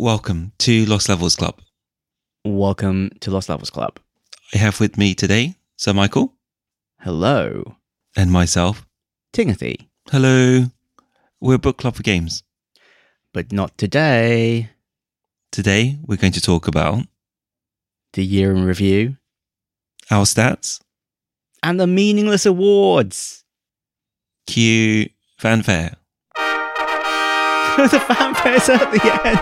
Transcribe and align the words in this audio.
Welcome 0.00 0.52
to 0.58 0.86
Lost 0.86 1.08
Levels 1.08 1.34
Club. 1.34 1.60
Welcome 2.44 3.10
to 3.18 3.32
Lost 3.32 3.48
Levels 3.48 3.68
Club. 3.68 3.98
I 4.54 4.58
have 4.58 4.78
with 4.78 4.96
me 4.96 5.12
today 5.12 5.56
Sir 5.76 5.92
Michael 5.92 6.34
Hello, 7.00 7.74
and 8.16 8.30
myself. 8.30 8.86
Timothy. 9.32 9.90
Hello. 10.12 10.66
We're 11.40 11.56
a 11.56 11.58
book 11.58 11.78
club 11.78 11.96
for 11.96 12.04
games. 12.04 12.44
But 13.34 13.50
not 13.50 13.76
today. 13.76 14.70
Today 15.50 15.98
we're 16.06 16.14
going 16.14 16.32
to 16.34 16.40
talk 16.40 16.68
about 16.68 17.02
The 18.12 18.24
year 18.24 18.52
in 18.54 18.62
review 18.62 19.16
our 20.12 20.26
stats, 20.26 20.80
and 21.60 21.80
the 21.80 21.88
meaningless 21.88 22.46
awards. 22.46 23.42
cue 24.46 25.08
fanfare. 25.38 25.96
The 27.86 28.00
fanfare's 28.00 28.68
at 28.68 28.90
the 28.90 29.20
end. 29.24 29.38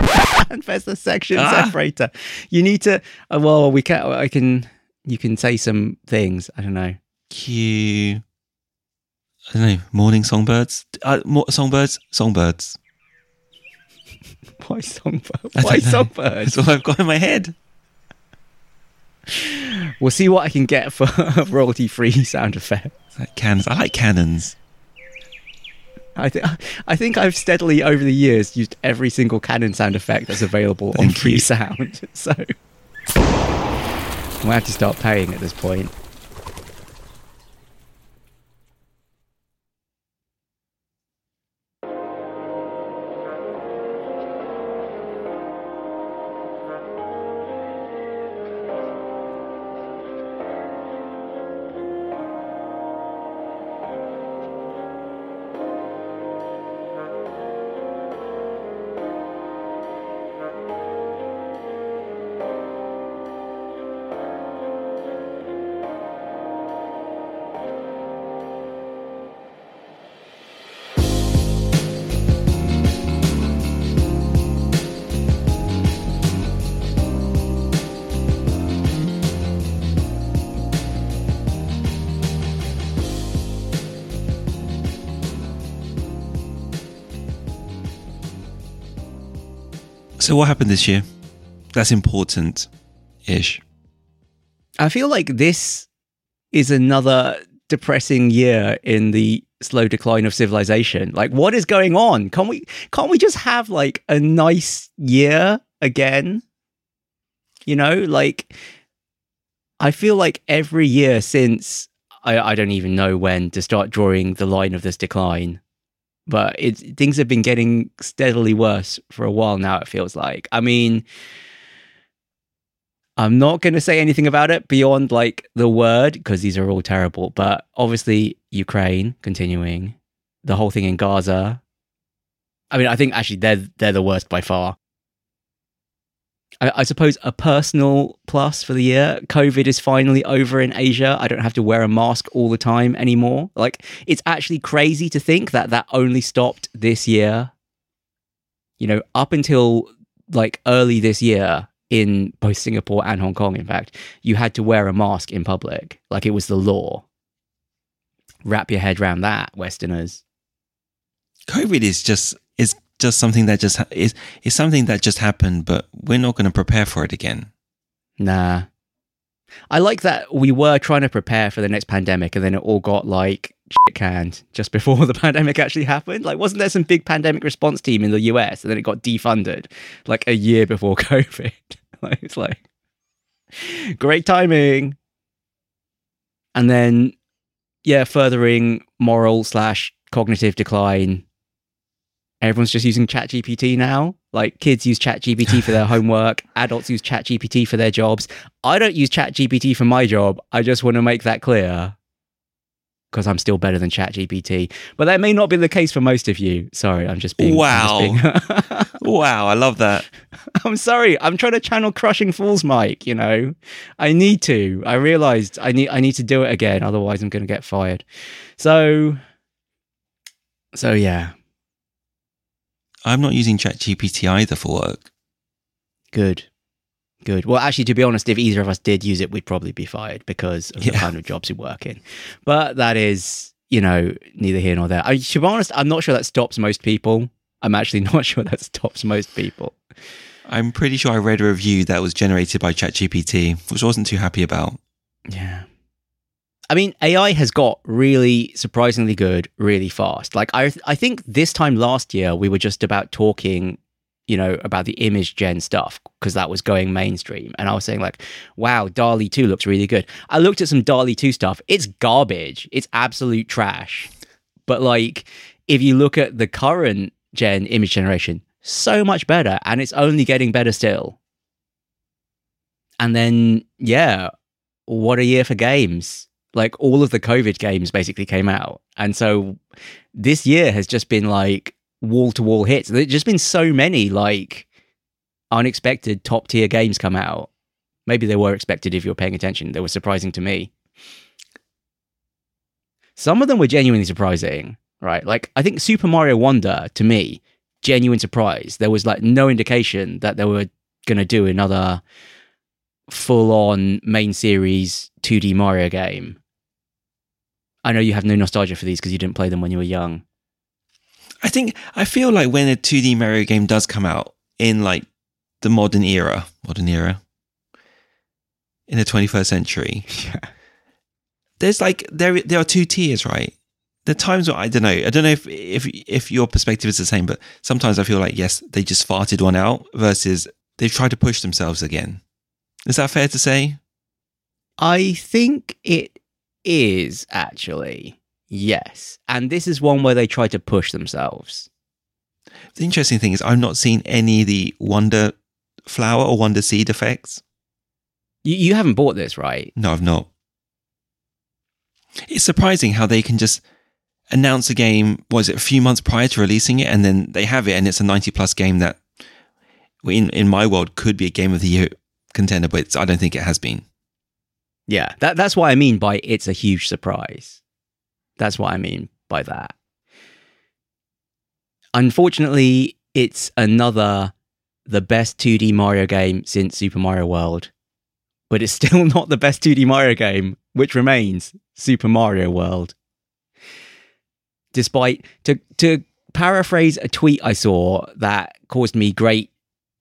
Fanfare's 0.47 0.85
the 0.85 0.95
section 0.95 1.37
Ah. 1.39 1.63
separator. 1.65 2.09
You 2.49 2.63
need 2.63 2.81
to. 2.83 3.01
Uh, 3.31 3.39
well, 3.41 3.71
we 3.71 3.81
can. 3.81 4.05
I 4.11 4.27
can. 4.27 4.69
You 5.05 5.17
can 5.17 5.37
say 5.37 5.57
some 5.57 5.97
things. 6.05 6.49
I 6.57 6.61
don't 6.61 6.73
know. 6.73 6.95
Cue. 7.29 8.21
I 9.49 9.53
don't 9.53 9.61
know. 9.61 9.77
Morning 9.93 10.23
songbirds. 10.23 10.85
Uh, 11.03 11.19
songbirds. 11.49 11.99
Songbirds. 12.11 12.77
Why 14.67 14.81
songbird? 14.81 15.51
I 15.55 15.61
Why 15.61 15.71
don't 15.79 15.81
songbird? 15.89 16.33
That's 16.47 16.57
all 16.57 16.69
I've 16.69 16.83
got 16.83 16.99
in 16.99 17.05
my 17.05 17.17
head. 17.17 17.55
We'll 19.99 20.11
see 20.11 20.29
what 20.29 20.43
I 20.45 20.49
can 20.49 20.65
get 20.65 20.91
for 20.93 21.05
royalty-free 21.49 22.23
sound 22.23 22.55
effect. 22.55 22.87
It's 23.07 23.19
like 23.19 23.35
cannons. 23.35 23.67
I 23.67 23.75
like 23.77 23.93
cannons. 23.93 24.55
I, 26.17 26.29
th- 26.29 26.45
I 26.87 26.95
think 26.95 27.17
I've 27.17 27.35
steadily 27.35 27.83
over 27.83 28.03
the 28.03 28.13
years 28.13 28.57
used 28.57 28.75
every 28.83 29.09
single 29.09 29.39
cannon 29.39 29.73
sound 29.73 29.95
effect 29.95 30.27
that's 30.27 30.41
available 30.41 30.89
on 30.99 31.05
Thank 31.07 31.17
free 31.17 31.39
sound. 31.39 32.01
So 32.13 32.33
we'll 34.43 34.53
have 34.53 34.65
to 34.65 34.71
start 34.71 34.97
paying 34.97 35.33
at 35.33 35.39
this 35.39 35.53
point. 35.53 35.89
So 90.27 90.35
what 90.35 90.49
happened 90.49 90.69
this 90.69 90.89
year? 90.89 91.03
That's 91.71 91.93
important 91.93 92.67
ish. 93.27 93.61
I 94.77 94.89
feel 94.89 95.07
like 95.07 95.27
this 95.27 95.87
is 96.51 96.69
another 96.69 97.41
depressing 97.69 98.29
year 98.29 98.77
in 98.83 99.11
the 99.11 99.41
slow 99.61 99.87
decline 99.87 100.25
of 100.25 100.33
civilization. 100.33 101.11
Like 101.13 101.31
what 101.31 101.53
is 101.53 101.63
going 101.63 101.95
on? 101.95 102.29
Can't 102.29 102.49
we 102.49 102.65
can't 102.91 103.09
we 103.09 103.17
just 103.17 103.37
have 103.37 103.69
like 103.69 104.03
a 104.09 104.19
nice 104.19 104.89
year 104.97 105.61
again? 105.81 106.41
You 107.65 107.77
know, 107.77 107.93
like 107.93 108.53
I 109.79 109.91
feel 109.91 110.17
like 110.17 110.43
every 110.49 110.87
year 110.87 111.21
since 111.21 111.87
I, 112.25 112.37
I 112.37 112.55
don't 112.55 112.71
even 112.71 112.95
know 112.95 113.15
when 113.15 113.49
to 113.51 113.61
start 113.61 113.91
drawing 113.91 114.33
the 114.33 114.45
line 114.45 114.73
of 114.73 114.81
this 114.81 114.97
decline. 114.97 115.61
But 116.27 116.59
things 116.97 117.17
have 117.17 117.27
been 117.27 117.41
getting 117.41 117.89
steadily 118.01 118.53
worse 118.53 118.99
for 119.11 119.25
a 119.25 119.31
while 119.31 119.57
now, 119.57 119.79
it 119.79 119.87
feels 119.87 120.15
like. 120.15 120.47
I 120.51 120.59
mean, 120.59 121.05
I'm 123.17 123.39
not 123.39 123.61
going 123.61 123.73
to 123.73 123.81
say 123.81 123.99
anything 123.99 124.27
about 124.27 124.51
it 124.51 124.67
beyond 124.67 125.11
like 125.11 125.47
the 125.55 125.69
word 125.69 126.13
because 126.13 126.41
these 126.41 126.57
are 126.57 126.69
all 126.69 126.81
terrible. 126.81 127.31
But 127.31 127.65
obviously, 127.75 128.37
Ukraine 128.51 129.15
continuing, 129.21 129.95
the 130.43 130.55
whole 130.55 130.69
thing 130.71 130.85
in 130.85 130.97
Gaza. 130.97 131.61
I 132.69 132.77
mean, 132.77 132.87
I 132.87 132.95
think 132.95 133.13
actually 133.13 133.37
they're 133.37 133.65
they're 133.77 133.91
the 133.91 134.03
worst 134.03 134.29
by 134.29 134.41
far. 134.41 134.77
I, 136.61 136.71
I 136.77 136.83
suppose 136.83 137.17
a 137.23 137.31
personal 137.31 138.19
plus 138.27 138.63
for 138.63 138.73
the 138.73 138.83
year: 138.83 139.19
COVID 139.27 139.67
is 139.67 139.79
finally 139.79 140.23
over 140.25 140.59
in 140.59 140.75
Asia. 140.75 141.17
I 141.19 141.27
don't 141.27 141.39
have 141.39 141.53
to 141.53 141.63
wear 141.63 141.83
a 141.83 141.87
mask 141.87 142.27
all 142.31 142.49
the 142.49 142.57
time 142.57 142.95
anymore. 142.95 143.49
Like, 143.55 143.85
it's 144.05 144.21
actually 144.25 144.59
crazy 144.59 145.09
to 145.09 145.19
think 145.19 145.51
that 145.51 145.69
that 145.69 145.87
only 145.91 146.21
stopped 146.21 146.69
this 146.73 147.07
year. 147.07 147.51
You 148.79 148.87
know, 148.87 149.01
up 149.15 149.33
until 149.33 149.89
like 150.29 150.61
early 150.65 150.99
this 150.99 151.21
year, 151.21 151.67
in 151.89 152.33
both 152.39 152.57
Singapore 152.57 153.05
and 153.05 153.21
Hong 153.21 153.33
Kong, 153.33 153.55
in 153.55 153.65
fact, 153.65 153.95
you 154.21 154.35
had 154.35 154.53
to 154.55 154.63
wear 154.63 154.87
a 154.87 154.93
mask 154.93 155.31
in 155.31 155.43
public. 155.43 156.01
Like 156.09 156.25
it 156.25 156.31
was 156.31 156.47
the 156.47 156.55
law. 156.55 157.05
Wrap 158.43 158.71
your 158.71 158.79
head 158.79 158.99
around 158.99 159.21
that, 159.21 159.51
Westerners. 159.55 160.23
COVID 161.49 161.81
is 161.81 162.03
just 162.03 162.35
just 162.99 163.17
something 163.17 163.45
that 163.45 163.59
just 163.59 163.77
ha- 163.77 163.85
is 163.91 164.13
is 164.43 164.53
something 164.53 164.85
that 164.85 165.01
just 165.01 165.19
happened, 165.19 165.65
but 165.65 165.87
we're 165.93 166.19
not 166.19 166.35
going 166.35 166.45
to 166.45 166.51
prepare 166.51 166.85
for 166.85 167.03
it 167.03 167.13
again. 167.13 167.51
Nah. 168.19 168.63
I 169.71 169.79
like 169.79 170.01
that 170.01 170.33
we 170.33 170.51
were 170.51 170.77
trying 170.77 171.01
to 171.01 171.09
prepare 171.09 171.51
for 171.51 171.61
the 171.61 171.69
next 171.69 171.85
pandemic 171.85 172.35
and 172.35 172.43
then 172.43 172.53
it 172.53 172.61
all 172.61 172.79
got 172.79 173.07
like 173.07 173.55
shit 173.71 173.95
canned 173.95 174.43
just 174.53 174.71
before 174.71 175.05
the 175.05 175.13
pandemic 175.13 175.59
actually 175.59 175.85
happened. 175.85 176.25
Like, 176.25 176.37
wasn't 176.37 176.59
there 176.59 176.69
some 176.69 176.83
big 176.83 177.05
pandemic 177.05 177.43
response 177.43 177.81
team 177.81 178.03
in 178.03 178.11
the 178.11 178.21
US 178.21 178.63
and 178.63 178.71
then 178.71 178.77
it 178.77 178.83
got 178.83 179.03
defunded 179.03 179.71
like 180.05 180.25
a 180.27 180.33
year 180.33 180.65
before 180.65 180.95
COVID? 180.97 181.51
like, 182.01 182.19
it's 182.21 182.37
like 182.37 182.69
great 183.97 184.25
timing. 184.25 184.97
And 186.55 186.69
then, 186.69 187.13
yeah, 187.83 188.03
furthering 188.03 188.83
moral 188.99 189.43
slash 189.43 189.93
cognitive 190.11 190.55
decline. 190.55 191.26
Everyone's 192.41 192.71
just 192.71 192.85
using 192.85 193.07
ChatGPT 193.07 193.77
now. 193.77 194.15
Like 194.31 194.59
kids 194.59 194.85
use 194.85 194.99
ChatGPT 194.99 195.63
for 195.63 195.71
their 195.71 195.85
homework, 195.93 196.43
adults 196.55 196.89
use 196.89 197.01
ChatGPT 197.01 197.67
for 197.67 197.77
their 197.77 197.91
jobs. 197.91 198.27
I 198.63 198.77
don't 198.79 198.93
use 198.95 199.09
ChatGPT 199.09 199.75
for 199.75 199.85
my 199.85 200.05
job. 200.05 200.39
I 200.51 200.61
just 200.61 200.83
want 200.83 200.95
to 200.95 201.01
make 201.01 201.23
that 201.23 201.41
clear 201.41 201.95
because 203.11 203.25
I'm 203.25 203.37
still 203.39 203.57
better 203.57 203.79
than 203.79 203.89
ChatGPT. 203.89 204.71
But 204.97 205.05
that 205.05 205.19
may 205.19 205.33
not 205.33 205.49
be 205.49 205.55
the 205.55 205.69
case 205.69 205.91
for 205.91 206.01
most 206.01 206.27
of 206.27 206.37
you. 206.37 206.69
Sorry, 206.73 207.07
I'm 207.07 207.17
just 207.19 207.37
being. 207.37 207.55
Wow. 207.55 207.99
Just 208.21 208.47
being- 208.47 208.83
Wow, 209.01 209.47
I 209.47 209.53
love 209.53 209.77
that. 209.77 210.05
I'm 210.65 210.75
sorry. 210.75 211.19
I'm 211.21 211.37
trying 211.37 211.53
to 211.53 211.61
channel 211.61 211.93
crushing 211.93 212.33
fools, 212.33 212.63
Mike. 212.65 213.07
You 213.07 213.15
know, 213.15 213.55
I 213.97 214.11
need 214.11 214.41
to. 214.43 214.83
I 214.85 214.95
realized 214.95 215.57
I 215.59 215.71
need. 215.71 215.87
I 215.89 216.01
need 216.01 216.11
to 216.13 216.23
do 216.23 216.43
it 216.43 216.51
again. 216.51 216.83
Otherwise, 216.83 217.23
I'm 217.23 217.29
going 217.29 217.41
to 217.43 217.47
get 217.51 217.63
fired. 217.63 218.03
So, 218.57 219.15
so 220.75 220.91
yeah, 220.91 221.31
I'm 223.05 223.21
not 223.21 223.33
using 223.33 223.57
ChatGPT 223.57 224.29
either 224.29 224.55
for 224.55 224.81
work. 224.81 225.11
good. 226.11 226.45
Good. 227.23 227.45
Well, 227.45 227.57
actually, 227.57 227.85
to 227.85 227.95
be 227.95 228.03
honest, 228.03 228.29
if 228.29 228.37
either 228.37 228.61
of 228.61 228.69
us 228.69 228.77
did 228.77 229.03
use 229.03 229.21
it, 229.21 229.31
we'd 229.31 229.45
probably 229.45 229.71
be 229.71 229.85
fired 229.85 230.25
because 230.25 230.69
of 230.71 230.83
the 230.83 230.91
kind 230.91 231.15
of 231.15 231.23
jobs 231.23 231.49
we 231.49 231.55
work 231.55 231.85
in. 231.85 231.99
But 232.45 232.77
that 232.77 232.95
is, 232.95 233.53
you 233.69 233.81
know, 233.81 234.13
neither 234.35 234.59
here 234.59 234.75
nor 234.75 234.87
there. 234.87 235.01
I, 235.03 235.17
to 235.17 235.39
be 235.41 235.45
honest, 235.45 235.71
I'm 235.73 235.87
not 235.87 236.03
sure 236.03 236.13
that 236.13 236.25
stops 236.25 236.57
most 236.59 236.83
people. 236.83 237.29
I'm 237.63 237.73
actually 237.75 237.99
not 238.13 238.25
sure 238.25 238.43
that 238.43 238.59
stops 238.61 239.03
most 239.03 239.35
people. 239.35 239.73
I'm 240.45 240.71
pretty 240.71 240.95
sure 240.95 241.11
I 241.11 241.17
read 241.17 241.41
a 241.41 241.45
review 241.45 241.83
that 241.85 242.01
was 242.01 242.13
generated 242.13 242.61
by 242.61 242.71
ChatGPT, 242.71 243.71
which 243.71 243.83
I 243.83 243.85
wasn't 243.87 244.07
too 244.07 244.17
happy 244.17 244.43
about. 244.43 244.79
Yeah. 245.27 245.63
I 246.69 246.75
mean, 246.75 246.93
AI 247.01 247.31
has 247.31 247.49
got 247.49 247.79
really 247.85 248.51
surprisingly 248.55 249.15
good 249.15 249.49
really 249.57 249.89
fast. 249.89 250.35
Like 250.35 250.49
I 250.53 250.73
I 250.85 250.95
think 250.95 251.23
this 251.25 251.53
time 251.53 251.75
last 251.75 252.13
year 252.13 252.35
we 252.35 252.49
were 252.49 252.57
just 252.57 252.83
about 252.83 253.11
talking, 253.11 253.77
you 254.27 254.35
know, 254.35 254.57
about 254.63 254.85
the 254.85 254.93
image 254.93 255.35
gen 255.35 255.61
stuff 255.61 255.99
because 256.19 256.33
that 256.33 256.49
was 256.49 256.61
going 256.61 256.91
mainstream 256.91 257.53
and 257.57 257.69
I 257.69 257.73
was 257.73 257.85
saying 257.85 258.01
like, 258.01 258.21
wow, 258.57 258.87
DALL·E 258.87 259.31
2 259.31 259.47
looks 259.47 259.65
really 259.65 259.87
good. 259.87 260.05
I 260.29 260.39
looked 260.39 260.61
at 260.61 260.67
some 260.67 260.83
DALL·E 260.83 261.15
2 261.15 261.31
stuff. 261.31 261.61
It's 261.67 261.85
garbage. 261.85 262.67
It's 262.71 262.87
absolute 262.91 263.47
trash. 263.47 264.09
But 264.65 264.81
like 264.81 265.23
if 265.67 265.81
you 265.81 265.95
look 265.95 266.17
at 266.17 266.37
the 266.37 266.47
current 266.47 267.13
gen 267.33 267.65
image 267.67 267.91
generation, 267.91 268.41
so 268.61 269.05
much 269.05 269.25
better, 269.27 269.59
and 269.63 269.81
it's 269.81 269.93
only 269.93 270.25
getting 270.25 270.51
better 270.51 270.71
still. 270.71 271.19
And 272.99 273.15
then, 273.15 273.63
yeah, 273.77 274.29
what 274.85 275.19
a 275.19 275.23
year 275.23 275.43
for 275.43 275.55
games. 275.55 276.27
Like 276.57 276.77
all 276.79 277.03
of 277.03 277.11
the 277.11 277.19
COVID 277.19 277.59
games 277.59 277.91
basically 277.91 278.25
came 278.25 278.49
out. 278.49 278.81
And 278.97 279.15
so 279.15 279.57
this 280.13 280.45
year 280.45 280.71
has 280.71 280.87
just 280.87 281.07
been 281.07 281.29
like 281.29 281.75
wall 282.01 282.31
to 282.33 282.43
wall 282.43 282.63
hits. 282.63 282.89
There's 282.89 283.07
just 283.07 283.25
been 283.25 283.37
so 283.37 283.71
many 283.71 284.09
like 284.09 284.67
unexpected 285.51 286.23
top 286.23 286.47
tier 286.47 286.67
games 286.67 286.97
come 286.97 287.15
out. 287.15 287.51
Maybe 288.07 288.25
they 288.25 288.35
were 288.35 288.53
expected 288.55 288.95
if 288.95 289.05
you're 289.05 289.15
paying 289.15 289.35
attention. 289.35 289.71
They 289.71 289.79
were 289.79 289.87
surprising 289.87 290.31
to 290.33 290.41
me. 290.41 290.71
Some 293.15 293.41
of 293.41 293.47
them 293.47 293.59
were 293.59 293.67
genuinely 293.67 294.05
surprising, 294.05 294.77
right? 294.99 295.25
Like 295.25 295.51
I 295.55 295.61
think 295.61 295.79
Super 295.79 296.07
Mario 296.07 296.37
Wonder 296.37 296.87
to 296.93 297.03
me, 297.03 297.41
genuine 297.81 298.19
surprise. 298.19 298.77
There 298.79 298.89
was 298.89 299.05
like 299.05 299.21
no 299.21 299.47
indication 299.47 300.19
that 300.19 300.37
they 300.37 300.45
were 300.45 300.69
going 301.05 301.17
to 301.17 301.25
do 301.25 301.45
another 301.45 302.01
full 303.09 303.51
on 303.51 303.99
main 304.03 304.33
series 304.33 305.11
2D 305.21 305.55
Mario 305.55 305.89
game. 305.89 306.39
I 307.83 307.91
know 307.93 307.99
you 307.99 308.13
have 308.13 308.25
no 308.25 308.35
nostalgia 308.35 308.75
for 308.75 308.85
these 308.85 308.99
because 308.99 309.11
you 309.11 309.17
didn't 309.17 309.35
play 309.35 309.49
them 309.49 309.61
when 309.61 309.71
you 309.71 309.77
were 309.77 309.83
young. 309.83 310.23
I 311.43 311.49
think 311.49 311.75
I 311.95 312.03
feel 312.05 312.31
like 312.31 312.51
when 312.51 312.67
a 312.67 312.75
2D 312.75 313.17
Mario 313.17 313.43
game 313.45 313.65
does 313.65 313.85
come 313.85 314.05
out 314.05 314.33
in 314.59 314.83
like 314.83 315.05
the 315.61 315.69
modern 315.69 316.03
era, 316.03 316.47
modern 316.65 316.87
era, 316.87 317.21
in 318.87 318.97
the 318.97 319.05
21st 319.05 319.45
century, 319.45 320.05
Yeah. 320.25 320.39
there's 321.59 321.81
like 321.81 322.07
there 322.11 322.41
there 322.41 322.59
are 322.59 322.63
two 322.65 322.85
tiers, 322.85 323.25
right? 323.25 323.53
There 324.05 324.13
are 324.13 324.15
times 324.15 324.49
where 324.49 324.57
I 324.57 324.67
don't 324.69 324.83
know. 324.83 324.89
I 324.89 325.09
don't 325.09 325.23
know 325.23 325.29
if 325.29 325.45
if 325.47 325.85
if 326.07 326.31
your 326.31 326.47
perspective 326.47 326.89
is 326.89 326.97
the 326.97 327.05
same, 327.05 327.25
but 327.25 327.39
sometimes 327.61 327.99
I 327.99 328.03
feel 328.03 328.19
like 328.19 328.37
yes, 328.37 328.63
they 328.71 328.83
just 328.83 329.07
farted 329.07 329.41
one 329.41 329.55
out 329.55 329.85
versus 329.93 330.47
they've 330.77 330.91
tried 330.91 331.11
to 331.11 331.17
push 331.17 331.41
themselves 331.41 331.83
again. 331.83 332.21
Is 332.87 332.95
that 332.95 333.09
fair 333.11 333.27
to 333.27 333.39
say? 333.39 333.77
I 334.79 335.13
think 335.13 335.77
it 335.83 336.16
is 336.63 337.25
actually. 337.29 338.19
Yes. 338.49 339.17
And 339.27 339.49
this 339.49 339.67
is 339.67 339.81
one 339.81 340.03
where 340.03 340.15
they 340.15 340.27
try 340.27 340.47
to 340.47 340.59
push 340.59 340.91
themselves. 340.91 341.69
The 342.75 342.85
interesting 342.85 343.19
thing 343.19 343.33
is 343.33 343.41
I've 343.41 343.59
not 343.59 343.77
seen 343.77 344.01
any 344.05 344.41
of 344.41 344.47
the 344.47 344.75
wonder 344.79 345.33
flower 345.85 346.23
or 346.23 346.37
wonder 346.37 346.61
seed 346.61 346.89
effects. 346.89 347.41
You, 348.43 348.55
you 348.55 348.75
haven't 348.75 348.93
bought 348.93 349.15
this, 349.15 349.37
right? 349.37 349.73
No, 349.75 349.91
I've 349.91 350.01
not. 350.01 350.27
It's 352.27 352.43
surprising 352.43 352.93
how 352.93 353.05
they 353.05 353.21
can 353.21 353.37
just 353.37 353.61
announce 354.31 354.69
a 354.69 354.75
game, 354.75 355.23
was 355.31 355.49
it 355.49 355.55
a 355.55 355.59
few 355.59 355.81
months 355.81 356.01
prior 356.01 356.27
to 356.29 356.41
releasing 356.41 356.79
it, 356.79 356.87
and 356.87 357.03
then 357.05 357.31
they 357.31 357.45
have 357.45 357.67
it, 357.67 357.73
and 357.73 357.87
it's 357.87 357.99
a 357.99 358.03
90 358.03 358.31
plus 358.31 358.53
game 358.53 358.79
that, 358.79 358.97
in, 360.03 360.29
in 360.29 360.47
my 360.47 360.65
world, 360.65 360.95
could 360.95 361.17
be 361.17 361.25
a 361.25 361.31
game 361.31 361.53
of 361.53 361.61
the 361.61 361.67
year 361.67 361.87
contender, 362.33 362.67
but 362.67 362.81
it's, 362.81 362.95
I 362.95 363.05
don't 363.05 363.19
think 363.19 363.35
it 363.35 363.43
has 363.43 363.59
been. 363.59 363.85
Yeah. 364.87 365.13
That, 365.19 365.37
that's 365.37 365.55
what 365.55 365.69
I 365.69 365.75
mean 365.75 365.97
by 365.97 366.19
it's 366.23 366.47
a 366.47 366.53
huge 366.53 366.87
surprise. 366.87 367.61
That's 368.37 368.57
what 368.57 368.73
I 368.73 368.77
mean 368.77 369.09
by 369.29 369.43
that. 369.43 369.73
Unfortunately, 371.93 372.97
it's 373.13 373.51
another 373.57 374.33
the 374.85 375.01
best 375.01 375.37
2D 375.37 375.73
Mario 375.73 376.05
game 376.05 376.45
since 376.45 376.77
Super 376.77 376.99
Mario 376.99 377.25
World, 377.25 377.71
but 378.49 378.61
it's 378.61 378.71
still 378.81 379.05
not 379.05 379.29
the 379.29 379.37
best 379.37 379.61
2D 379.63 379.85
Mario 379.85 380.15
game, 380.15 380.57
which 380.73 380.95
remains 380.95 381.53
Super 381.75 382.07
Mario 382.07 382.49
World. 382.49 382.93
Despite 384.73 385.25
to 385.43 385.59
to 385.77 386.03
paraphrase 386.33 386.97
a 387.01 387.07
tweet 387.07 387.39
I 387.43 387.53
saw 387.53 388.05
that 388.15 388.57
caused 388.67 388.95
me 388.95 389.11
great 389.11 389.49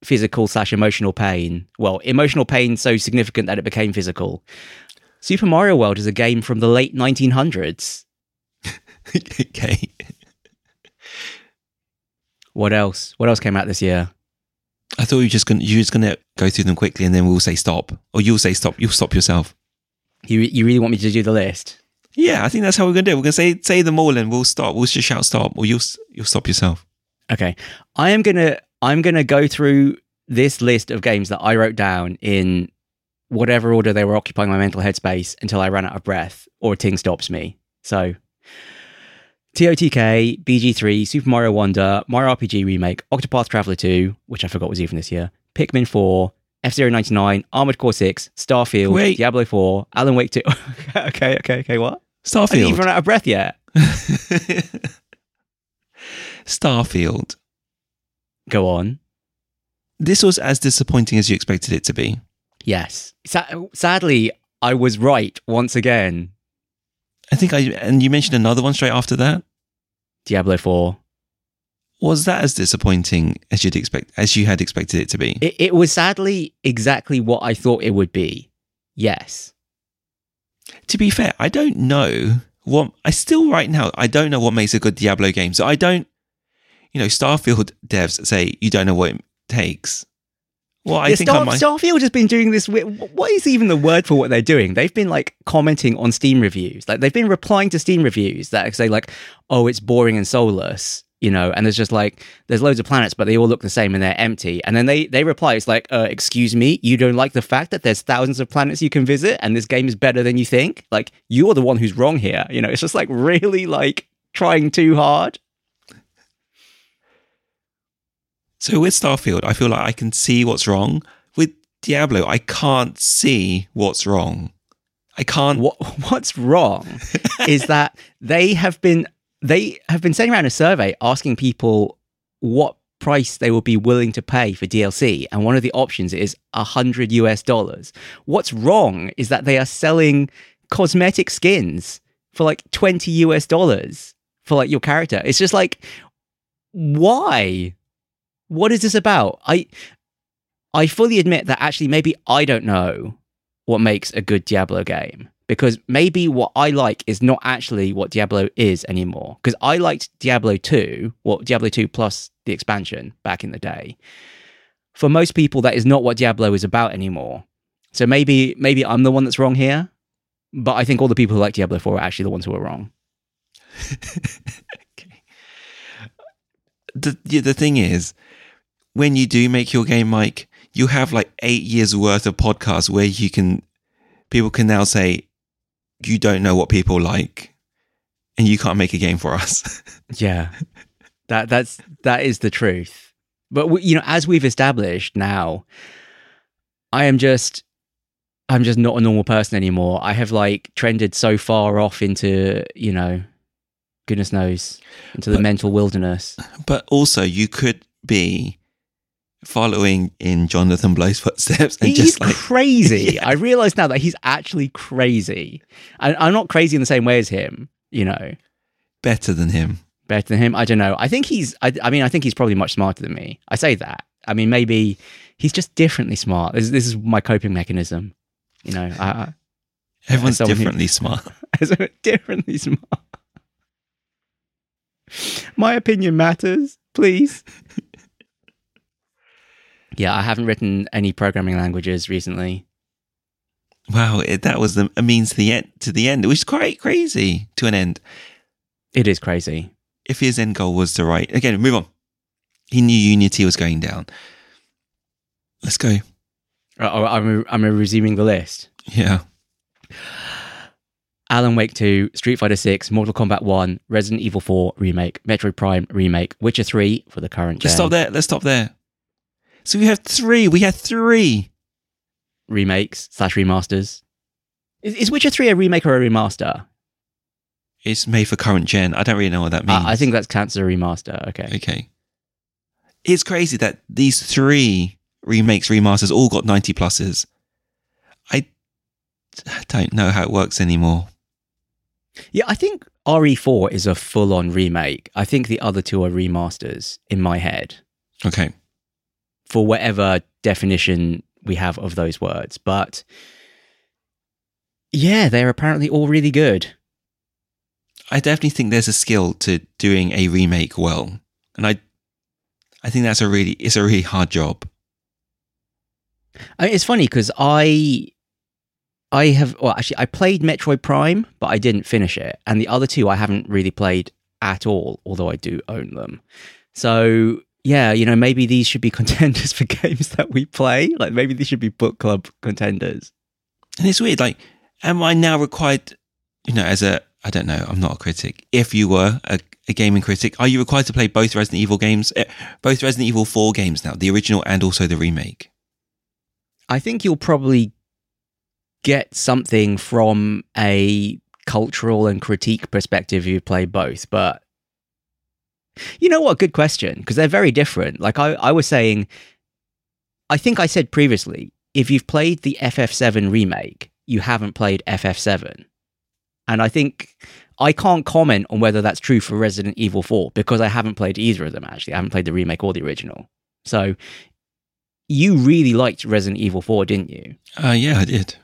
physical 0.07 0.47
slash 0.47 0.73
emotional 0.73 1.13
pain. 1.13 1.67
Well, 1.79 1.99
emotional 1.99 2.45
pain 2.45 2.77
so 2.77 2.97
significant 2.97 3.47
that 3.49 3.59
it 3.59 3.65
became 3.65 3.93
physical. 3.93 4.45
Super 5.21 5.47
Mario 5.47 5.75
World 5.75 5.99
is 5.99 6.07
a 6.07 6.13
game 6.13 6.41
from 6.41 6.61
the 6.61 6.69
late 6.69 6.95
1900s. 6.95 8.05
okay. 9.41 9.93
What 12.53 12.73
else? 12.73 13.15
What 13.17 13.29
else 13.29 13.41
came 13.41 13.57
out 13.57 13.67
this 13.67 13.83
year? 13.83 14.11
I 14.99 15.05
thought 15.05 15.17
you 15.19 15.25
were 15.25 15.29
just 15.29 15.47
gonna 15.47 15.63
you 15.63 15.77
were 15.77 15.83
just 15.83 15.93
gonna 15.93 16.17
go 16.39 16.49
through 16.49 16.65
them 16.65 16.77
quickly 16.77 17.05
and 17.05 17.15
then 17.15 17.27
we'll 17.27 17.41
say 17.41 17.57
stop. 17.57 17.93
Or 18.15 18.21
you'll 18.21 18.39
say 18.39 18.55
stop. 18.55 18.77
You'll 18.79 18.91
stop 18.91 19.15
yourself. 19.15 19.55
You 20.27 20.41
you 20.41 20.65
really 20.65 20.79
want 20.79 20.93
me 20.93 20.99
to 20.99 21.11
do 21.11 21.23
the 21.23 21.33
list? 21.33 21.83
Yeah, 22.15 22.45
I 22.45 22.49
think 22.49 22.63
that's 22.63 22.77
how 22.77 22.87
we're 22.87 22.93
gonna 22.93 23.03
do 23.03 23.11
it. 23.11 23.17
We're 23.17 23.23
gonna 23.23 23.33
say 23.33 23.61
say 23.61 23.83
them 23.83 23.99
all 23.99 24.17
and 24.17 24.31
we'll 24.31 24.45
stop. 24.45 24.75
We'll 24.75 24.87
just 24.87 25.07
shout 25.07 25.25
stop, 25.25 25.53
or 25.57 25.67
you'll 25.67 25.81
you'll 26.11 26.25
stop 26.25 26.47
yourself. 26.47 26.87
Okay. 27.31 27.57
I 27.97 28.11
am 28.11 28.23
gonna 28.23 28.59
I'm 28.87 29.03
gonna 29.03 29.25
go 29.25 29.49
through 29.49 29.97
this 30.29 30.61
list 30.61 30.93
of 30.93 31.03
games 31.03 31.29
that 31.31 31.41
I 31.41 31.57
wrote 31.57 31.75
down 31.75 32.19
in 32.21 32.71
whatever 33.31 33.75
order 33.75 33.93
they 33.93 34.05
were 34.05 34.15
occupying 34.15 34.49
my 34.49 34.59
mental 34.59 34.81
headspace 34.81 35.35
until 35.43 35.61
I 35.61 35.71
ran 35.71 35.85
out 35.85 35.97
of 35.97 36.05
breath 36.05 36.47
or 36.61 36.75
a 36.75 36.77
Ting 36.77 36.97
stops 36.97 37.29
me. 37.29 37.59
So 37.83 38.15
TOTK, 39.57 40.45
BG3, 40.45 41.05
Super 41.05 41.29
Mario 41.29 41.51
Wonder, 41.51 42.05
Mario 42.07 42.33
RPG 42.33 42.65
Remake, 42.65 43.03
Octopath 43.11 43.49
Traveler 43.49 43.75
2, 43.75 44.15
which 44.27 44.45
I 44.45 44.49
forgot 44.49 44.71
was 44.71 44.81
even 44.81 44.95
this 44.95 45.11
year, 45.11 45.33
Pikmin 45.57 45.89
4, 45.89 46.33
F-Zero 46.63 46.89
99, 46.89 47.45
Armored 47.53 47.79
Core 47.79 47.93
6, 47.93 48.31
Starfield, 48.37 48.93
Wait. 48.93 49.17
Diablo 49.17 49.45
4, 49.45 49.89
Alan 49.97 50.15
Wake 50.15 50.31
2. 50.31 50.43
okay, 50.97 51.39
okay, 51.39 51.59
okay, 51.59 51.79
what? 51.79 52.03
I 52.53 52.57
didn't 52.59 52.69
even 52.69 52.81
run 52.81 52.89
out 52.91 52.99
of 52.99 53.05
breath 53.05 53.27
yet. 53.27 53.57
Starfield. 56.45 57.35
Go 58.49 58.69
on. 58.69 58.99
This 59.99 60.23
was 60.23 60.39
as 60.39 60.59
disappointing 60.59 61.19
as 61.19 61.29
you 61.31 61.35
expected 61.35 61.73
it 61.73 61.85
to 61.85 61.95
be. 61.95 62.21
Yes. 62.65 63.15
Sa- 63.27 63.47
sadly, 63.73 64.31
I 64.63 64.75
was 64.75 64.99
right 64.99 65.39
once 65.47 65.75
again. 65.77 66.33
I 67.33 67.37
think 67.37 67.53
I 67.53 67.59
and 67.59 68.03
you 68.03 68.11
mentioned 68.11 68.35
another 68.37 68.63
one 68.63 68.75
straight 68.75 68.93
after 68.93 69.17
that. 69.17 69.43
Diablo 70.27 70.57
4. 70.57 70.97
Was 72.03 72.25
that 72.27 72.45
as 72.45 72.53
disappointing 72.55 73.37
as 73.51 73.65
you'd 73.65 73.75
expect 73.77 74.13
as 74.17 74.37
you 74.37 74.47
had 74.47 74.61
expected 74.61 75.01
it 75.01 75.09
to 75.11 75.19
be? 75.19 75.39
It, 75.41 75.57
it 75.59 75.75
was 75.75 75.93
sadly 75.93 76.55
exactly 76.63 77.21
what 77.21 77.43
I 77.43 77.55
thought 77.55 77.83
it 77.83 77.93
would 77.93 78.13
be. 78.13 78.51
Yes. 78.95 79.53
to 80.89 80.99
be 80.99 81.11
fair, 81.11 81.33
I 81.39 81.49
don't 81.49 81.77
know 81.77 82.37
what 82.65 82.93
I 83.05 83.11
still 83.11 83.51
right 83.51 83.71
now 83.71 83.91
I 83.95 84.07
don't 84.09 84.31
know 84.31 84.41
what 84.41 84.53
makes 84.55 84.75
a 84.75 84.81
good 84.81 84.95
Diablo 84.97 85.31
game. 85.33 85.55
So 85.55 85.67
I 85.67 85.75
don't 85.77 86.07
you 86.97 87.03
know, 87.03 87.09
Starfield 87.09 87.73
devs 87.87 88.27
say 88.27 88.55
you 88.63 88.71
don't 88.71 88.87
know 88.87 88.95
what 88.95 89.11
it 89.11 89.25
takes. 89.51 90.07
Well, 90.87 90.97
I 90.97 91.09
Yeah, 91.09 91.17
think 91.17 91.29
Star- 91.29 91.43
I 91.43 91.45
might 91.45 91.61
Starfield 91.61 92.01
has 92.01 92.09
been 92.09 92.27
doing 92.27 92.53
this. 92.53 92.71
What 92.71 93.31
is 93.33 93.47
even 93.47 93.69
the 93.69 93.77
word 93.77 94.07
for 94.07 94.15
what 94.15 94.31
they're 94.31 94.41
doing? 94.41 94.73
They've 94.73 94.95
been 94.95 95.11
like 95.11 95.35
commenting 95.45 95.95
on 95.99 96.11
Steam 96.11 96.41
reviews. 96.41 96.89
Like 96.89 97.01
they've 97.01 97.13
been 97.13 97.29
replying 97.29 97.69
to 97.69 97.79
Steam 97.79 98.03
reviews 98.03 98.49
that 98.49 98.75
say 98.75 98.89
like, 98.89 99.11
"Oh, 99.51 99.67
it's 99.67 99.79
boring 99.79 100.17
and 100.17 100.27
soulless," 100.27 101.05
you 101.21 101.31
know. 101.31 101.51
And 101.55 101.67
there's 101.67 101.77
just 101.77 101.93
like 101.93 102.25
there's 102.47 102.63
loads 102.63 102.81
of 102.81 102.87
planets, 102.87 103.13
but 103.13 103.27
they 103.27 103.37
all 103.37 103.47
look 103.47 103.61
the 103.61 103.69
same 103.69 103.93
and 103.95 104.03
they're 104.03 104.19
empty. 104.19 104.65
And 104.65 104.75
then 104.75 104.87
they 104.87 105.07
they 105.07 105.23
reply, 105.23 105.53
"It's 105.53 105.69
like, 105.69 105.87
uh, 105.93 106.07
excuse 106.09 106.57
me, 106.57 106.81
you 106.83 106.97
don't 106.97 107.15
like 107.17 107.33
the 107.35 107.43
fact 107.43 107.73
that 107.73 107.83
there's 107.83 108.01
thousands 108.01 108.41
of 108.41 108.49
planets 108.49 108.81
you 108.81 108.89
can 108.89 109.05
visit, 109.05 109.39
and 109.45 109.55
this 109.55 109.67
game 109.67 109.87
is 109.89 109.97
better 109.97 110.23
than 110.23 110.39
you 110.39 110.47
think. 110.47 110.87
Like 110.91 111.13
you're 111.29 111.53
the 111.53 111.61
one 111.61 111.77
who's 111.77 111.95
wrong 111.99 112.17
here. 112.17 112.47
You 112.49 112.63
know, 112.63 112.71
it's 112.71 112.81
just 112.81 112.95
like 112.95 113.09
really 113.11 113.67
like 113.67 114.07
trying 114.33 114.71
too 114.71 114.95
hard. 114.97 115.39
So 118.67 118.81
with 118.81 118.95
Starfield, 118.95 119.45
I 119.45 119.53
feel 119.53 119.69
like 119.69 119.87
I 119.87 119.93
can 119.93 120.11
see 120.11 120.45
what's 120.45 120.67
wrong. 120.67 121.01
With 121.37 121.53
Diablo, 121.83 122.27
I 122.27 122.39
can't 122.39 122.99
see 122.99 123.69
what's 123.75 124.09
wrong. 124.09 124.53
I 125.17 125.23
can't. 125.23 125.61
what 125.61 125.77
what's 126.11 126.37
wrong 126.37 126.85
is 127.47 127.67
that 127.67 127.97
they 128.21 128.55
have 128.55 128.81
been 128.81 129.07
they 129.41 129.79
have 129.89 130.03
been 130.03 130.13
sending 130.15 130.35
around 130.35 130.47
a 130.47 130.51
survey 130.51 130.97
asking 131.01 131.37
people 131.37 131.97
what 132.41 132.77
price 132.99 133.37
they 133.37 133.53
would 133.53 133.63
be 133.63 133.77
willing 133.77 134.11
to 134.11 134.21
pay 134.21 134.53
for 134.53 134.67
DLC, 134.67 135.27
and 135.31 135.45
one 135.45 135.55
of 135.55 135.63
the 135.63 135.71
options 135.71 136.13
is 136.13 136.37
a 136.53 136.65
hundred 136.65 137.13
US 137.13 137.45
dollars. 137.45 137.93
What's 138.25 138.53
wrong 138.53 139.13
is 139.17 139.29
that 139.29 139.45
they 139.45 139.59
are 139.59 139.65
selling 139.65 140.29
cosmetic 140.73 141.31
skins 141.31 142.01
for 142.35 142.43
like 142.43 142.69
twenty 142.73 143.13
US 143.13 143.47
dollars 143.47 144.17
for 144.43 144.57
like 144.57 144.71
your 144.71 144.81
character. 144.81 145.23
It's 145.25 145.39
just 145.39 145.55
like, 145.55 145.79
why? 146.73 147.77
What 148.49 148.73
is 148.73 148.81
this 148.83 148.95
about? 148.95 149.41
I 149.47 149.67
I 150.75 150.87
fully 150.87 151.19
admit 151.19 151.47
that 151.47 151.61
actually 151.61 151.89
maybe 151.89 152.15
I 152.27 152.45
don't 152.45 152.65
know 152.65 153.17
what 153.67 153.81
makes 153.81 154.13
a 154.13 154.23
good 154.23 154.45
Diablo 154.45 154.85
game. 154.85 155.29
Because 155.49 155.79
maybe 155.87 156.27
what 156.27 156.51
I 156.57 156.71
like 156.71 157.05
is 157.07 157.23
not 157.23 157.39
actually 157.43 157.93
what 157.93 158.11
Diablo 158.11 158.49
is 158.57 158.85
anymore. 158.89 159.39
Because 159.41 159.57
I 159.61 159.77
liked 159.77 160.11
Diablo 160.19 160.57
2, 160.57 161.13
well, 161.23 161.39
Diablo 161.39 161.69
2 161.69 161.87
plus 161.87 162.31
the 162.47 162.53
expansion 162.53 163.13
back 163.23 163.45
in 163.45 163.53
the 163.53 163.59
day. 163.59 163.97
For 164.95 165.09
most 165.09 165.35
people, 165.35 165.63
that 165.63 165.75
is 165.75 165.87
not 165.87 166.03
what 166.03 166.17
Diablo 166.17 166.53
is 166.53 166.65
about 166.65 166.93
anymore. 166.93 167.45
So 167.93 168.07
maybe 168.07 168.57
maybe 168.59 168.85
I'm 168.85 169.05
the 169.05 169.13
one 169.13 169.25
that's 169.25 169.39
wrong 169.39 169.55
here. 169.55 169.89
But 170.53 170.75
I 170.75 170.85
think 170.85 171.01
all 171.01 171.09
the 171.09 171.15
people 171.15 171.37
who 171.37 171.41
like 171.41 171.55
Diablo 171.55 171.79
4 171.79 171.97
are 171.97 172.01
actually 172.01 172.25
the 172.25 172.31
ones 172.31 172.45
who 172.45 172.55
are 172.55 172.61
wrong. 172.61 172.91
okay. 173.93 175.23
the 176.95 177.17
the 177.23 177.55
thing 177.55 177.77
is, 177.77 178.15
when 178.97 179.15
you 179.15 179.27
do 179.27 179.49
make 179.49 179.73
your 179.73 179.85
game, 179.85 180.09
Mike, 180.09 180.49
you 180.73 180.87
have 180.87 181.13
like 181.13 181.31
eight 181.43 181.63
years 181.63 181.95
worth 181.95 182.27
of 182.27 182.37
podcasts 182.37 182.89
where 182.89 183.05
you 183.05 183.29
can 183.31 183.63
people 184.31 184.51
can 184.51 184.67
now 184.67 184.85
say 184.85 185.27
you 186.05 186.19
don't 186.19 186.43
know 186.43 186.57
what 186.57 186.69
people 186.69 187.01
like, 187.01 187.55
and 188.39 188.49
you 188.49 188.59
can't 188.59 188.79
make 188.79 188.95
a 188.95 188.99
game 188.99 189.19
for 189.19 189.35
us. 189.35 189.83
Yeah, 190.19 190.53
that 191.29 191.49
that's 191.49 191.79
that 192.05 192.23
is 192.23 192.39
the 192.39 192.51
truth. 192.51 193.13
But 193.51 193.67
we, 193.69 193.83
you 193.83 193.97
know, 193.97 194.03
as 194.07 194.27
we've 194.29 194.45
established 194.45 195.17
now, 195.17 195.65
I 196.93 197.05
am 197.07 197.19
just 197.19 197.65
I'm 198.49 198.63
just 198.63 198.79
not 198.79 198.97
a 198.97 199.01
normal 199.01 199.25
person 199.25 199.57
anymore. 199.57 199.99
I 200.03 200.13
have 200.13 200.31
like 200.31 200.71
trended 200.77 201.15
so 201.15 201.37
far 201.37 201.81
off 201.81 202.03
into 202.03 202.63
you 202.77 202.93
know, 202.93 203.23
goodness 204.07 204.33
knows, 204.33 204.81
into 205.17 205.31
the 205.31 205.37
But- 205.39 205.43
mental 205.43 205.73
wilderness. 205.73 206.37
but 206.67 206.85
also, 206.89 207.23
you 207.23 207.49
could 207.49 207.85
be 208.07 208.59
following 209.47 210.11
in 210.19 210.49
Jonathan 210.49 210.93
Blow's 210.95 211.21
footsteps 211.21 211.77
and 211.79 211.89
He's 211.89 211.99
just 211.99 212.21
like 212.21 212.35
crazy. 212.35 213.13
Yeah. 213.15 213.29
I 213.29 213.33
realize 213.33 213.77
now 213.77 213.87
that 213.87 213.99
he's 213.99 214.15
actually 214.23 214.69
crazy. 214.69 215.63
And 216.01 216.17
I'm 216.19 216.33
not 216.33 216.49
crazy 216.49 216.77
in 216.77 216.81
the 216.83 216.87
same 216.87 217.05
way 217.05 217.19
as 217.19 217.29
him. 217.29 217.69
You 217.91 218.05
know, 218.07 218.33
better 219.03 219.33
than 219.33 219.49
him. 219.51 219.79
better 220.09 220.29
than 220.29 220.39
him. 220.39 220.55
I 220.57 220.65
don't 220.65 220.79
know. 220.79 220.97
I 220.99 221.07
think 221.09 221.27
he's. 221.27 221.55
I, 221.63 221.73
I 221.83 221.91
mean, 221.91 222.03
I 222.03 222.09
think 222.09 222.25
he's 222.25 222.35
probably 222.35 222.55
much 222.57 222.73
smarter 222.73 223.03
than 223.03 223.15
me. 223.15 223.39
I 223.49 223.55
say 223.57 223.77
that. 223.77 224.05
I 224.27 224.35
mean, 224.35 224.51
maybe 224.51 224.99
he's 225.39 225.53
just 225.53 225.73
differently 225.77 226.17
smart. 226.17 226.55
This, 226.55 226.71
this 226.71 226.87
is 226.87 226.97
my 226.97 227.21
coping 227.21 227.55
mechanism. 227.55 228.15
You 228.65 228.73
know, 228.75 228.91
I, 228.99 229.33
Everyone's 230.09 230.39
someone 230.39 230.57
who- 230.57 230.65
differently 230.65 230.89
smart. 230.89 231.25
I, 231.61 231.89
differently 232.03 232.59
smart. 232.59 232.81
My 235.57 235.75
opinion 235.75 236.17
matters, 236.17 236.79
please. 236.95 237.45
Yeah, 239.99 240.15
I 240.15 240.23
haven't 240.23 240.47
written 240.47 240.89
any 240.93 241.13
programming 241.13 241.57
languages 241.57 242.09
recently. 242.09 242.67
Wow, 243.93 244.21
it, 244.21 244.43
that 244.43 244.59
was 244.59 244.75
the 244.75 244.91
a 244.97 245.03
means 245.03 245.31
to 245.31 245.37
the 245.37 245.53
end. 245.53 245.73
To 245.81 245.93
the 245.93 246.09
end, 246.09 246.27
which 246.27 246.39
is 246.39 246.45
quite 246.45 246.81
crazy 246.81 247.49
to 247.57 247.67
an 247.67 247.75
end. 247.75 248.01
It 248.93 249.07
is 249.07 249.19
crazy. 249.19 249.71
If 250.05 250.21
his 250.21 250.39
end 250.39 250.55
goal 250.55 250.75
was 250.75 250.95
to 250.95 251.05
write 251.05 251.35
again, 251.35 251.61
move 251.61 251.75
on. 251.75 251.87
He 252.71 252.81
knew 252.81 252.97
Unity 252.97 253.45
was 253.45 253.57
going 253.57 253.81
down. 253.81 254.07
Let's 255.63 255.79
go. 255.79 255.99
Oh, 256.81 257.05
I'm, 257.05 257.45
I'm 257.49 257.65
resuming 257.65 258.17
the 258.17 258.25
list. 258.25 258.69
Yeah, 258.87 259.21
Alan 261.29 261.57
Wake 261.57 261.75
2, 261.75 262.11
Street 262.15 262.37
Fighter 262.37 262.57
6, 262.57 262.91
Mortal 262.91 263.15
Kombat 263.15 263.43
1, 263.43 263.81
Resident 263.89 264.23
Evil 264.23 264.41
4 264.41 264.75
remake, 264.77 265.23
Metroid 265.25 265.57
Prime 265.57 265.87
remake, 265.91 266.37
Witcher 266.41 266.63
3 266.63 267.05
for 267.09 267.21
the 267.21 267.29
current 267.29 267.65
let's 267.65 267.75
gen 267.75 267.77
stop 267.77 267.91
there. 267.91 268.11
Let's 268.11 268.25
stop 268.25 268.43
there. 268.43 268.71
So 269.67 269.79
we 269.79 269.87
have 269.87 269.99
three. 270.01 270.49
We 270.49 270.61
had 270.61 270.75
three. 270.75 271.51
remakes 272.49 273.09
slash 273.11 273.35
remasters. 273.35 274.03
Is, 274.83 274.95
is 274.95 275.11
Witcher 275.11 275.31
3 275.31 275.49
a 275.49 275.57
remake 275.57 275.85
or 275.85 275.97
a 275.97 276.01
remaster? 276.09 276.67
It's 277.85 278.07
made 278.07 278.29
for 278.29 278.37
current 278.37 278.67
gen. 278.67 278.95
I 278.95 279.03
don't 279.03 279.17
really 279.17 279.31
know 279.31 279.41
what 279.41 279.51
that 279.51 279.67
means. 279.67 279.85
Uh, 279.85 279.89
I 279.89 279.97
think 279.97 280.13
that's 280.13 280.27
cancer 280.27 280.65
remaster. 280.67 281.29
Okay. 281.29 281.49
Okay. 281.57 281.89
It's 283.05 283.23
crazy 283.25 283.57
that 283.59 283.81
these 283.89 284.23
three 284.23 284.99
remakes, 285.23 285.69
remasters, 285.69 286.11
all 286.13 286.29
got 286.29 286.45
90 286.45 286.73
pluses. 286.73 287.27
I 288.31 289.65
don't 289.69 289.93
know 289.93 290.11
how 290.11 290.23
it 290.23 290.31
works 290.31 290.61
anymore. 290.61 291.09
Yeah, 292.33 292.45
I 292.49 292.55
think 292.55 292.87
RE4 293.07 293.71
is 293.73 293.87
a 293.87 293.95
full 293.95 294.33
on 294.33 294.51
remake. 294.51 295.11
I 295.15 295.25
think 295.25 295.49
the 295.49 295.61
other 295.61 295.83
two 295.83 296.05
are 296.05 296.11
remasters 296.11 296.99
in 297.11 297.21
my 297.21 297.39
head 297.39 297.77
Okay. 298.25 298.53
For 299.49 299.67
whatever 299.67 300.21
definition 300.43 301.23
we 301.43 301.55
have 301.55 301.79
of 301.79 301.95
those 301.95 302.21
words. 302.21 302.59
But 302.59 303.05
yeah, 304.93 305.29
they're 305.29 305.49
apparently 305.49 305.89
all 305.89 306.09
really 306.09 306.31
good. 306.31 306.75
I 308.11 308.21
definitely 308.21 308.51
think 308.51 308.71
there's 308.71 308.89
a 308.89 308.93
skill 308.93 309.35
to 309.35 309.59
doing 309.79 310.13
a 310.13 310.29
remake 310.29 310.79
well. 310.79 311.19
And 311.57 311.67
I 311.67 311.81
I 312.83 312.91
think 312.91 313.05
that's 313.05 313.21
a 313.21 313.29
really 313.29 313.53
it's 313.53 313.77
a 313.77 313.83
really 313.83 314.03
hard 314.03 314.31
job. 314.31 314.65
I 316.59 316.67
mean, 316.67 316.75
it's 316.75 316.85
funny 316.85 317.05
because 317.05 317.31
I 317.39 318.09
I 319.11 319.29
have 319.29 319.57
well 319.61 319.73
actually 319.73 319.99
I 319.99 320.07
played 320.07 320.43
Metroid 320.43 320.83
Prime, 320.83 321.27
but 321.41 321.49
I 321.49 321.59
didn't 321.59 321.85
finish 321.85 322.17
it, 322.17 322.39
and 322.47 322.61
the 322.61 322.69
other 322.69 322.87
two 322.87 323.09
I 323.09 323.17
haven't 323.17 323.49
really 323.49 323.71
played 323.71 324.13
at 324.43 324.67
all, 324.67 325.01
although 325.05 325.31
I 325.31 325.37
do 325.37 325.61
own 325.69 325.95
them. 325.95 326.21
So 326.75 327.41
yeah, 327.67 327.93
you 327.93 328.07
know, 328.07 328.17
maybe 328.17 328.47
these 328.47 328.67
should 328.67 328.81
be 328.81 328.91
contenders 329.01 329.53
for 329.53 329.65
games 329.65 330.11
that 330.11 330.31
we 330.31 330.45
play. 330.45 330.95
Like 330.99 331.13
maybe 331.13 331.35
these 331.35 331.49
should 331.49 331.61
be 331.61 331.69
book 331.69 331.99
club 331.99 332.29
contenders. 332.43 333.13
And 333.79 333.87
it's 333.87 334.01
weird, 334.01 334.21
like, 334.21 334.39
am 334.83 335.03
I 335.03 335.13
now 335.15 335.39
required 335.39 335.97
you 336.47 336.55
know, 336.55 336.65
as 336.65 336.83
a 336.83 337.01
I 337.25 337.31
don't 337.31 337.47
know, 337.47 337.65
I'm 337.69 337.81
not 337.81 337.95
a 337.95 337.99
critic. 337.99 338.47
If 338.53 338.73
you 338.73 338.89
were 338.89 339.21
a, 339.25 339.41
a 339.69 339.73
gaming 339.73 340.03
critic, 340.03 340.39
are 340.39 340.47
you 340.47 340.61
required 340.61 340.87
to 340.87 340.93
play 340.93 341.09
both 341.09 341.35
Resident 341.35 341.61
Evil 341.61 341.77
games? 341.77 342.13
Eh, 342.15 342.25
Both 342.63 342.85
Resident 342.85 343.09
Evil 343.09 343.25
4 343.25 343.53
games 343.53 343.85
now, 343.85 343.95
the 343.97 344.11
original 344.11 344.45
and 344.47 344.63
also 344.63 344.87
the 344.87 344.97
remake. 344.97 345.51
I 346.69 346.79
think 346.79 347.05
you'll 347.05 347.17
probably 347.17 347.73
get 348.85 349.13
something 349.13 349.77
from 349.77 350.45
a 350.57 351.19
cultural 351.47 352.07
and 352.07 352.23
critique 352.23 352.71
perspective 352.71 353.25
if 353.25 353.27
you 353.27 353.41
play 353.41 353.65
both. 353.65 354.09
But 354.09 354.43
you 356.01 356.09
know 356.09 356.21
what? 356.21 356.39
Good 356.39 356.53
question, 356.53 357.01
because 357.01 357.17
they're 357.17 357.29
very 357.29 357.51
different. 357.51 358.01
Like 358.01 358.19
I, 358.19 358.35
I 358.35 358.53
was 358.53 358.67
saying, 358.67 359.07
I 360.31 360.37
think 360.37 360.59
I 360.59 360.67
said 360.67 360.91
previously, 360.91 361.53
if 361.75 361.91
you've 361.91 362.07
played 362.07 362.43
the 362.43 362.57
FF7 362.61 363.31
remake, 363.31 363.91
you 364.07 364.21
haven't 364.21 364.55
played 364.55 364.83
FF7. 364.87 365.65
And 366.49 366.63
I 366.63 366.69
think 366.69 367.17
I 367.59 367.73
can't 367.73 368.07
comment 368.07 368.47
on 368.51 368.61
whether 368.61 368.81
that's 368.81 369.01
true 369.01 369.21
for 369.21 369.37
Resident 369.37 369.77
Evil 369.77 370.03
4 370.03 370.31
because 370.35 370.61
I 370.61 370.69
haven't 370.69 370.95
played 370.95 371.19
either 371.19 371.45
of 371.45 371.53
them, 371.53 371.65
actually. 371.65 371.95
I 371.95 371.97
haven't 371.97 372.11
played 372.11 372.25
the 372.25 372.33
remake 372.33 372.63
or 372.63 372.73
the 372.73 372.83
original. 372.83 373.29
So 373.65 373.97
you 375.09 375.37
really 375.37 375.75
liked 375.75 376.05
Resident 376.05 376.41
Evil 376.41 376.63
4, 376.63 376.85
didn't 376.85 377.11
you? 377.11 377.35
Uh, 377.63 377.73
yeah, 377.73 377.99
I 377.99 378.05
did. 378.05 378.37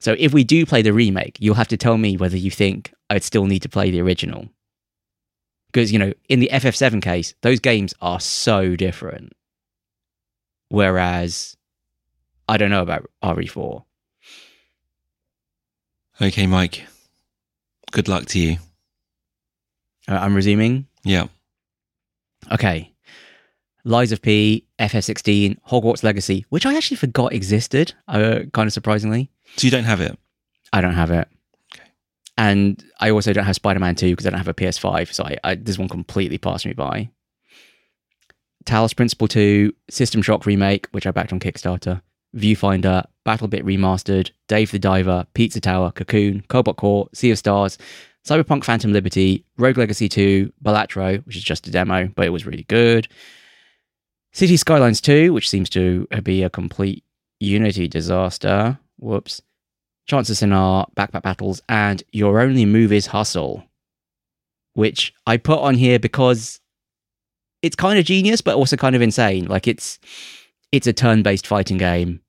So 0.00 0.14
if 0.18 0.32
we 0.32 0.44
do 0.44 0.66
play 0.66 0.82
the 0.82 0.92
remake, 0.92 1.38
you'll 1.40 1.54
have 1.54 1.68
to 1.68 1.76
tell 1.76 1.96
me 1.96 2.16
whether 2.16 2.36
you 2.36 2.50
think 2.50 2.92
I'd 3.08 3.24
still 3.24 3.46
need 3.46 3.62
to 3.62 3.68
play 3.68 3.90
the 3.90 4.00
original. 4.00 4.48
Because, 5.76 5.92
you 5.92 5.98
know, 5.98 6.14
in 6.30 6.40
the 6.40 6.48
FF7 6.50 7.02
case, 7.02 7.34
those 7.42 7.60
games 7.60 7.92
are 8.00 8.18
so 8.18 8.76
different. 8.76 9.34
Whereas 10.70 11.54
I 12.48 12.56
don't 12.56 12.70
know 12.70 12.80
about 12.80 13.10
RE4. 13.22 13.84
Okay, 16.22 16.46
Mike. 16.46 16.86
Good 17.92 18.08
luck 18.08 18.24
to 18.28 18.38
you. 18.38 18.56
Uh, 20.08 20.14
I'm 20.14 20.34
resuming. 20.34 20.86
Yeah. 21.04 21.26
Okay. 22.50 22.94
Lies 23.84 24.12
of 24.12 24.22
P, 24.22 24.64
FF16, 24.78 25.58
Hogwarts 25.68 26.02
Legacy, 26.02 26.46
which 26.48 26.64
I 26.64 26.74
actually 26.74 26.96
forgot 26.96 27.34
existed, 27.34 27.92
uh, 28.08 28.44
kind 28.54 28.66
of 28.66 28.72
surprisingly. 28.72 29.30
So 29.58 29.66
you 29.66 29.70
don't 29.70 29.84
have 29.84 30.00
it? 30.00 30.18
I 30.72 30.80
don't 30.80 30.94
have 30.94 31.10
it. 31.10 31.28
And 32.36 32.84
I 33.00 33.10
also 33.10 33.32
don't 33.32 33.44
have 33.44 33.56
Spider 33.56 33.80
Man 33.80 33.94
2 33.94 34.10
because 34.12 34.26
I 34.26 34.30
don't 34.30 34.38
have 34.38 34.48
a 34.48 34.54
PS5. 34.54 35.12
So 35.12 35.24
I, 35.24 35.36
I, 35.42 35.54
this 35.54 35.78
one 35.78 35.88
completely 35.88 36.38
passed 36.38 36.66
me 36.66 36.74
by. 36.74 37.08
Talos 38.66 38.94
Principle 38.96 39.28
2, 39.28 39.72
System 39.88 40.22
Shock 40.22 40.44
Remake, 40.44 40.88
which 40.90 41.06
I 41.06 41.12
backed 41.12 41.32
on 41.32 41.40
Kickstarter, 41.40 42.02
Viewfinder, 42.36 43.04
BattleBit 43.24 43.62
Remastered, 43.62 44.30
Dave 44.48 44.72
the 44.72 44.78
Diver, 44.78 45.26
Pizza 45.34 45.60
Tower, 45.60 45.92
Cocoon, 45.92 46.42
Cobalt 46.48 46.76
Core, 46.76 47.08
Sea 47.14 47.30
of 47.30 47.38
Stars, 47.38 47.78
Cyberpunk 48.26 48.64
Phantom 48.64 48.92
Liberty, 48.92 49.44
Rogue 49.56 49.78
Legacy 49.78 50.08
2, 50.08 50.52
Balatro, 50.64 51.24
which 51.26 51.36
is 51.36 51.44
just 51.44 51.68
a 51.68 51.70
demo, 51.70 52.08
but 52.16 52.26
it 52.26 52.30
was 52.30 52.44
really 52.44 52.64
good. 52.64 53.06
City 54.32 54.56
Skylines 54.56 55.00
2, 55.00 55.32
which 55.32 55.48
seems 55.48 55.70
to 55.70 56.06
be 56.22 56.42
a 56.42 56.50
complete 56.50 57.04
Unity 57.38 57.86
disaster. 57.86 58.78
Whoops. 58.98 59.42
Chants 60.06 60.30
of 60.30 60.36
Sennaar 60.36 60.86
backpack 60.94 61.22
battles, 61.22 61.60
and 61.68 62.02
Your 62.12 62.40
Only 62.40 62.64
Move 62.64 62.92
is 62.92 63.06
Hustle, 63.06 63.64
which 64.74 65.12
I 65.26 65.36
put 65.36 65.60
on 65.60 65.74
here 65.74 65.98
because 65.98 66.60
it's 67.62 67.76
kind 67.76 67.98
of 67.98 68.04
genius, 68.04 68.40
but 68.40 68.54
also 68.56 68.76
kind 68.76 68.94
of 68.94 69.02
insane. 69.02 69.46
Like 69.46 69.66
it's 69.66 69.98
it's 70.72 70.86
a 70.86 70.92
turn-based 70.92 71.46
fighting 71.46 71.78
game. 71.78 72.20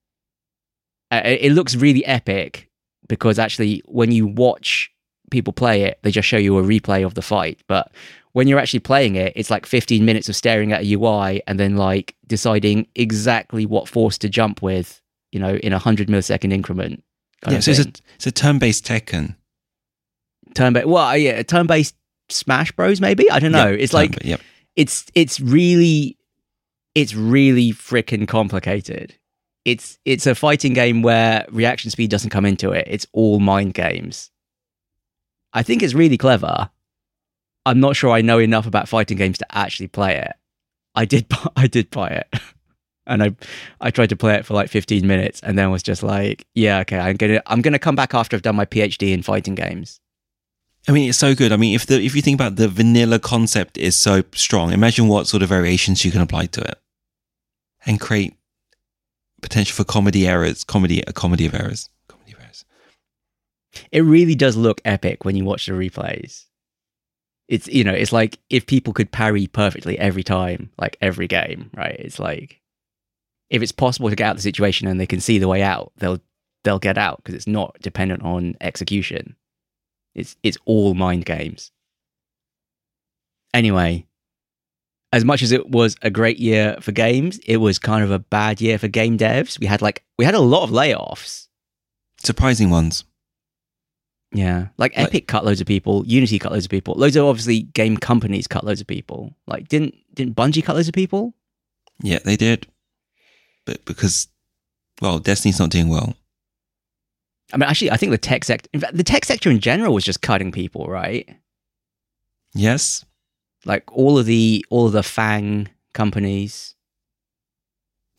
Uh, 1.11 1.21
It 1.23 1.51
looks 1.53 1.75
really 1.75 2.05
epic 2.05 2.69
because 3.07 3.39
actually, 3.39 3.81
when 3.85 4.11
you 4.11 4.27
watch 4.27 4.91
people 5.29 5.53
play 5.53 5.83
it, 5.83 5.99
they 6.03 6.11
just 6.11 6.27
show 6.27 6.37
you 6.37 6.57
a 6.57 6.63
replay 6.63 7.05
of 7.05 7.13
the 7.13 7.21
fight. 7.21 7.61
But 7.67 7.91
when 8.33 8.47
you're 8.47 8.59
actually 8.59 8.79
playing 8.79 9.15
it, 9.15 9.33
it's 9.35 9.49
like 9.49 9.65
15 9.65 10.05
minutes 10.05 10.29
of 10.29 10.35
staring 10.35 10.71
at 10.71 10.83
a 10.83 10.93
UI 10.93 11.41
and 11.47 11.59
then 11.59 11.75
like 11.75 12.15
deciding 12.25 12.87
exactly 12.95 13.65
what 13.65 13.87
force 13.87 14.17
to 14.19 14.29
jump 14.29 14.61
with, 14.61 15.01
you 15.31 15.39
know, 15.39 15.55
in 15.55 15.73
a 15.73 15.79
hundred 15.79 16.07
millisecond 16.07 16.53
increment. 16.53 17.03
Yeah, 17.47 17.59
so 17.59 17.71
it's 17.71 17.79
a, 17.79 17.91
it's 18.15 18.27
a 18.27 18.31
turn 18.31 18.59
based 18.59 18.85
Tekken. 18.85 19.35
turn 20.55 20.73
based. 20.73 20.87
Well, 20.87 21.05
uh, 21.05 21.13
yeah, 21.13 21.43
turn 21.43 21.67
based 21.67 21.95
Smash 22.29 22.71
Bros. 22.71 22.99
Maybe 22.99 23.29
I 23.29 23.39
don't 23.39 23.51
know. 23.51 23.69
Yeah, 23.69 23.77
it's 23.83 23.93
like 23.93 24.23
Yep. 24.23 24.41
it's 24.75 25.05
it's 25.15 25.39
really 25.39 26.17
it's 26.95 27.13
really 27.13 27.71
freaking 27.73 28.27
complicated. 28.27 29.15
It's 29.65 29.99
it's 30.05 30.25
a 30.25 30.33
fighting 30.33 30.73
game 30.73 31.01
where 31.03 31.45
reaction 31.51 31.91
speed 31.91 32.09
doesn't 32.09 32.29
come 32.31 32.45
into 32.45 32.71
it. 32.71 32.87
It's 32.89 33.05
all 33.13 33.39
mind 33.39 33.73
games. 33.75 34.31
I 35.53 35.63
think 35.63 35.83
it's 35.83 35.93
really 35.93 36.17
clever. 36.17 36.69
I'm 37.65 37.79
not 37.79 37.95
sure 37.95 38.11
I 38.11 38.21
know 38.21 38.39
enough 38.39 38.65
about 38.65 38.87
fighting 38.87 39.17
games 39.17 39.37
to 39.39 39.45
actually 39.55 39.87
play 39.89 40.15
it. 40.17 40.33
I 40.95 41.05
did 41.05 41.27
I 41.55 41.67
did 41.67 41.91
buy 41.91 42.07
it. 42.09 42.41
And 43.07 43.23
I 43.23 43.35
I 43.81 43.89
tried 43.89 44.09
to 44.09 44.15
play 44.15 44.35
it 44.35 44.45
for 44.45 44.53
like 44.53 44.69
15 44.69 45.07
minutes 45.07 45.39
and 45.41 45.57
then 45.57 45.71
was 45.71 45.83
just 45.83 46.03
like, 46.03 46.45
yeah, 46.53 46.79
okay, 46.79 46.99
I'm 46.99 47.15
going 47.15 47.33
to 47.33 47.51
I'm 47.51 47.61
going 47.61 47.73
to 47.73 47.79
come 47.79 47.95
back 47.95 48.13
after 48.13 48.35
I've 48.35 48.43
done 48.43 48.55
my 48.55 48.65
PhD 48.65 49.13
in 49.13 49.23
fighting 49.23 49.55
games. 49.55 49.99
I 50.87 50.93
mean, 50.93 51.09
it's 51.09 51.17
so 51.17 51.35
good. 51.35 51.51
I 51.51 51.57
mean, 51.57 51.75
if 51.75 51.85
the 51.85 52.01
if 52.01 52.15
you 52.15 52.21
think 52.21 52.35
about 52.35 52.55
the 52.55 52.67
vanilla 52.67 53.19
concept 53.19 53.77
is 53.77 53.95
so 53.95 54.23
strong, 54.33 54.71
imagine 54.71 55.07
what 55.07 55.27
sort 55.27 55.43
of 55.43 55.49
variations 55.49 56.05
you 56.05 56.11
can 56.11 56.21
apply 56.21 56.45
to 56.47 56.61
it, 56.61 56.79
and 57.85 57.99
create 57.99 58.35
potential 59.41 59.75
for 59.75 59.83
comedy 59.83 60.27
errors, 60.27 60.63
comedy 60.63 61.01
a 61.05 61.13
comedy 61.13 61.45
of 61.45 61.53
errors, 61.53 61.89
comedy 62.07 62.33
of 62.33 62.39
errors. 62.41 62.65
It 63.91 64.01
really 64.01 64.35
does 64.35 64.55
look 64.55 64.81
epic 64.85 65.25
when 65.25 65.35
you 65.35 65.43
watch 65.43 65.65
the 65.65 65.73
replays. 65.73 66.45
It's 67.49 67.67
you 67.67 67.83
know, 67.83 67.93
it's 67.93 68.13
like 68.13 68.39
if 68.49 68.65
people 68.65 68.93
could 68.93 69.11
parry 69.11 69.47
perfectly 69.47 69.99
every 69.99 70.23
time, 70.23 70.69
like 70.77 70.97
every 71.01 71.27
game, 71.27 71.69
right? 71.75 71.95
It's 71.99 72.19
like 72.19 72.61
if 73.49 73.61
it's 73.61 73.71
possible 73.71 74.09
to 74.09 74.15
get 74.15 74.25
out 74.27 74.31
of 74.31 74.37
the 74.37 74.41
situation 74.43 74.87
and 74.87 74.99
they 74.99 75.05
can 75.07 75.19
see 75.21 75.37
the 75.39 75.47
way 75.47 75.61
out, 75.61 75.91
they'll 75.97 76.19
they'll 76.63 76.79
get 76.79 76.97
out 76.97 77.17
because 77.17 77.35
it's 77.35 77.47
not 77.47 77.75
dependent 77.81 78.23
on 78.23 78.55
execution. 78.61 79.35
It's 80.15 80.35
it's 80.43 80.57
all 80.65 80.93
mind 80.93 81.25
games. 81.25 81.71
Anyway, 83.53 84.05
as 85.13 85.23
much 85.23 85.41
as 85.41 85.51
it 85.51 85.69
was 85.69 85.95
a 86.01 86.09
great 86.09 86.37
year 86.37 86.77
for 86.81 86.91
games, 86.91 87.39
it 87.45 87.57
was 87.57 87.79
kind 87.79 88.03
of 88.03 88.11
a 88.11 88.19
bad 88.19 88.59
year 88.61 88.77
for 88.77 88.87
game 88.87 89.17
devs. 89.17 89.59
We 89.59 89.67
had 89.67 89.81
like 89.81 90.03
we 90.17 90.25
had 90.25 90.35
a 90.35 90.39
lot 90.39 90.63
of 90.63 90.69
layoffs. 90.71 91.47
Surprising 92.21 92.69
ones. 92.69 93.03
Yeah, 94.33 94.67
like 94.77 94.95
Like- 94.97 95.07
Epic 95.07 95.27
cut 95.27 95.45
loads 95.45 95.61
of 95.61 95.67
people, 95.67 96.05
Unity 96.05 96.37
cut 96.37 96.51
loads 96.51 96.65
of 96.65 96.71
people, 96.71 96.95
loads 96.95 97.15
of 97.15 97.25
obviously 97.25 97.61
game 97.61 97.95
companies 97.95 98.45
cut 98.47 98.65
loads 98.65 98.81
of 98.81 98.87
people. 98.87 99.33
Like 99.47 99.69
didn't 99.69 99.95
didn't 100.13 100.35
Bungie 100.35 100.63
cut 100.63 100.75
loads 100.75 100.89
of 100.89 100.93
people? 100.93 101.33
Yeah, 102.03 102.19
they 102.23 102.35
did, 102.35 102.67
but 103.67 103.85
because 103.85 104.27
well, 105.01 105.19
Destiny's 105.19 105.59
not 105.59 105.69
doing 105.69 105.89
well. 105.89 106.15
I 107.53 107.57
mean, 107.57 107.69
actually, 107.69 107.91
I 107.91 107.97
think 107.97 108.09
the 108.11 108.17
tech 108.17 108.43
sector, 108.43 108.67
in 108.73 108.79
fact, 108.79 108.97
the 108.97 109.03
tech 109.03 109.23
sector 109.25 109.51
in 109.51 109.59
general 109.59 109.93
was 109.93 110.03
just 110.03 110.21
cutting 110.23 110.51
people, 110.51 110.87
right? 110.87 111.29
Yes, 112.55 113.05
Like 113.65 113.83
all 113.91 114.17
of 114.17 114.25
the 114.25 114.65
all 114.69 114.87
of 114.87 114.93
the 114.93 115.01
FAANG 115.01 115.67
companies. 115.93 116.73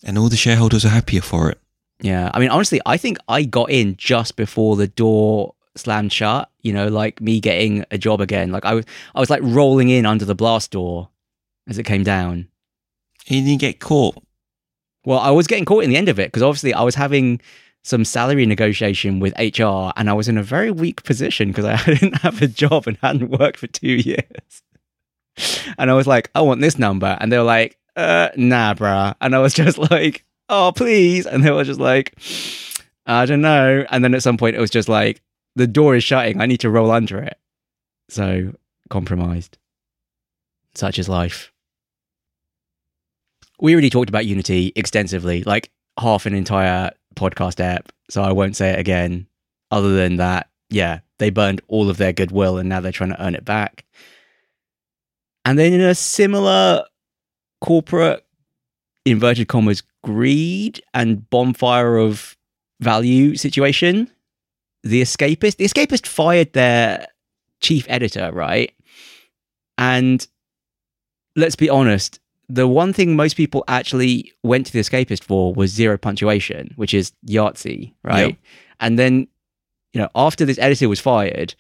and 0.05 0.17
all 0.17 0.29
the 0.29 0.37
shareholders 0.37 0.85
are 0.85 0.91
happier 0.91 1.21
for 1.23 1.51
it. 1.51 1.59
Yeah, 2.01 2.31
I 2.33 2.39
mean, 2.39 2.51
honestly, 2.51 2.81
I 2.87 2.97
think 2.97 3.19
I 3.29 3.43
got 3.43 3.71
in 3.71 3.97
just 3.97 4.37
before 4.37 4.77
the 4.77 4.87
door 4.87 5.55
slammed 5.75 6.13
shut. 6.13 6.49
You 6.63 6.73
know, 6.73 6.87
like 6.89 7.21
me 7.21 7.41
getting 7.41 7.85
a 7.91 7.99
job 7.99 8.21
again. 8.21 8.53
Like 8.53 8.65
I 8.65 8.75
was, 8.75 8.85
I 9.15 9.21
was 9.21 9.31
like 9.31 9.41
rolling 9.43 9.89
in 9.89 10.07
under 10.07 10.25
the 10.25 10.35
blast 10.37 10.71
door 10.71 11.09
as 11.67 11.79
it 11.79 11.85
came 11.85 12.05
down. 12.05 12.49
You 13.27 13.43
didn't 13.43 13.61
get 13.61 13.81
caught. 13.81 14.23
Well, 15.09 15.21
I 15.21 15.31
was 15.31 15.47
getting 15.47 15.65
caught 15.65 15.85
in 15.85 15.89
the 15.89 15.97
end 15.97 16.11
of 16.11 16.19
it 16.19 16.27
because 16.27 16.43
obviously 16.43 16.75
I 16.75 16.83
was 16.83 16.95
having 16.95 17.41
some 17.83 18.05
salary 18.05 18.45
negotiation 18.45 19.21
with 19.21 19.33
HR 19.39 19.91
and 19.97 20.11
I 20.11 20.13
was 20.13 20.29
in 20.29 20.37
a 20.37 20.43
very 20.43 20.71
weak 20.71 21.03
position 21.03 21.49
because 21.49 21.65
I 21.65 21.83
didn't 21.87 22.19
have 22.19 22.43
a 22.43 22.47
job 22.47 22.87
and 22.87 22.99
hadn't 22.99 23.31
worked 23.31 23.57
for 23.57 23.69
two 23.69 23.89
years. 23.93 24.63
And 25.79 25.91
I 25.91 25.95
was 25.95 26.07
like, 26.07 26.31
I 26.35 26.43
want 26.43 26.61
this 26.61 26.79
number. 26.79 27.17
And 27.19 27.33
they 27.33 27.39
were 27.39 27.45
like, 27.45 27.79
uh, 27.97 28.29
nah, 28.37 28.75
bruh. 28.75 29.15
And 29.23 29.35
I 29.35 29.39
was 29.39 29.55
just 29.63 29.79
like, 29.79 30.27
oh, 30.51 30.73
please. 30.77 31.25
And 31.25 31.43
they 31.43 31.53
were 31.53 31.65
just 31.65 31.81
like, 31.81 32.15
I 33.07 33.25
don't 33.25 33.41
know. 33.41 33.87
And 33.89 34.05
then 34.05 34.15
at 34.15 34.23
some 34.23 34.37
point 34.37 34.57
it 34.57 34.61
was 34.61 34.69
just 34.69 34.91
like, 34.91 35.23
the 35.57 35.67
door 35.67 35.97
is 35.97 36.05
shutting. 36.05 36.39
I 36.39 36.45
need 36.45 36.61
to 36.61 36.69
roll 36.69 36.91
under 36.91 37.19
it. 37.19 37.39
So 38.11 38.55
compromised. 38.91 39.57
Such 40.75 40.99
is 40.99 41.09
life. 41.09 41.51
We 43.61 43.73
already 43.73 43.91
talked 43.91 44.09
about 44.09 44.27
Unity 44.27 44.73
extensively, 44.77 45.43
like 45.45 45.71
half 45.99 46.27
an 46.27 46.35
entire 46.35 46.93
podcast 47.17 47.61
app. 47.61 47.91
So 48.11 48.23
I 48.23 48.33
won't 48.33 48.57
say 48.57 48.71
it 48.71 48.79
again. 48.79 49.27
Other 49.71 49.95
than 49.95 50.17
that, 50.17 50.49
yeah, 50.71 51.01
they 51.19 51.31
burned 51.31 51.61
all 51.69 51.91
of 51.91 51.99
their 51.99 52.13
goodwill 52.13 52.59
and 52.59 52.69
now 52.69 52.81
they're 52.81 52.93
trying 52.93 53.11
to 53.11 53.23
earn 53.23 53.35
it 53.35 53.45
back. 53.45 53.85
And 55.45 55.59
then 55.59 55.73
in 55.73 55.81
a 55.81 55.95
similar 55.95 56.85
corporate 57.61 58.25
inverted 59.05 59.49
commas 59.49 59.83
greed 60.05 60.83
and 60.95 61.29
bonfire 61.31 61.97
of 61.97 62.37
value 62.81 63.37
situation, 63.37 64.11
the 64.83 65.03
escapist, 65.03 65.57
the 65.57 65.65
escapist 65.65 66.07
fired 66.07 66.53
their 66.53 67.07
chief 67.61 67.87
editor, 67.89 68.31
right? 68.33 68.73
And 69.77 70.27
let's 71.35 71.57
be 71.57 71.69
honest, 71.69 72.21
the 72.49 72.67
one 72.67 72.93
thing 72.93 73.15
most 73.15 73.37
people 73.37 73.63
actually 73.69 74.33
went 74.43 74.67
to 74.67 74.73
the 74.73 74.81
escapist 74.81 75.23
for 75.23 75.53
was 75.53 75.71
zero 75.71 75.99
punctuation, 75.99 76.73
which 76.77 76.95
is 76.95 77.13
Yahtzee, 77.27 77.93
right? 78.03 78.29
Yep. 78.29 78.37
And 78.81 78.99
then, 78.99 79.29
you 79.93 80.01
know, 80.01 80.09
after 80.15 80.45
this 80.45 80.59
editor 80.59 80.89
was 80.89 81.01
fired, 81.01 81.55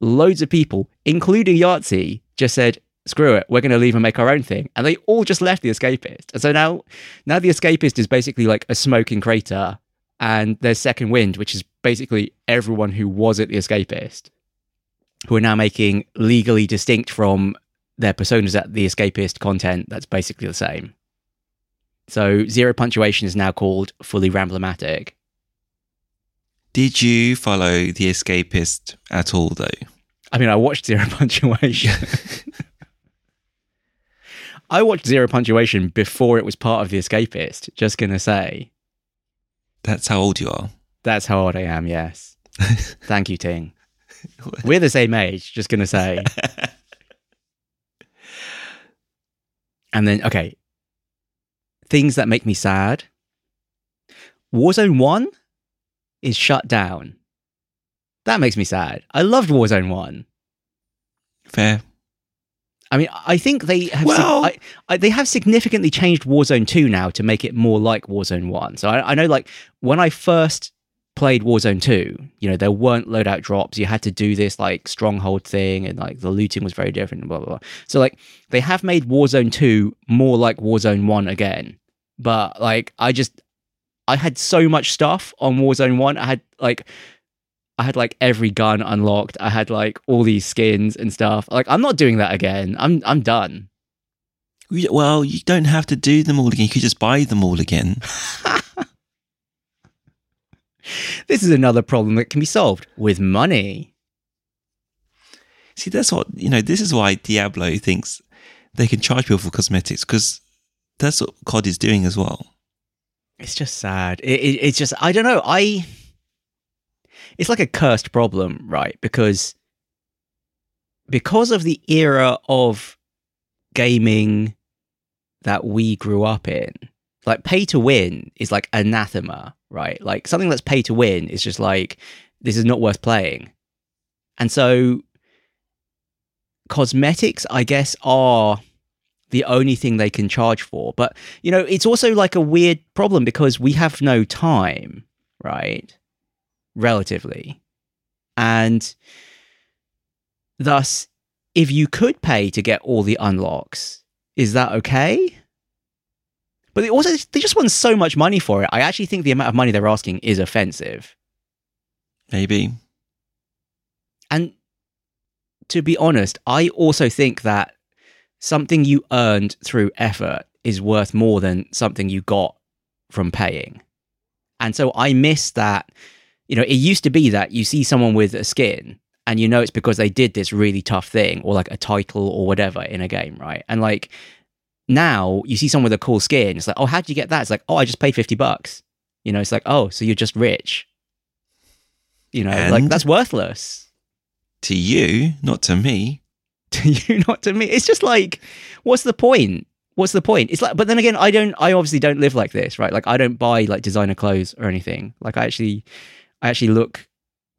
loads 0.00 0.42
of 0.42 0.50
people, 0.50 0.90
including 1.04 1.56
Yahtzee, 1.56 2.20
just 2.36 2.54
said, 2.54 2.78
screw 3.06 3.34
it, 3.34 3.46
we're 3.48 3.60
going 3.60 3.72
to 3.72 3.78
leave 3.78 3.94
and 3.94 4.02
make 4.02 4.18
our 4.18 4.28
own 4.28 4.42
thing. 4.42 4.68
And 4.76 4.86
they 4.86 4.96
all 5.06 5.24
just 5.24 5.40
left 5.40 5.62
the 5.62 5.70
escapist. 5.70 6.32
And 6.32 6.42
so 6.42 6.52
now, 6.52 6.82
now 7.26 7.38
the 7.38 7.48
escapist 7.48 7.98
is 7.98 8.06
basically 8.06 8.46
like 8.46 8.66
a 8.68 8.74
smoking 8.74 9.20
crater. 9.20 9.78
And 10.20 10.58
there's 10.60 10.78
Second 10.78 11.10
Wind, 11.10 11.36
which 11.36 11.54
is 11.54 11.64
basically 11.82 12.32
everyone 12.46 12.92
who 12.92 13.08
was 13.08 13.40
at 13.40 13.48
the 13.48 13.56
escapist, 13.56 14.30
who 15.28 15.36
are 15.36 15.40
now 15.40 15.54
making 15.54 16.04
legally 16.14 16.66
distinct 16.66 17.10
from 17.10 17.56
their 17.98 18.12
personas 18.14 18.58
at 18.58 18.72
the 18.72 18.86
escapist 18.86 19.38
content 19.38 19.86
that's 19.88 20.06
basically 20.06 20.46
the 20.48 20.54
same. 20.54 20.94
So 22.08 22.46
zero 22.46 22.74
punctuation 22.74 23.26
is 23.26 23.34
now 23.36 23.52
called 23.52 23.92
fully 24.02 24.30
ramblomatic. 24.30 25.16
Did 26.72 27.00
you 27.00 27.36
follow 27.36 27.86
the 27.86 28.10
escapist 28.10 28.96
at 29.10 29.32
all, 29.32 29.50
though? 29.50 29.66
I 30.32 30.38
mean, 30.38 30.48
I 30.48 30.56
watched 30.56 30.86
zero 30.86 31.04
punctuation. 31.08 31.92
I 34.70 34.82
watched 34.82 35.06
zero 35.06 35.28
punctuation 35.28 35.88
before 35.88 36.38
it 36.38 36.44
was 36.44 36.56
part 36.56 36.82
of 36.82 36.90
the 36.90 36.98
escapist. 36.98 37.72
Just 37.74 37.96
gonna 37.98 38.18
say 38.18 38.72
That's 39.82 40.08
how 40.08 40.18
old 40.18 40.40
you 40.40 40.48
are. 40.48 40.70
that's 41.04 41.26
how 41.26 41.40
old 41.46 41.54
I 41.54 41.60
am. 41.62 41.86
Yes, 41.86 42.36
thank 43.02 43.28
you, 43.28 43.36
Ting. 43.36 43.72
We're 44.64 44.80
the 44.80 44.90
same 44.90 45.14
age. 45.14 45.52
Just 45.52 45.68
gonna 45.68 45.86
say. 45.86 46.24
And 49.94 50.06
then, 50.06 50.22
okay, 50.24 50.56
things 51.88 52.16
that 52.16 52.28
make 52.28 52.44
me 52.44 52.52
sad. 52.52 53.04
Warzone 54.54 54.98
1 54.98 55.28
is 56.22 56.36
shut 56.36 56.68
down. 56.68 57.16
That 58.24 58.40
makes 58.40 58.56
me 58.56 58.64
sad. 58.64 59.04
I 59.12 59.22
loved 59.22 59.50
Warzone 59.50 59.88
1. 59.88 60.26
Fair. 61.46 61.80
I 62.90 62.96
mean, 62.96 63.08
I 63.26 63.38
think 63.38 63.64
they 63.64 63.86
have 63.86 64.04
Well- 64.04 64.44
I, 64.44 64.58
I, 64.88 64.96
they 64.96 65.10
have 65.10 65.28
significantly 65.28 65.90
changed 65.90 66.24
Warzone 66.24 66.66
2 66.66 66.88
now 66.88 67.10
to 67.10 67.22
make 67.22 67.44
it 67.44 67.54
more 67.54 67.80
like 67.80 68.06
Warzone 68.06 68.48
1. 68.48 68.76
So 68.76 68.88
I, 68.88 69.12
I 69.12 69.14
know, 69.14 69.26
like, 69.26 69.48
when 69.80 70.00
I 70.00 70.10
first 70.10 70.72
played 71.16 71.42
Warzone 71.42 71.80
2, 71.80 72.16
you 72.40 72.50
know, 72.50 72.56
there 72.56 72.70
weren't 72.72 73.08
loadout 73.08 73.42
drops. 73.42 73.78
You 73.78 73.86
had 73.86 74.02
to 74.02 74.10
do 74.10 74.34
this, 74.34 74.58
like, 74.58 74.88
stronghold 74.88 75.44
thing, 75.44 75.86
and, 75.86 75.98
like, 75.98 76.20
the 76.20 76.30
looting 76.30 76.64
was 76.64 76.72
very 76.72 76.90
different, 76.90 77.22
and 77.22 77.28
blah, 77.28 77.38
blah, 77.38 77.46
blah. 77.46 77.58
So, 77.86 78.00
like, 78.00 78.18
they 78.50 78.60
have 78.60 78.82
made 78.82 79.04
Warzone 79.04 79.52
2 79.52 79.96
more 80.08 80.36
like 80.36 80.56
Warzone 80.56 81.06
1 81.06 81.28
again. 81.28 81.78
But, 82.18 82.60
like, 82.60 82.92
I 82.98 83.12
just, 83.12 83.40
I 84.08 84.16
had 84.16 84.38
so 84.38 84.68
much 84.68 84.92
stuff 84.92 85.32
on 85.38 85.58
Warzone 85.58 85.98
1. 85.98 86.18
I 86.18 86.24
had, 86.24 86.40
like, 86.60 86.86
I 87.78 87.82
had 87.82 87.96
like 87.96 88.16
every 88.20 88.50
gun 88.50 88.82
unlocked. 88.82 89.36
I 89.40 89.50
had 89.50 89.68
like 89.68 89.98
all 90.06 90.22
these 90.22 90.46
skins 90.46 90.94
and 90.94 91.12
stuff. 91.12 91.48
Like 91.50 91.66
I'm 91.68 91.80
not 91.80 91.96
doing 91.96 92.18
that 92.18 92.32
again. 92.32 92.76
I'm 92.78 93.02
I'm 93.04 93.20
done. 93.20 93.68
Well, 94.70 95.24
you 95.24 95.40
don't 95.40 95.66
have 95.66 95.86
to 95.86 95.96
do 95.96 96.22
them 96.22 96.38
all 96.38 96.48
again. 96.48 96.62
You 96.62 96.68
could 96.68 96.82
just 96.82 96.98
buy 96.98 97.24
them 97.24 97.44
all 97.44 97.60
again. 97.60 98.00
This 101.26 101.42
is 101.42 101.50
another 101.50 101.82
problem 101.82 102.16
that 102.16 102.30
can 102.30 102.40
be 102.40 102.46
solved 102.46 102.86
with 102.96 103.18
money. 103.20 103.94
See, 105.76 105.90
that's 105.90 106.12
what, 106.12 106.26
you 106.34 106.48
know, 106.48 106.60
this 106.60 106.80
is 106.80 106.94
why 106.94 107.14
Diablo 107.14 107.76
thinks 107.76 108.20
they 108.74 108.86
can 108.86 109.00
charge 109.00 109.24
people 109.24 109.38
for 109.38 109.50
cosmetics 109.50 110.04
because 110.04 110.40
that's 110.98 111.20
what 111.20 111.34
COD 111.46 111.66
is 111.66 111.78
doing 111.78 112.04
as 112.04 112.16
well. 112.16 112.54
It's 113.38 113.54
just 113.54 113.78
sad. 113.78 114.20
It, 114.22 114.40
it, 114.40 114.58
it's 114.60 114.78
just 114.78 114.94
I 115.00 115.10
don't 115.12 115.24
know. 115.24 115.42
I 115.44 115.84
it's 117.38 117.48
like 117.48 117.60
a 117.60 117.66
cursed 117.66 118.12
problem, 118.12 118.64
right? 118.68 118.96
Because 119.00 119.54
because 121.08 121.50
of 121.50 121.64
the 121.64 121.80
era 121.88 122.38
of 122.48 122.96
gaming 123.74 124.54
that 125.42 125.64
we 125.64 125.96
grew 125.96 126.24
up 126.24 126.48
in. 126.48 126.72
Like 127.26 127.44
pay 127.44 127.64
to 127.66 127.80
win 127.80 128.30
is 128.36 128.52
like 128.52 128.68
anathema, 128.72 129.54
right? 129.74 130.00
Like 130.00 130.28
something 130.28 130.48
that's 130.48 130.62
pay 130.62 130.80
to 130.82 130.94
win 130.94 131.28
is 131.28 131.42
just 131.42 131.58
like 131.60 131.98
this 132.40 132.56
is 132.56 132.64
not 132.64 132.80
worth 132.80 133.02
playing. 133.02 133.50
And 134.38 134.50
so 134.50 135.02
cosmetics, 136.68 137.44
I 137.50 137.64
guess, 137.64 137.96
are 138.02 138.60
the 139.30 139.44
only 139.44 139.74
thing 139.74 139.96
they 139.96 140.10
can 140.10 140.28
charge 140.28 140.62
for. 140.62 140.94
But, 140.96 141.16
you 141.42 141.50
know, 141.50 141.60
it's 141.60 141.86
also 141.86 142.14
like 142.14 142.36
a 142.36 142.40
weird 142.40 142.78
problem 142.94 143.24
because 143.24 143.58
we 143.58 143.72
have 143.72 144.00
no 144.00 144.24
time, 144.24 145.04
right? 145.42 145.96
Relatively. 146.76 147.60
And 148.36 148.94
thus, 150.58 151.08
if 151.54 151.70
you 151.70 151.86
could 151.88 152.20
pay 152.22 152.50
to 152.50 152.62
get 152.62 152.80
all 152.82 153.02
the 153.02 153.18
unlocks, 153.20 154.02
is 154.36 154.52
that 154.52 154.72
okay? 154.72 155.36
But 156.74 156.82
they 156.82 156.90
also 156.90 157.10
they 157.32 157.40
just 157.40 157.56
want 157.56 157.70
so 157.70 157.96
much 157.96 158.16
money 158.16 158.38
for 158.38 158.62
it. 158.62 158.68
I 158.72 158.80
actually 158.80 159.06
think 159.06 159.24
the 159.24 159.30
amount 159.30 159.48
of 159.48 159.54
money 159.54 159.70
they're 159.70 159.86
asking 159.86 160.18
is 160.18 160.38
offensive. 160.38 161.14
Maybe. 162.32 162.70
And 164.30 164.52
to 165.68 165.82
be 165.82 165.96
honest, 165.96 166.38
I 166.46 166.68
also 166.70 167.08
think 167.08 167.42
that 167.42 167.74
something 168.40 168.84
you 168.84 169.04
earned 169.12 169.56
through 169.64 169.90
effort 169.96 170.42
is 170.64 170.80
worth 170.80 171.14
more 171.14 171.40
than 171.40 171.66
something 171.72 172.08
you 172.08 172.22
got 172.22 172.56
from 173.10 173.30
paying. 173.30 173.80
And 174.60 174.74
so 174.74 174.92
I 174.94 175.12
miss 175.12 175.52
that. 175.52 175.90
You 176.48 176.56
know, 176.56 176.62
it 176.62 176.74
used 176.74 177.04
to 177.04 177.10
be 177.10 177.30
that 177.30 177.52
you 177.52 177.64
see 177.64 177.84
someone 177.84 178.14
with 178.14 178.34
a 178.34 178.44
skin 178.44 178.98
and 179.26 179.40
you 179.40 179.48
know 179.48 179.60
it's 179.60 179.70
because 179.70 179.96
they 179.96 180.10
did 180.10 180.34
this 180.34 180.52
really 180.52 180.82
tough 180.82 181.08
thing 181.08 181.40
or 181.42 181.54
like 181.54 181.70
a 181.70 181.76
title 181.76 182.28
or 182.28 182.46
whatever 182.46 182.82
in 182.82 183.00
a 183.00 183.08
game, 183.08 183.36
right? 183.36 183.64
And 183.68 183.80
like 183.80 184.10
now 184.88 185.42
you 185.46 185.56
see 185.56 185.68
someone 185.68 185.84
with 185.84 185.92
a 185.92 185.98
cool 185.98 186.20
skin, 186.20 186.56
it's 186.56 186.66
like, 186.66 186.78
oh, 186.78 186.86
how'd 186.86 187.08
you 187.08 187.14
get 187.14 187.30
that? 187.30 187.42
It's 187.42 187.50
like, 187.50 187.64
oh, 187.68 187.76
I 187.76 187.84
just 187.84 187.98
paid 187.98 188.14
50 188.14 188.34
bucks. 188.34 188.82
You 189.24 189.32
know, 189.32 189.40
it's 189.40 189.52
like, 189.52 189.62
oh, 189.66 189.88
so 189.88 190.04
you're 190.04 190.14
just 190.14 190.36
rich. 190.36 190.86
You 192.32 192.44
know, 192.44 192.68
like 192.70 192.84
that's 192.88 193.06
worthless. 193.06 193.90
To 194.62 194.76
you, 194.76 195.34
not 195.42 195.62
to 195.62 195.76
me. 195.76 196.22
to 196.72 196.88
you, 196.88 197.22
not 197.28 197.42
to 197.42 197.52
me. 197.52 197.66
It's 197.66 197.86
just 197.86 198.02
like, 198.02 198.40
what's 198.82 199.04
the 199.04 199.12
point? 199.12 199.66
What's 199.94 200.12
the 200.12 200.22
point? 200.22 200.50
It's 200.50 200.60
like, 200.60 200.76
but 200.76 200.88
then 200.88 200.98
again, 200.98 201.14
I 201.14 201.30
don't. 201.30 201.54
I 201.58 201.72
obviously 201.72 202.00
don't 202.00 202.18
live 202.18 202.34
like 202.34 202.50
this, 202.50 202.78
right? 202.78 202.92
Like, 202.92 203.06
I 203.06 203.16
don't 203.16 203.38
buy 203.38 203.62
like 203.62 203.82
designer 203.82 204.16
clothes 204.16 204.54
or 204.58 204.64
anything. 204.64 205.14
Like, 205.20 205.36
I 205.36 205.44
actually, 205.44 205.84
I 206.42 206.48
actually 206.48 206.68
look 206.68 207.06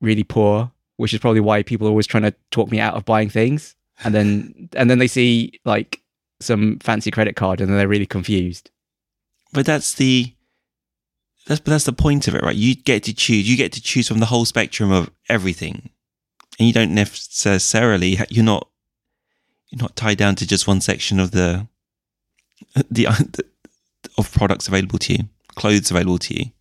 really 0.01 0.25
poor, 0.25 0.69
which 0.97 1.13
is 1.13 1.21
probably 1.21 1.39
why 1.39 1.63
people 1.63 1.87
are 1.87 1.91
always 1.91 2.07
trying 2.07 2.23
to 2.23 2.35
talk 2.51 2.69
me 2.69 2.79
out 2.79 2.95
of 2.95 3.05
buying 3.05 3.29
things. 3.29 3.75
And 4.03 4.13
then, 4.13 4.69
and 4.75 4.89
then 4.89 4.99
they 4.99 5.07
see 5.07 5.61
like 5.63 6.01
some 6.45 6.79
fancy 6.79 7.11
credit 7.11 7.35
card, 7.35 7.61
and 7.61 7.69
then 7.69 7.77
they're 7.77 7.87
really 7.87 8.05
confused. 8.05 8.71
But 9.53 9.65
that's 9.65 9.93
the 9.93 10.33
that's 11.47 11.59
but 11.59 11.71
that's 11.71 11.85
the 11.85 11.93
point 11.93 12.27
of 12.27 12.35
it, 12.35 12.41
right? 12.41 12.55
You 12.55 12.75
get 12.75 13.03
to 13.03 13.13
choose. 13.13 13.49
You 13.49 13.57
get 13.57 13.71
to 13.73 13.81
choose 13.81 14.07
from 14.07 14.19
the 14.19 14.27
whole 14.27 14.45
spectrum 14.45 14.91
of 14.91 15.11
everything, 15.29 15.89
and 16.59 16.67
you 16.67 16.73
don't 16.73 16.93
necessarily. 16.93 18.17
You're 18.29 18.43
not 18.43 18.67
you're 19.69 19.81
not 19.81 19.95
tied 19.95 20.17
down 20.17 20.35
to 20.35 20.47
just 20.47 20.67
one 20.67 20.81
section 20.81 21.19
of 21.19 21.31
the 21.31 21.67
the 22.89 23.07
of 24.17 24.31
products 24.31 24.67
available 24.67 24.99
to 24.99 25.13
you, 25.13 25.19
clothes 25.55 25.91
available 25.91 26.19
to 26.19 26.39
you. 26.39 26.51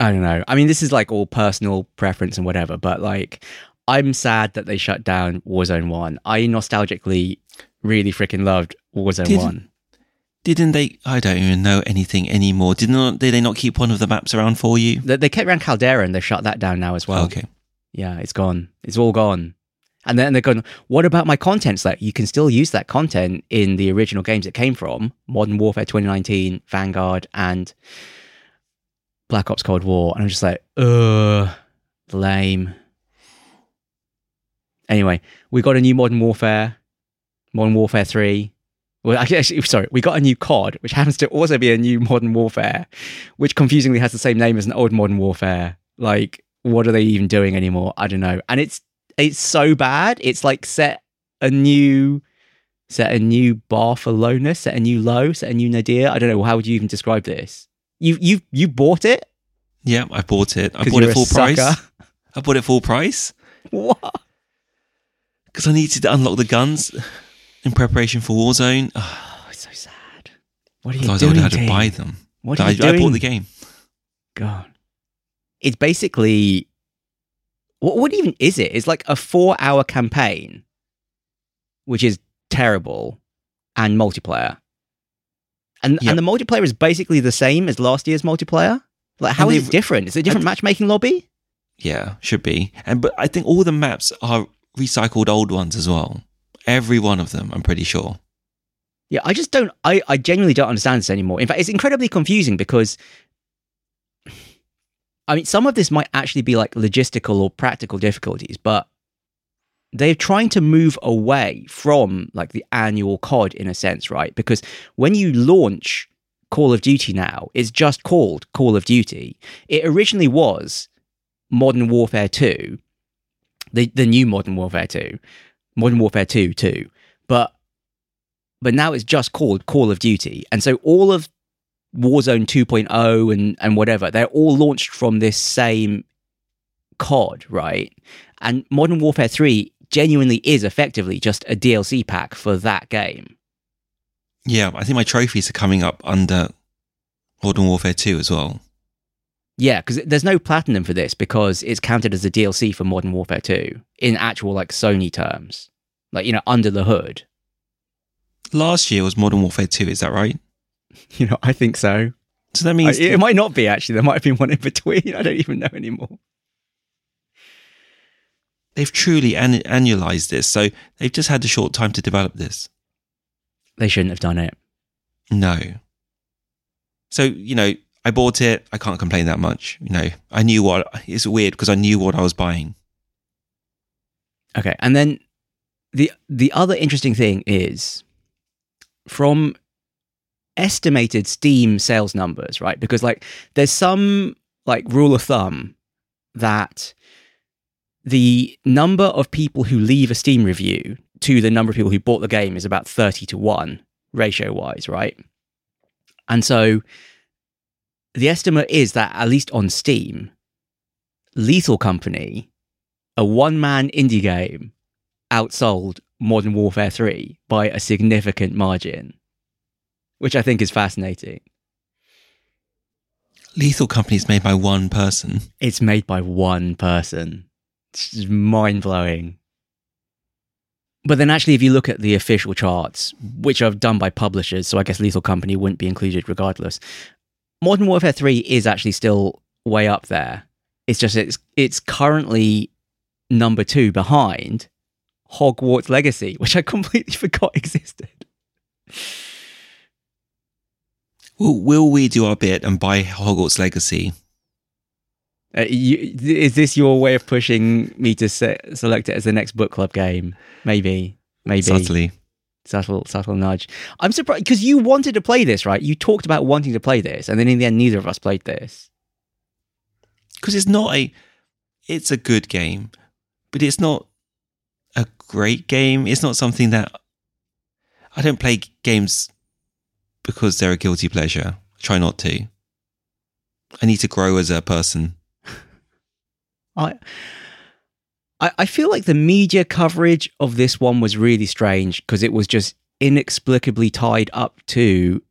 I 0.00 0.12
don't 0.12 0.22
know. 0.22 0.42
I 0.48 0.54
mean, 0.54 0.66
this 0.66 0.82
is 0.82 0.92
like 0.92 1.12
all 1.12 1.26
personal 1.26 1.84
preference 1.96 2.38
and 2.38 2.46
whatever, 2.46 2.78
but 2.78 3.02
like, 3.02 3.44
I'm 3.86 4.14
sad 4.14 4.54
that 4.54 4.64
they 4.64 4.78
shut 4.78 5.04
down 5.04 5.42
Warzone 5.42 5.88
1. 5.88 6.18
I 6.24 6.40
nostalgically 6.42 7.38
really 7.82 8.12
freaking 8.12 8.44
loved 8.44 8.76
Warzone 8.94 9.26
Did- 9.26 9.38
1. 9.38 9.66
Didn't 10.42 10.72
they? 10.72 10.98
I 11.04 11.20
don't 11.20 11.36
even 11.36 11.62
know 11.62 11.82
anything 11.84 12.30
anymore. 12.30 12.74
Did 12.74 12.88
not? 12.88 13.18
Did 13.18 13.34
they 13.34 13.42
not 13.42 13.56
keep 13.56 13.78
one 13.78 13.90
of 13.90 13.98
the 13.98 14.06
maps 14.06 14.32
around 14.32 14.58
for 14.58 14.78
you? 14.78 14.98
They, 15.00 15.16
they 15.16 15.28
kept 15.28 15.46
around 15.46 15.60
Caldera 15.60 16.02
and 16.02 16.14
they 16.14 16.20
shut 16.20 16.44
that 16.44 16.58
down 16.58 16.80
now 16.80 16.94
as 16.94 17.06
well. 17.06 17.24
okay. 17.26 17.44
Yeah, 17.92 18.16
it's 18.18 18.32
gone. 18.32 18.70
It's 18.82 18.96
all 18.96 19.12
gone. 19.12 19.54
And 20.06 20.18
then 20.18 20.32
they're 20.32 20.40
going, 20.40 20.64
what 20.86 21.04
about 21.04 21.26
my 21.26 21.36
content? 21.36 21.74
It's 21.74 21.84
like, 21.84 22.00
you 22.00 22.12
can 22.12 22.26
still 22.26 22.48
use 22.48 22.70
that 22.70 22.86
content 22.86 23.44
in 23.50 23.76
the 23.76 23.92
original 23.92 24.22
games 24.22 24.46
it 24.46 24.54
came 24.54 24.74
from 24.74 25.12
Modern 25.28 25.58
Warfare 25.58 25.84
2019, 25.84 26.62
Vanguard, 26.68 27.26
and 27.34 27.74
Black 29.28 29.50
Ops 29.50 29.62
Cold 29.62 29.84
War. 29.84 30.14
And 30.14 30.22
I'm 30.22 30.28
just 30.30 30.42
like, 30.42 30.64
ugh, 30.78 31.50
lame. 32.12 32.74
Anyway, 34.88 35.20
we 35.50 35.60
got 35.60 35.76
a 35.76 35.80
new 35.80 35.94
Modern 35.94 36.18
Warfare, 36.18 36.76
Modern 37.52 37.74
Warfare 37.74 38.04
3. 38.04 38.52
Well, 39.02 39.16
actually, 39.18 39.38
actually, 39.38 39.62
sorry, 39.62 39.88
we 39.90 40.00
got 40.00 40.16
a 40.18 40.20
new 40.20 40.36
COD, 40.36 40.76
which 40.80 40.92
happens 40.92 41.16
to 41.18 41.26
also 41.28 41.56
be 41.56 41.72
a 41.72 41.78
new 41.78 42.00
Modern 42.00 42.32
Warfare, 42.34 42.86
which 43.38 43.54
confusingly 43.54 43.98
has 43.98 44.12
the 44.12 44.18
same 44.18 44.36
name 44.38 44.58
as 44.58 44.66
an 44.66 44.72
old 44.72 44.92
Modern 44.92 45.16
Warfare. 45.18 45.78
Like, 45.96 46.44
what 46.62 46.86
are 46.86 46.92
they 46.92 47.02
even 47.02 47.26
doing 47.26 47.56
anymore? 47.56 47.94
I 47.96 48.06
don't 48.06 48.20
know. 48.20 48.40
And 48.48 48.60
it's 48.60 48.82
it's 49.16 49.38
so 49.38 49.74
bad. 49.74 50.18
It's 50.22 50.44
like 50.44 50.66
set 50.66 51.02
a 51.40 51.50
new 51.50 52.20
set 52.90 53.12
a 53.12 53.18
new 53.18 53.54
bar 53.54 53.96
for 53.96 54.12
lowness, 54.12 54.60
set 54.60 54.74
a 54.74 54.80
new 54.80 55.00
low, 55.00 55.32
set 55.32 55.50
a 55.50 55.54
new 55.54 55.70
nadir. 55.70 56.10
I 56.10 56.18
don't 56.18 56.28
know. 56.28 56.42
How 56.42 56.56
would 56.56 56.66
you 56.66 56.74
even 56.74 56.88
describe 56.88 57.24
this? 57.24 57.68
You 58.00 58.18
you 58.20 58.40
you 58.50 58.68
bought 58.68 59.04
it? 59.06 59.24
Yeah, 59.82 60.04
I 60.10 60.20
bought 60.20 60.58
it. 60.58 60.72
I 60.74 60.84
bought 60.90 61.04
it 61.04 61.14
full 61.14 61.26
price. 61.26 61.58
I 61.58 62.40
bought 62.42 62.56
it 62.56 62.62
full 62.62 62.80
price 62.82 63.32
What? 63.70 63.98
because 65.46 65.66
I 65.66 65.72
needed 65.72 66.02
to 66.02 66.12
unlock 66.12 66.36
the 66.36 66.44
guns 66.44 66.94
in 67.64 67.72
preparation 67.72 68.20
for 68.20 68.34
Warzone. 68.36 68.90
Oh, 69.42 69.46
it's 69.50 69.64
so 69.64 69.70
sad. 69.72 70.30
What 70.82 70.94
are 70.94 70.98
you 70.98 71.04
Otherwise, 71.04 71.22
I 71.22 71.26
doing? 71.26 71.32
would 71.36 71.42
have 71.42 71.52
had 71.52 71.60
to 71.62 71.68
buy 71.68 71.88
them. 71.88 72.16
What 72.42 72.60
are 72.60 72.66
I, 72.66 72.70
you 72.70 72.84
I 72.84 72.90
doing? 72.92 73.02
bought 73.02 73.12
the 73.12 73.18
game. 73.18 73.46
God. 74.34 74.66
It's 75.60 75.76
basically 75.76 76.68
what 77.80 77.96
what 77.98 78.12
even 78.14 78.34
is 78.38 78.58
it? 78.58 78.74
It's 78.74 78.86
like 78.86 79.02
a 79.06 79.16
four 79.16 79.56
hour 79.58 79.84
campaign, 79.84 80.64
which 81.84 82.02
is 82.04 82.18
terrible, 82.50 83.20
and 83.76 83.98
multiplayer. 83.98 84.56
And 85.82 85.98
Yep. 86.02 86.10
and 86.10 86.18
the 86.18 86.22
multiplayer 86.22 86.62
is 86.62 86.72
basically 86.72 87.20
the 87.20 87.32
same 87.32 87.68
as 87.68 87.78
last 87.80 88.06
year's 88.08 88.22
multiplayer. 88.22 88.82
Like 89.18 89.34
how 89.36 89.48
And 89.48 89.56
is 89.56 89.68
it 89.68 89.72
different? 89.72 90.08
Is 90.08 90.16
it 90.16 90.20
a 90.20 90.22
different 90.22 90.44
matchmaking 90.44 90.88
lobby? 90.88 91.28
Yeah, 91.78 92.14
should 92.20 92.42
be. 92.42 92.72
And 92.86 93.00
but 93.02 93.12
I 93.18 93.26
think 93.26 93.46
all 93.46 93.64
the 93.64 93.72
maps 93.72 94.12
are 94.22 94.46
recycled 94.78 95.28
old 95.28 95.50
ones 95.50 95.76
as 95.76 95.88
well. 95.88 96.22
Every 96.66 96.98
one 96.98 97.20
of 97.20 97.30
them, 97.30 97.50
I'm 97.52 97.62
pretty 97.62 97.84
sure. 97.84 98.18
Yeah, 99.08 99.20
I 99.24 99.32
just 99.32 99.50
don't. 99.50 99.72
I, 99.82 100.00
I 100.06 100.16
genuinely 100.16 100.54
don't 100.54 100.68
understand 100.68 101.00
this 101.00 101.10
anymore. 101.10 101.40
In 101.40 101.46
fact, 101.46 101.58
it's 101.58 101.68
incredibly 101.68 102.08
confusing 102.08 102.56
because, 102.56 102.96
I 105.26 105.34
mean, 105.34 105.44
some 105.44 105.66
of 105.66 105.74
this 105.74 105.90
might 105.90 106.08
actually 106.14 106.42
be 106.42 106.54
like 106.56 106.74
logistical 106.74 107.40
or 107.40 107.50
practical 107.50 107.98
difficulties, 107.98 108.56
but 108.56 108.86
they're 109.92 110.14
trying 110.14 110.48
to 110.50 110.60
move 110.60 110.96
away 111.02 111.66
from 111.68 112.30
like 112.34 112.52
the 112.52 112.64
annual 112.70 113.18
COD 113.18 113.54
in 113.54 113.66
a 113.66 113.74
sense, 113.74 114.10
right? 114.10 114.34
Because 114.34 114.62
when 114.94 115.16
you 115.16 115.32
launch 115.32 116.08
Call 116.50 116.72
of 116.72 116.80
Duty 116.80 117.12
now, 117.12 117.48
it's 117.54 117.70
just 117.70 118.02
called 118.02 118.50
Call 118.52 118.76
of 118.76 118.84
Duty. 118.84 119.36
It 119.68 119.84
originally 119.84 120.28
was 120.28 120.88
Modern 121.50 121.88
Warfare 121.88 122.28
2, 122.28 122.78
the, 123.72 123.90
the 123.94 124.06
new 124.06 124.26
Modern 124.26 124.56
Warfare 124.56 124.86
2, 124.86 125.18
Modern 125.80 125.98
Warfare 125.98 126.26
2 126.26 126.54
too, 126.54 126.90
But 127.26 127.52
but 128.62 128.74
now 128.74 128.92
it's 128.92 129.04
just 129.04 129.32
called 129.32 129.66
Call 129.66 129.90
of 129.90 129.98
Duty. 129.98 130.44
And 130.52 130.62
so 130.62 130.74
all 130.82 131.10
of 131.12 131.28
Warzone 131.96 132.44
2.0 132.46 133.32
and, 133.32 133.56
and 133.60 133.76
whatever, 133.76 134.10
they're 134.10 134.26
all 134.26 134.56
launched 134.56 134.90
from 134.90 135.18
this 135.18 135.36
same 135.36 136.04
COD, 136.98 137.46
right? 137.48 137.92
And 138.42 138.66
Modern 138.70 139.00
Warfare 139.00 139.28
3 139.28 139.72
genuinely 139.90 140.36
is 140.44 140.62
effectively 140.62 141.18
just 141.18 141.44
a 141.48 141.56
DLC 141.56 142.06
pack 142.06 142.34
for 142.34 142.56
that 142.58 142.88
game. 142.90 143.36
Yeah, 144.46 144.70
I 144.74 144.84
think 144.84 144.94
my 144.94 145.04
trophies 145.04 145.48
are 145.50 145.54
coming 145.54 145.82
up 145.82 146.00
under 146.04 146.48
Modern 147.42 147.66
Warfare 147.66 147.94
2 147.94 148.18
as 148.18 148.30
well. 148.30 148.60
Yeah, 149.56 149.80
because 149.80 149.96
there's 150.04 150.24
no 150.24 150.38
platinum 150.38 150.84
for 150.84 150.94
this 150.94 151.12
because 151.12 151.62
it's 151.62 151.80
counted 151.80 152.14
as 152.14 152.24
a 152.24 152.30
DLC 152.30 152.74
for 152.74 152.84
Modern 152.84 153.12
Warfare 153.12 153.40
2 153.40 153.80
in 153.98 154.16
actual 154.16 154.52
like 154.52 154.70
Sony 154.72 155.12
terms. 155.12 155.69
Like, 156.12 156.26
you 156.26 156.32
know, 156.32 156.42
under 156.46 156.70
the 156.70 156.84
hood. 156.84 157.22
Last 158.52 158.90
year 158.90 159.04
was 159.04 159.16
Modern 159.16 159.42
Warfare 159.42 159.66
2, 159.68 159.84
is 159.88 160.00
that 160.00 160.12
right? 160.12 160.38
You 161.12 161.26
know, 161.26 161.38
I 161.42 161.52
think 161.52 161.76
so. 161.76 162.12
So 162.54 162.64
that 162.64 162.70
I- 162.70 162.72
means 162.74 162.98
it 162.98 163.18
might 163.20 163.36
not 163.36 163.54
be 163.54 163.68
actually. 163.68 163.94
There 163.94 164.02
might 164.02 164.14
have 164.14 164.22
been 164.24 164.36
one 164.36 164.50
in 164.50 164.58
between. 164.58 165.02
I 165.14 165.22
don't 165.22 165.36
even 165.36 165.60
know 165.60 165.68
anymore. 165.72 166.18
they've 168.74 168.90
truly 168.92 169.36
an- 169.36 169.62
annualized 169.62 170.28
this. 170.30 170.46
So 170.48 170.68
they've 170.98 171.12
just 171.12 171.28
had 171.28 171.44
a 171.44 171.48
short 171.48 171.72
time 171.72 171.92
to 171.92 172.02
develop 172.02 172.34
this. 172.34 172.68
They 173.78 173.88
shouldn't 173.88 174.10
have 174.10 174.20
done 174.20 174.38
it. 174.38 174.54
No. 175.30 175.58
So, 177.10 177.22
you 177.24 177.54
know, 177.54 177.72
I 178.04 178.10
bought 178.10 178.40
it. 178.40 178.66
I 178.72 178.78
can't 178.78 178.98
complain 178.98 179.26
that 179.26 179.38
much. 179.38 179.78
You 179.80 179.90
know, 179.90 180.08
I 180.30 180.42
knew 180.42 180.62
what 180.62 180.88
it's 181.06 181.26
weird 181.26 181.52
because 181.52 181.68
I 181.68 181.74
knew 181.74 181.98
what 181.98 182.14
I 182.14 182.22
was 182.22 182.32
buying. 182.32 182.74
Okay, 184.58 184.74
and 184.80 184.96
then 184.96 185.18
the 185.92 186.12
the 186.28 186.52
other 186.52 186.74
interesting 186.74 187.14
thing 187.14 187.42
is 187.46 188.04
from 189.08 189.54
estimated 190.56 191.26
Steam 191.26 191.78
sales 191.78 192.14
numbers, 192.14 192.60
right? 192.60 192.78
Because 192.78 193.02
like 193.02 193.24
there's 193.54 193.70
some 193.70 194.36
like 194.66 194.84
rule 194.88 195.14
of 195.14 195.22
thumb 195.22 195.74
that 196.34 196.94
the 198.04 198.58
number 198.64 199.04
of 199.04 199.30
people 199.30 199.64
who 199.64 199.78
leave 199.78 200.10
a 200.10 200.14
Steam 200.14 200.44
review 200.44 200.96
to 201.20 201.40
the 201.40 201.50
number 201.50 201.70
of 201.70 201.76
people 201.76 201.90
who 201.90 202.00
bought 202.00 202.20
the 202.20 202.28
game 202.28 202.56
is 202.56 202.64
about 202.64 202.88
30 202.88 203.26
to 203.26 203.38
1 203.38 203.80
ratio 204.12 204.52
wise, 204.52 204.88
right? 204.88 205.18
And 206.28 206.44
so 206.44 206.82
the 208.14 208.28
estimate 208.28 208.70
is 208.70 208.92
that 208.92 209.12
at 209.14 209.28
least 209.28 209.50
on 209.50 209.68
Steam, 209.68 210.30
Lethal 211.36 211.78
Company, 211.78 212.50
a 213.16 213.24
one 213.24 213.60
man 213.60 213.88
indie 213.90 214.22
game, 214.22 214.72
outsold 215.30 216.00
Modern 216.20 216.52
Warfare 216.52 216.90
3 216.90 217.38
by 217.48 217.68
a 217.68 217.80
significant 217.80 218.54
margin, 218.54 219.14
which 220.18 220.36
I 220.36 220.42
think 220.42 220.60
is 220.60 220.70
fascinating. 220.70 221.40
Lethal 223.56 223.86
Company 223.86 224.16
is 224.16 224.28
made 224.28 224.42
by 224.42 224.54
one 224.54 224.88
person. 224.88 225.40
It's 225.58 225.80
made 225.80 226.06
by 226.06 226.20
one 226.20 226.76
person. 226.76 227.46
It's 227.92 228.26
mind 228.26 228.82
blowing. 228.82 229.38
But 231.04 231.18
then, 231.18 231.30
actually, 231.30 231.54
if 231.54 231.62
you 231.62 231.72
look 231.72 231.88
at 231.88 232.00
the 232.00 232.14
official 232.14 232.54
charts, 232.54 233.14
which 233.40 233.62
are 233.62 233.70
done 233.70 233.98
by 233.98 234.10
publishers, 234.10 234.68
so 234.68 234.78
I 234.78 234.82
guess 234.82 235.00
Lethal 235.00 235.22
Company 235.22 235.56
wouldn't 235.56 235.78
be 235.78 235.88
included 235.88 236.28
regardless, 236.28 236.78
Modern 237.62 237.86
Warfare 237.86 238.12
3 238.12 238.38
is 238.38 238.66
actually 238.66 238.92
still 238.92 239.42
way 239.64 239.88
up 239.88 240.06
there. 240.06 240.44
It's 240.86 240.98
just 240.98 241.16
it's 241.16 241.38
it's 241.56 241.80
currently 241.80 242.70
number 243.30 243.64
two 243.64 243.92
behind 243.92 244.68
Hogwarts 245.34 245.88
Legacy, 245.88 246.34
which 246.38 246.56
I 246.56 246.62
completely 246.62 247.14
forgot 247.16 247.56
existed. 247.56 248.08
Will, 251.38 251.60
will 251.60 251.90
we 251.90 252.08
do 252.08 252.26
our 252.26 252.36
bit 252.36 252.64
and 252.64 252.78
buy 252.78 253.02
Hogwarts 253.02 253.58
Legacy? 253.58 254.12
Uh, 255.56 255.62
you, 255.68 256.14
is 256.20 256.54
this 256.54 256.76
your 256.76 257.00
way 257.00 257.14
of 257.14 257.26
pushing 257.26 257.92
me 257.96 258.14
to 258.14 258.28
se- 258.28 258.58
select 258.74 259.08
it 259.08 259.16
as 259.16 259.24
the 259.24 259.32
next 259.32 259.52
book 259.52 259.72
club 259.72 259.92
game? 259.92 260.36
Maybe, 260.64 261.18
maybe 261.44 261.62
Subtly. 261.62 262.12
subtle, 262.64 263.04
subtle 263.06 263.34
nudge. 263.34 263.68
I'm 263.98 264.12
surprised 264.12 264.44
because 264.44 264.62
you 264.62 264.78
wanted 264.78 265.14
to 265.14 265.20
play 265.20 265.42
this, 265.44 265.66
right? 265.66 265.82
You 265.82 265.94
talked 265.96 266.24
about 266.24 266.46
wanting 266.46 266.72
to 266.72 266.80
play 266.80 267.00
this, 267.00 267.28
and 267.28 267.40
then 267.40 267.48
in 267.48 267.58
the 267.58 267.64
end, 267.64 267.78
neither 267.78 267.98
of 267.98 268.06
us 268.06 268.18
played 268.18 268.44
this. 268.44 268.90
Because 270.36 270.54
it's 270.54 270.68
not 270.68 270.94
a. 270.94 271.12
It's 271.88 272.12
a 272.12 272.16
good 272.16 272.48
game, 272.48 272.90
but 273.50 273.62
it's 273.62 273.80
not 273.80 274.06
a 274.96 275.06
great 275.18 275.66
game. 275.66 276.06
It's 276.06 276.22
not 276.22 276.36
something 276.36 276.70
that. 276.70 276.92
I 278.16 278.22
don't 278.22 278.40
play 278.40 278.60
games 278.82 279.30
because 280.24 280.58
they're 280.58 280.72
a 280.72 280.76
guilty 280.76 281.08
pleasure. 281.08 281.56
I 281.56 281.78
try 281.80 281.98
not 281.98 282.18
to. 282.18 282.48
I 283.80 283.86
need 283.86 283.98
to 283.98 284.08
grow 284.08 284.36
as 284.36 284.50
a 284.50 284.60
person. 284.60 285.14
I, 288.40 288.50
I, 288.58 288.66
feel 288.66 288.90
like 288.90 289.04
the 289.04 289.14
media 289.14 289.64
coverage 289.64 290.30
of 290.40 290.56
this 290.56 290.80
one 290.80 291.00
was 291.00 291.16
really 291.16 291.46
strange 291.46 292.04
because 292.04 292.22
it 292.22 292.32
was 292.32 292.46
just 292.46 292.74
inexplicably 292.98 293.90
tied 293.90 294.30
up 294.32 294.60
to 294.66 295.22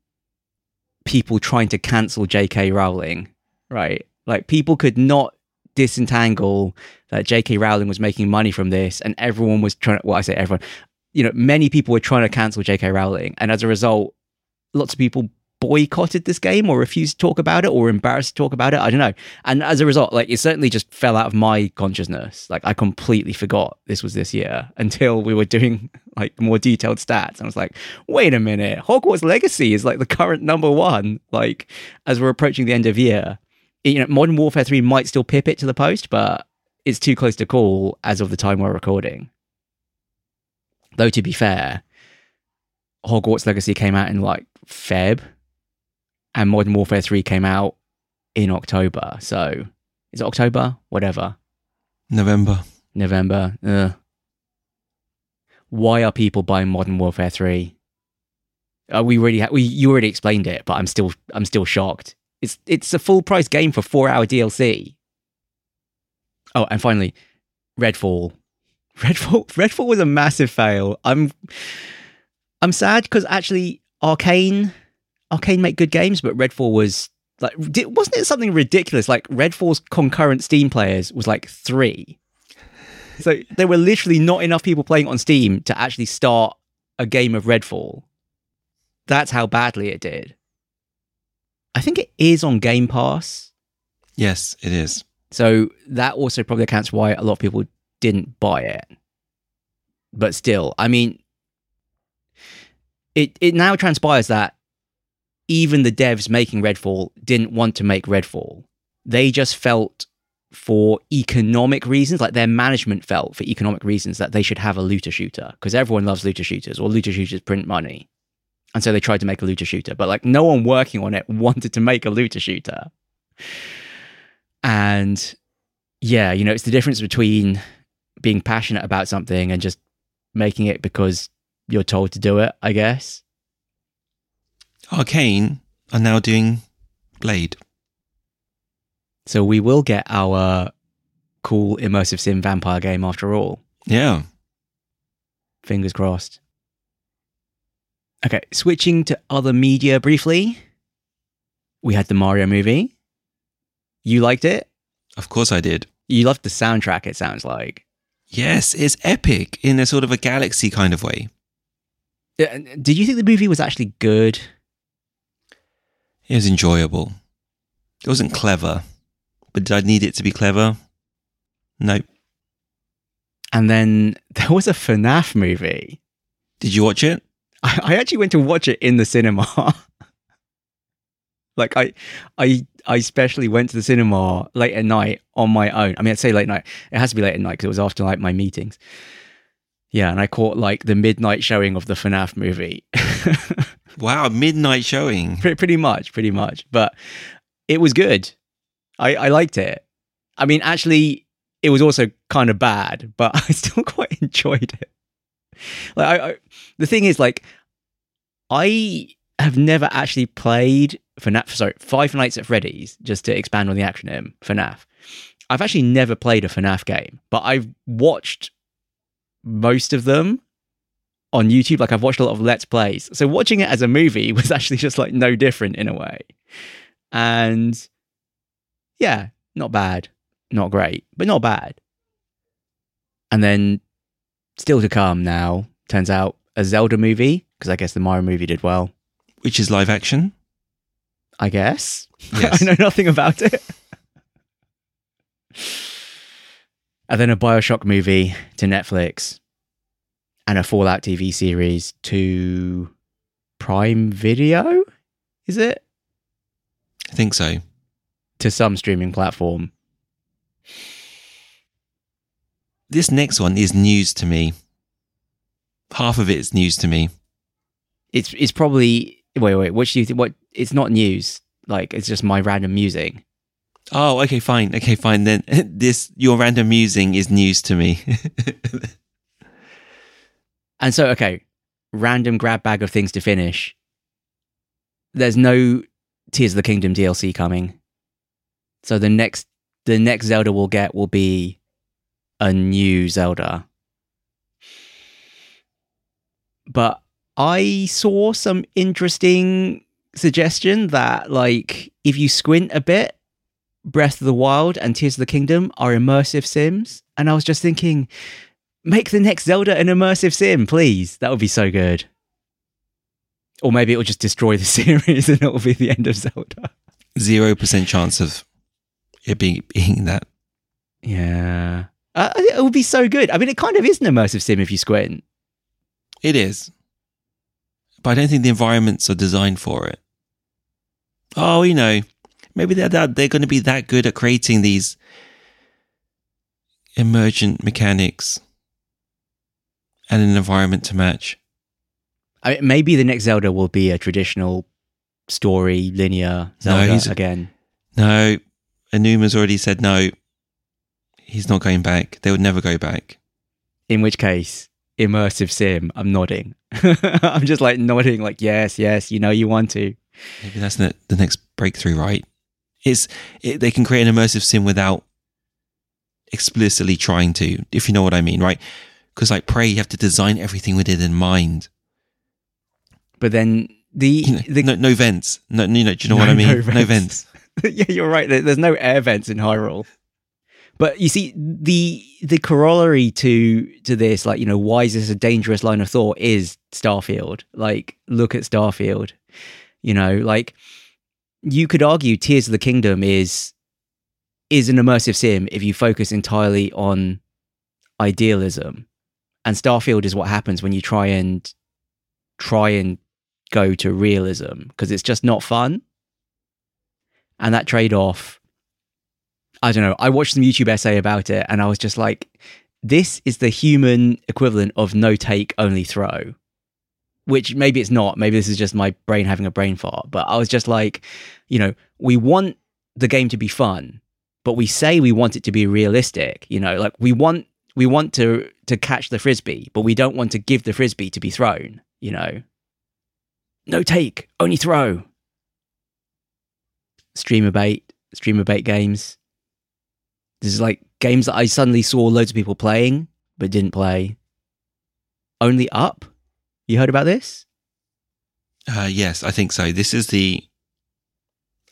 people 1.06 1.40
trying 1.40 1.68
to 1.70 1.78
cancel 1.78 2.26
J.K. 2.26 2.72
Rowling, 2.72 3.30
right? 3.70 4.06
Like 4.28 4.48
people 4.48 4.78
could 4.78 4.98
not 4.98 5.34
disentangle 5.80 6.76
that 7.10 7.26
J.K. 7.26 7.58
Rowling 7.58 7.88
was 7.88 8.02
making 8.02 8.30
money 8.30 8.52
from 8.52 8.70
this, 8.70 9.00
and 9.00 9.16
everyone 9.18 9.62
was 9.62 9.76
trying. 9.76 10.02
Well, 10.04 10.18
I 10.18 10.22
say 10.22 10.34
everyone, 10.34 10.62
you 11.14 11.24
know, 11.24 11.32
many 11.34 11.70
people 11.70 11.94
were 11.94 12.02
trying 12.02 12.24
to 12.24 12.30
cancel 12.30 12.64
J.K. 12.64 12.92
Rowling, 12.92 13.34
and 13.38 13.50
as 13.50 13.64
a 13.64 13.68
result, 13.68 14.14
lots 14.74 14.94
of 14.94 15.00
people 15.00 15.30
boycotted 15.62 16.26
this 16.26 16.40
game 16.40 16.70
or 16.70 16.80
refused 16.80 17.20
to 17.20 17.28
talk 17.28 17.40
about 17.40 17.66
it 17.66 17.70
or 17.70 17.90
embarrassed 17.90 18.30
to 18.30 18.36
talk 18.36 18.54
about 18.54 18.74
it. 18.74 18.80
I 18.80 18.90
don't 18.90 19.00
know. 19.00 19.14
And 19.46 19.62
as 19.62 19.82
a 19.82 19.86
result, 19.86 20.14
like 20.14 20.30
it 20.30 20.38
certainly 20.38 20.70
just 20.70 20.94
fell 20.94 21.18
out 21.18 21.28
of 21.28 21.34
my 21.34 21.70
consciousness. 21.76 22.50
Like 22.50 22.62
I 22.66 22.74
completely 22.74 23.34
forgot 23.34 23.78
this 23.88 24.04
was 24.04 24.14
this 24.14 24.34
year 24.34 24.70
until 24.78 25.22
we 25.22 25.34
were 25.34 25.46
doing 25.46 25.90
like 26.18 26.40
more 26.42 26.60
detailed 26.60 26.98
stats. 26.98 27.38
And 27.38 27.44
I 27.44 27.46
was 27.46 27.58
like, 27.58 27.76
wait 28.08 28.34
a 28.34 28.40
minute, 28.40 28.80
Hogwarts 28.80 29.24
Legacy 29.24 29.74
is 29.74 29.86
like 29.86 30.00
the 30.00 30.06
current 30.06 30.44
number 30.44 30.72
one. 30.72 31.20
Like 31.32 31.70
as 32.06 32.20
we're 32.20 32.30
approaching 32.30 32.66
the 32.66 32.74
end 32.74 32.86
of 32.86 32.98
year, 32.98 33.40
you 33.84 34.00
know, 34.00 34.08
Modern 34.08 34.36
Warfare 34.36 34.64
3 34.64 34.82
might 34.82 35.08
still 35.08 35.24
pip 35.24 35.48
it 35.48 35.58
to 35.60 35.66
the 35.66 35.74
post, 35.74 36.10
but 36.10 36.48
it's 36.86 37.00
too 37.00 37.16
close 37.16 37.36
to 37.38 37.46
call 37.46 37.98
as 38.04 38.22
of 38.22 38.30
the 38.30 38.38
time 38.38 38.60
we're 38.60 38.74
recording. 38.74 39.30
Though 40.98 41.10
to 41.10 41.22
be 41.22 41.32
fair, 41.32 41.84
Hogwarts 43.06 43.46
Legacy 43.46 43.74
came 43.74 43.96
out 43.96 44.10
in 44.10 44.22
like 44.22 44.46
Feb, 44.66 45.22
and 46.36 46.50
Modern 46.50 46.74
Warfare 46.74 47.02
3 47.02 47.24
came 47.24 47.46
out 47.46 47.76
in 48.36 48.52
October. 48.52 49.18
So 49.20 49.66
is 50.12 50.22
it 50.22 50.26
October? 50.26 50.78
Whatever. 50.90 51.38
November. 52.10 52.62
November. 52.94 53.58
Ugh. 53.66 53.94
Why 55.70 56.04
are 56.04 56.12
people 56.12 56.44
buying 56.44 56.70
Modern 56.70 56.98
Warfare 56.98 57.30
3? 57.30 57.76
Uh, 58.94 59.04
we 59.04 59.18
really 59.20 59.40
ha- 59.40 59.50
we 59.52 59.62
you 59.62 59.92
already 59.92 60.08
explained 60.08 60.48
it, 60.48 60.64
but 60.66 60.74
I'm 60.74 60.88
still 60.88 61.14
I'm 61.34 61.46
still 61.46 61.66
shocked. 61.66 62.16
It's 62.42 62.58
it's 62.66 62.94
a 62.94 63.00
full 63.00 63.22
price 63.22 63.48
game 63.48 63.72
for 63.72 63.82
four 63.82 64.10
hour 64.10 64.26
DLC. 64.26 64.96
Oh, 66.56 66.68
and 66.72 66.82
finally, 66.82 67.14
Redfall. 67.80 68.34
Redfall 68.98 69.48
Redfall 69.48 69.88
was 69.88 70.00
a 70.00 70.06
massive 70.06 70.50
fail. 70.50 71.00
I'm 71.04 71.32
I'm 72.62 72.72
sad 72.72 73.04
because 73.04 73.26
actually 73.30 73.82
Arkane 74.04 74.74
Arkane 75.32 75.60
make 75.60 75.78
good 75.78 75.92
games, 75.92 76.22
but 76.22 76.38
Redfall 76.38 76.74
was 76.74 77.10
like 77.42 77.54
wasn't 77.58 78.18
it 78.18 78.26
something 78.26 78.54
ridiculous? 78.54 79.08
Like 79.08 79.28
Redfall's 79.28 79.80
concurrent 79.80 80.44
Steam 80.44 80.70
players 80.70 81.14
was 81.14 81.28
like 81.28 81.48
three. 81.48 82.20
So 83.20 83.40
there 83.58 83.68
were 83.68 83.78
literally 83.78 84.20
not 84.20 84.44
enough 84.44 84.64
people 84.64 84.84
playing 84.84 85.08
on 85.08 85.18
Steam 85.18 85.62
to 85.64 85.78
actually 85.78 86.06
start 86.06 86.58
a 86.98 87.06
game 87.06 87.36
of 87.36 87.46
Redfall. 87.46 88.04
That's 89.08 89.32
how 89.32 89.48
badly 89.48 89.90
it 89.90 90.00
did. 90.00 90.36
I 91.76 91.82
think 91.82 92.00
it 92.00 92.12
is 92.18 92.44
on 92.44 92.60
Game 92.60 92.88
Pass. 92.88 93.52
Yes, 94.16 94.56
it 94.62 94.74
is. 94.74 95.04
So 95.32 95.70
that 95.88 96.16
also 96.16 96.44
probably 96.44 96.64
accounts 96.64 96.92
why 96.92 97.14
a 97.14 97.22
lot 97.22 97.34
of 97.34 97.40
people 97.40 97.64
didn't 98.02 98.40
buy 98.40 98.62
it. 98.62 98.86
But 100.12 100.34
still, 100.34 100.74
I 100.78 100.88
mean, 100.88 101.22
it 103.16 103.38
it 103.40 103.54
now 103.54 103.76
transpires 103.76 104.28
that 104.28 104.56
even 105.48 105.84
the 105.84 105.92
devs 105.92 106.30
making 106.30 106.62
Redfall 106.62 107.10
didn't 107.24 107.52
want 107.52 107.76
to 107.76 107.84
make 107.84 108.06
Redfall. 108.06 108.64
They 109.06 109.32
just 109.32 109.56
felt 109.56 110.06
for 110.52 111.00
economic 111.14 111.86
reasons, 111.86 112.22
like 112.22 112.34
their 112.34 112.48
management 112.48 113.06
felt 113.06 113.36
for 113.36 113.44
economic 113.44 113.84
reasons 113.84 114.18
that 114.18 114.32
they 114.32 114.42
should 114.42 114.58
have 114.58 114.78
a 114.78 114.82
looter 114.82 115.12
shooter 115.12 115.52
because 115.54 115.76
everyone 115.76 116.06
loves 116.06 116.26
looter 116.26 116.44
shooters 116.44 116.80
or 116.80 116.90
looter 116.90 117.12
shooters 117.12 117.42
print 117.42 117.68
money. 117.68 118.10
And 118.74 118.84
so 118.84 118.92
they 118.92 119.00
tried 119.00 119.20
to 119.22 119.26
make 119.26 119.42
a 119.42 119.46
looter 119.46 119.66
shooter, 119.66 119.96
but 119.96 120.08
like 120.08 120.26
no 120.26 120.44
one 120.44 120.64
working 120.64 121.04
on 121.04 121.14
it 121.14 121.26
wanted 121.30 121.74
to 121.74 121.80
make 121.80 122.06
a 122.06 122.10
looter 122.10 122.40
shooter. 122.40 122.92
And 124.64 125.36
yeah, 126.02 126.32
you 126.32 126.44
know, 126.44 126.52
it's 126.52 126.64
the 126.64 126.72
difference 126.72 127.02
between 127.02 127.62
being 128.22 128.42
passionate 128.42 128.84
about 128.84 129.08
something 129.08 129.52
and 129.52 129.62
just 129.62 129.80
making 130.34 130.68
it 130.68 130.82
because 130.82 131.30
you're 131.68 131.84
told 131.84 132.12
to 132.12 132.20
do 132.20 132.40
it, 132.40 132.54
I 132.62 132.74
guess. 132.74 133.24
Arkane 134.92 135.60
are 135.94 136.00
now 136.00 136.20
doing 136.20 136.62
Blade. 137.20 137.56
So 139.26 139.44
we 139.44 139.60
will 139.60 139.84
get 139.84 140.06
our 140.10 140.72
cool 141.44 141.78
immersive 141.78 142.20
sim 142.20 142.42
vampire 142.42 142.80
game 142.80 143.04
after 143.04 143.34
all. 143.34 143.60
Yeah. 143.86 144.24
Fingers 145.64 145.94
crossed. 145.94 146.40
Okay, 148.26 148.42
switching 148.52 149.04
to 149.06 149.20
other 149.30 149.54
media 149.54 150.00
briefly. 150.00 150.58
We 151.82 151.94
had 151.94 152.08
the 152.08 152.14
Mario 152.14 152.46
movie. 152.46 152.96
You 154.04 154.22
liked 154.22 154.44
it? 154.44 154.68
Of 155.18 155.30
course 155.30 155.52
I 155.52 155.62
did. 155.62 155.88
You 156.08 156.26
loved 156.26 156.44
the 156.44 156.50
soundtrack, 156.50 157.06
it 157.06 157.16
sounds 157.16 157.46
like. 157.46 157.86
Yes, 158.28 158.74
it's 158.74 158.98
epic 159.04 159.60
in 159.64 159.80
a 159.80 159.86
sort 159.86 160.04
of 160.04 160.12
a 160.12 160.18
galaxy 160.18 160.70
kind 160.70 160.94
of 160.94 161.04
way. 161.04 161.30
Did 162.38 162.98
you 162.98 163.06
think 163.06 163.18
the 163.18 163.30
movie 163.30 163.48
was 163.48 163.60
actually 163.60 163.94
good? 164.00 164.40
It 166.28 166.36
was 166.36 166.48
enjoyable. 166.48 167.12
It 168.04 168.08
wasn't 168.08 168.34
clever, 168.34 168.84
but 169.52 169.66
did 169.66 169.76
I 169.76 169.86
need 169.86 170.04
it 170.04 170.16
to 170.16 170.24
be 170.24 170.32
clever? 170.32 170.78
No. 171.80 172.00
And 173.52 173.70
then 173.70 174.16
there 174.36 174.52
was 174.52 174.68
a 174.68 174.74
FNAF 174.74 175.36
movie. 175.36 176.00
Did 176.60 176.74
you 176.74 176.84
watch 176.84 177.04
it? 177.04 177.24
I, 177.64 177.80
I 177.84 177.96
actually 177.96 178.18
went 178.18 178.32
to 178.34 178.40
watch 178.40 178.68
it 178.68 178.80
in 178.80 178.98
the 178.98 179.06
cinema. 179.06 179.48
like 181.58 181.76
I, 181.76 181.94
I, 182.38 182.66
I 182.86 182.98
especially 182.98 183.48
went 183.48 183.70
to 183.72 183.76
the 183.76 183.84
cinema 183.84 184.50
late 184.54 184.74
at 184.74 184.86
night 184.86 185.22
on 185.36 185.50
my 185.50 185.70
own. 185.72 185.96
I 185.98 186.02
mean, 186.02 186.12
I'd 186.12 186.20
say 186.20 186.32
late 186.32 186.48
night. 186.48 186.66
It 186.92 187.00
has 187.00 187.10
to 187.12 187.16
be 187.16 187.22
late 187.22 187.34
at 187.34 187.40
night 187.40 187.54
because 187.54 187.66
it 187.66 187.70
was 187.70 187.80
after 187.80 188.04
like 188.04 188.20
my 188.20 188.34
meetings. 188.34 188.78
Yeah, 189.92 190.12
and 190.12 190.20
I 190.20 190.28
caught 190.28 190.56
like 190.56 190.84
the 190.84 190.96
midnight 190.96 191.44
showing 191.44 191.76
of 191.76 191.88
the 191.88 191.96
FNAF 191.96 192.38
movie. 192.38 192.86
Wow, 193.98 194.30
midnight 194.30 194.86
showing. 194.86 195.38
pretty, 195.38 195.56
pretty 195.56 195.78
much, 195.78 196.14
pretty 196.14 196.32
much. 196.32 196.66
But 196.72 196.94
it 197.68 197.82
was 197.82 197.94
good. 197.94 198.32
I, 198.98 199.16
I 199.16 199.28
liked 199.30 199.58
it. 199.58 199.84
I 200.38 200.46
mean, 200.46 200.62
actually, 200.62 201.26
it 201.62 201.70
was 201.70 201.82
also 201.82 202.10
kind 202.30 202.50
of 202.50 202.60
bad, 202.60 203.14
but 203.18 203.32
I 203.36 203.52
still 203.52 203.84
quite 203.84 204.22
enjoyed 204.22 204.74
it. 204.82 204.92
Like, 205.96 206.20
I, 206.20 206.30
I, 206.30 206.36
the 206.78 206.88
thing 206.88 207.06
is, 207.06 207.20
like, 207.20 207.44
I 208.50 209.10
have 209.40 209.58
never 209.58 209.88
actually 209.92 210.26
played 210.26 211.00
FNAF. 211.20 211.50
Sorry, 211.50 211.74
Five 211.80 212.14
Nights 212.14 212.38
at 212.38 212.46
Freddy's. 212.46 212.98
Just 213.02 213.26
to 213.26 213.38
expand 213.38 213.70
on 213.70 213.76
the 213.76 213.84
acronym, 213.84 214.34
FNAF. 214.42 214.86
I've 215.50 215.62
actually 215.62 215.84
never 215.84 216.16
played 216.16 216.46
a 216.46 216.48
FNAF 216.48 216.86
game, 216.86 217.20
but 217.32 217.42
I've 217.44 217.68
watched 217.88 218.52
most 219.44 219.94
of 219.94 220.04
them 220.04 220.42
on 221.34 221.50
YouTube. 221.50 221.80
Like 221.80 221.92
I've 221.92 222.04
watched 222.04 222.20
a 222.20 222.26
lot 222.26 222.32
of 222.32 222.42
Let's 222.42 222.66
Plays. 222.66 223.10
So 223.14 223.28
watching 223.28 223.60
it 223.60 223.70
as 223.70 223.82
a 223.82 223.88
movie 223.88 224.32
was 224.34 224.52
actually 224.52 224.78
just 224.78 224.98
like 224.98 225.14
no 225.14 225.36
different 225.36 225.76
in 225.76 225.88
a 225.88 225.94
way. 225.94 226.20
And 227.12 227.90
yeah, 229.00 229.30
not 229.56 229.72
bad. 229.72 230.10
Not 230.52 230.72
great, 230.72 231.06
but 231.16 231.28
not 231.28 231.42
bad. 231.42 231.80
And 233.32 233.44
then 233.44 233.82
still 234.60 234.82
to 234.82 234.90
come 234.90 235.24
now, 235.24 235.66
turns 235.88 236.10
out 236.10 236.36
a 236.56 236.64
Zelda 236.64 236.98
movie, 236.98 237.46
because 237.58 237.70
I 237.70 237.76
guess 237.76 237.94
the 237.94 238.00
Mario 238.00 238.22
movie 238.22 238.46
did 238.46 238.62
well. 238.62 238.92
Which 239.42 239.60
is 239.60 239.72
live 239.72 239.90
action. 239.90 240.34
I 241.40 241.50
guess. 241.50 242.06
Yes. 242.34 242.62
I 242.62 242.66
know 242.66 242.76
nothing 242.78 243.08
about 243.08 243.42
it. 243.42 243.64
and 247.08 247.20
then 247.20 247.30
a 247.30 247.38
Bioshock 247.38 247.86
movie 247.86 248.36
to 248.58 248.66
Netflix 248.66 249.40
and 250.46 250.58
a 250.58 250.64
Fallout 250.64 251.02
TV 251.02 251.34
series 251.34 251.94
to 252.04 252.90
Prime 253.58 254.12
Video, 254.12 254.84
is 255.48 255.56
it? 255.58 255.82
I 257.10 257.16
think 257.16 257.34
so. 257.34 257.56
To 258.40 258.52
some 258.52 258.76
streaming 258.76 259.14
platform. 259.14 259.72
This 262.90 263.12
next 263.12 263.40
one 263.40 263.58
is 263.58 263.74
news 263.74 264.14
to 264.16 264.26
me. 264.26 264.54
Half 265.92 266.18
of 266.18 266.30
it 266.30 266.38
is 266.38 266.54
news 266.54 266.76
to 266.78 266.88
me. 266.88 267.10
It's 268.14 268.34
it's 268.34 268.52
probably 268.52 269.24
wait 269.38 269.56
wait. 269.56 269.72
What 269.72 269.88
do 269.88 270.00
you 270.00 270.06
think? 270.06 270.20
What? 270.20 270.34
It's 270.52 270.74
not 270.74 270.92
news. 270.92 271.42
Like 271.68 271.94
it's 271.94 272.08
just 272.08 272.24
my 272.24 272.42
random 272.42 272.74
musing. 272.74 273.24
Oh, 273.92 274.22
okay, 274.22 274.40
fine. 274.40 274.76
Okay, 274.76 274.96
fine. 274.96 275.24
Then 275.24 275.44
this 275.48 276.12
your 276.16 276.38
random 276.38 276.70
musing 276.70 277.16
is 277.16 277.30
news 277.30 277.62
to 277.64 277.76
me. 277.76 278.04
And 280.80 280.94
so, 280.94 281.08
okay, 281.08 281.44
random 281.92 282.38
grab 282.38 282.64
bag 282.64 282.82
of 282.82 282.90
things 282.90 283.12
to 283.14 283.22
finish. 283.22 283.76
There's 285.14 285.38
no 285.38 285.84
Tears 286.32 286.54
of 286.54 286.58
the 286.58 286.64
Kingdom 286.64 286.94
DLC 286.94 287.34
coming. 287.34 287.80
So 288.84 288.98
the 288.98 289.10
next 289.10 289.48
the 289.86 289.98
next 290.00 290.28
Zelda 290.28 290.52
we'll 290.52 290.68
get 290.68 290.94
will 290.94 291.08
be 291.08 291.59
a 292.40 292.54
new 292.54 293.10
Zelda. 293.10 293.66
But 296.68 297.02
I 297.38 297.88
saw 297.90 298.34
some 298.34 298.66
interesting 298.76 299.86
suggestion 300.16 300.88
that 300.88 301.32
like 301.32 301.92
if 302.04 302.18
you 302.18 302.30
squint 302.30 302.72
a 302.74 302.82
bit, 302.82 303.16
Breath 303.86 304.22
of 304.22 304.26
the 304.26 304.34
Wild 304.34 304.78
and 304.78 304.96
Tears 304.96 305.16
of 305.16 305.20
the 305.20 305.26
Kingdom 305.26 305.72
are 305.78 305.94
immersive 305.94 306.46
sims. 306.46 307.02
And 307.18 307.30
I 307.30 307.34
was 307.34 307.44
just 307.44 307.62
thinking, 307.62 308.08
make 308.84 309.10
the 309.10 309.20
next 309.20 309.46
Zelda 309.46 309.78
an 309.78 309.88
immersive 309.88 310.34
sim, 310.34 310.68
please. 310.68 311.18
That 311.18 311.30
would 311.32 311.40
be 311.40 311.48
so 311.48 311.72
good. 311.72 312.06
Or 313.62 313.72
maybe 313.72 313.94
it 313.94 313.98
will 313.98 314.04
just 314.04 314.20
destroy 314.20 314.58
the 314.58 314.66
series 314.80 315.30
and 315.30 315.42
it 315.42 315.52
will 315.52 315.60
be 315.60 315.74
the 315.74 315.90
end 315.92 316.08
of 316.08 316.16
Zelda. 316.16 316.70
Zero 317.18 317.56
percent 317.56 317.88
chance 317.88 318.20
of 318.20 318.46
it 319.26 319.38
being 319.38 319.64
being 319.74 320.06
that. 320.06 320.28
Yeah. 321.02 321.86
Uh, 322.16 322.32
it 322.36 322.64
would 322.64 322.74
be 322.74 322.84
so 322.84 323.08
good. 323.08 323.30
I 323.30 323.38
mean, 323.38 323.50
it 323.50 323.58
kind 323.58 323.78
of 323.78 323.86
is 323.86 324.02
an 324.02 324.08
immersive 324.08 324.42
sim 324.42 324.60
if 324.60 324.72
you 324.72 324.78
squint. 324.78 325.24
It 326.22 326.36
is. 326.36 326.72
But 328.02 328.12
I 328.12 328.16
don't 328.16 328.28
think 328.28 328.44
the 328.44 328.50
environments 328.50 329.10
are 329.10 329.16
designed 329.16 329.60
for 329.60 329.88
it. 329.88 330.00
Oh, 331.36 331.62
you 331.62 331.74
know, 331.74 332.02
maybe 332.56 332.74
they're 332.74 332.90
that, 332.90 333.16
they're 333.16 333.28
going 333.28 333.42
to 333.42 333.48
be 333.48 333.60
that 333.60 333.88
good 333.88 334.06
at 334.06 334.16
creating 334.16 334.62
these 334.62 334.98
emergent 336.96 337.64
mechanics 337.64 338.40
and 340.10 340.22
an 340.22 340.36
environment 340.36 340.84
to 340.86 340.96
match. 340.96 341.40
I 342.42 342.56
mean, 342.56 342.68
maybe 342.68 342.96
the 342.96 343.04
next 343.04 343.26
Zelda 343.26 343.52
will 343.52 343.68
be 343.68 343.92
a 343.92 343.98
traditional 343.98 344.66
story, 345.28 345.92
linear 345.94 346.52
Zelda 346.62 346.86
he's- 346.88 347.08
again. 347.08 347.50
No, 347.98 348.38
Aonuma's 348.94 349.36
already 349.36 349.58
said 349.58 349.82
no. 349.82 350.10
He's 351.30 351.50
not 351.50 351.62
going 351.62 351.82
back. 351.82 352.20
They 352.22 352.32
would 352.32 352.42
never 352.42 352.62
go 352.62 352.78
back. 352.78 353.18
In 353.88 354.02
which 354.02 354.18
case, 354.18 354.68
immersive 355.00 355.52
sim. 355.52 355.92
I'm 355.96 356.12
nodding. 356.12 356.56
I'm 357.24 357.46
just 357.46 357.62
like 357.62 357.80
nodding, 357.80 358.22
like, 358.22 358.42
yes, 358.42 358.78
yes, 358.80 359.12
you 359.12 359.20
know 359.20 359.30
you 359.30 359.48
want 359.48 359.72
to. 359.72 359.96
Maybe 360.44 360.60
that's 360.60 360.76
the, 360.76 360.94
the 361.08 361.16
next 361.16 361.38
breakthrough, 361.56 361.96
right? 361.96 362.24
It's 362.84 363.08
it, 363.42 363.60
they 363.60 363.72
can 363.72 363.84
create 363.86 364.08
an 364.08 364.14
immersive 364.16 364.42
sim 364.44 364.64
without 364.66 365.04
explicitly 366.32 366.96
trying 366.96 367.34
to, 367.34 367.64
if 367.72 367.88
you 367.88 367.94
know 367.94 368.04
what 368.04 368.14
I 368.14 368.22
mean, 368.22 368.42
right? 368.42 368.60
Because 369.16 369.32
like 369.32 369.48
Prey, 369.48 369.68
you 369.68 369.78
have 369.78 369.90
to 369.90 369.98
design 369.98 370.38
everything 370.38 370.76
with 370.76 370.88
it 370.90 371.02
in 371.02 371.14
mind. 371.14 371.68
But 373.20 373.32
then 373.32 373.68
the, 373.94 374.08
You 374.10 374.34
know, 374.34 374.42
the 374.48 374.64
no, 374.64 374.76
no 374.76 374.94
vents. 374.96 375.40
No, 375.50 375.66
you 375.66 375.84
know, 375.84 375.94
do 375.94 376.08
you 376.08 376.10
know 376.14 376.20
what 376.20 376.30
I 376.30 376.34
mean? 376.34 376.48
no 376.48 376.56
No 376.56 376.86
vents. 376.86 377.26
vents. 377.26 377.26
yeah, 377.64 377.86
you're 377.90 378.10
right. 378.10 378.30
There's 378.30 378.58
no 378.58 378.76
air 378.76 379.02
vents 379.02 379.28
in 379.30 379.38
Hyrule. 379.38 379.86
But 380.80 381.02
you 381.02 381.10
see, 381.10 381.34
the 381.36 382.04
the 382.22 382.38
corollary 382.38 383.12
to 383.12 383.66
to 383.82 383.96
this, 383.98 384.26
like 384.26 384.40
you 384.40 384.46
know, 384.46 384.58
why 384.58 384.86
is 384.86 384.94
this 384.94 385.10
a 385.10 385.16
dangerous 385.16 385.64
line 385.64 385.82
of 385.82 385.90
thought? 385.90 386.18
Is 386.18 386.58
Starfield? 386.72 387.44
Like, 387.54 387.98
look 388.08 388.34
at 388.34 388.44
Starfield. 388.44 389.12
You 389.82 389.94
know, 389.94 390.18
like 390.18 390.54
you 391.42 391.68
could 391.68 391.84
argue 391.84 392.16
Tears 392.16 392.48
of 392.48 392.54
the 392.54 392.58
Kingdom 392.58 393.04
is 393.04 393.54
is 394.50 394.70
an 394.70 394.78
immersive 394.78 395.16
sim 395.16 395.48
if 395.52 395.62
you 395.62 395.74
focus 395.74 396.12
entirely 396.12 396.72
on 396.72 397.20
idealism, 398.00 398.88
and 399.44 399.58
Starfield 399.58 400.06
is 400.06 400.16
what 400.16 400.30
happens 400.30 400.64
when 400.64 400.72
you 400.72 400.82
try 400.82 401.08
and 401.08 401.54
try 402.38 402.70
and 402.70 402.98
go 403.52 403.76
to 403.76 403.92
realism 403.92 404.68
because 404.70 404.92
it's 404.92 405.04
just 405.04 405.24
not 405.24 405.44
fun 405.44 405.82
and 407.40 407.54
that 407.54 407.66
trade 407.66 407.94
off 407.94 408.39
I 409.62 409.72
don't 409.72 409.84
know. 409.84 409.96
I 410.00 410.10
watched 410.10 410.34
some 410.34 410.44
YouTube 410.44 410.68
essay 410.68 410.98
about 410.98 411.30
it 411.30 411.46
and 411.50 411.62
I 411.62 411.68
was 411.68 411.78
just 411.78 411.98
like, 411.98 412.28
this 412.82 413.22
is 413.26 413.38
the 413.38 413.50
human 413.50 414.18
equivalent 414.28 414.72
of 414.76 414.96
no 414.96 415.16
take, 415.16 415.54
only 415.58 415.84
throw. 415.84 416.34
Which 417.26 417.54
maybe 417.56 417.82
it's 417.82 417.92
not. 417.92 418.18
Maybe 418.18 418.38
this 418.38 418.48
is 418.48 418.58
just 418.58 418.74
my 418.74 418.96
brain 419.06 419.26
having 419.26 419.46
a 419.46 419.52
brain 419.52 419.76
fart. 419.76 420.10
But 420.10 420.28
I 420.28 420.38
was 420.38 420.48
just 420.48 420.68
like, 420.68 421.02
you 421.48 421.60
know, 421.60 421.74
we 422.00 422.18
want 422.18 422.58
the 422.96 423.08
game 423.08 423.30
to 423.30 423.38
be 423.38 423.48
fun, 423.48 424.02
but 424.44 424.54
we 424.54 424.66
say 424.66 425.00
we 425.00 425.12
want 425.12 425.36
it 425.36 425.44
to 425.44 425.52
be 425.52 425.68
realistic. 425.68 426.48
You 426.50 426.60
know, 426.60 426.78
like 426.78 426.94
we 427.00 427.12
want 427.12 427.46
we 427.76 427.86
want 427.86 428.14
to 428.14 428.50
to 428.66 428.78
catch 428.78 429.10
the 429.10 429.20
frisbee, 429.20 429.70
but 429.74 429.82
we 429.82 429.94
don't 429.94 430.16
want 430.16 430.32
to 430.32 430.40
give 430.40 430.64
the 430.64 430.74
frisbee 430.74 431.12
to 431.12 431.20
be 431.20 431.30
thrown. 431.30 431.82
You 432.02 432.12
know, 432.12 432.42
no 433.68 433.84
take, 433.84 434.30
only 434.40 434.58
throw. 434.58 435.04
Streamer 437.14 437.52
bait, 437.52 437.94
streamer 438.14 438.44
bait 438.44 438.62
games. 438.62 439.19
This 440.42 440.54
is 440.54 440.62
like 440.62 440.82
games 441.00 441.26
that 441.26 441.36
I 441.36 441.46
suddenly 441.46 441.82
saw 441.82 442.02
loads 442.08 442.32
of 442.32 442.36
people 442.36 442.56
playing 442.56 443.08
but 443.38 443.52
didn't 443.52 443.72
play. 443.72 444.18
Only 445.42 445.70
up? 445.72 446.06
You 446.68 446.78
heard 446.78 446.90
about 446.90 447.06
this? 447.06 447.46
Uh, 448.68 448.88
yes, 448.92 449.24
I 449.24 449.32
think 449.32 449.52
so. 449.52 449.72
This 449.72 449.94
is 449.94 450.08
the. 450.08 450.44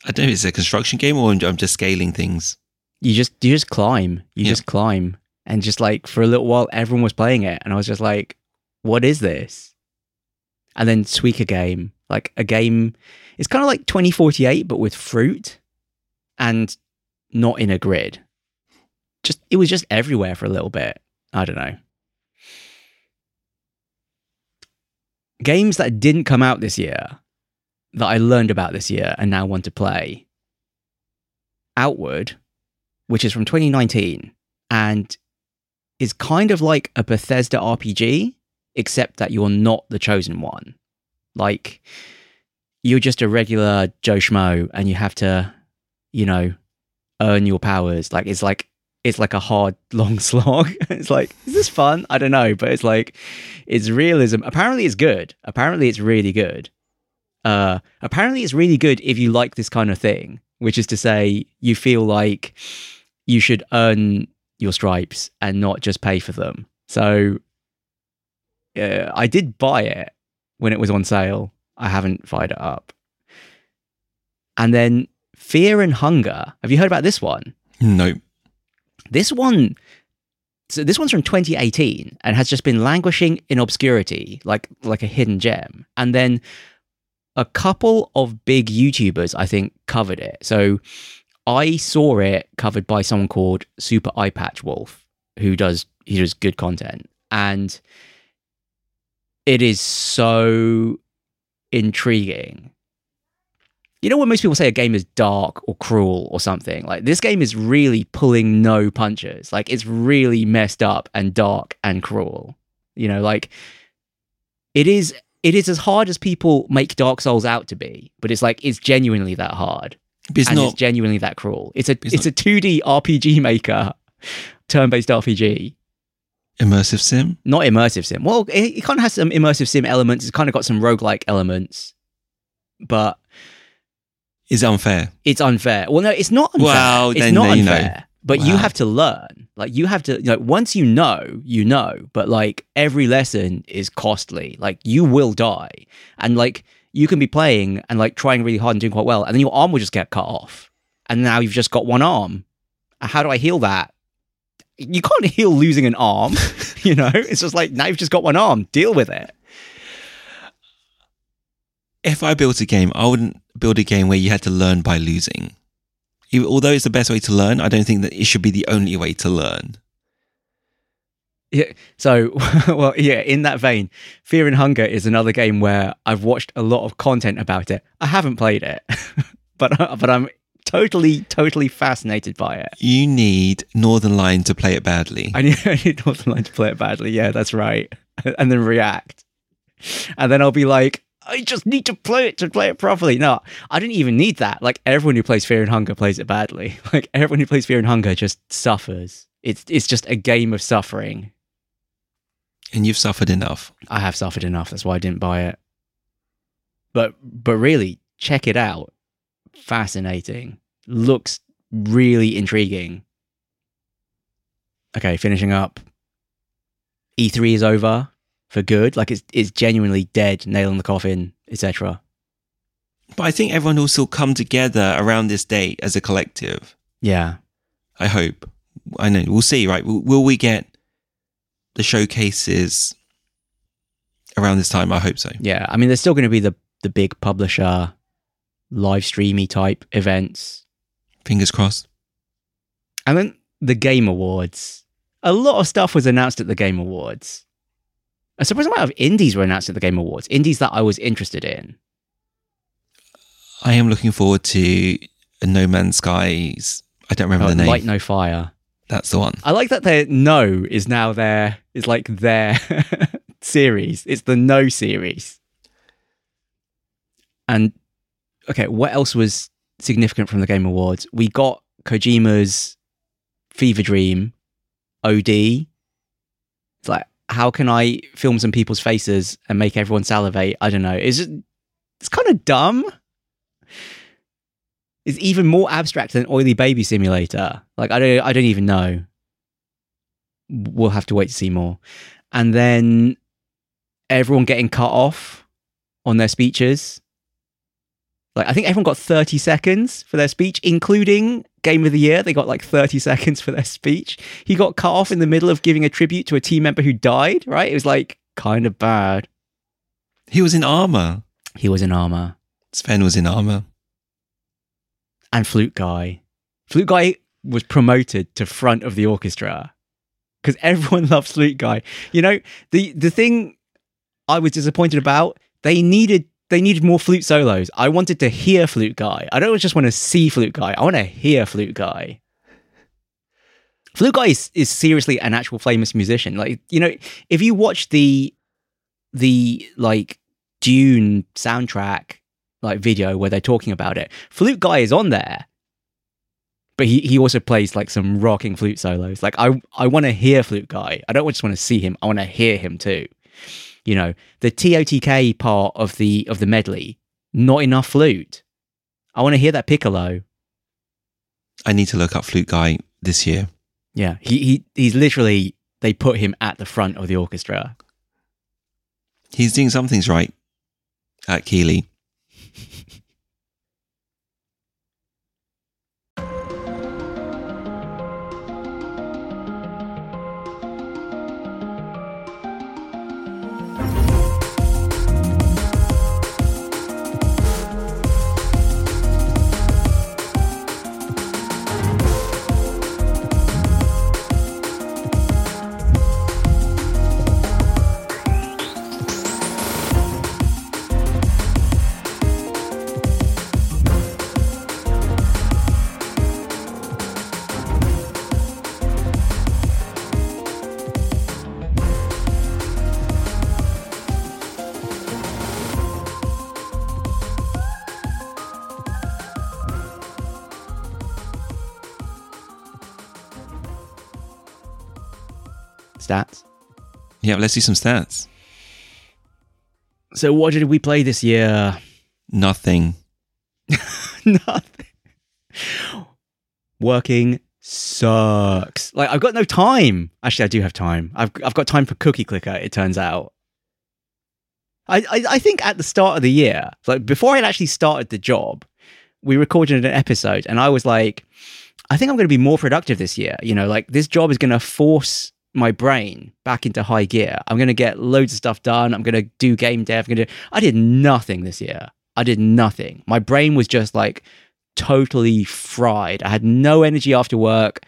I 0.04 0.12
don't 0.12 0.26
know 0.26 0.30
if 0.30 0.34
it's 0.34 0.44
a 0.44 0.52
construction 0.52 0.96
game 0.96 1.16
or 1.16 1.30
I'm, 1.32 1.40
I'm 1.44 1.56
just 1.56 1.74
scaling 1.74 2.12
things. 2.12 2.56
You 3.00 3.14
just 3.14 3.32
you 3.44 3.52
just 3.52 3.68
climb. 3.68 4.22
You 4.34 4.44
Yeah. 4.44 4.50
just 4.52 4.66
climb. 4.66 5.16
And 5.46 5.62
just 5.62 5.80
like 5.80 6.06
for 6.06 6.22
a 6.22 6.26
little 6.26 6.46
while 6.46 6.68
everyone 6.72 7.02
was 7.02 7.12
playing 7.12 7.42
it 7.42 7.62
and 7.64 7.72
I 7.72 7.76
was 7.76 7.86
just 7.86 8.00
like, 8.00 8.36
what 8.82 9.04
is 9.04 9.20
this? 9.20 9.74
And 10.76 10.88
then 10.88 11.04
Suika 11.04 11.46
game, 11.46 11.92
like 12.10 12.32
a 12.36 12.44
game 12.44 12.94
it's 13.38 13.48
kind 13.48 13.62
of 13.62 13.66
like 13.68 13.86
2048 13.86 14.66
but 14.68 14.78
with 14.78 14.94
fruit 14.94 15.58
and 16.38 16.76
not 17.32 17.60
in 17.60 17.70
a 17.70 17.78
grid. 17.78 18.20
Just 19.24 19.40
it 19.50 19.56
was 19.56 19.68
just 19.68 19.84
everywhere 19.90 20.34
for 20.34 20.46
a 20.46 20.50
little 20.50 20.70
bit. 20.70 21.00
I 21.32 21.44
don't 21.44 21.56
know. 21.56 21.76
Games 25.42 25.76
that 25.76 26.00
didn't 26.00 26.24
come 26.24 26.42
out 26.42 26.60
this 26.60 26.78
year 26.78 27.20
that 27.94 28.06
I 28.06 28.18
learned 28.18 28.50
about 28.50 28.72
this 28.72 28.90
year 28.90 29.14
and 29.18 29.30
now 29.30 29.46
want 29.46 29.64
to 29.64 29.70
play. 29.70 30.26
Outward, 31.76 32.36
which 33.06 33.24
is 33.24 33.32
from 33.32 33.44
2019, 33.44 34.32
and 34.70 35.16
is 35.98 36.12
kind 36.12 36.50
of 36.50 36.60
like 36.60 36.90
a 36.96 37.04
Bethesda 37.04 37.58
RPG, 37.58 38.34
except 38.74 39.18
that 39.18 39.30
you're 39.30 39.48
not 39.48 39.84
the 39.88 39.98
chosen 39.98 40.40
one. 40.40 40.74
Like 41.34 41.80
you're 42.82 42.98
just 42.98 43.22
a 43.22 43.28
regular 43.28 43.92
Joe 44.02 44.16
Schmo, 44.16 44.68
and 44.74 44.88
you 44.88 44.94
have 44.96 45.14
to, 45.16 45.54
you 46.12 46.26
know, 46.26 46.54
earn 47.20 47.46
your 47.46 47.58
powers. 47.58 48.12
Like 48.12 48.26
it's 48.26 48.42
like 48.42 48.67
it's 49.04 49.18
like 49.18 49.34
a 49.34 49.40
hard 49.40 49.76
long 49.92 50.18
slog. 50.18 50.70
it's 50.90 51.10
like, 51.10 51.34
is 51.46 51.54
this 51.54 51.68
fun? 51.68 52.06
I 52.10 52.18
don't 52.18 52.30
know, 52.30 52.54
but 52.54 52.70
it's 52.70 52.84
like 52.84 53.16
it's 53.66 53.90
realism. 53.90 54.42
Apparently 54.44 54.84
it's 54.86 54.94
good. 54.94 55.34
Apparently 55.44 55.88
it's 55.88 56.00
really 56.00 56.32
good. 56.32 56.70
Uh 57.44 57.78
apparently 58.02 58.42
it's 58.42 58.54
really 58.54 58.76
good 58.76 59.00
if 59.02 59.18
you 59.18 59.30
like 59.30 59.54
this 59.54 59.68
kind 59.68 59.90
of 59.90 59.98
thing, 59.98 60.40
which 60.58 60.78
is 60.78 60.86
to 60.88 60.96
say 60.96 61.46
you 61.60 61.74
feel 61.76 62.02
like 62.02 62.54
you 63.26 63.40
should 63.40 63.62
earn 63.72 64.26
your 64.58 64.72
stripes 64.72 65.30
and 65.40 65.60
not 65.60 65.80
just 65.80 66.00
pay 66.00 66.18
for 66.18 66.32
them. 66.32 66.66
So 66.88 67.38
uh, 68.76 69.10
I 69.14 69.26
did 69.26 69.58
buy 69.58 69.82
it 69.82 70.10
when 70.58 70.72
it 70.72 70.80
was 70.80 70.90
on 70.90 71.04
sale. 71.04 71.52
I 71.76 71.88
haven't 71.88 72.28
fired 72.28 72.50
it 72.50 72.60
up. 72.60 72.92
And 74.56 74.74
then 74.74 75.06
Fear 75.36 75.82
and 75.82 75.94
Hunger. 75.94 76.54
Have 76.62 76.72
you 76.72 76.78
heard 76.78 76.86
about 76.86 77.04
this 77.04 77.22
one? 77.22 77.54
No. 77.80 78.14
This 79.10 79.32
one, 79.32 79.76
so 80.68 80.84
this 80.84 80.98
one's 80.98 81.10
from 81.10 81.22
2018 81.22 82.18
and 82.22 82.36
has 82.36 82.48
just 82.48 82.64
been 82.64 82.84
languishing 82.84 83.40
in 83.48 83.58
obscurity, 83.58 84.40
like 84.44 84.68
like 84.82 85.02
a 85.02 85.06
hidden 85.06 85.38
gem. 85.38 85.86
And 85.96 86.14
then 86.14 86.40
a 87.36 87.44
couple 87.44 88.10
of 88.14 88.44
big 88.44 88.66
YouTubers, 88.66 89.34
I 89.36 89.46
think, 89.46 89.72
covered 89.86 90.20
it. 90.20 90.38
So 90.42 90.80
I 91.46 91.76
saw 91.76 92.18
it 92.18 92.48
covered 92.58 92.86
by 92.86 93.02
someone 93.02 93.28
called 93.28 93.64
Super 93.78 94.10
Eyepatch 94.16 94.62
Wolf, 94.62 95.06
who 95.38 95.56
does 95.56 95.86
he 96.04 96.18
does 96.18 96.34
good 96.34 96.56
content, 96.56 97.08
and 97.30 97.80
it 99.46 99.62
is 99.62 99.80
so 99.80 100.98
intriguing 101.72 102.70
you 104.02 104.10
know 104.10 104.16
when 104.16 104.28
most 104.28 104.42
people 104.42 104.54
say 104.54 104.68
a 104.68 104.72
game 104.72 104.94
is 104.94 105.04
dark 105.04 105.66
or 105.68 105.74
cruel 105.76 106.28
or 106.30 106.38
something? 106.38 106.84
Like 106.86 107.04
this 107.04 107.20
game 107.20 107.42
is 107.42 107.56
really 107.56 108.04
pulling 108.04 108.62
no 108.62 108.90
punches. 108.90 109.52
Like 109.52 109.70
it's 109.70 109.86
really 109.86 110.44
messed 110.44 110.82
up 110.82 111.08
and 111.14 111.34
dark 111.34 111.76
and 111.82 112.02
cruel. 112.02 112.56
You 112.94 113.08
know 113.08 113.20
like 113.20 113.48
it 114.74 114.86
is 114.86 115.14
it 115.42 115.54
is 115.54 115.68
as 115.68 115.78
hard 115.78 116.08
as 116.08 116.18
people 116.18 116.66
make 116.68 116.96
dark 116.96 117.20
souls 117.20 117.44
out 117.44 117.68
to 117.68 117.76
be 117.76 118.10
but 118.20 118.30
it's 118.30 118.42
like 118.42 118.64
it's 118.64 118.78
genuinely 118.78 119.34
that 119.34 119.54
hard. 119.54 119.96
But 120.28 120.38
it's 120.38 120.48
and 120.48 120.58
not. 120.58 120.66
it's 120.66 120.74
genuinely 120.74 121.18
that 121.18 121.36
cruel. 121.36 121.72
It's 121.74 121.88
a 121.88 121.92
It's 121.92 122.14
it's, 122.14 122.26
a 122.26 122.32
2d 122.32 122.80
rpg 122.82 123.40
maker 123.40 123.94
turn-based 124.68 125.08
rpg 125.08 125.74
immersive 126.60 127.00
sim. 127.00 127.38
not 127.44 127.62
immersive 127.62 128.04
sim. 128.04 128.22
Well 128.22 128.46
it, 128.48 128.78
it 128.78 128.84
kind 128.84 129.00
of 129.00 129.02
has 129.02 129.14
some 129.14 129.30
immersive 129.30 129.66
sim 129.66 129.84
elements. 129.84 130.24
It's 130.24 130.30
kind 130.30 130.48
of 130.48 130.52
got 130.52 130.64
some 130.64 130.80
roguelike 130.80 131.24
elements. 131.26 131.94
But 132.80 133.18
Is 134.48 134.64
unfair. 134.64 135.10
it's 135.24 135.40
unfair. 135.40 135.86
Well, 135.90 136.02
no, 136.02 136.10
it's 136.10 136.30
not 136.30 136.54
unfair. 136.54 136.66
Well, 136.66 137.10
it's 137.10 137.20
then 137.20 137.34
not 137.34 137.56
you 137.56 137.64
know. 137.64 137.72
unfair. 137.72 138.04
But 138.24 138.40
you 138.40 138.56
have 138.56 138.74
to 138.74 138.84
learn. 138.84 139.48
Like 139.56 139.74
you 139.74 139.86
have 139.86 140.02
to 140.04 140.20
like 140.22 140.40
once 140.40 140.76
you 140.76 140.84
know, 140.84 141.40
you 141.44 141.64
know. 141.64 142.08
But 142.12 142.28
like 142.28 142.66
every 142.76 143.06
lesson 143.06 143.64
is 143.68 143.88
costly. 143.90 144.56
Like 144.58 144.80
you 144.84 145.04
will 145.04 145.32
die. 145.32 145.70
And 146.18 146.36
like 146.36 146.64
you 146.92 147.06
can 147.06 147.18
be 147.18 147.26
playing 147.26 147.82
and 147.88 147.98
like 147.98 148.16
trying 148.16 148.42
really 148.42 148.58
hard 148.58 148.74
and 148.74 148.80
doing 148.80 148.92
quite 148.92 149.04
well, 149.06 149.24
and 149.24 149.34
then 149.34 149.40
your 149.40 149.54
arm 149.54 149.72
will 149.72 149.78
just 149.78 149.92
get 149.92 150.10
cut 150.10 150.24
off. 150.24 150.70
And 151.06 151.22
now 151.22 151.40
you've 151.40 151.52
just 151.52 151.70
got 151.70 151.86
one 151.86 152.02
arm. 152.02 152.44
How 153.00 153.22
do 153.22 153.30
I 153.30 153.36
heal 153.38 153.58
that? 153.60 153.94
You 154.76 155.00
can't 155.00 155.24
heal 155.32 155.50
losing 155.50 155.86
an 155.86 155.94
arm, 155.94 156.34
you 156.82 156.94
know? 156.94 157.10
It's 157.14 157.40
just 157.40 157.54
like 157.54 157.70
now 157.72 157.86
you've 157.86 157.96
just 157.96 158.12
got 158.12 158.22
one 158.22 158.36
arm. 158.36 158.68
Deal 158.72 158.94
with 158.94 159.08
it. 159.08 159.30
If 162.08 162.22
I 162.22 162.34
built 162.34 162.60
a 162.60 162.66
game, 162.66 162.90
I 162.94 163.06
wouldn't 163.06 163.40
build 163.58 163.78
a 163.78 163.84
game 163.84 164.08
where 164.08 164.18
you 164.18 164.30
had 164.30 164.42
to 164.42 164.50
learn 164.50 164.82
by 164.82 164.98
losing. 164.98 165.54
Although 166.34 166.72
it's 166.72 166.84
the 166.84 166.90
best 166.90 167.10
way 167.10 167.18
to 167.20 167.32
learn, 167.32 167.60
I 167.60 167.68
don't 167.68 167.84
think 167.84 168.02
that 168.02 168.12
it 168.12 168.24
should 168.24 168.42
be 168.42 168.50
the 168.50 168.66
only 168.68 168.96
way 168.96 169.12
to 169.14 169.28
learn. 169.28 169.76
Yeah. 171.50 171.72
So, 171.96 172.32
well, 172.68 172.94
yeah. 172.96 173.20
In 173.20 173.42
that 173.42 173.60
vein, 173.60 173.90
Fear 174.24 174.46
and 174.46 174.56
Hunger 174.56 174.84
is 174.84 175.06
another 175.06 175.32
game 175.32 175.60
where 175.60 175.94
I've 176.06 176.24
watched 176.24 176.52
a 176.56 176.62
lot 176.62 176.84
of 176.84 176.98
content 176.98 177.38
about 177.38 177.70
it. 177.70 177.84
I 178.00 178.06
haven't 178.06 178.36
played 178.36 178.62
it, 178.62 178.82
but 179.58 179.80
uh, 179.80 179.96
but 179.96 180.10
I'm 180.10 180.28
totally 180.64 181.22
totally 181.22 181.68
fascinated 181.68 182.36
by 182.36 182.56
it. 182.56 182.68
You 182.78 183.06
need 183.06 183.64
Northernlion 183.74 184.44
to 184.44 184.54
play 184.54 184.74
it 184.74 184.82
badly. 184.82 185.32
I 185.34 185.42
need 185.42 185.58
I 185.64 185.80
need 185.84 185.98
Northernlion 185.98 186.44
to 186.44 186.52
play 186.52 186.70
it 186.70 186.78
badly. 186.78 187.10
Yeah, 187.10 187.30
that's 187.30 187.54
right. 187.54 187.92
And 188.38 188.50
then 188.50 188.60
react, 188.60 189.24
and 190.16 190.30
then 190.30 190.42
I'll 190.42 190.52
be 190.52 190.64
like. 190.64 191.04
I 191.28 191.42
just 191.42 191.66
need 191.66 191.84
to 191.86 191.94
play 191.94 192.26
it 192.28 192.38
to 192.38 192.48
play 192.50 192.68
it 192.68 192.78
properly. 192.78 193.18
No, 193.18 193.40
I 193.70 193.78
didn't 193.80 193.94
even 193.96 194.16
need 194.16 194.36
that. 194.38 194.62
Like 194.62 194.80
everyone 194.86 195.14
who 195.14 195.22
plays 195.22 195.44
Fear 195.44 195.60
and 195.60 195.70
Hunger 195.70 195.94
plays 195.94 196.18
it 196.18 196.26
badly. 196.26 196.78
Like 196.92 197.08
everyone 197.12 197.38
who 197.40 197.46
plays 197.46 197.66
Fear 197.66 197.78
and 197.78 197.86
Hunger 197.86 198.14
just 198.14 198.40
suffers. 198.52 199.26
It's 199.42 199.64
it's 199.68 199.86
just 199.86 200.08
a 200.08 200.16
game 200.16 200.52
of 200.54 200.62
suffering. 200.62 201.32
and 202.72 202.86
you've 202.86 202.96
suffered 202.96 203.30
enough. 203.30 203.72
I 203.88 204.00
have 204.00 204.16
suffered 204.16 204.44
enough. 204.44 204.70
That's 204.70 204.84
why 204.84 204.96
I 204.96 204.98
didn't 204.98 205.20
buy 205.20 205.42
it. 205.42 205.58
But 206.94 207.14
but 207.22 207.56
really, 207.56 208.00
check 208.16 208.46
it 208.46 208.56
out. 208.56 208.92
Fascinating. 209.54 210.58
Looks 210.86 211.40
really 211.70 212.36
intriguing. 212.38 213.04
Okay, 214.96 215.16
finishing 215.18 215.52
up. 215.52 215.78
E3 217.20 217.54
is 217.54 217.62
over 217.62 218.08
for 218.48 218.62
good. 218.62 218.96
Like 218.96 219.10
it's 219.10 219.22
it's 219.32 219.50
genuinely 219.50 220.04
dead, 220.04 220.46
nail 220.46 220.70
in 220.70 220.76
the 220.76 220.82
coffin, 220.82 221.32
etc. 221.50 222.00
But 223.16 223.24
I 223.24 223.30
think 223.30 223.52
everyone 223.52 223.76
will 223.76 223.88
still 223.88 224.06
come 224.06 224.34
together 224.34 224.96
around 224.98 225.28
this 225.28 225.44
date 225.44 225.80
as 225.82 225.96
a 225.96 226.00
collective. 226.00 226.76
Yeah. 227.00 227.36
I 227.98 228.06
hope. 228.06 228.48
I 228.98 229.08
know. 229.08 229.24
We'll 229.26 229.42
see, 229.42 229.66
right? 229.66 229.84
Will, 229.84 230.02
will 230.02 230.24
we 230.24 230.36
get 230.36 230.66
the 231.74 231.82
showcases 231.82 232.94
around 234.36 234.58
this 234.58 234.68
time? 234.68 234.92
I 234.92 234.98
hope 234.98 235.18
so. 235.18 235.30
Yeah. 235.40 235.66
I 235.68 235.76
mean 235.76 235.88
there's 235.88 236.00
still 236.00 236.14
gonna 236.14 236.28
be 236.28 236.40
the 236.40 236.54
the 236.82 236.90
big 236.90 237.18
publisher 237.20 237.92
live 238.70 239.04
streamy 239.04 239.46
type 239.46 239.84
events. 239.92 240.64
Fingers 241.24 241.50
crossed. 241.50 241.88
And 243.06 243.16
then 243.16 243.38
the 243.60 243.74
Game 243.74 244.08
Awards. 244.08 244.84
A 245.22 245.32
lot 245.32 245.58
of 245.58 245.66
stuff 245.66 245.94
was 245.94 246.06
announced 246.06 246.40
at 246.40 246.46
the 246.46 246.54
Game 246.54 246.78
Awards. 246.78 247.44
A 248.38 248.44
surprising 248.44 248.72
amount 248.72 248.90
of 248.90 248.96
indies 248.96 249.34
were 249.36 249.42
announced 249.42 249.68
at 249.68 249.74
the 249.74 249.80
Game 249.80 249.98
Awards. 249.98 250.28
Indies 250.30 250.58
that 250.60 250.70
I 250.72 250.80
was 250.82 250.98
interested 250.98 251.44
in. 251.44 251.76
I 253.64 253.72
am 253.74 253.88
looking 253.90 254.12
forward 254.12 254.44
to 254.44 254.98
No 255.44 255.66
Man's 255.66 255.96
Skies. 255.96 256.82
I 257.10 257.14
don't 257.14 257.26
remember 257.26 257.46
Uh, 257.46 257.50
the 257.50 257.54
name. 257.56 257.66
Light 257.66 257.84
No 257.84 257.98
Fire. 257.98 258.52
That's 258.88 259.10
the 259.10 259.18
one. 259.18 259.34
I 259.44 259.50
like 259.50 259.70
that 259.70 259.82
their 259.82 260.06
No 260.06 260.64
is 260.70 260.86
now 260.88 261.12
their 261.12 261.58
is 261.74 261.86
like 261.86 262.06
their 262.08 262.58
series. 263.40 264.04
It's 264.06 264.22
the 264.22 264.36
No 264.36 264.68
series. 264.68 265.40
And 267.48 267.72
okay, 268.48 268.68
what 268.68 268.92
else 268.92 269.14
was 269.14 269.50
significant 269.80 270.28
from 270.28 270.40
the 270.40 270.46
Game 270.46 270.64
Awards? 270.64 271.06
We 271.12 271.28
got 271.28 271.62
Kojima's 271.84 272.76
Fever 273.50 273.82
Dream 273.82 274.32
OD. 275.02 275.28
It's 275.28 275.66
like, 276.88 277.06
how 277.28 277.50
can 277.50 277.68
I 277.68 278.00
film 278.14 278.38
some 278.38 278.52
people's 278.52 278.80
faces 278.80 279.38
and 279.48 279.58
make 279.58 279.76
everyone 279.76 280.04
salivate? 280.04 280.56
I 280.60 280.70
don't 280.70 280.82
know. 280.82 280.94
It's 280.94 281.18
just, 281.18 281.30
it's 282.00 282.08
kind 282.08 282.28
of 282.28 282.44
dumb. 282.44 282.84
It's 285.04 285.18
even 285.20 285.46
more 285.46 285.70
abstract 285.70 286.12
than 286.12 286.26
Oily 286.28 286.54
Baby 286.54 286.82
Simulator. 286.82 287.62
Like 287.76 287.90
I 287.90 287.98
don't 287.98 288.20
I 288.20 288.32
don't 288.32 288.44
even 288.44 288.66
know. 288.66 289.04
We'll 290.50 290.90
have 290.90 291.06
to 291.06 291.14
wait 291.14 291.28
to 291.28 291.34
see 291.34 291.50
more. 291.50 291.78
And 292.32 292.54
then 292.54 293.16
everyone 294.10 294.44
getting 294.44 294.68
cut 294.68 294.90
off 294.90 295.46
on 296.04 296.16
their 296.16 296.28
speeches. 296.28 297.00
Like 298.36 298.48
I 298.48 298.52
think 298.52 298.66
everyone 298.66 298.84
got 298.84 298.98
30 298.98 299.38
seconds 299.38 300.02
for 300.04 300.16
their 300.16 300.28
speech, 300.28 300.60
including 300.62 301.44
Game 301.62 301.84
of 301.84 301.92
the 301.92 301.98
Year. 301.98 302.22
They 302.22 302.32
got 302.32 302.46
like 302.48 302.62
30 302.62 302.98
seconds 303.10 303.40
for 303.40 303.50
their 303.50 303.64
speech. 303.64 304.18
He 304.44 304.54
got 304.54 304.76
cut 304.76 304.92
off 304.92 305.10
in 305.12 305.18
the 305.18 305.26
middle 305.26 305.50
of 305.50 305.62
giving 305.62 305.84
a 305.84 305.88
tribute 305.88 306.26
to 306.28 306.36
a 306.36 306.40
team 306.40 306.62
member 306.62 306.82
who 306.82 306.92
died, 306.92 307.44
right? 307.46 307.70
It 307.70 307.74
was 307.74 307.86
like 307.86 308.18
kind 308.36 308.66
of 308.66 308.78
bad. 308.78 309.28
He 310.30 310.42
was 310.42 310.54
in 310.54 310.64
armor. 310.64 311.22
He 311.56 311.68
was 311.68 311.82
in 311.82 311.92
armor. 311.92 312.36
Swen 312.72 313.02
was 313.02 313.16
in 313.16 313.26
armor. 313.26 313.64
and 315.32 315.46
Flute 315.46 315.74
Guy. 315.74 316.20
Flute 316.68 316.86
Guy 316.86 317.14
was 317.44 317.62
promoted 317.62 318.34
to 318.34 318.44
front 318.46 318.82
of 318.82 318.94
the 318.94 319.06
orchestra 319.06 319.72
because 320.42 320.56
everyone 320.62 321.06
loves 321.06 321.32
Flute 321.32 321.58
Guy. 321.58 321.82
You 322.12 322.22
know, 322.22 322.40
the 322.70 322.92
the 322.92 323.10
thing 323.10 323.56
I 324.28 324.38
was 324.38 324.52
disappointed 324.52 324.98
about, 324.98 325.38
they 325.62 325.80
needed 325.82 326.26
they 326.50 326.60
needed 326.60 326.82
more 326.82 326.98
flute 326.98 327.24
solos. 327.24 327.70
I 327.74 327.88
wanted 327.88 328.20
to 328.20 328.28
hear 328.28 328.66
Flute 328.66 328.96
Guy. 328.96 329.28
I 329.32 329.40
don't 329.40 329.58
just 329.58 329.74
want 329.74 329.86
to 329.86 329.92
see 329.92 330.28
Flute 330.28 330.54
Guy. 330.54 330.74
I 330.76 330.82
want 330.82 330.96
to 330.96 331.02
hear 331.02 331.44
Flute 331.44 331.74
Guy. 331.74 332.20
Flute 333.94 334.14
Guy 334.14 334.26
is, 334.26 334.50
is 334.54 334.70
seriously 334.70 335.20
an 335.20 335.34
actual 335.34 335.58
famous 335.58 335.94
musician. 335.94 336.36
Like, 336.36 336.60
you 336.70 336.80
know, 336.80 336.92
if 337.28 337.42
you 337.42 337.54
watch 337.54 337.88
the 337.90 338.34
the 339.12 339.66
like 339.76 340.18
Dune 340.60 341.24
soundtrack 341.34 342.16
like 342.62 342.80
video 342.80 343.16
where 343.16 343.30
they're 343.30 343.40
talking 343.40 343.72
about 343.72 343.98
it, 343.98 344.10
Flute 344.30 344.60
Guy 344.60 344.78
is 344.78 344.92
on 344.92 345.10
there. 345.10 345.46
But 346.76 346.86
he, 346.86 347.00
he 347.00 347.18
also 347.18 347.40
plays 347.40 347.74
like 347.74 347.90
some 347.90 348.20
rocking 348.20 348.54
flute 348.54 348.78
solos. 348.78 349.22
Like 349.22 349.34
I 349.36 349.60
I 349.76 349.86
want 349.88 350.06
to 350.06 350.12
hear 350.12 350.42
Flute 350.42 350.68
Guy. 350.68 351.02
I 351.08 351.12
don't 351.12 351.28
just 351.28 351.42
want 351.42 351.54
to 351.54 351.60
see 351.62 351.80
him. 351.80 351.96
I 352.00 352.06
want 352.06 352.20
to 352.20 352.24
hear 352.24 352.56
him 352.56 352.78
too. 352.78 353.08
You 353.88 353.94
know, 353.94 354.12
the 354.40 354.50
TOTK 354.50 355.38
part 355.38 355.72
of 355.74 355.96
the 355.96 356.26
of 356.28 356.40
the 356.40 356.46
medley, 356.46 356.98
not 357.32 357.62
enough 357.62 357.86
flute. 357.86 358.42
I 359.14 359.22
want 359.22 359.32
to 359.32 359.38
hear 359.38 359.52
that 359.52 359.66
piccolo. 359.66 360.20
I 361.64 361.72
need 361.72 361.86
to 361.86 361.96
look 361.96 362.14
up 362.14 362.26
Flute 362.26 362.48
Guy 362.48 362.80
this 363.00 363.26
year. 363.26 363.48
Yeah, 363.94 364.18
he, 364.20 364.38
he 364.44 364.64
he's 364.74 364.94
literally 364.94 365.54
they 365.80 365.94
put 365.94 366.18
him 366.18 366.34
at 366.38 366.58
the 366.58 366.66
front 366.66 366.98
of 366.98 367.08
the 367.08 367.16
orchestra. 367.16 367.78
He's 369.32 369.54
doing 369.54 369.70
some 369.70 369.88
things 369.88 370.06
right 370.06 370.34
at 371.26 371.46
Keighley. 371.46 371.88
Stats. 426.08 426.44
Yeah, 427.20 427.36
let's 427.36 427.54
do 427.54 427.60
some 427.60 427.74
stats. 427.74 428.26
So 430.14 430.32
what 430.32 430.54
did 430.54 430.64
we 430.64 430.78
play 430.78 431.02
this 431.02 431.22
year? 431.22 431.76
Nothing. 432.30 432.94
Nothing. 434.24 434.86
Working 436.80 437.40
sucks. 437.60 438.94
Like 438.94 439.10
I've 439.10 439.20
got 439.20 439.34
no 439.34 439.44
time. 439.44 440.10
Actually, 440.22 440.44
I 440.44 440.48
do 440.48 440.60
have 440.62 440.72
time. 440.72 441.12
I've 441.14 441.30
I've 441.44 441.54
got 441.54 441.66
time 441.66 441.84
for 441.84 441.94
Cookie 441.96 442.24
Clicker. 442.24 442.54
It 442.54 442.72
turns 442.72 442.96
out. 442.96 443.32
I, 444.86 444.98
I 445.10 445.24
I 445.30 445.38
think 445.38 445.64
at 445.66 445.76
the 445.76 445.82
start 445.82 446.16
of 446.16 446.22
the 446.22 446.30
year, 446.30 446.70
like 446.86 447.04
before 447.04 447.32
I 447.32 447.36
had 447.36 447.44
actually 447.44 447.66
started 447.66 448.08
the 448.08 448.18
job, 448.18 448.64
we 449.22 449.36
recorded 449.36 449.84
an 449.84 449.92
episode, 449.92 450.46
and 450.48 450.58
I 450.58 450.70
was 450.70 450.86
like, 450.86 451.26
I 451.90 451.96
think 451.96 452.10
I'm 452.10 452.16
going 452.16 452.24
to 452.24 452.28
be 452.28 452.38
more 452.38 452.56
productive 452.56 452.96
this 452.96 453.18
year. 453.18 453.36
You 453.42 453.54
know, 453.54 453.66
like 453.66 453.88
this 453.88 454.06
job 454.06 454.30
is 454.30 454.38
going 454.38 454.52
to 454.52 454.60
force 454.60 455.32
my 455.58 455.72
brain 455.72 456.32
back 456.44 456.66
into 456.66 456.82
high 456.82 457.04
gear. 457.04 457.38
I'm 457.46 457.56
going 457.56 457.68
to 457.68 457.74
get 457.74 457.98
loads 457.98 458.32
of 458.32 458.36
stuff 458.36 458.62
done. 458.62 458.94
I'm 458.94 459.02
going 459.02 459.14
to 459.14 459.30
do 459.38 459.56
game 459.56 459.84
dev. 459.84 460.08
I'm 460.08 460.14
going 460.14 460.26
to. 460.26 460.34
I 460.52 460.60
did 460.60 460.74
nothing 460.74 461.44
this 461.44 461.60
year. 461.60 461.88
I 462.16 462.24
did 462.24 462.38
nothing. 462.38 463.02
My 463.06 463.18
brain 463.18 463.54
was 463.54 463.68
just 463.68 463.94
like 463.94 464.22
totally 464.74 465.44
fried. 465.44 466.22
I 466.22 466.28
had 466.28 466.44
no 466.44 466.82
energy 466.82 467.14
after 467.14 467.36
work. 467.36 467.80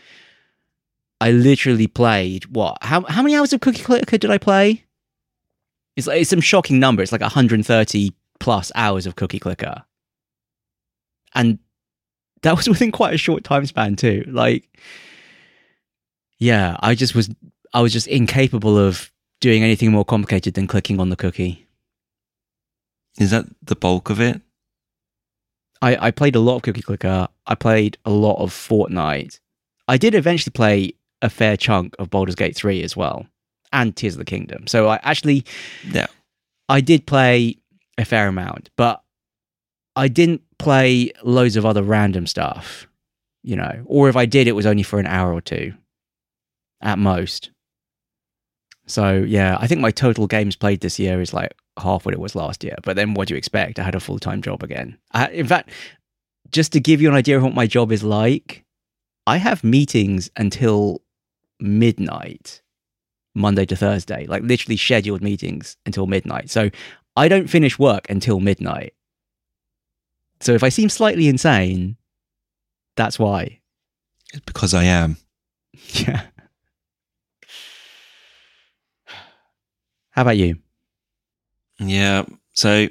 I 1.20 1.32
literally 1.32 1.86
played 1.86 2.46
what? 2.46 2.78
How 2.82 3.02
how 3.02 3.22
many 3.22 3.36
hours 3.36 3.52
of 3.52 3.60
Cookie 3.60 3.82
Clicker 3.82 4.18
did 4.18 4.30
I 4.30 4.38
play? 4.38 4.84
It's 5.96 6.06
like 6.06 6.20
it's 6.20 6.30
some 6.30 6.40
shocking 6.40 6.78
number. 6.78 7.02
It's 7.02 7.12
like 7.12 7.20
130 7.20 8.12
plus 8.38 8.72
hours 8.74 9.06
of 9.06 9.16
Cookie 9.16 9.38
Clicker, 9.38 9.84
and 11.34 11.58
that 12.42 12.56
was 12.56 12.68
within 12.70 12.92
quite 12.92 13.14
a 13.14 13.18
short 13.18 13.44
time 13.44 13.66
span 13.66 13.96
too. 13.96 14.24
Like, 14.26 14.64
yeah, 16.38 16.76
I 16.80 16.94
just 16.94 17.14
was 17.14 17.28
I 17.72 17.80
was 17.80 17.92
just 17.92 18.06
incapable 18.06 18.76
of 18.78 19.10
doing 19.40 19.62
anything 19.62 19.90
more 19.92 20.04
complicated 20.04 20.54
than 20.54 20.66
clicking 20.66 21.00
on 21.00 21.08
the 21.08 21.16
cookie. 21.16 21.66
Is 23.18 23.30
that 23.30 23.46
the 23.62 23.76
bulk 23.76 24.10
of 24.10 24.20
it? 24.20 24.40
I, 25.82 26.08
I 26.08 26.10
played 26.10 26.36
a 26.36 26.40
lot 26.40 26.56
of 26.56 26.62
Cookie 26.62 26.82
Clicker. 26.82 27.28
I 27.46 27.54
played 27.54 27.96
a 28.04 28.10
lot 28.10 28.42
of 28.42 28.50
Fortnite. 28.50 29.40
I 29.88 29.96
did 29.96 30.14
eventually 30.14 30.52
play 30.52 30.92
a 31.22 31.30
fair 31.30 31.56
chunk 31.56 31.96
of 31.98 32.10
Baldur's 32.10 32.34
Gate 32.34 32.54
3 32.54 32.82
as 32.82 32.96
well, 32.96 33.26
and 33.72 33.96
Tears 33.96 34.14
of 34.14 34.18
the 34.18 34.24
Kingdom. 34.24 34.66
So 34.66 34.88
I 34.88 35.00
actually, 35.02 35.44
Yeah. 35.90 36.06
I 36.68 36.80
did 36.80 37.06
play 37.06 37.56
a 37.98 38.04
fair 38.04 38.28
amount, 38.28 38.70
but 38.76 39.02
I 39.96 40.08
didn't 40.08 40.42
play 40.58 41.10
loads 41.22 41.56
of 41.56 41.66
other 41.66 41.82
random 41.82 42.26
stuff, 42.26 42.86
you 43.42 43.56
know, 43.56 43.82
or 43.86 44.08
if 44.08 44.16
I 44.16 44.26
did, 44.26 44.46
it 44.48 44.52
was 44.52 44.66
only 44.66 44.82
for 44.82 45.00
an 45.00 45.06
hour 45.06 45.32
or 45.32 45.40
two 45.40 45.74
at 46.80 46.98
most. 46.98 47.50
So 48.90 49.12
yeah, 49.18 49.56
I 49.60 49.66
think 49.66 49.80
my 49.80 49.92
total 49.92 50.26
games 50.26 50.56
played 50.56 50.80
this 50.80 50.98
year 50.98 51.20
is 51.20 51.32
like 51.32 51.54
half 51.78 52.04
what 52.04 52.12
it 52.12 52.20
was 52.20 52.34
last 52.34 52.64
year. 52.64 52.74
But 52.82 52.96
then 52.96 53.14
what 53.14 53.28
do 53.28 53.34
you 53.34 53.38
expect? 53.38 53.78
I 53.78 53.84
had 53.84 53.94
a 53.94 54.00
full 54.00 54.18
time 54.18 54.42
job 54.42 54.62
again. 54.62 54.98
I, 55.12 55.28
in 55.28 55.46
fact, 55.46 55.70
just 56.50 56.72
to 56.72 56.80
give 56.80 57.00
you 57.00 57.08
an 57.08 57.14
idea 57.14 57.36
of 57.36 57.44
what 57.44 57.54
my 57.54 57.66
job 57.66 57.92
is 57.92 58.02
like, 58.02 58.64
I 59.26 59.36
have 59.36 59.62
meetings 59.62 60.28
until 60.36 61.02
midnight, 61.60 62.62
Monday 63.34 63.64
to 63.66 63.76
Thursday, 63.76 64.26
like 64.26 64.42
literally 64.42 64.76
scheduled 64.76 65.22
meetings 65.22 65.76
until 65.86 66.06
midnight. 66.06 66.50
So 66.50 66.70
I 67.16 67.28
don't 67.28 67.48
finish 67.48 67.78
work 67.78 68.10
until 68.10 68.40
midnight. 68.40 68.94
So 70.40 70.52
if 70.52 70.64
I 70.64 70.68
seem 70.68 70.88
slightly 70.88 71.28
insane, 71.28 71.96
that's 72.96 73.18
why. 73.18 73.60
It's 74.32 74.42
because 74.44 74.74
I 74.74 74.84
am. 74.84 75.16
Yeah. 75.92 76.26
How 80.10 80.22
about 80.22 80.36
you? 80.36 80.58
Yeah. 81.78 82.24
So 82.52 82.88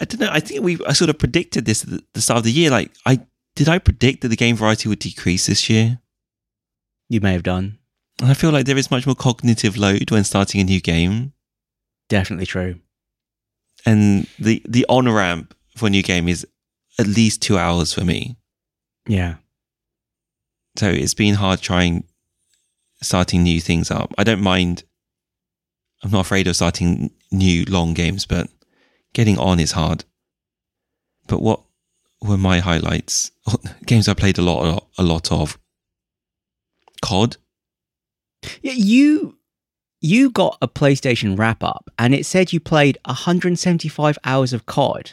I 0.00 0.04
don't 0.04 0.20
know. 0.20 0.30
I 0.30 0.40
think 0.40 0.62
we 0.62 0.78
I 0.86 0.92
sort 0.92 1.10
of 1.10 1.18
predicted 1.18 1.64
this 1.64 1.84
at 1.84 2.00
the 2.12 2.20
start 2.20 2.38
of 2.38 2.44
the 2.44 2.52
year. 2.52 2.70
Like, 2.70 2.90
I 3.06 3.20
did 3.54 3.68
I 3.68 3.78
predict 3.78 4.22
that 4.22 4.28
the 4.28 4.36
game 4.36 4.56
variety 4.56 4.88
would 4.88 4.98
decrease 4.98 5.46
this 5.46 5.70
year? 5.70 6.00
You 7.08 7.20
may 7.20 7.32
have 7.32 7.42
done. 7.42 7.78
And 8.20 8.30
I 8.30 8.34
feel 8.34 8.50
like 8.50 8.66
there 8.66 8.76
is 8.78 8.90
much 8.90 9.06
more 9.06 9.14
cognitive 9.14 9.76
load 9.76 10.10
when 10.10 10.24
starting 10.24 10.60
a 10.60 10.64
new 10.64 10.80
game, 10.80 11.32
Definitely 12.08 12.46
true. 12.46 12.80
and 13.86 14.26
the 14.38 14.62
the 14.68 14.84
on 14.88 15.08
ramp 15.10 15.54
for 15.76 15.86
a 15.86 15.90
new 15.90 16.02
game 16.02 16.28
is 16.28 16.46
at 16.98 17.06
least 17.08 17.42
two 17.42 17.58
hours 17.58 17.92
for 17.92 18.04
me. 18.04 18.36
Yeah. 19.08 19.36
So 20.76 20.88
it's 20.88 21.14
been 21.14 21.34
hard 21.34 21.60
trying 21.60 22.04
starting 23.02 23.42
new 23.42 23.60
things 23.60 23.90
up. 23.90 24.12
I 24.18 24.24
don't 24.24 24.40
mind. 24.42 24.84
I'm 26.04 26.10
not 26.10 26.20
afraid 26.20 26.46
of 26.46 26.54
starting 26.54 27.10
new 27.32 27.64
long 27.64 27.94
games, 27.94 28.26
but 28.26 28.48
getting 29.14 29.38
on 29.38 29.58
is 29.58 29.72
hard. 29.72 30.04
But 31.26 31.40
what 31.40 31.62
were 32.20 32.36
my 32.36 32.60
highlights? 32.60 33.30
Games 33.86 34.06
I 34.06 34.12
played 34.12 34.36
a 34.36 34.42
lot, 34.42 34.86
a 34.98 35.02
lot, 35.02 35.32
of. 35.32 35.58
COD. 37.00 37.38
Yeah, 38.60 38.74
you 38.74 39.38
you 40.02 40.30
got 40.30 40.58
a 40.60 40.68
PlayStation 40.68 41.38
wrap 41.38 41.64
up 41.64 41.88
and 41.98 42.14
it 42.14 42.26
said 42.26 42.52
you 42.52 42.60
played 42.60 42.98
175 43.06 44.18
hours 44.24 44.52
of 44.52 44.66
COD. 44.66 45.12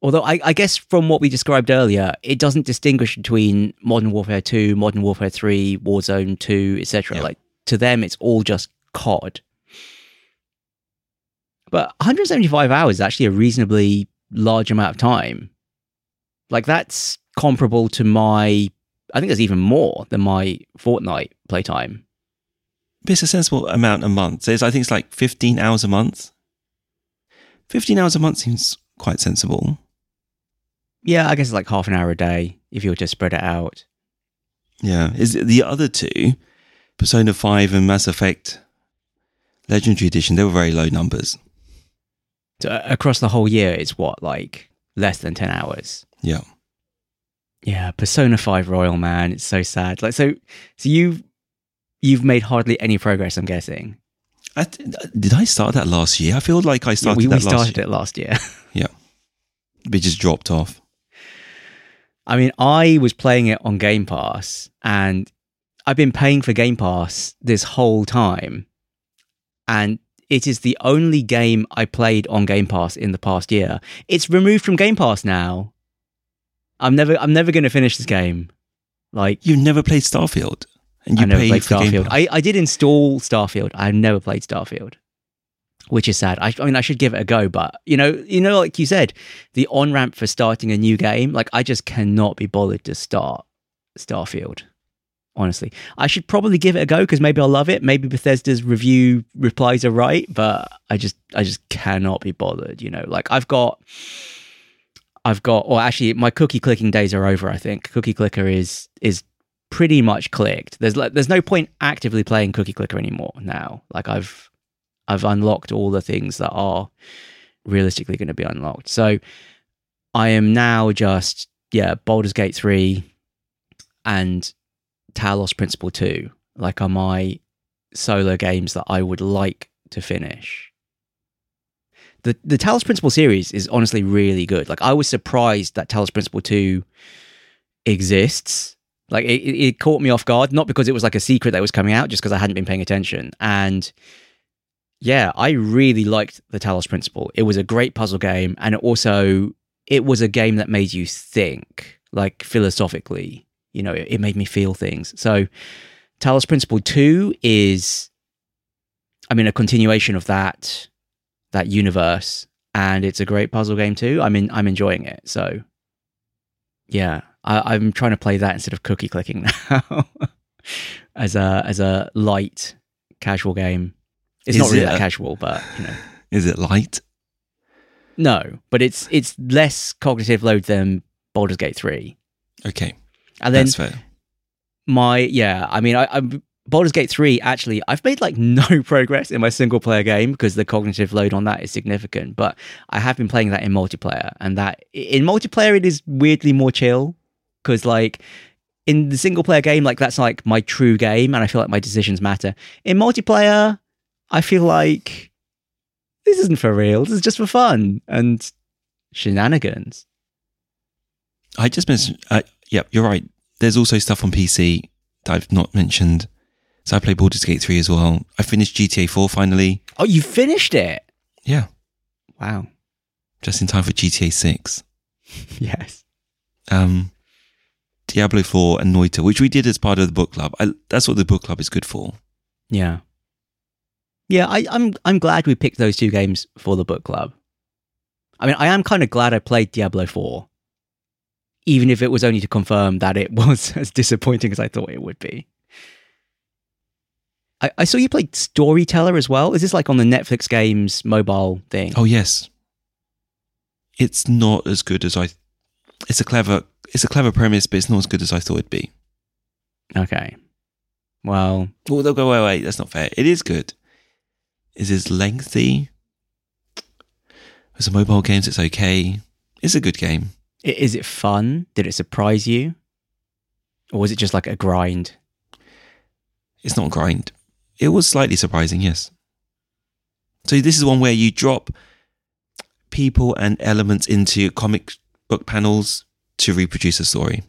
Although 0.00 0.22
I, 0.22 0.40
I 0.42 0.52
guess 0.54 0.78
from 0.78 1.10
what 1.10 1.20
we 1.20 1.28
described 1.28 1.70
earlier, 1.70 2.14
it 2.22 2.38
doesn't 2.38 2.64
distinguish 2.64 3.16
between 3.16 3.74
Modern 3.82 4.12
Warfare 4.12 4.40
2, 4.40 4.76
Modern 4.76 5.02
Warfare 5.02 5.28
3, 5.28 5.78
Warzone 5.78 6.38
2, 6.38 6.78
etc. 6.80 7.20
Like 7.20 7.38
to 7.66 7.76
them 7.76 8.02
it's 8.02 8.16
all 8.18 8.42
just 8.42 8.70
COD. 8.94 9.42
But 11.70 11.94
175 12.00 12.70
hours 12.70 12.96
is 12.96 13.00
actually 13.00 13.26
a 13.26 13.30
reasonably 13.30 14.08
large 14.30 14.70
amount 14.70 14.90
of 14.90 14.96
time. 14.96 15.50
Like 16.50 16.66
that's 16.66 17.18
comparable 17.36 17.88
to 17.90 18.04
my 18.04 18.70
I 19.14 19.20
think 19.20 19.28
there's 19.28 19.40
even 19.40 19.58
more 19.58 20.06
than 20.10 20.20
my 20.20 20.58
Fortnite 20.78 21.30
playtime. 21.48 22.04
But 23.02 23.12
it's 23.12 23.22
a 23.22 23.26
sensible 23.26 23.68
amount 23.68 24.04
a 24.04 24.08
month. 24.08 24.42
So 24.42 24.50
it's, 24.50 24.62
I 24.62 24.70
think 24.70 24.82
it's 24.82 24.90
like 24.90 25.12
15 25.12 25.58
hours 25.58 25.84
a 25.84 25.88
month. 25.88 26.32
15 27.68 27.98
hours 27.98 28.16
a 28.16 28.18
month 28.18 28.38
seems 28.38 28.78
quite 28.98 29.20
sensible. 29.20 29.78
Yeah, 31.04 31.28
I 31.28 31.36
guess 31.36 31.48
it's 31.48 31.54
like 31.54 31.68
half 31.68 31.86
an 31.86 31.94
hour 31.94 32.10
a 32.10 32.16
day 32.16 32.58
if 32.70 32.82
you 32.82 32.90
were 32.90 32.96
to 32.96 33.06
spread 33.06 33.32
it 33.32 33.42
out. 33.42 33.84
Yeah. 34.82 35.14
Is 35.14 35.36
it 35.36 35.46
the 35.46 35.62
other 35.62 35.88
two, 35.88 36.34
Persona 36.98 37.32
5 37.32 37.74
and 37.74 37.86
Mass 37.86 38.08
Effect 38.08 38.60
Legendary 39.68 40.08
Edition, 40.08 40.36
they 40.36 40.44
were 40.44 40.50
very 40.50 40.72
low 40.72 40.88
numbers. 40.88 41.38
So, 42.60 42.70
uh, 42.70 42.82
across 42.86 43.20
the 43.20 43.28
whole 43.28 43.48
year, 43.48 43.72
it's 43.72 43.98
what 43.98 44.22
like 44.22 44.70
less 44.96 45.18
than 45.18 45.34
ten 45.34 45.50
hours. 45.50 46.06
Yeah. 46.22 46.40
Yeah, 47.62 47.90
Persona 47.90 48.38
Five 48.38 48.68
Royal 48.68 48.96
man, 48.96 49.32
it's 49.32 49.44
so 49.44 49.62
sad. 49.62 50.00
Like 50.02 50.12
so, 50.14 50.32
so 50.76 50.88
you 50.88 51.22
you've 52.00 52.24
made 52.24 52.42
hardly 52.44 52.80
any 52.80 52.96
progress. 52.98 53.36
I'm 53.36 53.44
guessing. 53.44 53.96
I 54.54 54.64
th- 54.64 54.88
did 55.18 55.34
I 55.34 55.44
start 55.44 55.74
that 55.74 55.86
last 55.86 56.18
year? 56.20 56.36
I 56.36 56.40
feel 56.40 56.60
like 56.62 56.86
I 56.86 56.90
Yeah, 56.92 56.94
started 56.96 57.18
we, 57.18 57.26
we 57.26 57.34
last 57.34 57.42
started 57.42 57.76
year. 57.76 57.84
it 57.86 57.90
last 57.90 58.16
year. 58.18 58.36
It 59.92 60.00
just 60.00 60.18
dropped 60.18 60.50
off. 60.50 60.80
I 62.26 62.36
mean, 62.36 62.50
I 62.58 62.98
was 63.00 63.12
playing 63.12 63.46
it 63.46 63.58
on 63.64 63.78
Game 63.78 64.04
Pass, 64.04 64.68
and 64.82 65.30
I've 65.86 65.96
been 65.96 66.10
paying 66.10 66.42
for 66.42 66.52
Game 66.52 66.76
Pass 66.76 67.36
this 67.40 67.62
whole 67.62 68.04
time, 68.04 68.66
and 69.68 70.00
it 70.28 70.46
is 70.46 70.60
the 70.60 70.76
only 70.80 71.22
game 71.22 71.66
I 71.70 71.84
played 71.84 72.26
on 72.28 72.46
Game 72.46 72.66
Pass 72.66 72.96
in 72.96 73.12
the 73.12 73.18
past 73.18 73.52
year. 73.52 73.80
It's 74.08 74.28
removed 74.28 74.64
from 74.64 74.76
Game 74.76 74.96
Pass 74.96 75.24
now. 75.24 75.72
I'm 76.80 76.94
never, 76.94 77.16
I'm 77.18 77.32
never 77.32 77.52
going 77.52 77.64
to 77.64 77.70
finish 77.70 77.96
this 77.96 78.06
game. 78.06 78.50
Like, 79.12 79.46
you've 79.46 79.58
never 79.58 79.82
played 79.82 80.02
Starfield, 80.02 80.66
and 81.06 81.18
you 81.18 81.22
I 81.22 81.26
never 81.26 81.46
played 81.46 81.62
Starfield. 81.62 82.08
I, 82.10 82.28
I 82.30 82.40
did 82.40 82.56
install 82.56 83.20
Starfield. 83.20 83.70
I've 83.74 83.94
never 83.94 84.20
played 84.20 84.42
Starfield, 84.42 84.94
which 85.88 86.08
is 86.08 86.18
sad. 86.18 86.38
I, 86.40 86.52
I 86.58 86.64
mean, 86.64 86.76
I 86.76 86.80
should 86.80 86.98
give 86.98 87.14
it 87.14 87.20
a 87.20 87.24
go, 87.24 87.48
but 87.48 87.80
you 87.86 87.96
know, 87.96 88.22
you 88.26 88.40
know, 88.40 88.58
like 88.58 88.78
you 88.78 88.84
said, 88.84 89.14
the 89.54 89.66
on 89.70 89.92
ramp 89.92 90.16
for 90.16 90.26
starting 90.26 90.70
a 90.72 90.76
new 90.76 90.96
game, 90.96 91.32
like 91.32 91.48
I 91.52 91.62
just 91.62 91.86
cannot 91.86 92.36
be 92.36 92.46
bothered 92.46 92.84
to 92.84 92.94
start 92.94 93.46
Starfield. 93.98 94.64
Honestly, 95.36 95.72
I 95.98 96.06
should 96.06 96.26
probably 96.26 96.58
give 96.58 96.76
it 96.76 96.80
a 96.80 96.86
go 96.86 97.00
because 97.00 97.20
maybe 97.20 97.40
I'll 97.40 97.48
love 97.48 97.68
it. 97.68 97.82
Maybe 97.82 98.08
Bethesda's 98.08 98.62
review 98.62 99.24
replies 99.36 99.84
are 99.84 99.90
right, 99.90 100.26
but 100.32 100.70
I 100.88 100.96
just, 100.96 101.16
I 101.34 101.42
just 101.44 101.66
cannot 101.68 102.22
be 102.22 102.32
bothered. 102.32 102.80
You 102.80 102.90
know, 102.90 103.04
like 103.06 103.30
I've 103.30 103.48
got. 103.48 103.80
I've 105.24 105.42
got, 105.42 105.64
or 105.66 105.80
actually, 105.80 106.14
my 106.14 106.30
cookie 106.30 106.60
clicking 106.60 106.92
days 106.92 107.12
are 107.12 107.26
over. 107.26 107.50
I 107.50 107.56
think 107.56 107.90
cookie 107.90 108.14
clicker 108.14 108.46
is 108.46 108.88
is 109.02 109.24
pretty 109.70 110.00
much 110.00 110.30
clicked. 110.30 110.78
There's 110.78 110.96
like, 110.96 111.14
there's 111.14 111.28
no 111.28 111.42
point 111.42 111.68
actively 111.80 112.22
playing 112.22 112.52
cookie 112.52 112.72
clicker 112.72 112.96
anymore 112.96 113.32
now. 113.40 113.82
Like 113.92 114.08
I've 114.08 114.48
I've 115.08 115.24
unlocked 115.24 115.72
all 115.72 115.90
the 115.90 116.00
things 116.00 116.38
that 116.38 116.50
are 116.50 116.88
realistically 117.64 118.16
going 118.16 118.28
to 118.28 118.34
be 118.34 118.44
unlocked. 118.44 118.88
So 118.88 119.18
I 120.14 120.28
am 120.28 120.52
now 120.52 120.92
just 120.92 121.48
yeah, 121.72 121.94
Baldur's 121.94 122.32
Gate 122.32 122.54
3 122.54 123.04
and 124.04 124.52
Talos 125.16 125.56
Principle 125.56 125.90
2 125.90 126.30
like 126.58 126.80
are 126.80 126.88
my 126.88 127.38
solo 127.94 128.36
games 128.36 128.74
that 128.74 128.84
I 128.86 129.02
would 129.02 129.20
like 129.20 129.70
to 129.90 130.00
finish. 130.00 130.72
The 132.22 132.36
the 132.44 132.58
Talos 132.58 132.84
Principle 132.84 133.10
series 133.10 133.52
is 133.52 133.68
honestly 133.68 134.02
really 134.02 134.46
good. 134.46 134.68
Like 134.68 134.82
I 134.82 134.92
was 134.92 135.08
surprised 135.08 135.74
that 135.76 135.88
Talos 135.88 136.12
Principle 136.12 136.40
2 136.40 136.84
exists. 137.84 138.76
Like 139.10 139.24
it, 139.24 139.42
it 139.42 139.78
caught 139.78 140.02
me 140.02 140.10
off 140.10 140.24
guard, 140.24 140.52
not 140.52 140.66
because 140.66 140.88
it 140.88 140.92
was 140.92 141.04
like 141.04 141.14
a 141.14 141.20
secret 141.20 141.52
that 141.52 141.60
was 141.60 141.70
coming 141.70 141.94
out, 141.94 142.08
just 142.08 142.20
because 142.22 142.32
I 142.32 142.38
hadn't 142.38 142.54
been 142.54 142.64
paying 142.64 142.82
attention. 142.82 143.30
And 143.38 143.90
yeah, 145.00 145.30
I 145.36 145.50
really 145.50 146.04
liked 146.04 146.40
the 146.50 146.58
Talos 146.58 146.88
Principle. 146.88 147.30
It 147.34 147.42
was 147.42 147.56
a 147.56 147.62
great 147.62 147.94
puzzle 147.94 148.18
game, 148.18 148.56
and 148.58 148.74
it 148.74 148.80
also 148.80 149.52
it 149.86 150.04
was 150.04 150.20
a 150.20 150.28
game 150.28 150.56
that 150.56 150.68
made 150.68 150.92
you 150.92 151.06
think, 151.06 152.00
like 152.10 152.42
philosophically. 152.42 153.45
You 153.76 153.82
know, 153.84 153.92
it, 153.92 154.06
it 154.10 154.20
made 154.20 154.34
me 154.36 154.44
feel 154.44 154.74
things. 154.74 155.12
So, 155.20 155.46
Talos 156.20 156.48
Principle 156.48 156.80
Two 156.80 157.34
is, 157.42 158.10
I 159.30 159.34
mean, 159.34 159.46
a 159.46 159.52
continuation 159.52 160.16
of 160.16 160.24
that 160.26 160.88
that 161.52 161.66
universe, 161.68 162.46
and 162.74 163.04
it's 163.04 163.20
a 163.20 163.24
great 163.26 163.52
puzzle 163.52 163.76
game 163.76 163.94
too. 163.94 164.20
I 164.22 164.28
mean, 164.30 164.50
I'm 164.52 164.66
enjoying 164.66 165.04
it. 165.04 165.20
So, 165.24 165.62
yeah, 166.88 167.20
I, 167.44 167.74
I'm 167.74 167.92
trying 167.92 168.12
to 168.12 168.16
play 168.16 168.36
that 168.38 168.54
instead 168.54 168.72
of 168.72 168.82
cookie 168.82 169.08
clicking 169.08 169.42
now, 169.70 170.06
as 171.14 171.36
a 171.36 171.62
as 171.66 171.80
a 171.80 172.10
light 172.14 172.74
casual 173.20 173.54
game. 173.54 173.94
It's 174.46 174.56
Is 174.56 174.62
not 174.62 174.70
really 174.70 174.82
it 174.82 174.86
that 174.86 174.94
a- 174.94 174.98
casual, 174.98 175.36
but 175.36 175.62
you 175.78 175.84
know, 175.86 175.94
Is 176.30 176.46
it 176.46 176.56
light? 176.58 177.00
no. 178.16 178.58
But 178.70 178.80
it's 178.82 179.08
it's 179.10 179.34
less 179.38 179.92
cognitive 179.92 180.42
load 180.42 180.64
than 180.64 181.02
Baldur's 181.34 181.56
Gate 181.56 181.76
three. 181.76 182.16
Okay, 182.64 182.94
And 183.40 183.54
then 183.54 183.66
my 184.86 185.18
yeah, 185.18 185.66
I 185.70 185.80
mean, 185.80 185.96
I, 185.96 186.08
I'm 186.10 186.42
Baldur's 186.68 186.92
Gate 186.92 187.10
three. 187.10 187.40
Actually, 187.40 187.82
I've 187.88 188.04
made 188.04 188.20
like 188.20 188.36
no 188.38 188.82
progress 188.82 189.30
in 189.30 189.40
my 189.40 189.48
single 189.48 189.80
player 189.80 190.02
game 190.02 190.32
because 190.32 190.54
the 190.54 190.64
cognitive 190.64 191.12
load 191.12 191.34
on 191.34 191.44
that 191.44 191.62
is 191.62 191.70
significant. 191.70 192.36
But 192.36 192.56
I 192.90 193.00
have 193.00 193.16
been 193.16 193.28
playing 193.28 193.50
that 193.50 193.62
in 193.62 193.72
multiplayer, 193.72 194.32
and 194.40 194.56
that 194.58 194.84
in 194.92 195.24
multiplayer 195.24 195.76
it 195.76 195.84
is 195.86 196.02
weirdly 196.06 196.52
more 196.52 196.70
chill 196.70 197.16
because 197.62 197.84
like 197.84 198.20
in 198.86 199.08
the 199.08 199.18
single 199.18 199.42
player 199.42 199.60
game, 199.60 199.84
like 199.84 199.98
that's 199.98 200.18
like 200.18 200.44
my 200.46 200.60
true 200.60 200.96
game, 200.96 201.34
and 201.34 201.42
I 201.42 201.46
feel 201.46 201.60
like 201.60 201.70
my 201.70 201.80
decisions 201.80 202.20
matter. 202.20 202.54
In 202.84 202.98
multiplayer, 202.98 203.78
I 204.30 204.40
feel 204.40 204.62
like 204.62 205.30
this 206.24 206.38
isn't 206.38 206.58
for 206.58 206.72
real. 206.72 207.04
This 207.04 207.14
is 207.14 207.20
just 207.20 207.36
for 207.36 207.46
fun 207.46 208.00
and 208.08 208.50
shenanigans. 209.12 210.06
I 211.58 211.68
just 211.68 211.88
miss, 211.88 212.12
Uh, 212.30 212.42
yep, 212.76 212.88
you're 212.90 213.04
right. 213.04 213.24
There's 213.60 213.76
also 213.76 213.98
stuff 213.98 214.22
on 214.22 214.30
PC 214.30 214.82
that 215.24 215.32
I've 215.34 215.50
not 215.52 215.74
mentioned. 215.74 216.28
So 216.84 216.96
I 216.96 217.00
played 217.00 217.16
Baldur's 217.16 217.44
Gate 217.44 217.62
3 217.62 217.78
as 217.78 217.88
well. 217.88 218.24
I 218.38 218.42
finished 218.42 218.76
GTA 218.76 219.08
4 219.10 219.28
finally. 219.28 219.82
Oh, 219.98 220.04
you 220.04 220.22
finished 220.22 220.74
it! 220.74 221.02
Yeah, 221.44 221.66
Wow. 222.40 222.66
just 223.42 223.60
in 223.60 223.66
time 223.66 223.82
for 223.82 223.92
GTA 223.92 224.32
6. 224.32 224.82
Yes. 225.58 226.04
Um, 226.70 227.10
Diablo 228.06 228.42
4 228.42 228.80
and 228.80 228.94
Noita, 228.94 229.24
which 229.24 229.40
we 229.40 229.48
did 229.48 229.66
as 229.66 229.78
part 229.78 229.98
of 229.98 230.06
the 230.06 230.12
book 230.12 230.32
club. 230.32 230.52
I, 230.60 230.72
that's 230.88 231.08
what 231.08 231.16
the 231.16 231.24
book 231.24 231.42
club 231.42 231.60
is 231.60 231.68
good 231.68 231.84
for. 231.86 232.14
Yeah. 232.70 233.00
Yeah, 234.28 234.46
I, 234.48 234.64
I'm 234.70 234.92
I'm 235.04 235.18
glad 235.20 235.46
we 235.46 235.54
picked 235.54 235.78
those 235.78 235.96
two 235.96 236.10
games 236.10 236.46
for 236.58 236.74
the 236.76 236.84
book 236.84 237.04
club. 237.04 237.32
I 238.38 238.46
mean, 238.46 238.56
I 238.58 238.66
am 238.68 238.82
kind 238.82 239.02
of 239.02 239.10
glad 239.10 239.32
I 239.34 239.38
played 239.38 239.70
Diablo 239.72 240.04
4, 240.06 240.48
even 241.66 241.90
if 241.90 242.00
it 242.00 242.10
was 242.10 242.24
only 242.24 242.40
to 242.40 242.48
confirm 242.48 243.00
that 243.00 243.16
it 243.16 243.32
was 243.32 243.76
as 243.76 243.90
disappointing 243.90 244.52
as 244.52 244.58
I 244.60 244.68
thought 244.68 244.90
it 244.90 245.02
would 245.02 245.18
be. 245.18 245.46
I, 247.60 247.70
I 247.78 247.84
saw 247.84 247.96
you 247.98 248.08
played 248.08 248.34
Storyteller 248.36 249.16
as 249.16 249.28
well. 249.28 249.54
Is 249.54 249.62
this 249.62 249.74
like 249.74 249.88
on 249.90 249.96
the 249.96 250.04
Netflix 250.04 250.48
games 250.48 251.04
mobile 251.04 251.60
thing? 251.70 251.92
Oh 251.96 252.04
yes, 252.04 252.50
it's 253.98 254.28
not 254.28 254.66
as 254.66 254.82
good 254.82 255.04
as 255.04 255.16
I. 255.16 255.28
It's 256.08 256.20
a 256.20 256.24
clever. 256.24 256.64
It's 256.94 257.04
a 257.04 257.08
clever 257.08 257.32
premise, 257.32 257.66
but 257.66 257.78
it's 257.78 257.90
not 257.90 257.98
as 257.98 258.06
good 258.06 258.22
as 258.22 258.32
I 258.32 258.40
thought 258.40 258.58
it'd 258.58 258.70
be. 258.70 258.90
Okay. 259.96 260.36
Well, 261.24 261.68
Well, 261.88 262.02
they'll 262.02 262.14
go. 262.14 262.30
Wait, 262.30 262.44
wait, 262.44 262.62
that's 262.62 262.78
not 262.78 262.90
fair. 262.90 263.08
It 263.16 263.26
is 263.26 263.42
good. 263.42 263.72
Is 264.76 264.90
it 264.90 265.10
lengthy? 265.10 265.88
As 267.78 267.86
a 267.88 267.90
mobile 267.90 268.22
games, 268.22 268.46
it's 268.46 268.58
okay. 268.58 269.20
It's 269.62 269.74
a 269.74 269.80
good 269.80 269.98
game. 269.98 270.30
Is 270.74 270.94
it 270.94 271.04
fun? 271.04 271.66
Did 271.74 271.86
it 271.86 271.92
surprise 271.92 272.46
you? 272.46 272.74
Or 273.92 274.00
was 274.00 274.10
it 274.10 274.18
just 274.18 274.34
like 274.34 274.46
a 274.46 274.56
grind? 274.56 275.16
It's 276.62 276.76
not 276.76 276.86
a 276.86 276.90
grind. 276.90 277.32
It 277.78 277.88
was 277.88 278.08
slightly 278.08 278.36
surprising, 278.36 278.80
yes. 278.80 279.10
So 280.44 280.60
this 280.60 280.76
is 280.76 280.84
one 280.84 281.00
where 281.00 281.12
you 281.12 281.30
drop 281.30 281.70
people 282.90 283.34
and 283.36 283.56
elements 283.60 284.06
into 284.06 284.50
comic 284.50 284.92
book 285.28 285.46
panels 285.46 286.04
to 286.38 286.52
reproduce 286.52 287.00
a 287.00 287.04
story. 287.04 287.42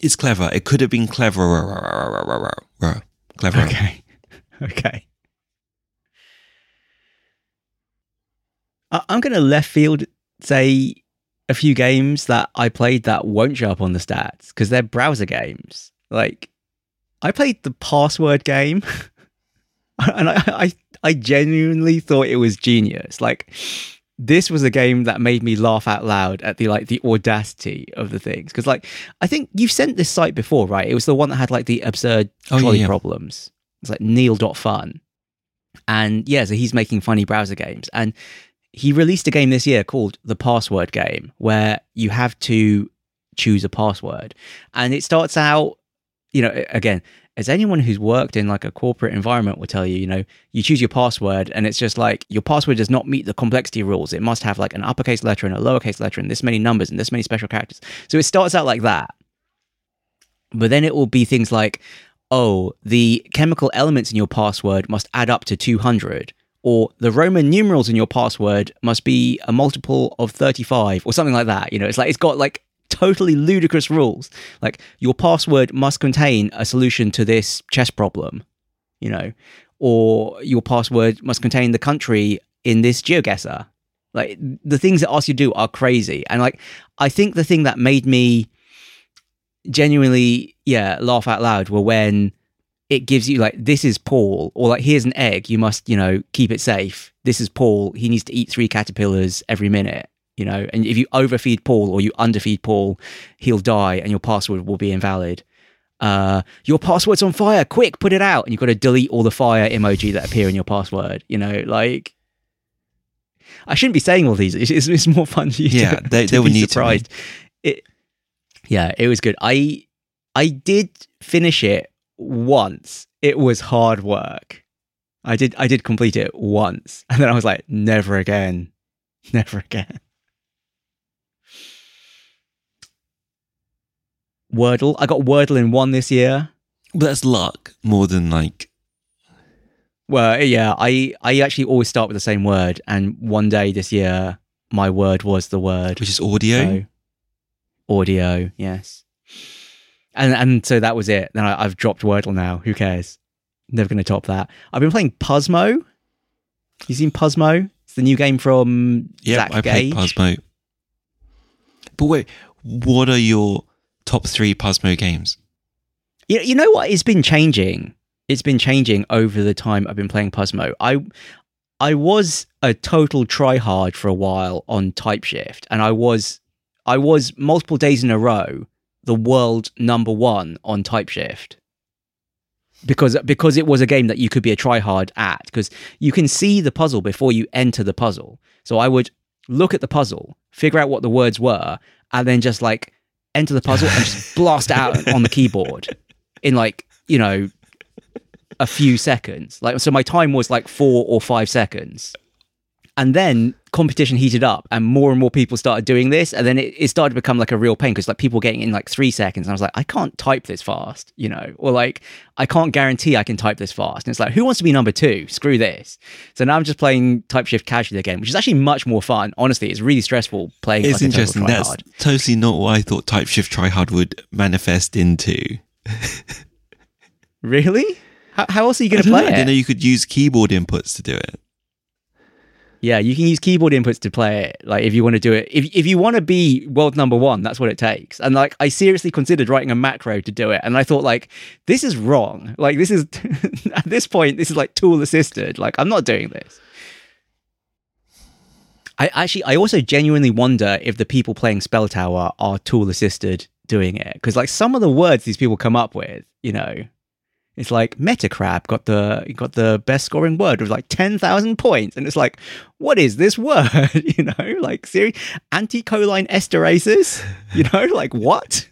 It's 0.00 0.16
clever. 0.16 0.50
It 0.52 0.64
could 0.64 0.80
have 0.80 0.90
been 0.90 1.06
cleverer. 1.06 2.50
Clever. 3.38 3.60
Okay. 3.60 4.02
okay. 4.62 5.06
I'm 8.90 9.20
going 9.20 9.32
to 9.32 9.40
left 9.40 9.68
field 9.68 10.04
say 10.40 10.94
a 11.48 11.54
few 11.54 11.74
games 11.74 12.26
that 12.26 12.50
I 12.54 12.68
played 12.68 13.04
that 13.04 13.26
won't 13.26 13.56
show 13.56 13.70
up 13.70 13.80
on 13.80 13.92
the 13.92 13.98
stats 13.98 14.48
because 14.48 14.70
they're 14.70 14.82
browser 14.82 15.26
games. 15.26 15.92
Like, 16.10 16.48
I 17.22 17.32
played 17.32 17.62
the 17.62 17.70
password 17.72 18.44
game, 18.44 18.82
and 19.98 20.28
I, 20.30 20.42
I 20.46 20.72
I 21.02 21.12
genuinely 21.14 22.00
thought 22.00 22.26
it 22.28 22.36
was 22.36 22.56
genius. 22.56 23.20
Like, 23.20 23.52
this 24.18 24.48
was 24.50 24.62
a 24.62 24.70
game 24.70 25.04
that 25.04 25.20
made 25.20 25.42
me 25.42 25.56
laugh 25.56 25.86
out 25.88 26.04
loud 26.04 26.40
at 26.42 26.56
the 26.56 26.68
like 26.68 26.86
the 26.86 27.00
audacity 27.04 27.86
of 27.96 28.10
the 28.10 28.18
things. 28.18 28.52
Because 28.52 28.66
like, 28.66 28.86
I 29.20 29.26
think 29.26 29.50
you've 29.54 29.72
sent 29.72 29.96
this 29.96 30.08
site 30.10 30.34
before, 30.34 30.66
right? 30.66 30.88
It 30.88 30.94
was 30.94 31.06
the 31.06 31.14
one 31.14 31.28
that 31.30 31.36
had 31.36 31.50
like 31.50 31.66
the 31.66 31.80
absurd 31.80 32.30
Oh, 32.50 32.56
yeah, 32.56 32.60
trolley 32.60 32.78
yeah. 32.80 32.86
problems. 32.86 33.50
It's 33.82 33.90
like 33.90 34.00
Neal.fun. 34.00 35.00
And 35.88 36.28
yeah, 36.28 36.44
so 36.44 36.54
he's 36.54 36.72
making 36.72 37.00
funny 37.00 37.24
browser 37.24 37.54
games. 37.56 37.90
And 37.92 38.14
he 38.74 38.92
released 38.92 39.26
a 39.26 39.30
game 39.30 39.50
this 39.50 39.66
year 39.66 39.84
called 39.84 40.18
The 40.24 40.36
Password 40.36 40.92
Game, 40.92 41.32
where 41.38 41.80
you 41.94 42.10
have 42.10 42.38
to 42.40 42.90
choose 43.36 43.64
a 43.64 43.68
password. 43.68 44.34
And 44.74 44.94
it 44.94 45.02
starts 45.02 45.36
out 45.36 45.78
you 46.34 46.42
know, 46.42 46.64
again, 46.70 47.00
as 47.36 47.48
anyone 47.48 47.80
who's 47.80 47.98
worked 47.98 48.36
in 48.36 48.48
like 48.48 48.64
a 48.64 48.70
corporate 48.70 49.14
environment 49.14 49.58
will 49.58 49.66
tell 49.66 49.86
you, 49.86 49.96
you 49.96 50.06
know, 50.06 50.24
you 50.52 50.62
choose 50.62 50.80
your 50.80 50.88
password 50.88 51.50
and 51.54 51.66
it's 51.66 51.78
just 51.78 51.96
like 51.96 52.26
your 52.28 52.42
password 52.42 52.76
does 52.76 52.90
not 52.90 53.08
meet 53.08 53.24
the 53.24 53.32
complexity 53.32 53.82
rules. 53.82 54.12
It 54.12 54.20
must 54.20 54.42
have 54.42 54.58
like 54.58 54.74
an 54.74 54.84
uppercase 54.84 55.24
letter 55.24 55.46
and 55.46 55.56
a 55.56 55.60
lowercase 55.60 56.00
letter 56.00 56.20
and 56.20 56.30
this 56.30 56.42
many 56.42 56.58
numbers 56.58 56.90
and 56.90 56.98
this 56.98 57.12
many 57.12 57.22
special 57.22 57.48
characters. 57.48 57.80
So 58.08 58.18
it 58.18 58.24
starts 58.24 58.54
out 58.54 58.66
like 58.66 58.82
that. 58.82 59.10
But 60.52 60.70
then 60.70 60.84
it 60.84 60.94
will 60.94 61.06
be 61.06 61.24
things 61.24 61.50
like, 61.50 61.80
oh, 62.30 62.72
the 62.82 63.24
chemical 63.32 63.70
elements 63.74 64.10
in 64.10 64.16
your 64.16 64.26
password 64.26 64.88
must 64.88 65.08
add 65.14 65.30
up 65.30 65.44
to 65.46 65.56
200 65.56 66.32
or 66.64 66.88
the 66.98 67.12
Roman 67.12 67.50
numerals 67.50 67.90
in 67.90 67.94
your 67.94 68.06
password 68.06 68.72
must 68.82 69.04
be 69.04 69.38
a 69.44 69.52
multiple 69.52 70.16
of 70.18 70.30
35 70.30 71.06
or 71.06 71.12
something 71.12 71.34
like 71.34 71.46
that. 71.46 71.74
You 71.74 71.78
know, 71.78 71.86
it's 71.86 71.98
like 71.98 72.08
it's 72.08 72.16
got 72.16 72.38
like 72.38 72.64
totally 72.88 73.34
ludicrous 73.36 73.90
rules. 73.90 74.30
Like 74.62 74.80
your 74.98 75.12
password 75.12 75.74
must 75.74 76.00
contain 76.00 76.48
a 76.54 76.64
solution 76.64 77.10
to 77.12 77.24
this 77.24 77.62
chess 77.70 77.90
problem, 77.90 78.44
you 78.98 79.10
know, 79.10 79.32
or 79.78 80.42
your 80.42 80.62
password 80.62 81.22
must 81.22 81.42
contain 81.42 81.72
the 81.72 81.78
country 81.78 82.40
in 82.64 82.80
this 82.80 83.02
GeoGuessr. 83.02 83.66
Like 84.14 84.38
the 84.64 84.78
things 84.78 85.02
that 85.02 85.10
ask 85.10 85.28
you 85.28 85.34
to 85.34 85.44
do 85.44 85.52
are 85.52 85.68
crazy. 85.68 86.24
And 86.30 86.40
like 86.40 86.58
I 86.96 87.10
think 87.10 87.34
the 87.34 87.44
thing 87.44 87.64
that 87.64 87.78
made 87.78 88.06
me 88.06 88.48
genuinely, 89.68 90.56
yeah, 90.64 90.96
laugh 90.98 91.28
out 91.28 91.42
loud 91.42 91.68
were 91.68 91.82
when 91.82 92.32
it 92.90 93.00
gives 93.00 93.28
you 93.28 93.38
like 93.38 93.54
this 93.56 93.84
is 93.84 93.98
Paul, 93.98 94.52
or 94.54 94.68
like 94.68 94.82
here's 94.82 95.04
an 95.04 95.16
egg, 95.16 95.48
you 95.48 95.58
must, 95.58 95.88
you 95.88 95.96
know, 95.96 96.22
keep 96.32 96.50
it 96.50 96.60
safe. 96.60 97.12
This 97.24 97.40
is 97.40 97.48
Paul, 97.48 97.92
he 97.92 98.08
needs 98.08 98.24
to 98.24 98.34
eat 98.34 98.50
three 98.50 98.68
caterpillars 98.68 99.42
every 99.48 99.68
minute 99.68 100.08
you 100.36 100.44
know? 100.44 100.66
And 100.72 100.84
if 100.84 100.96
you 100.96 101.06
overfeed 101.12 101.64
paul 101.64 101.90
or 101.90 102.00
you 102.00 102.12
underfeed 102.12 102.62
paul 102.62 102.98
he'll 103.36 103.58
die 103.58 103.96
and 103.96 104.10
your 104.10 104.20
password 104.20 104.66
will 104.66 104.76
be 104.76 104.92
invalid. 104.92 105.42
Uh, 106.00 106.42
your 106.64 106.78
password's 106.78 107.22
on 107.22 107.32
fire 107.32 107.64
quick 107.64 107.98
put 107.98 108.12
it 108.12 108.22
out. 108.22 108.44
And 108.44 108.52
you've 108.52 108.60
got 108.60 108.66
to 108.66 108.74
delete 108.74 109.10
all 109.10 109.22
the 109.22 109.30
fire 109.30 109.68
emoji 109.68 110.12
that 110.12 110.26
appear 110.26 110.48
in 110.48 110.54
your 110.54 110.64
password 110.64 111.24
you 111.28 111.38
know? 111.38 111.62
Like 111.66 112.14
i 113.66 113.74
shouldn't 113.74 113.94
be 113.94 114.00
saying 114.00 114.26
all 114.26 114.34
these. 114.34 114.54
It's, 114.54 114.88
it's 114.88 115.06
more 115.06 115.26
fun 115.26 115.50
you 115.52 115.68
yeah 115.68 115.96
to, 115.96 116.08
they, 116.08 116.26
to 116.26 116.32
they 116.32 116.38
were 116.38 116.50
surprised. 116.50 117.08
It 117.62 117.84
yeah 118.68 118.92
it 118.98 119.08
was 119.08 119.20
good. 119.20 119.36
I 119.40 119.86
i 120.34 120.48
did 120.48 120.90
finish 121.20 121.62
it 121.62 121.90
once 122.16 123.06
it 123.22 123.38
was 123.38 123.60
hard 123.60 124.02
work 124.02 124.64
i 125.24 125.36
did 125.36 125.54
i 125.58 125.66
did 125.66 125.82
complete 125.82 126.16
it 126.16 126.34
once 126.34 127.04
and 127.10 127.20
then 127.20 127.28
i 127.28 127.32
was 127.32 127.44
like 127.44 127.64
never 127.68 128.16
again 128.16 128.70
never 129.32 129.58
again 129.58 130.00
Wordle. 134.54 134.94
I 134.98 135.06
got 135.06 135.22
Wordle 135.22 135.56
in 135.56 135.70
one 135.70 135.90
this 135.90 136.10
year. 136.10 136.50
But 136.92 137.06
that's 137.06 137.24
luck 137.24 137.74
more 137.82 138.06
than 138.06 138.30
like. 138.30 138.70
Well, 140.08 140.40
yeah, 140.42 140.74
I 140.78 141.14
I 141.22 141.40
actually 141.40 141.64
always 141.64 141.88
start 141.88 142.08
with 142.08 142.14
the 142.14 142.20
same 142.20 142.44
word, 142.44 142.80
and 142.86 143.16
one 143.18 143.48
day 143.48 143.72
this 143.72 143.90
year, 143.90 144.38
my 144.72 144.90
word 144.90 145.22
was 145.22 145.48
the 145.48 145.58
word, 145.58 145.98
which 145.98 146.08
is 146.08 146.20
audio. 146.20 146.58
So, 146.58 146.84
audio, 147.88 148.50
yes. 148.56 149.03
And 150.14 150.32
and 150.32 150.66
so 150.66 150.80
that 150.80 150.94
was 150.96 151.08
it. 151.08 151.30
Then 151.34 151.44
I, 151.44 151.62
have 151.62 151.76
dropped 151.76 152.02
Wordle 152.02 152.34
now. 152.34 152.58
Who 152.58 152.74
cares? 152.74 153.18
Never 153.70 153.88
going 153.88 153.98
to 153.98 154.04
top 154.04 154.26
that. 154.26 154.50
I've 154.72 154.80
been 154.80 154.90
playing 154.90 155.12
Puzzmo. 155.12 155.84
You 156.86 156.94
seen 156.94 157.10
Puzzmo? 157.10 157.68
It's 157.84 157.94
the 157.94 158.02
new 158.02 158.16
game 158.16 158.38
from 158.38 159.10
yeah, 159.22 159.36
Zach 159.36 159.54
I 159.54 159.60
Gage. 159.60 159.72
played 159.72 159.94
Puzzmo. 159.94 160.34
But 161.96 162.06
wait, 162.06 162.28
what 162.62 163.08
are 163.08 163.18
your 163.18 163.64
top 164.04 164.26
three 164.26 164.54
Puzzmo 164.54 164.94
games? 164.96 165.38
You, 166.28 166.40
you 166.40 166.54
know 166.54 166.70
what? 166.70 166.90
It's 166.90 167.02
been 167.02 167.22
changing. 167.22 167.94
It's 168.28 168.42
been 168.42 168.58
changing 168.58 169.04
over 169.10 169.42
the 169.42 169.54
time 169.54 169.86
I've 169.88 169.96
been 169.96 170.08
playing 170.08 170.30
Puzzmo. 170.30 170.74
I 170.80 171.04
I 171.80 171.94
was 171.94 172.46
a 172.62 172.72
total 172.72 173.26
tryhard 173.26 173.94
for 173.94 174.08
a 174.08 174.14
while 174.14 174.64
on 174.68 174.92
TypeShift, 174.92 175.66
and 175.70 175.82
I 175.82 175.90
was 175.90 176.40
I 176.86 176.98
was 176.98 177.36
multiple 177.36 177.76
days 177.76 178.02
in 178.02 178.10
a 178.10 178.18
row 178.18 178.66
the 179.04 179.14
world 179.14 179.70
number 179.78 180.12
one 180.12 180.58
on 180.64 180.82
TypeShift. 180.82 181.56
Because 182.86 183.16
because 183.24 183.56
it 183.56 183.66
was 183.66 183.80
a 183.80 183.86
game 183.86 184.08
that 184.08 184.18
you 184.18 184.28
could 184.28 184.42
be 184.42 184.52
a 184.52 184.56
tryhard 184.56 185.10
at 185.16 185.40
because 185.46 185.70
you 186.00 186.12
can 186.12 186.28
see 186.28 186.60
the 186.60 186.72
puzzle 186.72 187.00
before 187.00 187.32
you 187.32 187.46
enter 187.52 187.82
the 187.82 187.94
puzzle. 187.94 188.38
So 188.64 188.78
I 188.78 188.88
would 188.88 189.10
look 189.48 189.72
at 189.72 189.80
the 189.80 189.88
puzzle, 189.88 190.36
figure 190.50 190.78
out 190.78 190.90
what 190.90 191.02
the 191.02 191.08
words 191.08 191.40
were, 191.40 191.78
and 192.12 192.28
then 192.28 192.42
just 192.42 192.60
like 192.60 192.92
enter 193.34 193.54
the 193.54 193.62
puzzle 193.62 193.88
and 193.88 194.04
just 194.04 194.34
blast 194.36 194.70
out 194.70 195.08
on 195.14 195.22
the 195.22 195.28
keyboard 195.30 195.96
in 196.42 196.54
like 196.54 196.86
you 197.06 197.18
know 197.18 197.48
a 198.60 198.66
few 198.66 198.98
seconds. 198.98 199.62
Like 199.62 199.80
so 199.80 199.90
my 199.90 200.02
time 200.02 200.34
was 200.34 200.50
like 200.50 200.68
four 200.68 201.06
or 201.08 201.22
five 201.22 201.48
seconds 201.48 202.14
and 202.96 203.14
then 203.14 203.54
competition 203.72 204.16
heated 204.16 204.44
up 204.44 204.68
and 204.70 204.84
more 204.84 205.10
and 205.10 205.18
more 205.18 205.30
people 205.30 205.56
started 205.56 205.84
doing 205.84 206.10
this. 206.10 206.32
And 206.32 206.46
then 206.46 206.58
it, 206.58 206.74
it 206.78 206.88
started 206.88 207.10
to 207.10 207.14
become 207.16 207.38
like 207.38 207.50
a 207.50 207.56
real 207.56 207.74
pain 207.74 207.92
because 207.92 208.06
like 208.06 208.18
people 208.18 208.38
getting 208.38 208.60
in 208.60 208.70
like 208.70 208.88
three 208.88 209.10
seconds. 209.10 209.46
And 209.46 209.52
i 209.52 209.54
was 209.54 209.60
like 209.60 209.72
i 209.74 209.82
can't 209.82 210.16
type 210.16 210.46
this 210.46 210.62
fast 210.62 211.12
you 211.16 211.28
know? 211.28 211.52
Or 211.58 211.72
like 211.72 212.00
i 212.36 212.46
can't 212.46 212.72
guarantee 212.72 213.16
i 213.16 213.24
can 213.24 213.36
type 213.36 213.58
this 213.58 213.72
fast. 213.72 214.06
And 214.06 214.12
it's 214.12 214.20
like 214.20 214.32
who 214.32 214.44
wants 214.44 214.58
to 214.58 214.64
be 214.64 214.70
number 214.70 214.92
two? 214.92 215.26
Screw 215.26 215.58
this. 215.58 215.98
So 216.34 216.44
now 216.44 216.56
i'm 216.56 216.62
just 216.62 216.78
playing 216.78 217.22
typeshift 217.22 217.66
casually 217.66 217.98
again 217.98 218.20
which 218.20 218.28
is 218.28 218.36
actually 218.36 218.54
much 218.54 218.86
more 218.86 219.02
fun. 219.02 219.34
Honestly 219.36 219.70
it's 219.70 219.80
really 219.80 220.00
stressful 220.00 220.52
playing 220.62 220.84
it's 220.84 220.94
like 220.94 221.02
interesting 221.02 221.46
that's 221.46 221.68
hard. 221.68 221.84
totally 221.98 222.36
not 222.36 222.58
what 222.58 222.76
i 222.76 222.80
thought 222.80 223.06
typeshift 223.06 223.50
tryhard 223.50 223.90
would 223.90 224.22
manifest 224.30 224.96
into. 224.96 225.58
Really? 227.42 227.84
How, 228.32 228.46
how 228.48 228.64
else 228.64 228.80
are 228.80 228.84
you 228.84 228.90
going 228.90 229.02
to 229.02 229.10
play 229.10 229.20
know, 229.20 229.26
it 229.26 229.32
i 229.32 229.36
didn't 229.36 229.46
know 229.48 229.52
you 229.52 229.66
could 229.66 229.84
use 229.84 230.06
keyboard 230.06 230.50
inputs 230.50 230.96
to 230.96 231.02
do 231.02 231.12
it 231.12 231.38
yeah, 232.84 232.98
you 232.98 233.16
can 233.16 233.24
use 233.24 233.40
keyboard 233.40 233.72
inputs 233.72 233.98
to 234.00 234.10
play 234.10 234.44
it. 234.44 234.56
Like 234.64 234.84
if 234.84 234.92
you 234.92 235.02
want 235.02 235.14
to 235.14 235.20
do 235.20 235.32
it, 235.32 235.48
if 235.50 235.64
if 235.74 235.86
you 235.86 235.96
want 235.96 236.16
to 236.16 236.22
be 236.22 236.66
world 236.66 236.96
number 236.96 237.16
one, 237.16 237.40
that's 237.40 237.58
what 237.58 237.70
it 237.70 237.78
takes. 237.78 238.20
And 238.20 238.34
like 238.34 238.54
I 238.60 238.68
seriously 238.68 239.10
considered 239.10 239.48
writing 239.48 239.70
a 239.70 239.74
macro 239.74 240.20
to 240.20 240.30
do 240.30 240.50
it, 240.50 240.60
and 240.62 240.76
I 240.76 240.84
thought 240.84 241.02
like 241.02 241.28
this 241.66 241.82
is 241.82 241.96
wrong. 241.96 242.54
Like 242.58 242.76
this 242.76 242.90
is 242.90 243.06
at 243.74 243.84
this 243.86 244.06
point, 244.06 244.36
this 244.36 244.50
is 244.50 244.56
like 244.56 244.74
tool 244.74 245.00
assisted. 245.00 245.58
Like 245.58 245.74
I'm 245.78 245.88
not 245.88 246.04
doing 246.04 246.28
this. 246.28 246.60
I 248.98 249.08
actually, 249.14 249.44
I 249.44 249.56
also 249.56 249.80
genuinely 249.80 250.30
wonder 250.30 250.78
if 250.80 250.98
the 250.98 251.04
people 251.04 251.34
playing 251.34 251.62
Spell 251.62 251.88
Tower 251.88 252.30
are 252.38 252.58
tool 252.60 252.88
assisted 252.88 253.48
doing 253.66 253.96
it 253.96 254.12
because 254.14 254.36
like 254.36 254.48
some 254.48 254.74
of 254.74 254.82
the 254.82 254.90
words 254.90 255.24
these 255.24 255.36
people 255.36 255.56
come 255.56 255.74
up 255.74 255.94
with, 255.94 256.24
you 256.42 256.52
know, 256.52 256.84
it's 257.56 257.70
like 257.70 257.96
Metacrab 257.98 258.66
got 258.66 258.86
the 258.86 259.32
got 259.36 259.52
the 259.52 259.82
best 259.86 260.04
scoring 260.06 260.38
word 260.38 260.60
with 260.60 260.70
like 260.70 260.86
ten 260.88 261.18
thousand 261.18 261.56
points, 261.56 261.96
and 261.96 262.06
it's 262.06 262.16
like, 262.16 262.38
what 262.78 262.98
is 262.98 263.16
this 263.16 263.38
word? 263.38 263.90
you 263.94 264.24
know, 264.24 264.56
like 264.60 264.86
Siri 264.86 265.12
anticholine 265.52 266.28
esterases. 266.28 267.24
You 267.54 267.64
know, 267.72 267.84
like 267.94 268.12
what? 268.12 268.68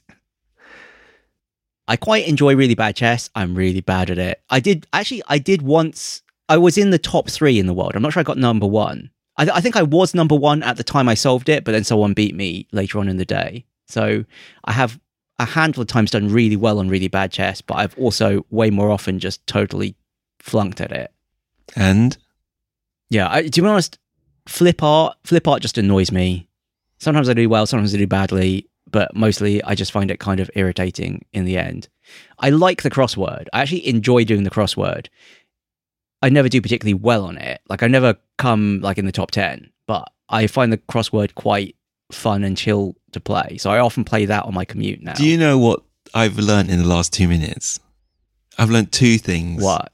I 1.87 1.97
quite 1.97 2.27
enjoy 2.27 2.57
really 2.57 2.75
bad 2.75 2.97
chess. 2.97 3.31
I'm 3.35 3.55
really 3.55 3.81
bad 3.81 4.11
at 4.11 4.19
it. 4.19 4.43
I 4.51 4.61
did 4.61 4.87
actually. 4.93 5.23
I 5.29 5.39
did 5.39 5.63
once. 5.63 6.23
I 6.49 6.59
was 6.59 6.77
in 6.77 6.91
the 6.91 6.99
top 6.99 7.31
three 7.31 7.59
in 7.59 7.67
the 7.67 7.75
world. 7.75 7.93
I'm 7.95 8.03
not 8.03 8.13
sure 8.13 8.21
I 8.21 8.25
got 8.25 8.37
number 8.37 8.67
one. 8.67 9.11
I, 9.37 9.45
th- 9.45 9.57
I 9.57 9.61
think 9.61 9.77
I 9.77 9.83
was 9.83 10.15
number 10.15 10.35
one 10.35 10.63
at 10.63 10.77
the 10.77 10.85
time 10.85 11.09
I 11.09 11.15
solved 11.15 11.49
it, 11.49 11.65
but 11.65 11.73
then 11.73 11.85
someone 11.85 12.13
beat 12.13 12.35
me 12.35 12.67
later 12.73 12.99
on 12.99 13.09
in 13.09 13.17
the 13.17 13.25
day. 13.25 13.65
So 13.89 14.25
I 14.65 14.73
have 14.73 15.01
a 15.39 15.45
handful 15.45 15.83
of 15.83 15.89
times 15.89 16.11
done 16.11 16.33
really 16.33 16.57
well 16.57 16.79
on 16.79 16.89
really 16.89 17.09
bad 17.09 17.33
chess, 17.33 17.61
but 17.61 17.75
I've 17.75 17.99
also 17.99 18.47
way 18.51 18.71
more 18.71 18.91
often 18.91 19.19
just 19.19 19.47
totally 19.47 19.97
flunked 20.39 20.81
at 20.81 20.93
it. 20.93 21.13
And 21.75 22.17
yeah, 23.11 23.29
I, 23.31 23.49
to 23.49 23.63
be 23.63 23.69
honest, 23.69 23.99
flip 24.47 24.83
art, 24.83 25.17
flip 25.25 25.49
art 25.49 25.63
just 25.63 25.79
annoys 25.79 26.13
me. 26.13 26.49
Sometimes 26.99 27.29
I 27.29 27.35
do 27.35 27.49
well, 27.49 27.67
sometimes 27.67 27.95
I 27.95 27.99
do 27.99 28.07
badly, 28.07 28.69
but 28.91 29.15
mostly 29.17 29.63
I 29.65 29.75
just 29.75 29.93
find 29.93 30.11
it 30.11 30.21
kind 30.21 30.39
of 30.39 30.51
irritating 30.55 31.25
in 31.33 31.45
the 31.45 31.59
end. 31.59 31.89
I 32.39 32.51
like 32.51 32.83
the 32.83 32.91
crossword. 32.91 33.49
I 33.53 33.63
actually 33.63 33.87
enjoy 33.89 34.25
doing 34.25 34.45
the 34.45 34.51
crossword. 34.51 35.09
I 36.21 36.29
never 36.29 36.49
do 36.49 36.61
particularly 36.61 36.95
well 36.95 37.25
on 37.25 37.39
it. 37.39 37.61
Like 37.69 37.83
I 37.83 37.89
never 37.89 38.17
come 38.39 38.81
like 38.81 38.99
in 38.99 39.07
the 39.07 39.13
top 39.13 39.31
10, 39.33 39.71
but 39.87 40.13
I 40.29 40.47
find 40.47 40.73
the 40.73 40.79
crossword 40.79 41.35
quite 41.35 41.75
fun 42.15 42.45
and 42.45 42.57
chill 42.57 42.97
to 43.13 43.21
play. 43.21 43.57
So 43.59 43.71
I 43.71 43.79
often 43.79 44.05
play 44.05 44.27
that 44.27 44.45
on 44.45 44.55
my 44.55 44.65
commute 44.65 45.03
now. 45.03 45.15
Do 45.15 45.27
you 45.27 45.39
know 45.39 45.59
what 45.59 45.83
I've 46.15 46.39
learned 46.39 46.71
in 46.71 46.79
the 46.79 46.89
last 46.89 47.13
two 47.13 47.29
minutes? 47.29 47.81
I've 48.59 48.71
learned 48.71 48.93
two 48.93 49.19
things. 49.19 49.63
What? 49.63 49.93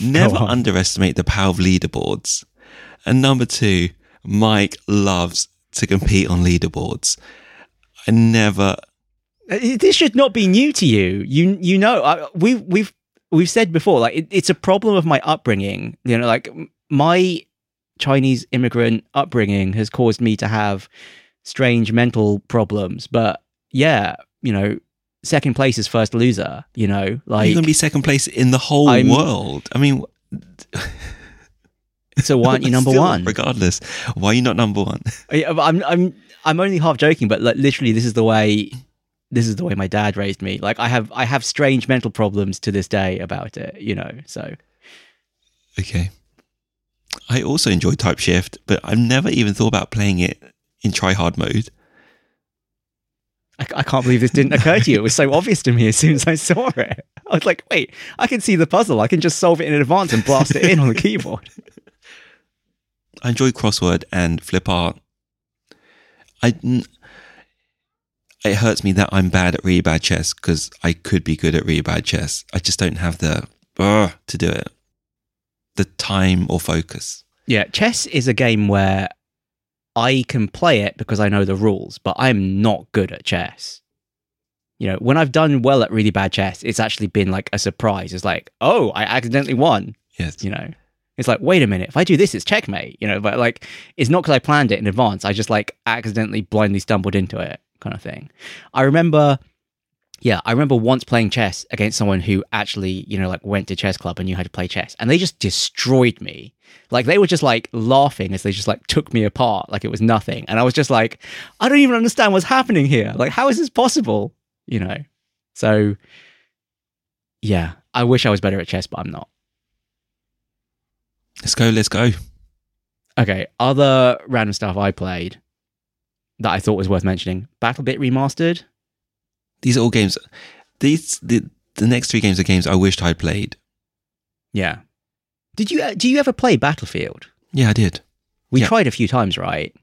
Never 0.00 0.36
underestimate 0.36 1.16
the 1.16 1.24
power 1.24 1.50
of 1.50 1.56
leaderboards. 1.56 2.44
And 3.04 3.22
number 3.22 3.46
two, 3.46 3.88
Mike 4.24 4.76
loves 4.86 5.48
to 5.72 5.86
compete 5.86 6.28
on 6.28 6.42
leaderboards. 6.44 7.18
I 8.06 8.10
never. 8.10 8.76
Uh, 9.50 9.58
this 9.78 9.94
should 9.94 10.16
not 10.16 10.32
be 10.32 10.46
new 10.46 10.72
to 10.72 10.86
you. 10.86 11.24
You 11.26 11.56
you 11.60 11.78
know 11.78 12.02
I, 12.02 12.28
we 12.34 12.56
we've 12.56 12.92
we've 13.30 13.50
said 13.50 13.72
before 13.72 14.00
like 14.00 14.14
it, 14.14 14.28
it's 14.30 14.50
a 14.50 14.54
problem 14.54 14.96
of 14.96 15.06
my 15.06 15.20
upbringing. 15.24 15.96
You 16.04 16.18
know, 16.18 16.26
like 16.26 16.48
my 16.90 17.42
Chinese 17.98 18.46
immigrant 18.52 19.04
upbringing 19.14 19.72
has 19.74 19.88
caused 19.90 20.20
me 20.20 20.36
to 20.36 20.48
have 20.48 20.88
strange 21.42 21.92
mental 21.92 22.40
problems. 22.48 23.06
But 23.06 23.42
yeah, 23.70 24.16
you 24.42 24.52
know, 24.52 24.78
second 25.22 25.54
place 25.54 25.78
is 25.78 25.86
first 25.86 26.14
loser. 26.14 26.64
You 26.74 26.88
know, 26.88 27.04
You're 27.04 27.20
like 27.26 27.52
going 27.54 27.62
to 27.62 27.66
be 27.66 27.72
second 27.72 28.02
place 28.02 28.26
in 28.26 28.50
the 28.50 28.58
whole 28.58 28.88
I'm- 28.88 29.08
world. 29.08 29.68
I 29.74 29.78
mean, 29.78 30.02
so 32.18 32.36
why 32.38 32.52
aren't 32.52 32.64
you 32.64 32.70
number 32.70 32.90
still, 32.92 33.02
one? 33.02 33.24
Regardless, 33.24 33.80
why 34.14 34.30
are 34.30 34.34
you 34.34 34.42
not 34.42 34.56
number 34.56 34.82
one? 34.82 35.02
I'm 35.30 35.82
I'm 35.84 36.14
I'm 36.44 36.60
only 36.60 36.78
half 36.78 36.96
joking, 36.98 37.28
but 37.28 37.40
like 37.42 37.56
literally, 37.56 37.92
this 37.92 38.04
is 38.04 38.12
the 38.14 38.24
way 38.24 38.70
this 39.30 39.46
is 39.48 39.56
the 39.56 39.64
way 39.64 39.74
my 39.74 39.86
dad 39.88 40.16
raised 40.16 40.42
me. 40.42 40.58
Like 40.58 40.78
I 40.78 40.88
have 40.88 41.10
I 41.12 41.24
have 41.24 41.44
strange 41.44 41.88
mental 41.88 42.10
problems 42.10 42.60
to 42.60 42.72
this 42.72 42.88
day 42.88 43.18
about 43.18 43.56
it. 43.56 43.80
You 43.80 43.94
know, 43.94 44.10
so 44.26 44.54
Okay. 45.78 46.10
I 47.28 47.42
also 47.42 47.70
enjoy 47.70 47.92
TypeShift, 47.92 48.58
but 48.66 48.80
I've 48.84 48.98
never 48.98 49.28
even 49.28 49.54
thought 49.54 49.68
about 49.68 49.90
playing 49.90 50.18
it 50.18 50.42
in 50.82 50.92
try 50.92 51.12
hard 51.12 51.36
mode. 51.36 51.70
I, 53.58 53.66
I 53.76 53.82
can't 53.82 54.04
believe 54.04 54.20
this 54.20 54.30
didn't 54.30 54.52
occur 54.52 54.80
to 54.80 54.90
you. 54.90 54.98
It 54.98 55.02
was 55.02 55.14
so 55.14 55.32
obvious 55.34 55.62
to 55.64 55.72
me 55.72 55.88
as 55.88 55.96
soon 55.96 56.14
as 56.14 56.26
I 56.26 56.34
saw 56.34 56.68
it. 56.76 57.06
I 57.26 57.34
was 57.34 57.44
like, 57.44 57.64
wait, 57.70 57.92
I 58.18 58.26
can 58.26 58.40
see 58.40 58.56
the 58.56 58.66
puzzle. 58.66 59.00
I 59.00 59.08
can 59.08 59.20
just 59.20 59.38
solve 59.38 59.60
it 59.60 59.68
in 59.68 59.74
advance 59.74 60.12
and 60.12 60.24
blast 60.24 60.54
it 60.54 60.64
in 60.64 60.78
on 60.78 60.88
the 60.88 60.94
keyboard. 61.02 61.48
I 63.22 63.30
enjoy 63.30 63.50
crossword 63.50 64.04
and 64.12 64.42
flip 64.42 64.68
art. 64.68 64.98
I 66.42 66.54
it 68.44 68.56
hurts 68.56 68.84
me 68.84 68.92
that 68.92 69.08
I'm 69.10 69.28
bad 69.28 69.54
at 69.54 69.64
really 69.64 69.80
bad 69.80 70.02
chess 70.02 70.32
because 70.32 70.70
I 70.82 70.92
could 70.92 71.24
be 71.24 71.34
good 71.36 71.54
at 71.54 71.64
really 71.64 71.80
bad 71.80 72.04
chess. 72.04 72.44
I 72.52 72.58
just 72.58 72.78
don't 72.78 72.98
have 72.98 73.18
the 73.18 73.48
uh, 73.78 74.10
to 74.26 74.38
do 74.38 74.48
it, 74.48 74.68
the 75.76 75.84
time 75.84 76.46
or 76.50 76.60
focus. 76.60 77.24
Yeah, 77.46 77.64
chess 77.64 78.06
is 78.06 78.28
a 78.28 78.34
game 78.34 78.68
where 78.68 79.08
I 79.94 80.24
can 80.28 80.48
play 80.48 80.82
it 80.82 80.96
because 80.98 81.20
I 81.20 81.28
know 81.28 81.44
the 81.44 81.54
rules, 81.54 81.98
but 81.98 82.16
I'm 82.18 82.60
not 82.60 82.90
good 82.92 83.12
at 83.12 83.24
chess. 83.24 83.80
You 84.78 84.88
know, 84.88 84.96
when 84.96 85.16
I've 85.16 85.32
done 85.32 85.62
well 85.62 85.82
at 85.82 85.90
really 85.90 86.10
bad 86.10 86.32
chess, 86.32 86.62
it's 86.62 86.80
actually 86.80 87.06
been 87.06 87.30
like 87.30 87.48
a 87.52 87.58
surprise. 87.58 88.12
It's 88.12 88.24
like, 88.24 88.50
oh, 88.60 88.90
I 88.90 89.04
accidentally 89.04 89.54
won. 89.54 89.96
Yes, 90.18 90.42
You 90.44 90.50
know, 90.50 90.70
it's 91.16 91.28
like, 91.28 91.40
wait 91.40 91.62
a 91.62 91.66
minute, 91.66 91.88
if 91.88 91.96
I 91.96 92.04
do 92.04 92.16
this, 92.16 92.34
it's 92.34 92.44
checkmate. 92.44 92.98
You 93.00 93.08
know, 93.08 93.20
but 93.20 93.38
like, 93.38 93.66
it's 93.96 94.10
not 94.10 94.22
because 94.22 94.34
I 94.34 94.38
planned 94.38 94.72
it 94.72 94.78
in 94.78 94.86
advance. 94.86 95.24
I 95.24 95.32
just 95.32 95.50
like 95.50 95.76
accidentally 95.86 96.42
blindly 96.42 96.78
stumbled 96.78 97.14
into 97.14 97.38
it, 97.38 97.60
kind 97.80 97.94
of 97.94 98.02
thing. 98.02 98.30
I 98.74 98.82
remember, 98.82 99.38
yeah, 100.20 100.40
I 100.44 100.52
remember 100.52 100.74
once 100.74 101.04
playing 101.04 101.30
chess 101.30 101.66
against 101.70 101.98
someone 101.98 102.20
who 102.20 102.42
actually, 102.52 103.04
you 103.06 103.18
know, 103.18 103.28
like 103.28 103.44
went 103.44 103.68
to 103.68 103.76
chess 103.76 103.96
club 103.96 104.18
and 104.18 104.26
knew 104.26 104.36
how 104.36 104.42
to 104.42 104.50
play 104.50 104.66
chess, 104.66 104.96
and 104.98 105.10
they 105.10 105.18
just 105.18 105.38
destroyed 105.38 106.20
me. 106.20 106.54
Like 106.90 107.06
they 107.06 107.18
were 107.18 107.26
just 107.26 107.42
like 107.42 107.68
laughing 107.72 108.32
as 108.32 108.42
they 108.42 108.52
just 108.52 108.68
like 108.68 108.86
took 108.86 109.12
me 109.12 109.24
apart 109.24 109.70
like 109.70 109.84
it 109.84 109.90
was 109.90 110.00
nothing, 110.00 110.44
and 110.48 110.58
I 110.58 110.62
was 110.62 110.74
just 110.74 110.90
like, 110.90 111.22
I 111.60 111.68
don't 111.68 111.78
even 111.78 111.96
understand 111.96 112.32
what's 112.32 112.46
happening 112.46 112.86
here. 112.86 113.12
Like, 113.14 113.32
how 113.32 113.48
is 113.48 113.58
this 113.58 113.70
possible? 113.70 114.34
You 114.66 114.80
know, 114.80 114.96
so 115.54 115.96
yeah, 117.42 117.72
I 117.94 118.04
wish 118.04 118.26
I 118.26 118.30
was 118.30 118.40
better 118.40 118.60
at 118.60 118.68
chess, 118.68 118.86
but 118.86 119.00
I'm 119.00 119.10
not. 119.10 119.28
let's 121.42 121.54
go, 121.54 121.68
let's 121.70 121.88
go. 121.88 122.10
Okay, 123.18 123.46
other 123.60 124.18
random 124.26 124.52
stuff 124.52 124.76
I 124.76 124.90
played 124.90 125.40
that 126.40 126.52
I 126.52 126.60
thought 126.60 126.74
was 126.74 126.88
worth 126.88 127.04
mentioning. 127.04 127.48
BattleBit 127.62 127.98
Remastered. 127.98 128.64
These 129.66 129.76
are 129.76 129.80
all 129.80 129.90
games. 129.90 130.16
These 130.78 131.18
the 131.18 131.42
the 131.74 131.88
next 131.88 132.08
three 132.12 132.20
games 132.20 132.38
are 132.38 132.44
games 132.44 132.68
I 132.68 132.76
wished 132.76 133.02
I'd 133.02 133.18
played. 133.18 133.56
Yeah. 134.52 134.76
Did 135.56 135.72
you 135.72 135.82
uh, 135.82 135.94
do 135.94 136.08
you 136.08 136.18
ever 136.20 136.32
play 136.32 136.56
Battlefield? 136.56 137.26
Yeah, 137.52 137.70
I 137.70 137.72
did. 137.72 138.00
We 138.52 138.60
Yeah. 138.60 138.68
tried 138.68 138.86
a 138.86 138.92
few 138.92 139.08
times, 139.08 139.36
right? 139.36 139.74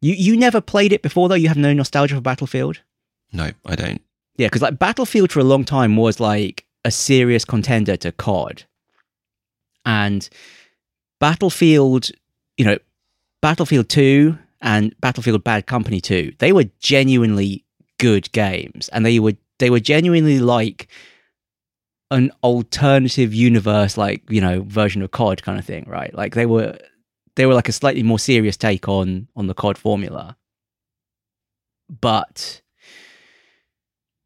You 0.00 0.14
you 0.14 0.38
never 0.38 0.62
played 0.62 0.94
it 0.94 1.02
before 1.02 1.28
though. 1.28 1.34
You 1.34 1.48
have 1.48 1.58
no 1.58 1.74
nostalgia 1.74 2.14
for 2.14 2.22
Battlefield. 2.22 2.80
No, 3.30 3.50
I 3.66 3.76
don't. 3.76 4.00
Yeah, 4.38 4.46
because 4.46 4.62
like 4.62 4.78
Battlefield 4.78 5.30
for 5.32 5.40
a 5.40 5.44
long 5.44 5.64
time 5.64 5.96
was 5.98 6.18
like 6.18 6.64
a 6.86 6.90
serious 6.90 7.44
contender 7.44 7.98
to 7.98 8.12
COD, 8.12 8.64
and 9.84 10.26
Battlefield, 11.18 12.10
you 12.56 12.64
know, 12.64 12.78
Battlefield 13.42 13.90
Two 13.90 14.38
and 14.62 14.98
Battlefield 15.00 15.44
Bad 15.44 15.66
Company 15.66 16.00
Two, 16.00 16.32
they 16.38 16.52
were 16.54 16.64
genuinely 16.80 17.66
good 18.00 18.32
games, 18.32 18.88
and 18.88 19.06
they 19.06 19.20
were 19.20 19.34
they 19.60 19.70
were 19.70 19.78
genuinely 19.78 20.40
like 20.40 20.88
an 22.10 22.32
alternative 22.42 23.32
universe, 23.32 23.96
like 23.96 24.28
you 24.28 24.40
know, 24.40 24.62
version 24.62 25.02
of 25.02 25.12
COD 25.12 25.42
kind 25.42 25.58
of 25.58 25.64
thing, 25.64 25.84
right? 25.86 26.12
Like 26.12 26.34
they 26.34 26.46
were 26.46 26.76
they 27.36 27.46
were 27.46 27.54
like 27.54 27.68
a 27.68 27.72
slightly 27.72 28.02
more 28.02 28.18
serious 28.18 28.56
take 28.56 28.88
on 28.88 29.28
on 29.36 29.46
the 29.46 29.54
COD 29.54 29.78
formula, 29.78 30.36
but 32.00 32.62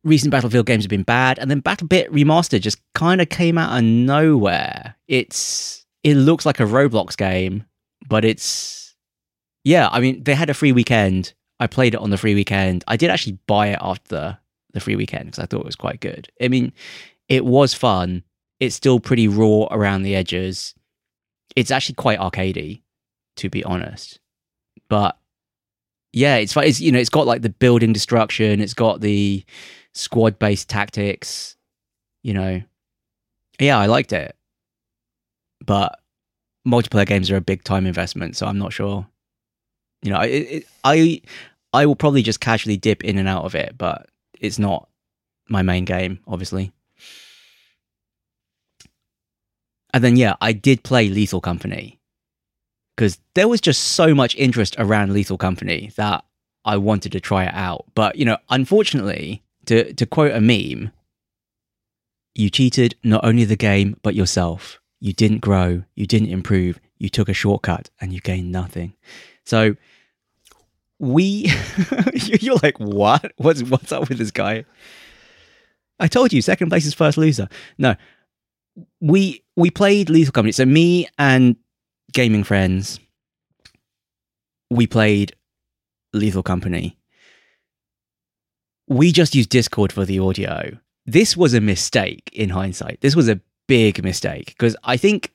recent 0.05 0.31
Battlefield 0.31 0.66
games 0.66 0.85
have 0.85 0.91
been 0.91 1.03
bad, 1.03 1.39
and 1.39 1.51
then 1.51 1.61
BattleBit 1.61 2.09
Remastered 2.09 2.61
just 2.61 2.81
kind 2.95 3.20
of 3.20 3.29
came 3.29 3.59
out 3.59 3.77
of 3.77 3.85
nowhere. 3.85 4.97
It's 5.09 5.85
it 6.05 6.14
looks 6.14 6.47
like 6.47 6.61
a 6.61 6.64
Roblox 6.64 7.16
game, 7.16 7.64
but 8.09 8.25
it's 8.25 8.95
yeah. 9.64 9.89
I 9.91 10.01
mean, 10.01 10.22
they 10.22 10.35
had 10.35 10.49
a 10.49 10.55
free 10.55 10.72
weekend. 10.72 11.35
I 11.64 11.66
played 11.66 11.94
it 11.94 12.00
on 12.00 12.10
the 12.10 12.18
free 12.18 12.34
weekend. 12.34 12.84
I 12.86 12.98
did 12.98 13.08
actually 13.08 13.38
buy 13.46 13.68
it 13.68 13.78
after 13.80 14.38
the, 14.74 14.80
free 14.80 14.96
weekend 14.96 15.26
because 15.26 15.38
I 15.38 15.46
thought 15.46 15.60
it 15.60 15.66
was 15.66 15.76
quite 15.76 16.00
good. 16.00 16.28
I 16.42 16.48
mean, 16.48 16.72
it 17.30 17.46
was 17.46 17.72
fun. 17.72 18.22
It's 18.60 18.74
still 18.74 19.00
pretty 19.00 19.28
raw 19.28 19.66
around 19.70 20.02
the 20.02 20.14
edges. 20.14 20.74
It's 21.56 21.70
actually 21.70 21.94
quite 21.94 22.18
arcadey, 22.18 22.82
to 23.36 23.48
be 23.48 23.64
honest. 23.64 24.20
But 24.90 25.16
yeah, 26.12 26.36
it's 26.36 26.52
fun. 26.52 26.64
It's 26.64 26.82
you 26.82 26.92
know, 26.92 26.98
it's 26.98 27.08
got 27.08 27.26
like 27.26 27.40
the 27.40 27.48
building 27.48 27.94
destruction. 27.94 28.60
It's 28.60 28.74
got 28.74 29.00
the 29.00 29.42
squad 29.94 30.38
based 30.38 30.68
tactics. 30.68 31.56
You 32.22 32.34
know, 32.34 32.62
yeah, 33.58 33.78
I 33.78 33.86
liked 33.86 34.12
it. 34.12 34.36
But 35.64 35.98
multiplayer 36.68 37.06
games 37.06 37.30
are 37.30 37.36
a 37.36 37.40
big 37.40 37.64
time 37.64 37.86
investment, 37.86 38.36
so 38.36 38.46
I'm 38.46 38.58
not 38.58 38.74
sure. 38.74 39.06
You 40.02 40.10
know, 40.10 40.20
it, 40.20 40.28
it, 40.28 40.66
I 40.84 41.22
I 41.75 41.87
will 41.87 41.97
probably 41.97 42.22
just 42.22 42.41
casually 42.41 42.77
dip 42.77 43.03
in 43.03 43.18
and 43.18 43.29
out 43.29 43.45
of 43.45 43.57
it, 43.57 43.75
but 43.77 44.09
it's 44.41 44.61
not 44.61 44.89
my 45.49 45.62
main 45.62 45.85
game, 45.85 46.20
obviously. 46.27 46.72
And 49.93 50.03
then 50.03 50.16
yeah, 50.16 50.37
I 50.41 50.53
did 50.53 50.85
play 50.85 51.09
Lethal 51.09 51.41
Company 51.41 52.01
because 52.97 53.18
there 53.35 53.49
was 53.49 53.61
just 53.61 53.83
so 53.83 54.14
much 54.14 54.37
interest 54.37 54.77
around 54.79 55.12
Lethal 55.12 55.37
Company 55.37 55.91
that 55.97 56.25
I 56.64 56.77
wanted 56.77 57.11
to 57.12 57.20
try 57.20 57.45
it 57.45 57.55
out. 57.55 57.87
But 57.97 58.16
you 58.16 58.25
know, 58.25 58.39
unfortunately, 58.51 59.43
to 59.66 59.93
to 59.95 60.07
quote 60.07 60.33
a 60.33 60.41
meme, 60.41 60.93
you 62.37 62.51
cheated 62.51 62.95
not 63.03 63.25
only 63.25 63.45
the 63.45 63.57
game 63.57 63.97
but 64.03 64.14
yourself. 64.14 64.81
You 65.01 65.12
didn't 65.12 65.41
grow, 65.41 65.83
you 65.97 66.07
didn't 66.07 66.31
improve, 66.31 66.81
you 66.99 67.09
took 67.09 67.29
a 67.29 67.35
shortcut 67.35 67.91
and 68.01 68.12
you 68.12 68.20
gained 68.20 68.53
nothing. 68.53 68.95
So 69.45 69.77
we 71.05 71.52
you're 72.14 72.59
like, 72.62 72.78
what? 72.78 73.32
What's 73.36 73.62
what's 73.62 73.92
up 73.92 74.09
with 74.09 74.18
this 74.18 74.30
guy? 74.30 74.64
I 76.00 76.09
told 76.09 76.32
you, 76.32 76.42
second 76.42 76.70
place 76.70 76.86
is 76.86 76.94
first 76.94 77.18
loser. 77.18 77.48
No. 77.78 77.94
We 79.00 79.44
we 79.57 79.70
played 79.70 80.11
Lethal 80.11 80.32
Company. 80.32 80.52
So 80.52 80.64
me 80.64 81.07
and 81.18 81.57
gaming 82.12 82.42
friends, 82.42 82.98
we 84.70 84.86
played 84.86 85.36
Lethal 86.12 86.42
Company. 86.42 86.98
We 88.88 89.12
just 89.12 89.34
used 89.34 89.50
Discord 89.50 89.92
for 89.92 90.05
the 90.05 90.18
audio. 90.18 90.78
This 91.07 91.36
was 91.36 91.55
a 91.55 91.61
mistake 91.61 92.30
in 92.32 92.48
hindsight. 92.50 93.00
This 93.02 93.14
was 93.14 93.28
a 93.28 93.40
big 93.68 94.02
mistake 94.02 94.46
because 94.46 94.76
I 94.84 94.96
think 94.96 95.32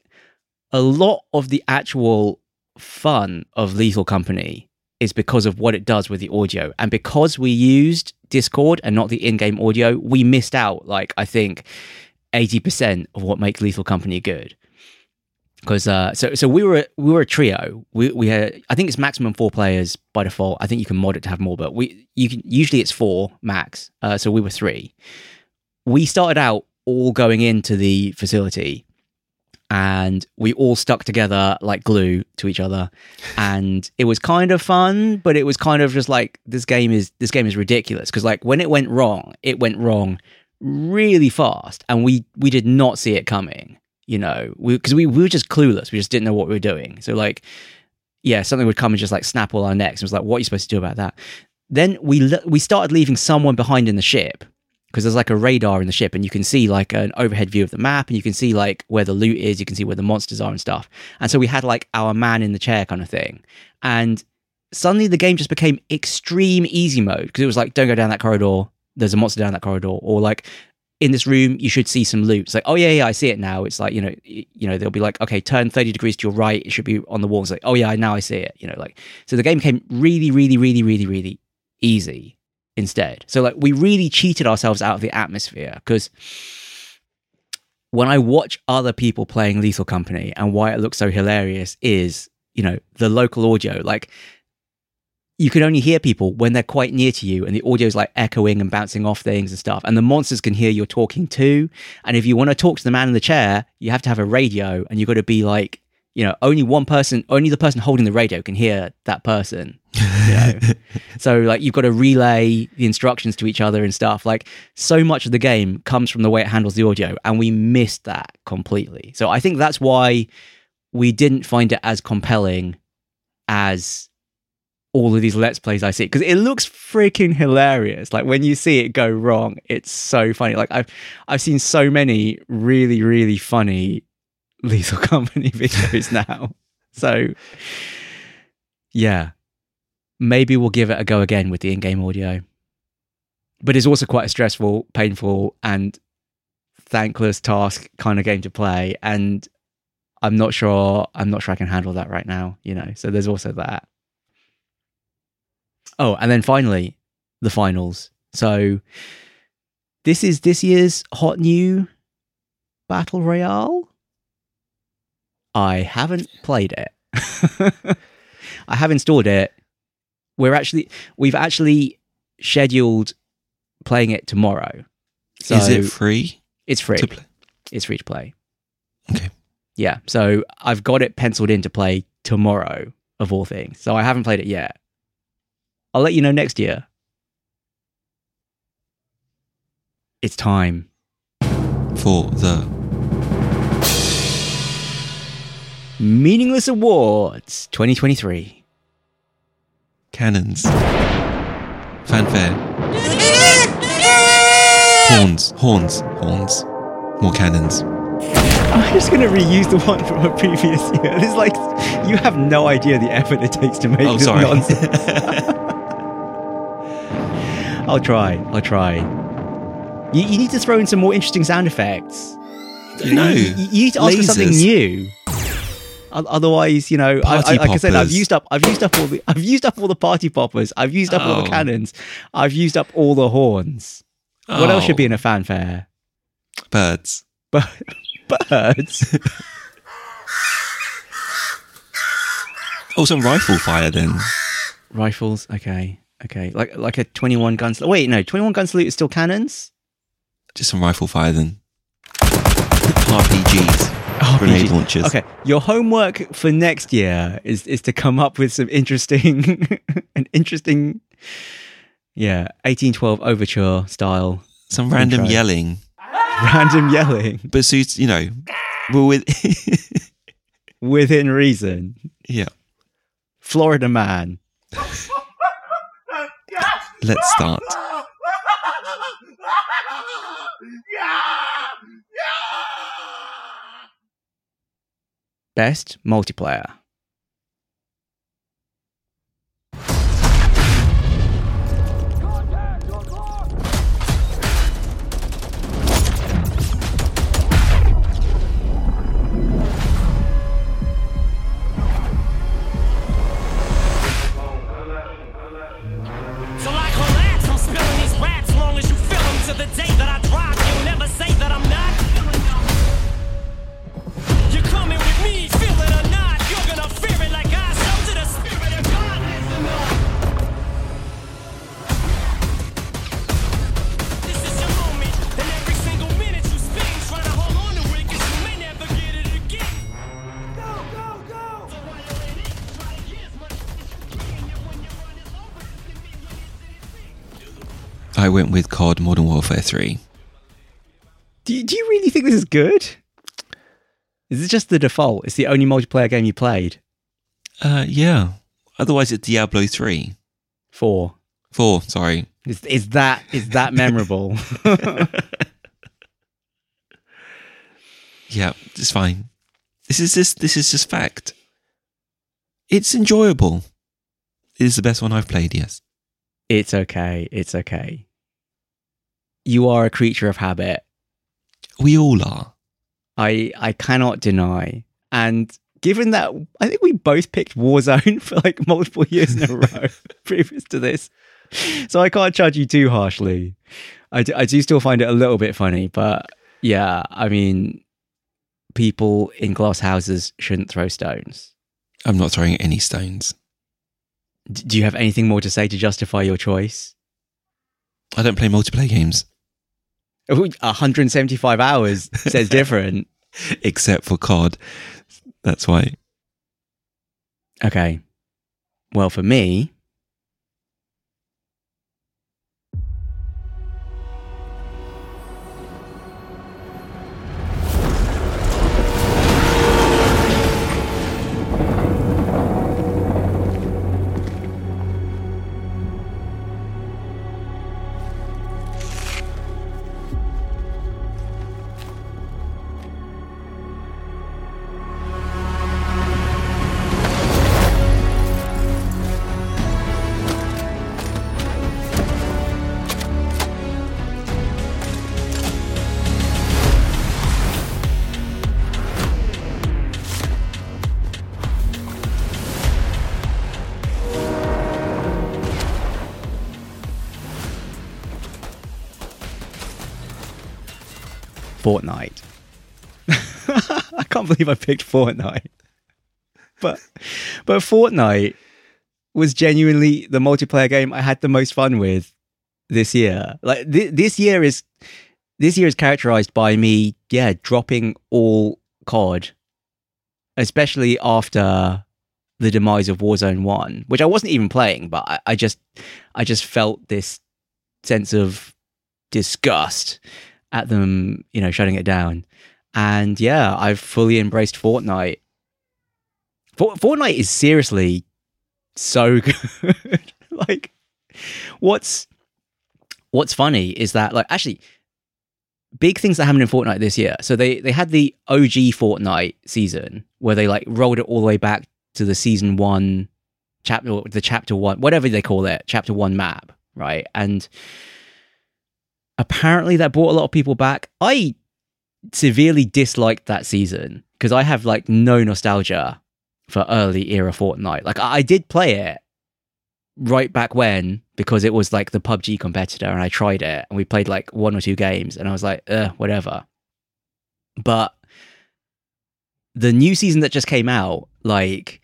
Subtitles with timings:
[0.71, 2.39] a lot of the actual
[2.77, 4.68] fun of Lethal Company
[4.99, 6.73] is because of what it does with the audio.
[6.77, 11.13] And because we used Discord and not the in game audio, we missed out, like,
[11.17, 11.63] I think
[12.33, 14.55] 80% of what makes Lethal Company good.
[15.61, 17.85] Because uh, so so we were we were a trio.
[17.91, 20.57] We we had I think it's maximum four players by default.
[20.61, 22.91] I think you can mod it to have more, but we you can usually it's
[22.91, 23.91] four max.
[24.01, 24.95] Uh, so we were three.
[25.85, 28.85] We started out all going into the facility,
[29.69, 32.89] and we all stuck together like glue to each other,
[33.37, 36.91] and it was kind of fun, but it was kind of just like this game
[36.91, 40.19] is this game is ridiculous because like when it went wrong, it went wrong
[40.59, 45.21] really fast, and we we did not see it coming you know, because we, we,
[45.21, 45.91] were just clueless.
[45.91, 46.99] We just didn't know what we were doing.
[46.99, 47.43] So like,
[48.23, 50.01] yeah, something would come and just like snap all our necks.
[50.01, 51.13] It was like, what are you supposed to do about that?
[51.69, 54.43] Then we we started leaving someone behind in the ship,
[54.91, 57.49] because there's like a radar in the ship and you can see like an overhead
[57.49, 59.75] view of the map and you can see like where the loot is you can
[59.75, 60.89] see where the monsters are and stuff.
[61.19, 63.43] And so we had like our man in the chair kind of thing.
[63.83, 64.23] And
[64.73, 68.09] suddenly the game just became extreme easy mode because it was like don't go down
[68.09, 68.63] that corridor.
[68.95, 69.89] There's a monster down that corridor.
[69.89, 70.47] Or like
[70.99, 72.47] in this room you should see some loot.
[72.47, 73.65] It's like oh yeah yeah i see it now.
[73.65, 76.35] It's like you know you know they'll be like okay turn 30 degrees to your
[76.35, 76.63] right.
[76.65, 78.67] It should be on the wall it's like oh yeah now i see it you
[78.67, 78.97] know like.
[79.27, 81.39] So the game came really really really really really
[81.81, 82.38] easy
[82.79, 83.25] instead.
[83.27, 86.09] So like we really cheated ourselves out of the atmosphere because
[87.91, 92.29] when i watch other people playing lethal company and why it looks so hilarious is
[92.53, 93.81] you know the local audio.
[93.83, 94.09] Like
[95.37, 97.95] you can only hear people when they're quite near to you and the audio is
[97.95, 101.25] like echoing and bouncing off things and stuff and the monsters can hear you're talking
[101.25, 101.69] too
[102.03, 104.09] and if you want to talk to the man in the chair you have to
[104.09, 105.79] have a radio and you've got to be like
[106.15, 109.79] you know only one person only the person holding the radio can hear that person
[109.93, 110.59] you know
[111.17, 115.03] so like you've got to relay the instructions to each other and stuff like so
[115.03, 118.03] much of the game comes from the way it handles the audio and we missed
[118.03, 120.27] that completely so i think that's why
[120.91, 122.75] we didn't find it as compelling
[123.47, 124.09] as
[124.93, 128.11] all of these let's plays I see because it looks freaking hilarious.
[128.11, 130.55] Like when you see it go wrong, it's so funny.
[130.55, 130.87] Like I've
[131.27, 134.03] I've seen so many really really funny
[134.63, 136.51] Lethal Company videos now.
[136.91, 137.27] So
[138.91, 139.31] yeah,
[140.19, 142.41] maybe we'll give it a go again with the in-game audio.
[143.61, 145.97] But it's also quite a stressful, painful, and
[146.81, 148.95] thankless task kind of game to play.
[149.03, 149.47] And
[150.21, 152.57] I'm not sure I'm not sure I can handle that right now.
[152.63, 153.87] You know, so there's also that.
[155.97, 156.97] Oh, and then finally,
[157.41, 158.11] the finals.
[158.33, 158.79] So
[160.05, 161.87] this is this year's hot new
[162.87, 163.88] battle royale.
[165.55, 166.89] I haven't played it.
[168.67, 169.53] I have installed it.
[170.37, 171.99] We're actually we've actually
[172.41, 173.13] scheduled
[173.85, 174.85] playing it tomorrow.
[175.41, 176.97] So Is it free it's free.
[176.97, 177.23] to play?
[177.71, 178.33] It's free to play.
[179.11, 179.29] Okay.
[179.75, 179.99] Yeah.
[180.07, 183.79] So I've got it penciled in to play tomorrow, of all things.
[183.79, 184.77] So I haven't played it yet.
[185.93, 186.85] I'll let you know next year.
[190.21, 190.89] It's time.
[191.95, 192.67] For the
[195.99, 198.63] Meaningless Awards 2023.
[200.11, 200.61] cannons.
[202.05, 202.53] Fanfare.
[205.09, 205.51] Horns.
[205.57, 205.99] Horns.
[206.21, 206.63] Horns.
[207.21, 207.81] More cannons.
[208.71, 211.17] I'm just going to reuse the one from a previous year.
[211.17, 211.53] It's like
[212.07, 214.41] you have no idea the effort it takes to make Oh, this sorry.
[214.43, 214.87] nonsense.
[217.89, 218.35] I'll try.
[218.53, 218.97] I'll try.
[220.13, 222.35] You, you need to throw in some more interesting sound effects.
[223.05, 223.29] no.
[223.29, 225.09] You, you need to ask for something new.
[226.11, 229.07] Otherwise, you know, I, I, like I said, I've used up, I've used up all
[229.07, 231.51] the, I've used up all the party poppers, I've used up all the Oh.
[231.51, 231.93] cannons,
[232.33, 234.03] I've used up all the horns.
[234.47, 235.87] What else should be Oh, in a fanfare?
[236.71, 237.23] birds?
[237.51, 237.69] But
[238.49, 239.17] birds.
[242.97, 244.13] Oh, some rifle fire then.
[244.91, 245.47] Rifles.
[245.53, 245.99] Okay.
[246.25, 246.49] Okay.
[246.51, 247.73] Like like a twenty-one gun.
[247.73, 249.71] Sal- Wait, no, twenty-one gun salute is still cannons.
[250.55, 251.59] Just some rifle fire then.
[253.09, 253.98] RPGs.
[254.21, 254.71] Oh, Grenade RPG.
[254.71, 255.05] launchers.
[255.05, 255.23] Okay.
[255.45, 259.67] Your homework for next year is is to come up with some interesting,
[260.15, 261.01] an interesting,
[262.15, 265.33] yeah, eighteen twelve overture style Some random Intro.
[265.33, 265.77] yelling.
[266.53, 268.27] random yelling But suits, you know,
[268.93, 269.23] well, with.
[270.81, 271.95] within reason.
[272.29, 272.45] yeah.
[273.41, 274.39] Florida man.
[277.03, 277.61] Let's start.
[285.59, 286.78] Best multiplayer.
[338.19, 339.97] I went with COD Modern Warfare 3.
[341.45, 342.85] Do you, do you really think this is good?
[344.29, 345.23] Is it just the default?
[345.25, 346.81] It's the only multiplayer game you played.
[347.61, 348.33] Uh, yeah.
[348.77, 350.15] Otherwise, it's Diablo 3.
[350.69, 351.15] Four.
[351.53, 352.25] 4, sorry.
[352.45, 354.35] Is, is that is that memorable?
[358.29, 359.29] Yeah, it's fine.
[359.87, 361.33] This is just this is just fact.
[362.69, 363.63] It's enjoyable.
[364.59, 365.55] It is the best one I've played.
[365.55, 365.81] Yes.
[366.47, 367.27] it's okay.
[367.31, 368.05] It's okay.
[369.45, 370.81] You are a creature of habit.
[371.79, 372.53] We all are.
[373.17, 374.83] I I cannot deny.
[375.11, 379.55] And given that I think we both picked Warzone for like multiple years in a
[379.57, 379.87] row
[380.23, 381.09] previous to this,
[381.87, 383.55] so I can't judge you too harshly.
[384.11, 386.27] I do, I do still find it a little bit funny, but
[386.61, 387.83] yeah, I mean,
[388.73, 391.53] people in glass houses shouldn't throw stones.
[392.05, 393.33] I'm not throwing any stones.
[394.51, 396.95] D- do you have anything more to say to justify your choice?
[398.17, 399.25] I don't play multiplayer games
[400.31, 403.07] Ooh, 175 hours says different.
[403.63, 404.57] except for COD.
[405.43, 405.93] That's why.
[407.63, 407.99] Okay.
[408.93, 409.71] Well, for me,
[464.39, 465.47] believe I picked Fortnite.
[466.61, 466.79] But
[467.45, 468.35] but Fortnite
[469.13, 472.13] was genuinely the multiplayer game I had the most fun with
[472.69, 473.39] this year.
[473.41, 474.63] Like th- this year is
[475.39, 479.31] this year is characterized by me, yeah, dropping all COD,
[480.35, 481.83] especially after
[482.39, 485.59] the demise of Warzone One, which I wasn't even playing, but I, I just
[486.15, 487.19] I just felt this
[487.83, 488.53] sense of
[489.11, 489.99] disgust
[490.51, 492.25] at them, you know, shutting it down.
[492.73, 495.19] And yeah, I've fully embraced Fortnite.
[496.55, 498.05] For- Fortnite is seriously
[498.75, 499.19] so
[499.61, 500.13] good.
[500.31, 500.71] like,
[501.59, 502.07] what's
[503.11, 504.59] what's funny is that like actually
[505.79, 507.15] big things that happened in Fortnite this year.
[507.21, 511.25] So they they had the OG Fortnite season where they like rolled it all the
[511.27, 513.07] way back to the season one
[513.63, 517.05] chapter, the chapter one, whatever they call it, chapter one map, right?
[517.13, 517.47] And
[519.17, 520.89] apparently that brought a lot of people back.
[521.01, 521.35] I
[522.13, 526.01] severely disliked that season because I have like no nostalgia
[526.49, 527.83] for early era Fortnite.
[527.83, 528.99] Like I I did play it
[529.97, 533.77] right back when because it was like the PUBG competitor and I tried it and
[533.77, 536.45] we played like one or two games and I was like, uh, whatever.
[537.61, 537.93] But
[539.55, 541.81] the new season that just came out, like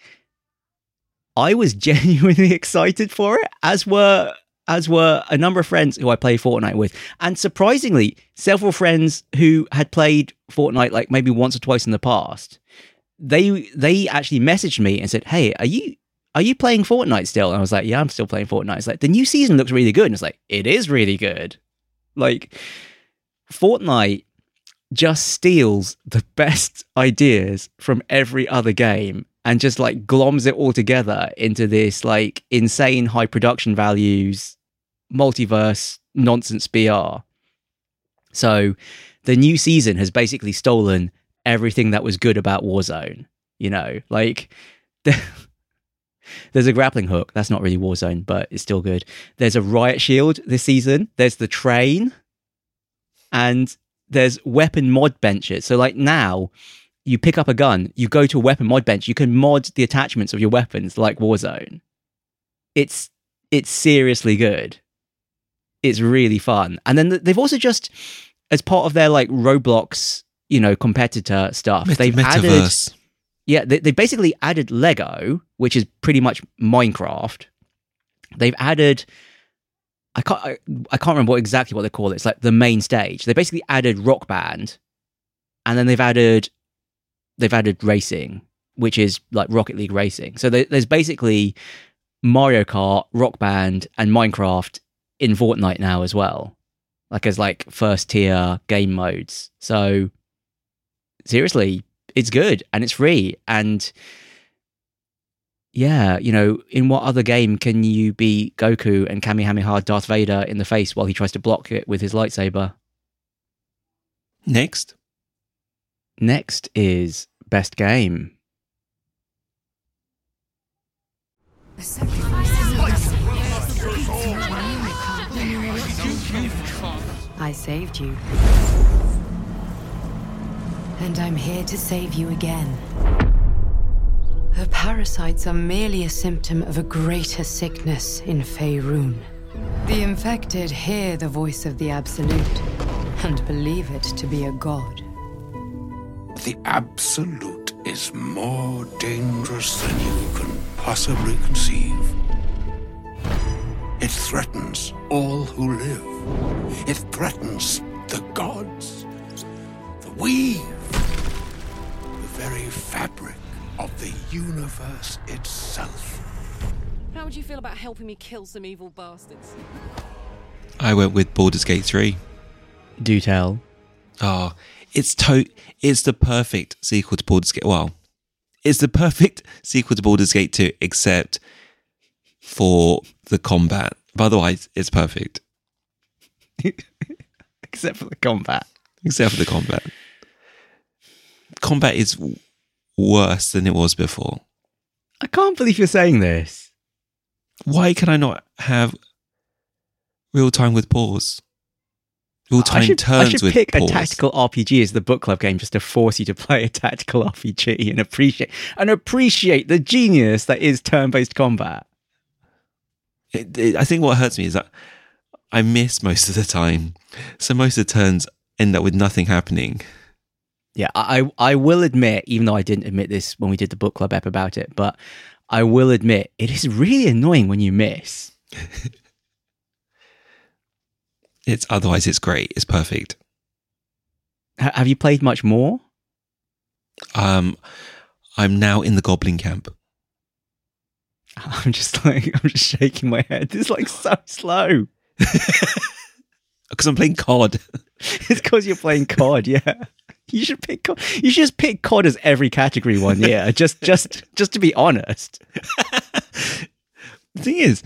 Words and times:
I 1.36 1.54
was 1.54 1.74
genuinely 1.90 2.54
excited 2.54 3.12
for 3.12 3.36
it, 3.36 3.50
as 3.62 3.86
were 3.86 4.34
as 4.68 4.90
were 4.90 5.24
a 5.30 5.38
number 5.38 5.60
of 5.60 5.68
friends 5.68 5.98
who 5.98 6.10
I 6.10 6.16
play 6.16 6.38
Fortnite 6.38 6.76
with. 6.76 6.96
And 7.20 7.38
surprisingly, 7.38 8.18
several 8.36 8.72
friends 8.72 9.24
who 9.36 9.68
had 9.72 9.92
played 9.92 10.34
Fortnite 10.52 10.92
like 10.92 11.12
maybe 11.12 11.32
once 11.32 11.56
or 11.56 11.60
twice 11.60 11.86
in 11.86 11.92
the 11.92 12.00
past. 12.00 12.60
They 13.18 13.70
they 13.76 14.08
actually 14.10 14.42
messaged 14.42 14.80
me 14.80 15.00
and 15.00 15.10
said, 15.10 15.24
"Hey, 15.26 15.54
are 15.54 15.66
you 15.66 15.96
are 16.34 16.42
you 16.42 16.54
playing 16.54 16.84
Fortnite 16.84 17.28
still?" 17.28 17.50
And 17.50 17.58
I 17.58 17.62
was 17.62 17.72
like, 17.72 17.86
"Yeah, 17.86 18.02
I'm 18.02 18.10
still 18.10 18.28
playing 18.28 18.48
Fortnite." 18.48 18.78
It's 18.78 18.88
like 18.88 19.00
the 19.00 19.08
new 19.08 19.24
season 19.26 19.58
looks 19.58 19.72
really 19.72 19.94
good, 19.94 20.06
and 20.06 20.14
it's 20.14 20.22
like 20.22 20.40
it 20.50 20.68
is 20.68 20.90
really 20.90 21.16
good. 21.16 21.58
Like 22.16 22.54
Fortnite 23.52 24.26
just 24.92 25.28
steals 25.28 25.98
the 26.06 26.24
best 26.36 26.84
ideas 26.98 27.70
from 27.80 28.02
every 28.10 28.48
other 28.50 28.72
game 28.72 29.26
and 29.46 29.60
just 29.60 29.80
like 29.80 30.06
gloms 30.06 30.48
it 30.48 30.56
all 30.56 30.74
together 30.74 31.32
into 31.38 31.68
this 31.68 32.04
like 32.04 32.44
insane 32.50 33.06
high 33.06 33.28
production 33.28 33.76
values 33.76 34.55
multiverse 35.14 36.00
nonsense 36.14 36.68
BR. 36.68 37.24
So 38.32 38.76
the 39.24 39.36
new 39.36 39.58
season 39.58 39.98
has 39.98 40.12
basically 40.12 40.52
stolen 40.52 41.12
everything 41.46 41.92
that 41.92 42.04
was 42.04 42.18
good 42.18 42.38
about 42.38 42.64
Warzone. 42.64 43.26
You 43.60 43.70
know, 43.70 44.02
like 44.10 44.54
there's 46.54 46.68
a 46.68 46.74
grappling 46.74 47.08
hook. 47.08 47.32
That's 47.34 47.50
not 47.50 47.62
really 47.62 47.78
Warzone, 47.78 48.26
but 48.26 48.48
it's 48.52 48.64
still 48.64 48.82
good. 48.82 49.06
There's 49.38 49.56
a 49.56 49.62
riot 49.62 50.02
shield 50.02 50.40
this 50.46 50.64
season. 50.64 51.10
There's 51.16 51.38
the 51.38 51.48
train, 51.48 52.14
and 53.32 53.76
there's 54.10 54.44
weapon 54.46 54.92
mod 54.92 55.20
benches. 55.22 55.66
So 55.66 55.78
like 55.78 55.96
now, 55.96 56.52
you 57.06 57.18
pick 57.18 57.38
up 57.38 57.48
a 57.48 57.54
gun, 57.54 57.92
you 57.96 58.08
go 58.08 58.26
to 58.26 58.38
a 58.38 58.42
weapon 58.42 58.68
mod 58.68 58.84
bench, 58.84 59.08
you 59.08 59.14
can 59.14 59.36
mod 59.36 59.66
the 59.76 59.84
attachments 59.84 60.34
of 60.34 60.40
your 60.40 60.50
weapons 60.50 60.98
like 60.98 61.20
Warzone. 61.20 61.82
It's 62.74 63.10
it's 63.52 63.70
seriously 63.70 64.36
good. 64.36 64.80
It's 65.90 66.00
really 66.00 66.40
fun. 66.40 66.80
And 66.86 66.98
then 66.98 67.10
they've 67.10 67.38
also 67.38 67.58
just 67.58 67.90
as 68.52 68.62
part 68.62 68.86
of 68.86 68.94
their 68.94 69.10
like 69.10 69.30
Roblox, 69.30 70.24
you 70.50 70.60
know, 70.60 70.76
competitor 70.76 71.50
stuff, 71.54 71.88
Met- 71.88 71.98
they've 71.98 72.18
added 72.18 72.72
yeah, 73.46 73.64
they, 73.64 73.80
they 73.80 73.92
basically 73.92 74.34
added 74.42 74.72
Lego, 74.72 75.42
which 75.58 75.76
is 75.76 75.86
pretty 76.02 76.20
much 76.20 76.42
Minecraft. 76.62 77.46
They've 78.38 78.56
added, 78.58 79.06
I 80.16 80.22
can't, 80.22 80.44
I, 80.44 80.58
I 80.92 80.98
can't 80.98 81.16
remember 81.16 81.32
what, 81.32 81.40
exactly 81.40 81.76
what 81.76 81.84
they 81.84 81.90
call 81.90 82.12
it. 82.12 82.16
It's 82.16 82.26
like 82.26 82.42
the 82.42 82.52
main 82.52 82.82
stage. 82.82 83.26
They 83.26 83.34
basically 83.34 83.62
added 83.70 84.00
Rock 84.00 84.28
Band, 84.28 84.78
and 85.66 85.78
then 85.78 85.86
they've 85.86 86.00
added, 86.00 86.50
they've 87.38 87.54
added 87.54 87.84
racing, 87.84 88.42
which 88.76 88.98
is 88.98 89.20
like 89.32 89.48
Rocket 89.52 89.78
League 89.78 89.92
racing. 89.92 90.38
So 90.38 90.50
there, 90.50 90.66
there's 90.66 90.88
basically 90.88 91.56
Mario 92.24 92.64
Kart, 92.64 93.06
Rock 93.14 93.38
Band, 93.38 93.88
and 93.98 94.10
Minecraft 94.10 94.80
in 95.20 95.32
Fortnite 95.32 95.80
now 95.80 96.04
as 96.04 96.14
well, 96.14 96.56
like 97.10 97.26
as 97.26 97.40
like 97.40 97.70
first 97.70 98.10
tier 98.10 98.60
game 98.68 98.94
modes. 98.94 99.52
So 99.60 100.10
seriously, 101.26 101.84
it's 102.16 102.30
good 102.30 102.64
and 102.74 102.84
it's 102.84 102.94
free 102.94 103.36
and 103.48 103.92
yeah, 105.74 106.18
you 106.20 106.32
know, 106.32 106.60
in 106.70 106.88
what 106.88 107.04
other 107.04 107.22
game 107.22 107.58
can 107.58 107.84
you 107.84 108.14
beat 108.14 108.56
Goku 108.56 109.06
and 109.10 109.22
Kamehameha 109.22 109.82
Darth 109.82 110.06
Vader 110.06 110.46
in 110.48 110.58
the 110.58 110.64
face 110.64 110.96
while 110.96 111.06
he 111.06 111.14
tries 111.14 111.34
to 111.34 111.40
block 111.40 111.70
it 111.70 111.86
with 111.86 112.00
his 112.00 112.14
lightsaber? 112.14 112.74
Next, 114.46 114.96
Next 116.20 116.70
is 116.74 117.28
best 117.50 117.76
game. 117.76 118.38
I 127.46 127.52
saved 127.52 128.00
you. 128.00 128.18
And 131.02 131.20
I'm 131.20 131.36
here 131.36 131.64
to 131.66 131.78
save 131.78 132.16
you 132.16 132.30
again. 132.30 132.76
The 134.58 134.68
parasites 134.72 135.46
are 135.46 135.54
merely 135.54 136.06
a 136.06 136.10
symptom 136.10 136.64
of 136.64 136.80
a 136.80 136.82
greater 136.82 137.44
sickness 137.44 138.22
in 138.22 138.42
Faerun. 138.42 139.20
The 139.86 140.02
infected 140.02 140.72
hear 140.72 141.18
the 141.18 141.30
voice 141.30 141.68
of 141.68 141.78
the 141.78 141.92
Absolute 141.92 142.62
and 143.24 143.46
believe 143.46 143.92
it 143.92 144.02
to 144.02 144.26
be 144.26 144.46
a 144.46 144.52
god. 144.52 145.04
The 146.46 146.58
Absolute 146.66 147.74
is 147.86 148.12
more 148.12 148.86
dangerous 148.98 149.80
than 149.84 150.00
you 150.00 150.30
can 150.34 150.58
possibly 150.78 151.38
conceive. 151.46 152.25
It 154.06 154.12
threatens 154.12 154.94
all 155.10 155.46
who 155.46 155.78
live. 155.80 156.88
It 156.88 156.94
threatens 157.12 157.80
the 158.08 158.24
gods, 158.36 159.04
the 160.02 160.12
weave, 160.12 160.62
the 160.92 162.28
very 162.38 162.66
fabric 162.66 163.34
of 163.80 163.90
the 164.00 164.14
universe 164.30 165.18
itself. 165.28 166.22
How 167.16 167.24
would 167.24 167.36
you 167.36 167.42
feel 167.42 167.58
about 167.58 167.80
helping 167.80 168.06
me 168.06 168.14
kill 168.14 168.46
some 168.46 168.64
evil 168.64 168.92
bastards? 168.92 169.56
I 170.80 170.94
went 170.94 171.14
with 171.14 171.34
Baldur's 171.34 171.64
Gate 171.64 171.86
3. 171.86 172.16
Do 173.02 173.20
tell. 173.20 173.60
Oh, 174.22 174.54
it's 174.94 175.16
to- 175.16 175.50
it's 175.82 176.04
the 176.04 176.14
perfect 176.14 176.76
sequel 176.86 177.18
to 177.18 177.24
Baldur's 177.24 177.52
Gate. 177.52 177.66
Well, 177.66 177.90
it's 178.64 178.78
the 178.78 178.88
perfect 178.88 179.42
sequel 179.64 179.96
to 179.96 180.04
Baldur's 180.04 180.32
Gate 180.32 180.54
2, 180.54 180.74
except 180.80 181.40
for 182.40 183.02
the 183.26 183.40
combat. 183.40 183.94
But 184.16 184.26
otherwise, 184.26 184.70
it's 184.76 184.90
perfect, 184.90 185.42
Except 187.64 187.98
for 187.98 188.06
the 188.06 188.16
combat. 188.16 188.66
except 189.04 189.32
for 189.34 189.38
the 189.40 189.46
combat. 189.46 189.84
Combat 191.62 191.96
is 191.96 192.18
worse 192.98 193.52
than 193.52 193.68
it 193.68 193.74
was 193.74 193.96
before. 193.96 194.40
I 195.22 195.28
can't 195.28 195.58
believe 195.58 195.78
you're 195.78 195.88
saying 195.88 196.20
this. 196.20 196.72
Why 197.66 197.94
can 197.94 198.10
I 198.10 198.18
not 198.18 198.44
have 198.60 198.96
real 200.34 200.52
time 200.52 200.74
with 200.74 200.90
pause? 200.90 201.42
Real 202.52 202.62
time 202.62 202.84
I 202.84 202.86
should, 202.86 203.00
turns 203.00 203.28
I 203.28 203.30
should 203.32 203.42
with 203.42 203.54
pick 203.54 203.72
pause. 203.72 203.90
a 203.90 203.94
tactical 203.94 204.32
RPG 204.32 204.82
as 204.84 204.92
the 204.94 205.02
book 205.02 205.22
club 205.22 205.40
game 205.40 205.58
just 205.58 205.72
to 205.74 205.80
force 205.80 206.20
you 206.20 206.26
to 206.26 206.36
play 206.36 206.64
a 206.64 206.70
tactical 206.70 207.24
RPG 207.32 207.90
and 207.90 208.00
appreciate 208.00 208.52
and 208.78 208.90
appreciate 208.90 209.68
the 209.68 209.80
genius 209.80 210.46
that 210.46 210.60
is 210.60 210.82
turn-based 210.82 211.34
combat. 211.36 211.88
It- 213.36 213.58
it- 213.58 213.76
I 213.76 213.84
think 213.84 214.02
what 214.04 214.18
hurts 214.18 214.38
me 214.38 214.46
is 214.46 214.54
that 214.54 214.70
I 215.52 215.62
miss 215.62 216.02
most 216.04 216.30
of 216.30 216.36
the 216.36 216.44
time. 216.44 216.94
So 217.38 217.54
most 217.54 217.78
of 217.78 217.86
the 217.88 217.94
turns 217.94 218.28
end 218.60 218.76
up 218.76 218.84
with 218.84 218.94
nothing 218.96 219.26
happening. 219.28 219.82
Yeah, 220.76 220.90
I 220.96 221.30
I 221.38 221.56
will 221.56 221.84
admit, 221.84 222.24
even 222.28 222.46
though 222.46 222.56
I 222.56 222.62
didn't 222.62 222.86
admit 222.88 223.10
this 223.10 223.40
when 223.40 223.50
we 223.50 223.58
did 223.58 223.70
the 223.70 223.76
book 223.78 223.94
club 223.96 224.12
app 224.14 224.26
about 224.26 224.58
it, 224.58 224.76
but 224.76 224.98
I 225.50 225.64
will 225.64 225.90
admit 225.92 226.32
it 226.38 226.52
is 226.52 226.68
really 226.68 227.08
annoying 227.08 227.48
when 227.48 227.60
you 227.60 227.72
miss. 227.72 228.32
It's 231.48 231.66
otherwise 231.70 232.08
it's 232.08 232.20
great. 232.20 232.52
It's 232.56 232.66
perfect. 232.66 233.18
H- 234.60 234.72
have 234.74 234.88
you 234.88 234.96
played 234.96 235.22
much 235.22 235.44
more? 235.44 235.80
Um, 237.14 237.56
I'm 238.38 238.58
now 238.60 238.82
in 238.82 238.96
the 238.96 239.02
Goblin 239.04 239.38
camp. 239.38 239.68
I'm 241.66 241.72
just 241.72 242.04
like 242.06 242.28
I'm 242.34 242.50
just 242.50 242.66
shaking 242.66 243.10
my 243.10 243.26
head. 243.30 243.54
It's 243.56 243.70
like 243.70 243.90
so 243.90 244.16
slow. 244.26 244.88
because 246.70 246.88
I'm 246.88 246.96
playing 246.96 247.16
COD. 247.16 247.60
It's 247.98 248.42
because 248.42 248.68
you're 248.68 248.76
playing 248.76 249.06
COD. 249.06 249.48
Yeah, 249.48 249.74
you 250.30 250.44
should 250.44 250.62
pick. 250.62 250.84
COD. 250.84 251.00
You 251.24 251.32
should 251.32 251.44
just 251.44 251.58
pick 251.58 251.82
COD 251.82 252.06
as 252.06 252.18
every 252.24 252.50
category 252.50 253.00
one. 253.00 253.20
Yeah, 253.20 253.50
just 253.52 253.82
just 253.82 254.24
just 254.36 254.52
to 254.54 254.60
be 254.60 254.74
honest. 254.76 255.42
The 257.36 257.42
thing 257.42 257.58
is, 257.58 257.84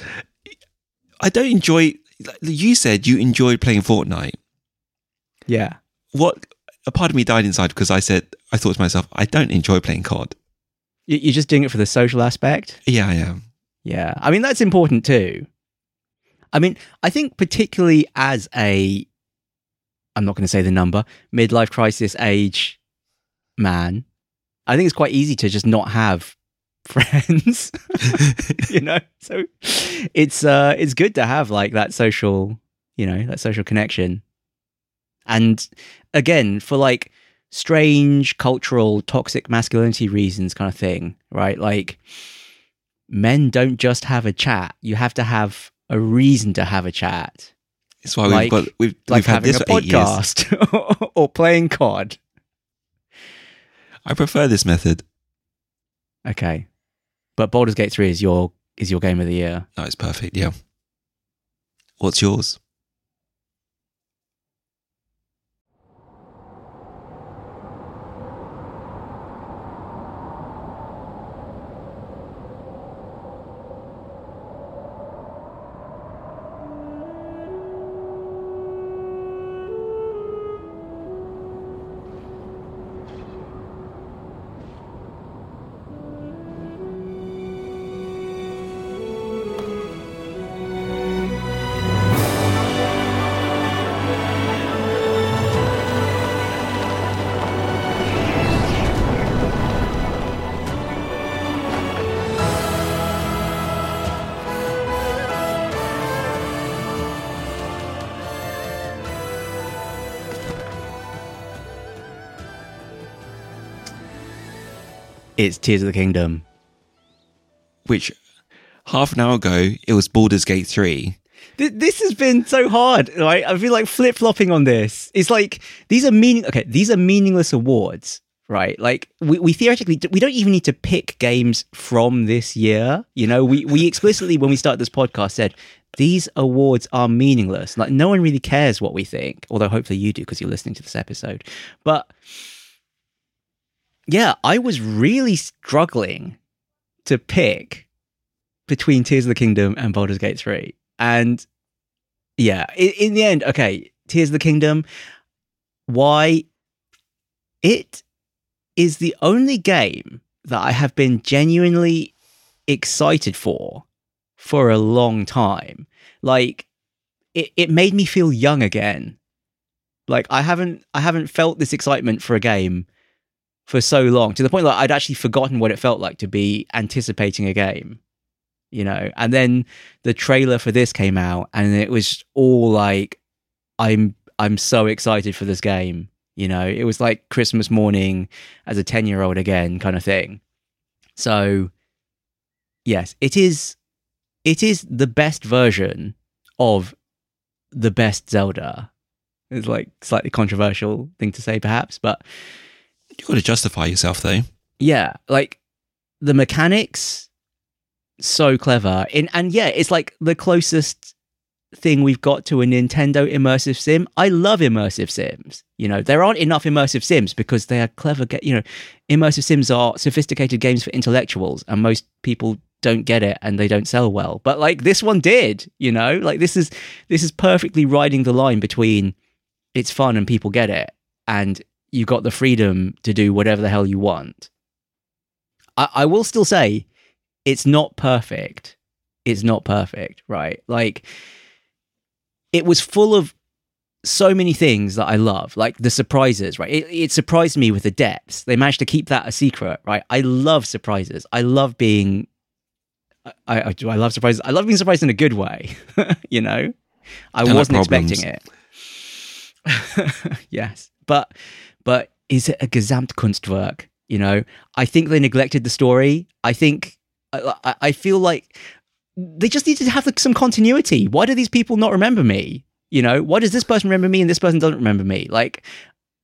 I 1.22 1.30
don't 1.30 1.46
enjoy. 1.52 1.94
like 2.26 2.38
You 2.42 2.74
said 2.74 3.06
you 3.06 3.18
enjoyed 3.20 3.62
playing 3.62 3.82
Fortnite. 3.82 4.34
Yeah. 5.46 5.74
What 6.12 6.48
a 6.88 6.92
part 6.92 7.12
of 7.12 7.16
me 7.16 7.24
died 7.24 7.46
inside 7.46 7.70
because 7.70 7.92
I 7.92 8.00
said 8.00 8.28
I 8.52 8.58
thought 8.58 8.76
to 8.76 8.82
myself, 8.82 9.08
I 9.14 9.26
don't 9.26 9.52
enjoy 9.52 9.80
playing 9.80 10.04
COD. 10.04 10.36
You- 11.10 11.18
You're 11.18 11.34
just 11.34 11.50
doing 11.50 11.64
it 11.64 11.72
for 11.72 11.78
the 11.78 11.86
social 11.88 12.22
aspect. 12.22 12.80
Yeah, 12.86 13.08
I 13.08 13.16
am. 13.16 13.42
Yeah. 13.84 14.14
I 14.18 14.30
mean, 14.30 14.44
that's 14.44 14.62
important 14.62 15.04
too. 15.06 15.48
I 16.54 16.60
mean, 16.60 16.78
I 17.02 17.10
think 17.10 17.36
particularly 17.36 18.06
as 18.16 18.48
a, 18.56 19.08
I'm 20.16 20.24
not 20.26 20.36
going 20.36 20.44
to 20.44 20.48
say 20.48 20.62
the 20.62 20.70
number, 20.72 21.04
midlife 21.36 21.72
crisis 21.72 22.16
age 22.20 22.80
man, 23.58 24.06
I 24.68 24.76
think 24.78 24.86
it's 24.86 24.96
quite 24.96 25.12
easy 25.12 25.36
to 25.38 25.50
just 25.50 25.66
not 25.66 25.90
have 25.90 26.36
friends, 26.86 27.72
you 28.70 28.82
know? 28.82 29.00
So 29.22 29.46
it's, 30.14 30.44
uh, 30.44 30.76
it's 30.78 30.94
good 30.94 31.16
to 31.16 31.26
have 31.26 31.50
like 31.50 31.74
that 31.74 31.92
social, 31.94 32.60
you 32.98 33.08
know, 33.08 33.26
that 33.28 33.40
social 33.40 33.64
connection. 33.64 34.22
And 35.26 35.68
again, 36.14 36.60
for 36.60 36.78
like 36.78 37.12
strange 37.52 38.38
cultural 38.38 39.02
toxic 39.02 39.50
masculinity 39.50 40.08
reasons 40.08 40.54
kind 40.54 40.70
of 40.72 40.76
thing, 40.80 41.16
right? 41.32 41.58
Like, 41.58 41.98
men 43.08 43.50
don't 43.50 43.78
just 43.78 44.06
have 44.06 44.26
a 44.26 44.34
chat. 44.34 44.76
You 44.82 44.96
have 44.96 45.14
to 45.16 45.24
have 45.24 45.72
a 45.90 46.00
reason 46.00 46.54
to 46.54 46.66
have 46.66 46.86
a 46.86 46.92
chat, 46.92 47.54
It's 48.02 48.16
why 48.16 48.28
Like- 48.28 48.52
we've 48.52 48.66
got 48.66 48.74
we've, 48.80 48.96
like 49.08 49.18
we've 49.18 49.26
had 49.26 49.34
having 49.36 49.52
this 49.52 49.62
a 49.62 49.66
for 49.66 49.78
eight 49.80 49.86
years. 49.86 49.94
podcast 49.94 51.12
or 51.16 51.28
playing 51.28 51.70
COD. 51.70 52.18
I 54.06 54.14
prefer 54.14 54.48
this 54.48 54.66
method. 54.66 55.04
Okay, 56.28 56.68
but 57.36 57.52
Baldur's 57.52 57.76
Gate 57.76 57.92
three 57.92 58.10
is 58.10 58.22
your 58.22 58.52
is 58.78 58.90
your 58.92 59.00
game 59.00 59.20
of 59.20 59.26
the 59.26 59.34
year. 59.34 59.68
No, 59.78 59.84
it's 59.84 59.96
perfect. 59.96 60.38
Yeah. 60.38 60.52
What's 61.98 62.22
yours? 62.22 62.60
It's 115.40 115.58
Tears 115.58 115.82
of 115.82 115.86
the 115.86 115.94
Kingdom. 115.94 116.46
Which 117.88 118.12
half 118.88 119.14
an 119.14 119.22
hour 119.22 119.36
ago 119.36 119.70
it 119.88 119.94
was 119.94 120.10
Baldur's 120.10 120.44
Gate 120.44 120.68
three. 120.68 121.18
Th- 121.58 121.72
This 121.74 122.02
has 122.02 122.14
been 122.14 122.46
so 122.46 122.68
hard, 122.68 123.10
right? 123.18 123.46
I 123.46 123.58
feel 123.58 123.72
like 123.72 123.88
flip 123.88 124.18
flopping 124.18 124.52
on 124.52 124.66
this. 124.66 125.10
It's 125.14 125.30
like 125.30 125.62
these 125.88 126.04
are 126.04 126.12
meaning. 126.12 126.46
Okay, 126.46 126.66
these 126.68 126.92
are 126.92 126.98
meaningless 126.98 127.54
awards, 127.54 128.20
right? 128.50 128.78
Like 128.82 129.08
we, 129.22 129.40
we 129.40 129.54
theoretically 129.54 129.98
we 130.12 130.20
don't 130.20 130.34
even 130.34 130.52
need 130.52 130.66
to 130.66 130.74
pick 130.74 131.18
games 131.20 131.64
from 131.74 132.26
this 132.26 132.58
year. 132.58 133.06
You 133.16 133.26
know, 133.26 133.46
we 133.46 133.64
we 133.64 133.88
explicitly 133.88 134.38
when 134.38 134.50
we 134.50 134.58
started 134.58 134.82
this 134.82 134.90
podcast 134.90 135.32
said 135.32 135.56
these 135.96 136.28
awards 136.36 136.86
are 136.92 137.08
meaningless. 137.08 137.78
Like 137.78 137.92
no 137.92 138.10
one 138.10 138.20
really 138.20 138.42
cares 138.42 138.82
what 138.82 138.94
we 138.94 139.06
think. 139.06 139.46
Although 139.50 139.70
hopefully 139.70 140.00
you 140.00 140.12
do 140.12 140.24
because 140.24 140.42
you're 140.42 140.50
listening 140.50 140.76
to 140.76 140.84
this 140.84 140.98
episode. 140.98 141.46
But 141.86 142.12
yeah, 144.14 144.36
I 144.44 144.58
was 144.58 144.82
really 144.82 145.36
struggling 145.36 146.38
to 147.06 147.18
pick 147.18 147.88
between 148.68 149.04
Tears 149.04 149.26
of 149.26 149.30
the 149.30 149.36
Kingdom 149.36 149.76
and 149.78 149.94
Baldur's 149.94 150.18
Gate 150.18 150.40
3. 150.40 150.74
And 150.98 151.46
yeah, 152.38 152.66
in, 152.76 152.92
in 153.00 153.14
the 153.14 153.24
end, 153.24 153.44
okay, 153.44 153.92
Tears 154.08 154.30
of 154.30 154.34
the 154.34 154.40
Kingdom, 154.40 154.86
why 155.86 156.46
it 157.62 158.04
is 158.76 158.98
the 158.98 159.16
only 159.22 159.58
game 159.58 160.22
that 160.46 160.62
I 160.62 160.72
have 160.72 160.96
been 160.96 161.22
genuinely 161.22 162.16
excited 162.68 163.36
for 163.36 163.84
for 164.38 164.70
a 164.70 164.78
long 164.78 165.26
time. 165.26 165.86
Like 166.22 166.66
it, 167.34 167.50
it 167.58 167.70
made 167.70 167.94
me 167.94 168.06
feel 168.06 168.32
young 168.32 168.64
again. 168.64 169.18
Like 170.08 170.26
I 170.30 170.42
haven't 170.42 170.84
I 170.94 171.02
haven't 171.02 171.28
felt 171.28 171.60
this 171.60 171.74
excitement 171.74 172.24
for 172.24 172.36
a 172.36 172.40
game 172.40 172.88
for 173.70 173.82
so 173.82 174.02
long 174.02 174.34
to 174.34 174.42
the 174.42 174.50
point 174.50 174.64
that 174.64 174.80
I'd 174.80 174.90
actually 174.90 175.14
forgotten 175.14 175.60
what 175.60 175.70
it 175.70 175.78
felt 175.78 176.00
like 176.00 176.18
to 176.18 176.28
be 176.28 176.66
anticipating 176.74 177.46
a 177.46 177.54
game. 177.54 178.00
You 178.72 178.84
know, 178.84 179.12
and 179.16 179.32
then 179.32 179.64
the 180.02 180.14
trailer 180.14 180.58
for 180.58 180.72
this 180.72 180.92
came 180.92 181.20
out 181.20 181.52
and 181.54 181.76
it 181.76 181.92
was 181.92 182.24
all 182.34 182.72
like 182.72 183.20
I'm 183.78 184.16
I'm 184.40 184.58
so 184.58 184.88
excited 184.88 185.36
for 185.36 185.46
this 185.46 185.62
game. 185.62 186.10
You 186.36 186.48
know, 186.48 186.68
it 186.68 186.84
was 186.84 187.00
like 187.00 187.30
Christmas 187.30 187.70
morning 187.70 188.28
as 188.66 188.80
a 188.80 188.84
10 188.84 189.06
year 189.06 189.22
old 189.22 189.38
again 189.38 189.78
kind 189.78 189.96
of 189.96 190.04
thing. 190.04 190.42
So, 191.16 191.70
yes, 192.86 193.16
it 193.22 193.38
is. 193.38 193.76
It 194.46 194.64
is 194.64 194.84
the 194.90 195.08
best 195.08 195.44
version 195.44 196.16
of 196.58 196.96
the 197.72 197.92
best 197.92 198.32
Zelda. 198.32 198.92
It's 199.52 199.68
like 199.68 199.90
slightly 200.02 200.32
controversial 200.32 201.12
thing 201.20 201.32
to 201.34 201.42
say, 201.44 201.60
perhaps, 201.60 202.00
but 202.00 202.24
You 203.20 203.26
got 203.26 203.36
to 203.36 203.42
justify 203.42 203.86
yourself 203.86 204.22
though. 204.22 204.42
yeah, 204.80 205.14
like 205.28 205.60
the 206.22 206.34
mechanics, 206.34 207.30
so 208.20 208.58
clever. 208.58 209.06
In 209.12 209.30
and 209.34 209.52
yeah, 209.52 209.68
it's 209.68 209.92
like 209.92 210.16
the 210.20 210.36
closest 210.36 211.16
thing 211.76 212.02
we've 212.02 212.22
got 212.22 212.46
to 212.46 212.62
a 212.62 212.66
Nintendo 212.66 213.32
immersive 213.32 213.78
sim. 213.78 214.08
I 214.18 214.30
love 214.30 214.60
immersive 214.60 215.10
sims. 215.10 215.64
You 215.78 215.88
know, 215.88 216.02
there 216.02 216.24
aren't 216.24 216.40
enough 216.40 216.64
immersive 216.64 217.04
sims 217.04 217.34
because 217.34 217.68
they 217.68 217.80
are 217.82 217.88
clever. 217.90 218.26
Ga- 218.26 218.40
you 218.42 218.56
know, 218.56 218.64
immersive 219.10 219.44
sims 219.44 219.70
are 219.70 219.98
sophisticated 219.98 220.60
games 220.62 220.84
for 220.84 220.90
intellectuals, 220.92 221.64
and 221.68 221.82
most 221.82 222.06
people 222.24 222.58
don't 222.82 223.04
get 223.04 223.22
it 223.24 223.38
and 223.42 223.60
they 223.60 223.68
don't 223.68 223.90
sell 223.90 224.10
well. 224.12 224.40
But 224.44 224.58
like 224.58 224.84
this 224.84 225.04
one 225.04 225.20
did. 225.20 225.70
You 225.78 225.92
know, 225.92 226.18
like 226.18 226.40
this 226.40 226.58
is 226.58 226.72
this 227.10 227.24
is 227.24 227.32
perfectly 227.32 227.86
riding 227.86 228.24
the 228.24 228.34
line 228.34 228.60
between 228.60 229.14
it's 229.76 229.92
fun 229.92 230.18
and 230.18 230.26
people 230.26 230.50
get 230.50 230.70
it, 230.70 230.90
and 231.28 231.62
you 231.92 232.06
got 232.06 232.24
the 232.24 232.32
freedom 232.32 232.96
to 233.04 233.14
do 233.14 233.34
whatever 233.34 233.62
the 233.62 233.70
hell 233.70 233.86
you 233.86 234.00
want. 234.00 234.50
I, 235.78 235.90
I 235.96 236.06
will 236.06 236.24
still 236.24 236.46
say 236.46 236.86
it's 237.46 237.66
not 237.66 237.96
perfect. 237.96 238.78
It's 239.26 239.44
not 239.44 239.66
perfect, 239.66 240.24
right? 240.28 240.62
Like 240.68 241.06
it 242.54 242.66
was 242.66 242.82
full 242.82 243.16
of 243.16 243.34
so 244.06 244.34
many 244.34 244.54
things 244.54 244.96
that 244.96 245.08
I 245.08 245.18
love, 245.18 245.58
like 245.58 245.78
the 245.78 245.90
surprises, 245.90 246.58
right? 246.58 246.72
It, 246.72 246.88
it 246.90 247.12
surprised 247.12 247.58
me 247.58 247.72
with 247.72 247.84
the 247.84 247.92
depths. 247.92 248.44
They 248.44 248.56
managed 248.56 248.80
to 248.80 248.86
keep 248.86 249.10
that 249.10 249.28
a 249.28 249.32
secret, 249.32 249.80
right? 249.86 250.04
I 250.10 250.22
love 250.22 250.66
surprises. 250.66 251.26
I 251.32 251.42
love 251.42 251.78
being. 251.78 252.28
I, 253.48 253.70
I 253.70 253.74
do. 253.74 253.90
I 253.90 253.96
love 253.96 254.14
surprises. 254.14 254.42
I 254.44 254.52
love 254.52 254.66
being 254.66 254.78
surprised 254.78 255.04
in 255.04 255.10
a 255.10 255.14
good 255.14 255.34
way. 255.34 255.76
you 256.30 256.42
know, 256.42 256.74
I 257.34 257.44
wasn't 257.44 257.80
expecting 257.80 258.24
it. 258.24 258.44
yes, 260.50 260.92
but 261.06 261.34
but 261.84 262.12
is 262.30 262.50
it 262.50 262.58
a 262.62 262.68
Gesamtkunstwerk? 262.68 263.88
You 264.08 264.18
know, 264.20 264.44
I 264.76 264.86
think 264.86 265.10
they 265.10 265.20
neglected 265.20 265.64
the 265.64 265.70
story. 265.70 266.28
I 266.44 266.54
think 266.54 266.98
I, 267.34 267.76
I- 267.82 267.92
feel 267.92 268.20
like 268.20 268.58
they 269.16 269.50
just 269.50 269.68
needed 269.68 269.86
to 269.86 269.92
have 269.92 270.12
some 270.18 270.34
continuity. 270.34 271.08
Why 271.08 271.26
do 271.26 271.36
these 271.36 271.50
people 271.50 271.78
not 271.78 271.92
remember 271.92 272.24
me? 272.24 272.66
You 272.90 273.04
know, 273.04 273.22
why 273.22 273.40
does 273.40 273.52
this 273.52 273.64
person 273.64 273.90
remember 273.90 274.10
me 274.10 274.22
and 274.22 274.30
this 274.30 274.40
person 274.40 274.60
doesn't 274.60 274.78
remember 274.78 275.04
me? 275.04 275.28
Like, 275.30 275.64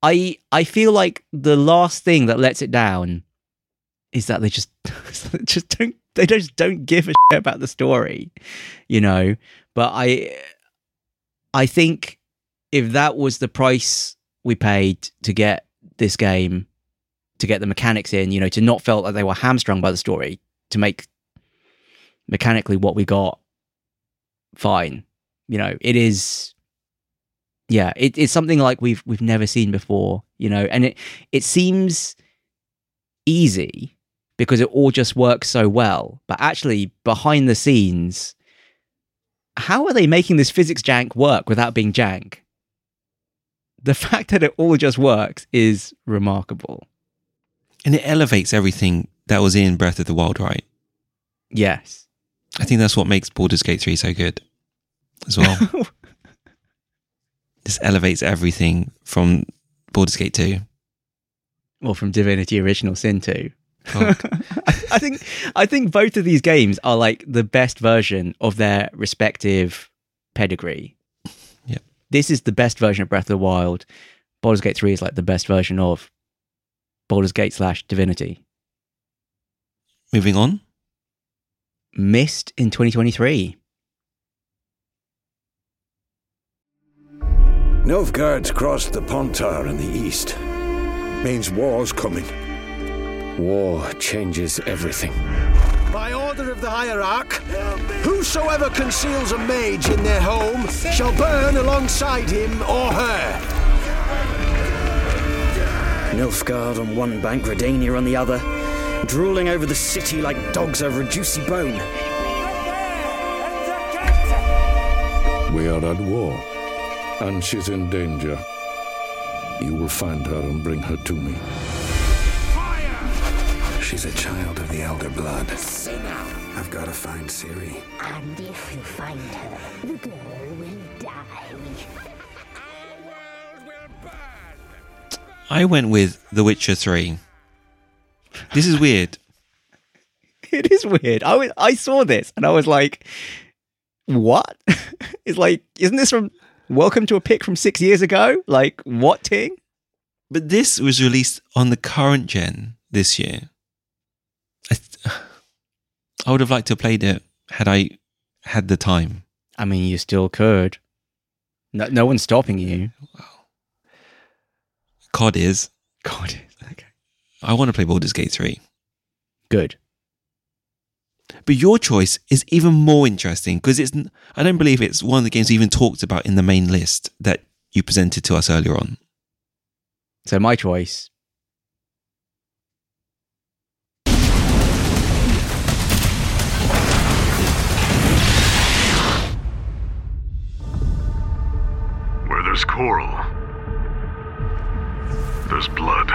I 0.01 0.37
I 0.51 0.63
feel 0.63 0.91
like 0.91 1.23
the 1.31 1.55
last 1.55 2.03
thing 2.03 2.25
that 2.25 2.39
lets 2.39 2.61
it 2.61 2.71
down 2.71 3.23
is 4.13 4.27
that 4.27 4.41
they 4.41 4.49
just 4.49 4.69
just 5.45 5.69
don't 5.77 5.95
they 6.15 6.25
just 6.25 6.55
don't 6.55 6.85
give 6.85 7.07
a 7.07 7.13
shit 7.31 7.37
about 7.39 7.59
the 7.59 7.67
story, 7.67 8.31
you 8.87 9.01
know. 9.01 9.35
But 9.75 9.91
I 9.93 10.35
I 11.53 11.65
think 11.65 12.19
if 12.71 12.91
that 12.93 13.15
was 13.15 13.37
the 13.37 13.47
price 13.47 14.14
we 14.45 14.55
paid 14.55 15.09
to 15.23 15.33
get 15.33 15.65
this 15.97 16.15
game, 16.15 16.67
to 17.39 17.47
get 17.47 17.59
the 17.59 17.67
mechanics 17.67 18.13
in, 18.13 18.31
you 18.31 18.39
know, 18.39 18.47
to 18.49 18.61
not 18.61 18.81
feel 18.81 19.01
like 19.01 19.13
they 19.13 19.23
were 19.23 19.33
hamstrung 19.33 19.81
by 19.81 19.91
the 19.91 19.97
story, 19.97 20.39
to 20.69 20.77
make 20.77 21.07
mechanically 22.29 22.77
what 22.77 22.95
we 22.95 23.03
got 23.03 23.39
fine. 24.55 25.03
You 25.47 25.57
know, 25.57 25.77
it 25.81 25.95
is 25.95 26.53
yeah, 27.67 27.91
it, 27.95 28.17
it's 28.17 28.31
something 28.31 28.59
like 28.59 28.81
we've 28.81 29.03
we've 29.05 29.21
never 29.21 29.47
seen 29.47 29.71
before, 29.71 30.23
you 30.37 30.49
know, 30.49 30.65
and 30.65 30.85
it 30.85 30.97
it 31.31 31.43
seems 31.43 32.15
easy 33.25 33.97
because 34.37 34.59
it 34.59 34.69
all 34.69 34.91
just 34.91 35.15
works 35.15 35.49
so 35.49 35.67
well. 35.67 36.21
But 36.27 36.39
actually 36.39 36.91
behind 37.03 37.49
the 37.49 37.55
scenes, 37.55 38.35
how 39.57 39.87
are 39.87 39.93
they 39.93 40.05
making 40.05 40.37
this 40.37 40.51
physics 40.51 40.83
jank 40.83 41.15
work 41.15 41.49
without 41.49 41.73
being 41.73 41.91
jank? 41.91 42.39
The 43.85 43.93
fact 43.93 44.31
that 44.31 44.41
it 44.41 44.53
all 44.57 44.77
just 44.77 44.97
works 44.97 45.45
is 45.53 45.93
remarkable. 46.07 46.87
And 47.85 47.93
it 47.93 48.01
elevates 48.03 48.51
everything 48.51 49.09
that 49.27 49.43
was 49.43 49.55
in 49.55 49.77
Breath 49.77 49.99
of 49.99 50.07
the 50.07 50.13
Wild, 50.15 50.39
right? 50.39 50.65
Yes. 51.51 52.07
I 52.59 52.65
think 52.65 52.79
that's 52.79 52.97
what 52.97 53.05
makes 53.05 53.29
Baldur's 53.29 53.61
Gate 53.61 53.79
3 53.79 53.95
so 53.95 54.11
good 54.11 54.41
as 55.27 55.37
well. 55.37 55.57
this 57.63 57.77
elevates 57.83 58.23
everything 58.23 58.89
from 59.03 59.43
Baldur's 59.93 60.15
Gate 60.15 60.33
2. 60.33 60.57
Well, 61.81 61.93
from 61.93 62.09
Divinity 62.09 62.59
Original 62.59 62.95
Sin 62.95 63.21
2. 63.21 63.51
Fuck. 63.83 64.25
I 64.91 64.97
think 64.97 65.23
I 65.55 65.67
think 65.67 65.91
both 65.91 66.17
of 66.17 66.25
these 66.25 66.41
games 66.41 66.79
are 66.83 66.97
like 66.97 67.23
the 67.27 67.43
best 67.43 67.77
version 67.77 68.33
of 68.41 68.55
their 68.55 68.89
respective 68.93 69.91
pedigree. 70.33 70.94
Yep. 72.09 72.11
This 72.11 72.29
is 72.29 72.41
the 72.41 72.51
best 72.51 72.79
version 72.79 73.03
of 73.03 73.09
Breath 73.09 73.25
of 73.25 73.27
the 73.27 73.37
Wild. 73.37 73.85
Baldur's 74.41 74.61
Gate 74.61 74.77
3 74.77 74.93
is 74.93 75.01
like 75.01 75.15
the 75.15 75.23
best 75.23 75.47
version 75.47 75.79
of 75.79 76.11
Baldur's 77.09 77.31
Gate 77.31 77.53
slash 77.53 77.85
Divinity. 77.87 78.43
Moving 80.13 80.35
on. 80.35 80.61
Missed 81.93 82.53
in 82.57 82.69
2023. 82.69 83.57
Nilfgaard's 87.85 88.51
crossed 88.51 88.93
the 88.93 89.01
Pontar 89.01 89.69
in 89.69 89.77
the 89.77 89.83
east. 89.83 90.37
Means 91.23 91.51
war's 91.51 91.91
coming. 91.91 92.25
War 93.37 93.87
changes 93.99 94.59
everything. 94.61 95.11
By 95.95 96.11
order 96.11 96.51
of 96.51 96.59
the 96.59 96.69
hierarch, 96.69 97.35
whosoever 98.03 98.69
conceals 98.69 99.31
a 99.31 99.37
mage 99.37 99.87
in 99.87 100.03
their 100.03 100.19
home 100.19 100.67
shall 100.67 101.15
burn 101.15 101.55
alongside 101.55 102.29
him 102.29 102.51
or 102.63 102.91
her. 102.91 103.39
Nilfgaard 106.11 106.81
on 106.81 106.97
one 106.97 107.21
bank, 107.21 107.45
Redania 107.45 107.95
on 107.95 108.03
the 108.03 108.17
other, 108.17 108.39
drooling 109.05 109.47
over 109.47 109.65
the 109.65 109.73
city 109.73 110.21
like 110.21 110.35
dogs 110.51 110.83
over 110.83 111.01
a 111.01 111.05
juicy 111.05 111.47
bone. 111.47 111.79
We 115.55 115.69
are 115.69 115.85
at 115.85 115.97
war, 115.97 116.37
and 117.21 117.41
she's 117.41 117.69
in 117.69 117.89
danger. 117.89 118.37
You 119.61 119.73
will 119.73 119.87
find 119.87 120.27
her 120.27 120.41
and 120.41 120.61
bring 120.61 120.81
her 120.81 120.97
to 120.97 121.13
me. 121.13 121.35
She's 123.85 124.05
a 124.05 124.11
child 124.13 124.57
of 124.57 124.67
the 124.69 124.81
Elder 124.81 125.11
Blood. 125.11 125.47
Sing 125.51 126.03
out. 126.07 126.35
I've 126.55 126.71
got 126.71 126.85
to 126.85 126.91
find 126.91 127.29
Ciri. 127.29 127.83
And 128.01 128.39
if 128.39 128.73
you 128.73 128.81
find 128.81 129.19
her, 129.19 129.87
the 129.87 129.93
girl 129.93 130.55
will 130.57 130.79
die. 130.97 131.25
Our 132.55 133.05
world 133.05 133.67
will 133.67 133.95
burn. 134.01 135.19
I 135.51 135.65
went 135.65 135.89
with 135.89 136.27
The 136.31 136.43
Witcher 136.43 136.73
3. 136.73 137.19
This 138.55 138.65
is 138.65 138.79
weird. 138.79 139.19
It 140.51 140.71
is 140.71 140.83
weird. 140.85 141.21
I 141.23 141.35
was, 141.35 141.51
I 141.55 141.75
saw 141.75 142.05
this 142.05 142.33
and 142.35 142.43
I 142.45 142.49
was 142.49 142.65
like, 142.65 143.05
what? 144.07 144.57
it's 145.25 145.37
like, 145.37 145.63
isn't 145.77 145.97
this 145.97 146.09
from 146.09 146.31
Welcome 146.69 147.05
to 147.07 147.15
a 147.15 147.21
pick 147.21 147.43
from 147.43 147.55
six 147.55 147.79
years 147.79 148.01
ago? 148.01 148.41
Like, 148.47 148.81
what 148.83 149.23
ting? 149.23 149.57
But 150.31 150.49
this 150.49 150.79
was 150.79 151.03
released 151.03 151.41
on 151.55 151.69
the 151.69 151.77
current 151.77 152.25
gen 152.25 152.77
this 152.89 153.19
year. 153.19 153.51
I, 154.71 154.75
th- 154.75 155.15
I 156.25 156.31
would 156.31 156.41
have 156.41 156.51
liked 156.51 156.67
to 156.67 156.71
have 156.71 156.79
played 156.79 157.03
it 157.03 157.21
had 157.49 157.67
I 157.67 157.89
had 158.43 158.67
the 158.67 158.77
time. 158.77 159.23
I 159.57 159.65
mean, 159.65 159.85
you 159.85 159.97
still 159.97 160.29
could. 160.29 160.77
No, 161.73 161.87
no 161.87 162.05
one's 162.05 162.23
stopping 162.23 162.57
you. 162.57 162.91
COD 165.11 165.37
is. 165.37 165.69
COD 166.03 166.31
is. 166.31 166.67
okay. 166.71 166.85
I 167.41 167.53
want 167.53 167.69
to 167.69 167.73
play 167.73 167.83
Baldur's 167.83 168.13
Gate 168.13 168.31
3. 168.31 168.59
Good. 169.49 169.75
But 171.45 171.55
your 171.55 171.77
choice 171.79 172.19
is 172.29 172.45
even 172.49 172.73
more 172.73 173.07
interesting 173.07 173.57
because 173.57 173.79
it's. 173.79 173.91
I 174.35 174.43
don't 174.43 174.57
believe 174.57 174.81
it's 174.81 175.03
one 175.03 175.19
of 175.19 175.23
the 175.23 175.29
games 175.29 175.49
we 175.49 175.55
even 175.55 175.69
talked 175.69 176.03
about 176.03 176.25
in 176.25 176.35
the 176.35 176.43
main 176.43 176.71
list 176.71 177.09
that 177.19 177.43
you 177.71 177.83
presented 177.83 178.23
to 178.25 178.35
us 178.35 178.49
earlier 178.49 178.75
on. 178.75 178.97
So 180.25 180.39
my 180.39 180.55
choice. 180.55 181.09
There's 192.55 192.63
coral, 192.63 193.09
there's 195.49 195.67
blood. 195.67 196.07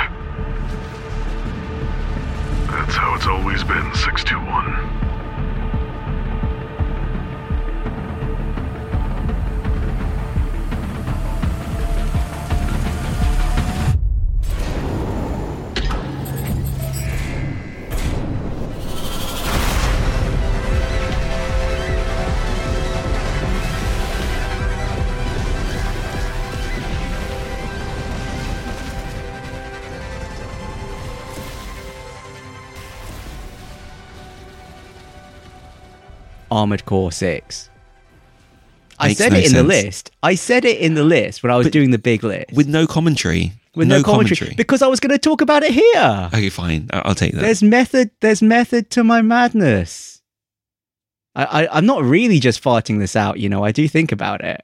That's 2.66 2.94
how 2.96 3.14
it's 3.14 3.26
always 3.26 3.62
been, 3.62 3.92
621. 3.92 5.09
Armored 36.50 36.84
Core 36.84 37.12
6. 37.12 37.68
I 38.98 39.14
said 39.14 39.32
no 39.32 39.38
it 39.38 39.46
in 39.46 39.52
the 39.54 39.62
list. 39.62 40.10
I 40.22 40.34
said 40.34 40.64
it 40.64 40.78
in 40.78 40.94
the 40.94 41.04
list 41.04 41.42
when 41.42 41.50
I 41.50 41.56
was 41.56 41.66
But- 41.66 41.72
doing 41.72 41.90
the 41.90 41.98
big 41.98 42.22
list. 42.22 42.52
With 42.52 42.68
no 42.68 42.86
commentary. 42.86 43.52
with 43.74 43.88
no, 43.88 44.02
commentary, 44.02 44.52
because 44.56 44.82
I 44.82 44.88
was 44.88 45.00
going 45.00 45.12
to 45.12 45.18
talk 45.18 45.40
about 45.40 45.62
it 45.62 45.72
here. 45.72 46.28
Okay, 46.34 46.48
fine. 46.50 46.88
I'll 46.92 47.14
take 47.14 47.32
that. 47.32 47.40
There's 47.40 47.62
method. 47.62 48.10
There's 48.20 48.42
method 48.42 48.90
to 48.90 49.04
my 49.04 49.22
madness. 49.22 50.20
I, 51.36 51.44
I 51.62 51.76
I'm 51.78 51.86
not 51.86 52.02
really 52.02 52.40
just 52.40 52.62
farting 52.62 52.98
this 52.98 53.14
out. 53.16 53.38
You 53.38 53.48
know, 53.48 53.64
I 53.64 53.70
do 53.72 53.86
think 53.88 54.10
about 54.12 54.42
it. 54.42 54.60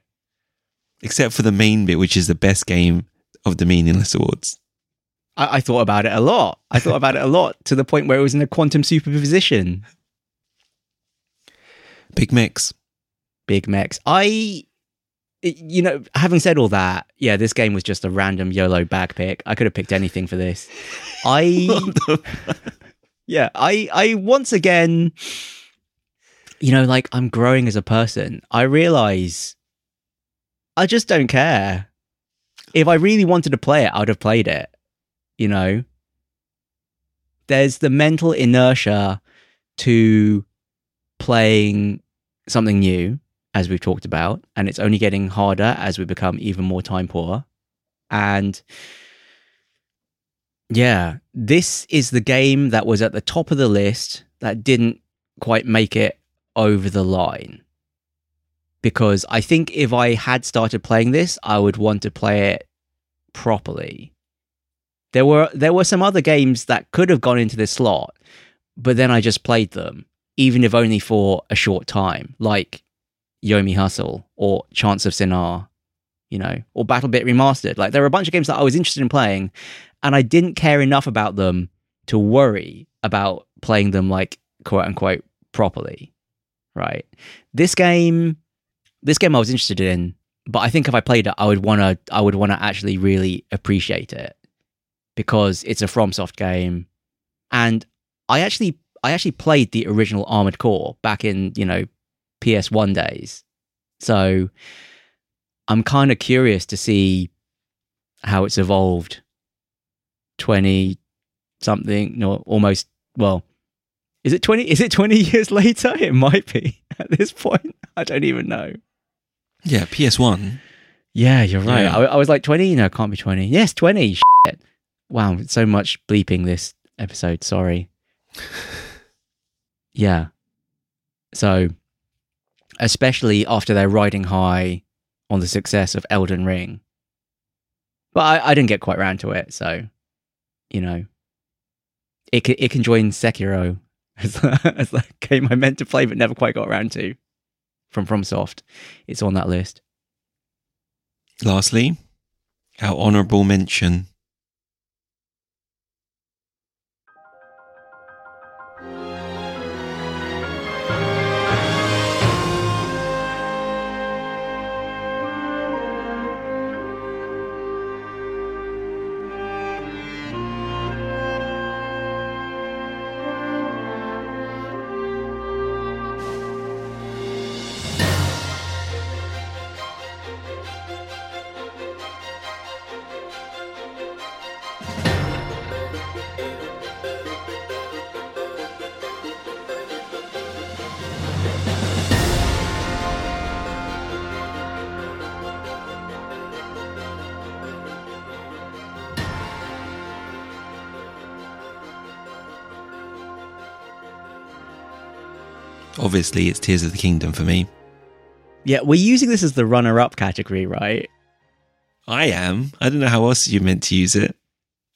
Except 1.01 1.33
for 1.33 1.41
the 1.41 1.51
main 1.51 1.85
bit, 1.85 1.97
which 1.99 2.17
is 2.17 2.27
the 2.27 2.35
best 2.35 2.65
game 2.65 3.05
of 3.45 3.57
the 3.57 3.65
Meaningless 3.65 4.13
Awards. 4.13 4.59
I, 5.37 5.57
I 5.57 5.59
thought 5.61 5.81
about 5.81 6.05
it 6.05 6.11
a 6.11 6.19
lot. 6.19 6.59
I 6.69 6.79
thought 6.79 6.95
about 6.95 7.15
it 7.15 7.21
a 7.21 7.27
lot 7.27 7.55
to 7.65 7.75
the 7.75 7.85
point 7.85 8.07
where 8.07 8.19
it 8.19 8.23
was 8.23 8.35
in 8.35 8.41
a 8.41 8.47
quantum 8.47 8.83
superposition. 8.83 9.85
Big 12.17 12.31
Mix. 12.31 12.73
Big 13.47 13.67
Mex. 13.67 13.99
I, 14.05 14.63
you 15.41 15.81
know, 15.81 16.03
having 16.15 16.39
said 16.39 16.57
all 16.57 16.69
that, 16.69 17.05
yeah, 17.17 17.37
this 17.37 17.53
game 17.53 17.73
was 17.73 17.83
just 17.83 18.03
a 18.03 18.09
random 18.09 18.51
YOLO 18.51 18.85
bag 18.85 19.13
pick. 19.15 19.43
I 19.45 19.55
could 19.55 19.65
have 19.65 19.73
picked 19.73 19.93
anything 19.93 20.25
for 20.25 20.35
this. 20.35 20.67
I, 21.25 21.79
yeah, 23.27 23.49
I, 23.53 23.89
I 23.93 24.13
once 24.15 24.51
again, 24.51 25.11
you 26.59 26.71
know, 26.71 26.85
like 26.85 27.07
I'm 27.11 27.29
growing 27.29 27.67
as 27.67 27.75
a 27.75 27.83
person. 27.83 28.41
I 28.49 28.63
realize 28.63 29.55
I 30.75 30.87
just 30.87 31.07
don't 31.07 31.27
care. 31.27 31.87
If 32.73 32.87
I 32.87 32.95
really 32.95 33.25
wanted 33.25 33.51
to 33.51 33.57
play 33.57 33.85
it, 33.85 33.91
I 33.93 33.99
would 33.99 34.09
have 34.09 34.19
played 34.19 34.47
it. 34.47 34.69
You 35.37 35.47
know, 35.47 35.83
there's 37.45 37.77
the 37.77 37.91
mental 37.91 38.31
inertia 38.31 39.21
to 39.77 40.45
playing 41.19 42.01
something 42.47 42.79
new, 42.79 43.19
as 43.53 43.69
we've 43.69 43.79
talked 43.79 44.05
about, 44.05 44.43
and 44.55 44.69
it's 44.69 44.79
only 44.79 44.97
getting 44.97 45.29
harder 45.29 45.75
as 45.77 45.97
we 45.97 46.05
become 46.05 46.37
even 46.39 46.63
more 46.63 46.81
time 46.81 47.07
poor. 47.07 47.45
And 48.09 48.61
yeah, 50.69 51.17
this 51.33 51.85
is 51.89 52.11
the 52.11 52.21
game 52.21 52.69
that 52.69 52.85
was 52.85 53.01
at 53.01 53.13
the 53.13 53.21
top 53.21 53.51
of 53.51 53.57
the 53.57 53.67
list 53.67 54.23
that 54.39 54.63
didn't 54.63 55.01
quite 55.39 55.65
make 55.65 55.95
it 55.95 56.19
over 56.55 56.89
the 56.89 57.03
line. 57.03 57.63
Because 58.81 59.25
I 59.29 59.41
think 59.41 59.75
if 59.75 59.91
I 59.91 60.13
had 60.13 60.45
started 60.45 60.83
playing 60.83 61.11
this, 61.11 61.39
I 61.43 61.59
would 61.59 61.77
want 61.77 62.01
to 62.03 62.11
play 62.11 62.51
it 62.51 62.67
properly. 63.33 64.13
There 65.13 65.25
were 65.25 65.49
there 65.53 65.73
were 65.73 65.83
some 65.83 66.03
other 66.03 66.21
games 66.21 66.65
that 66.65 66.91
could 66.91 67.09
have 67.09 67.21
gone 67.21 67.39
into 67.39 67.55
this 67.55 67.71
slot, 67.71 68.15
but 68.75 68.97
then 68.97 69.09
I 69.09 69.21
just 69.21 69.43
played 69.43 69.71
them, 69.71 70.05
even 70.37 70.63
if 70.63 70.73
only 70.73 70.99
for 70.99 71.43
a 71.49 71.55
short 71.55 71.87
time, 71.87 72.35
like 72.39 72.83
Yomi 73.43 73.75
Hustle 73.75 74.27
or 74.35 74.65
Chants 74.73 75.05
of 75.05 75.13
Sennaar, 75.13 75.67
you 76.29 76.39
know, 76.39 76.61
or 76.73 76.85
BattleBit 76.85 77.23
Remastered. 77.23 77.77
Like 77.77 77.91
there 77.91 78.01
were 78.01 78.07
a 78.07 78.11
bunch 78.11 78.27
of 78.27 78.31
games 78.31 78.47
that 78.47 78.57
I 78.57 78.63
was 78.63 78.75
interested 78.75 79.01
in 79.01 79.09
playing, 79.09 79.51
and 80.03 80.15
I 80.15 80.21
didn't 80.21 80.55
care 80.55 80.81
enough 80.81 81.07
about 81.07 81.35
them 81.35 81.69
to 82.07 82.17
worry 82.17 82.87
about 83.03 83.47
playing 83.61 83.91
them 83.91 84.09
like 84.09 84.39
quote 84.63 84.85
unquote 84.85 85.23
properly. 85.51 86.13
Right. 86.75 87.05
This 87.53 87.75
game 87.75 88.37
this 89.03 89.17
game 89.17 89.35
I 89.35 89.39
was 89.39 89.49
interested 89.49 89.79
in, 89.79 90.15
but 90.47 90.59
I 90.59 90.69
think 90.69 90.87
if 90.87 90.95
I 90.95 91.01
played 91.01 91.27
it, 91.27 91.33
I 91.37 91.45
would 91.45 91.63
wanna 91.63 91.97
I 92.11 92.21
would 92.21 92.35
wanna 92.35 92.57
actually 92.59 92.97
really 92.97 93.45
appreciate 93.51 94.13
it. 94.13 94.35
Because 95.15 95.63
it's 95.63 95.81
a 95.81 95.87
FromSoft 95.87 96.35
game. 96.35 96.85
And 97.51 97.83
I 98.29 98.41
actually 98.41 98.77
I 99.07 99.11
actually 99.11 99.31
played 99.31 99.71
the 99.71 99.87
original 99.87 100.25
Armored 100.27 100.57
Core 100.57 100.97
back 101.01 101.23
in, 101.23 101.53
you 101.55 101.63
know, 101.63 101.85
PS1 102.41 102.93
days. 102.93 103.45
So 104.01 104.49
I'm 105.69 105.81
kind 105.81 106.11
of 106.11 106.19
curious 106.19 106.65
to 106.67 106.77
see 106.77 107.29
how 108.23 108.43
it's 108.43 108.57
evolved 108.57 109.21
20 110.39 110.97
something, 111.61 112.19
no, 112.19 112.43
almost, 112.45 112.89
well, 113.15 113.43
is 114.25 114.33
it 114.33 114.41
20? 114.41 114.69
Is 114.69 114.81
it 114.81 114.91
20 114.91 115.15
years 115.31 115.51
later? 115.51 115.93
It 115.97 116.13
might 116.13 116.51
be 116.51 116.81
at 116.99 117.09
this 117.09 117.31
point. 117.31 117.77
I 117.95 118.03
don't 118.03 118.25
even 118.25 118.47
know. 118.47 118.73
Yeah, 119.63 119.85
PS1. 119.85 120.59
Yeah, 121.13 121.43
you're 121.43 121.61
right. 121.61 121.83
Yeah. 121.83 121.97
I, 121.97 122.03
I 122.03 122.15
was 122.17 122.27
like 122.27 122.43
20. 122.43 122.75
No, 122.75 122.85
it 122.85 122.91
can't 122.91 123.09
be 123.09 123.15
20. 123.15 123.45
Yes, 123.45 123.73
20. 123.73 124.15
Shit. 124.15 124.61
Wow, 125.07 125.37
so 125.47 125.65
much 125.65 126.05
bleeping 126.07 126.43
this 126.43 126.73
episode. 126.99 127.45
Sorry. 127.45 127.89
yeah. 129.97 130.27
So, 131.33 131.69
especially 132.79 133.45
after 133.45 133.73
they're 133.73 133.89
riding 133.89 134.25
high 134.25 134.83
on 135.29 135.39
the 135.39 135.47
success 135.47 135.95
of 135.95 136.05
Elden 136.09 136.45
Ring. 136.45 136.79
But 138.13 138.21
I, 138.21 138.51
I 138.51 138.53
didn't 138.53 138.69
get 138.69 138.79
quite 138.81 138.97
round 138.97 139.19
to 139.21 139.31
it, 139.31 139.53
so 139.53 139.87
you 140.69 140.81
know, 140.81 141.05
it 142.31 142.43
can, 142.43 142.55
it 142.57 142.71
can 142.71 142.83
join 142.83 143.09
Sekiro 143.11 143.79
as 144.17 144.37
as 144.63 144.91
the 144.91 145.03
game 145.19 145.47
I 145.49 145.55
meant 145.55 145.79
to 145.79 145.85
play 145.85 146.05
but 146.05 146.17
never 146.17 146.35
quite 146.35 146.55
got 146.55 146.67
around 146.67 146.91
to 146.93 147.15
from 147.89 148.05
FromSoft. 148.05 148.61
It's 149.07 149.21
on 149.21 149.33
that 149.33 149.49
list. 149.49 149.81
Lastly, 151.43 151.97
our 152.81 152.95
honourable 152.95 153.43
mention. 153.43 154.07
Obviously, 206.17 206.47
it's 206.49 206.59
Tears 206.59 206.81
of 206.81 206.91
the 206.93 206.97
Kingdom 206.97 207.31
for 207.31 207.43
me. 207.43 207.67
Yeah, 208.63 208.79
we're 208.81 208.95
using 208.95 209.29
this 209.29 209.43
as 209.43 209.53
the 209.53 209.67
runner-up 209.67 210.15
category, 210.15 210.65
right? 210.65 211.07
I 212.07 212.25
am. 212.25 212.71
I 212.81 212.89
don't 212.89 212.99
know 212.99 213.07
how 213.07 213.25
else 213.25 213.47
you 213.47 213.59
meant 213.59 213.83
to 213.83 213.95
use 213.95 214.15
it. 214.15 214.35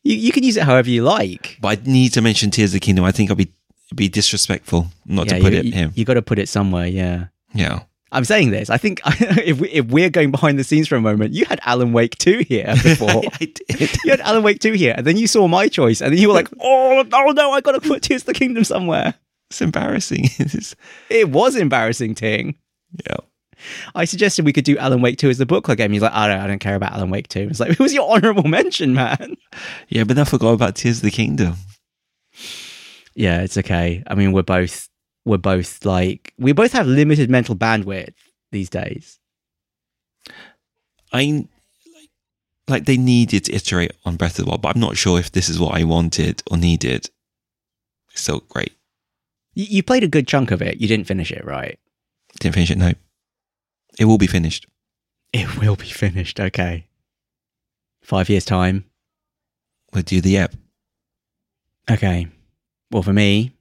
You 0.02 0.16
you 0.16 0.32
can 0.32 0.42
use 0.42 0.58
it 0.58 0.64
however 0.64 0.90
you 0.90 1.04
like. 1.04 1.60
But 1.62 1.78
I 1.78 1.82
need 1.86 2.14
to 2.14 2.24
mention 2.24 2.50
Tears 2.50 2.72
of 2.72 2.74
the 2.74 2.80
Kingdom. 2.80 3.06
I 3.06 3.12
think 3.12 3.30
I'll 3.30 3.36
be 3.36 3.52
be 3.94 4.10
disrespectful 4.10 4.88
not 5.06 5.28
Yeah, 5.28 5.38
to 5.38 5.44
put 5.44 5.54
you, 5.54 5.60
it 5.60 5.66
you, 5.66 5.72
here. 5.74 5.92
You 5.94 6.06
got 6.06 6.16
to 6.16 6.24
put 6.24 6.40
it 6.40 6.50
somewhere. 6.50 6.88
Yeah. 6.88 7.26
Yeah. 7.54 7.82
I'm 8.12 8.26
saying 8.26 8.50
this. 8.50 8.72
I 8.72 8.78
think 8.80 9.00
if 9.06 9.60
we, 9.60 9.70
if 9.70 9.86
we're 9.86 10.10
going 10.10 10.32
behind 10.32 10.58
the 10.58 10.64
scenes 10.64 10.88
for 10.88 10.96
a 10.96 11.02
moment, 11.02 11.36
you 11.36 11.46
had 11.46 11.60
Alan 11.64 11.94
Wake 11.94 12.18
two 12.18 12.40
here 12.40 12.74
before. 12.84 13.22
I 13.40 13.46
did. 13.46 13.60
you 14.04 14.10
had 14.10 14.22
Alan 14.22 14.42
Wake 14.42 14.60
two 14.60 14.74
here, 14.74 14.96
and 14.98 15.06
then 15.06 15.18
you 15.18 15.28
saw 15.28 15.48
my 15.48 15.68
choice, 15.68 16.02
and 16.02 16.12
then 16.12 16.20
you 16.20 16.30
were 16.30 16.34
like, 16.34 16.50
"Oh, 16.60 17.06
oh 17.14 17.32
no, 17.32 17.52
I 17.52 17.62
got 17.62 17.74
to 17.74 17.80
put 17.80 18.02
Tears 18.02 18.24
of 18.24 18.26
the 18.26 18.34
Kingdom 18.34 18.64
somewhere." 18.64 19.14
It's 19.52 19.62
embarrassing. 19.62 20.30
It 21.10 21.30
was 21.30 21.58
embarrassing, 21.58 22.16
Ting. 22.16 22.56
yeah. 23.06 23.18
I 23.94 24.06
suggested 24.06 24.46
we 24.46 24.54
could 24.54 24.64
do 24.64 24.78
Alan 24.78 25.02
Wake 25.02 25.18
two 25.18 25.30
as 25.30 25.38
the 25.40 25.46
book 25.46 25.66
club 25.66 25.78
game. 25.78 25.92
He's 25.92 26.02
like, 26.02 26.14
"I 26.14 26.30
don't, 26.30 26.40
I 26.40 26.48
don't 26.48 26.60
care 26.60 26.76
about 26.76 26.94
Alan 26.94 27.10
Wake 27.10 27.28
2. 27.28 27.48
It's 27.50 27.60
like 27.60 27.72
it 27.72 27.80
was 27.80 27.94
your 27.94 28.10
honorable 28.10 28.48
mention, 28.48 28.94
man. 28.94 29.36
Yeah, 29.90 30.06
but 30.06 30.16
then 30.16 30.26
I 30.26 30.30
forgot 30.30 30.54
about 30.54 30.76
Tears 30.76 30.98
of 30.98 31.04
the 31.04 31.12
Kingdom. 31.12 31.56
Yeah, 33.14 33.42
it's 33.42 33.58
okay. 33.58 34.04
I 34.08 34.16
mean, 34.16 34.32
we're 34.32 34.42
both 34.42 34.88
we're 35.26 35.38
both 35.38 35.84
like 35.84 36.34
we 36.38 36.54
both 36.54 36.72
have 36.72 36.88
limited 36.88 37.30
mental 37.30 37.56
bandwidth 37.56 38.14
these 38.54 38.70
days. 38.70 39.20
I 41.12 41.46
like, 41.94 42.10
like 42.70 42.86
they 42.86 42.98
needed 42.98 43.46
to 43.46 43.54
iterate 43.54 43.92
on 44.06 44.16
Breath 44.16 44.40
of 44.40 44.46
the 44.46 44.50
Wild, 44.50 44.62
but 44.62 44.76
I'm 44.76 44.82
not 44.82 44.96
sure 44.96 45.20
if 45.20 45.34
this 45.34 45.50
is 45.50 45.60
what 45.60 45.76
I 45.76 45.84
wanted 45.84 46.42
or 46.50 46.58
needed. 46.58 47.10
It's 48.14 48.22
still 48.22 48.44
great. 48.48 48.72
You, 49.54 49.66
you 49.70 49.84
played 49.84 50.04
a 50.04 50.08
good 50.08 50.28
chunk 50.28 50.52
of 50.52 50.62
it. 50.62 50.80
You 50.80 50.88
didn't 50.88 51.08
finish 51.08 51.32
it, 51.32 51.44
right? 51.46 51.80
Didn't 52.40 52.56
finish 52.56 52.72
it. 52.72 52.78
No, 52.78 52.94
it 54.00 54.06
will 54.06 54.18
be 54.18 54.28
finished. 54.28 54.68
It 55.34 55.58
will 55.58 55.76
be 55.76 55.90
finished. 55.90 56.40
Okay. 56.40 56.88
Five 58.02 58.30
years 58.30 58.46
time. 58.46 58.86
We'll 59.94 60.04
do 60.04 60.22
the 60.22 60.38
app. 60.38 60.54
Okay. 61.90 62.28
Well, 62.92 63.04
for 63.04 63.14
me, 63.14 63.54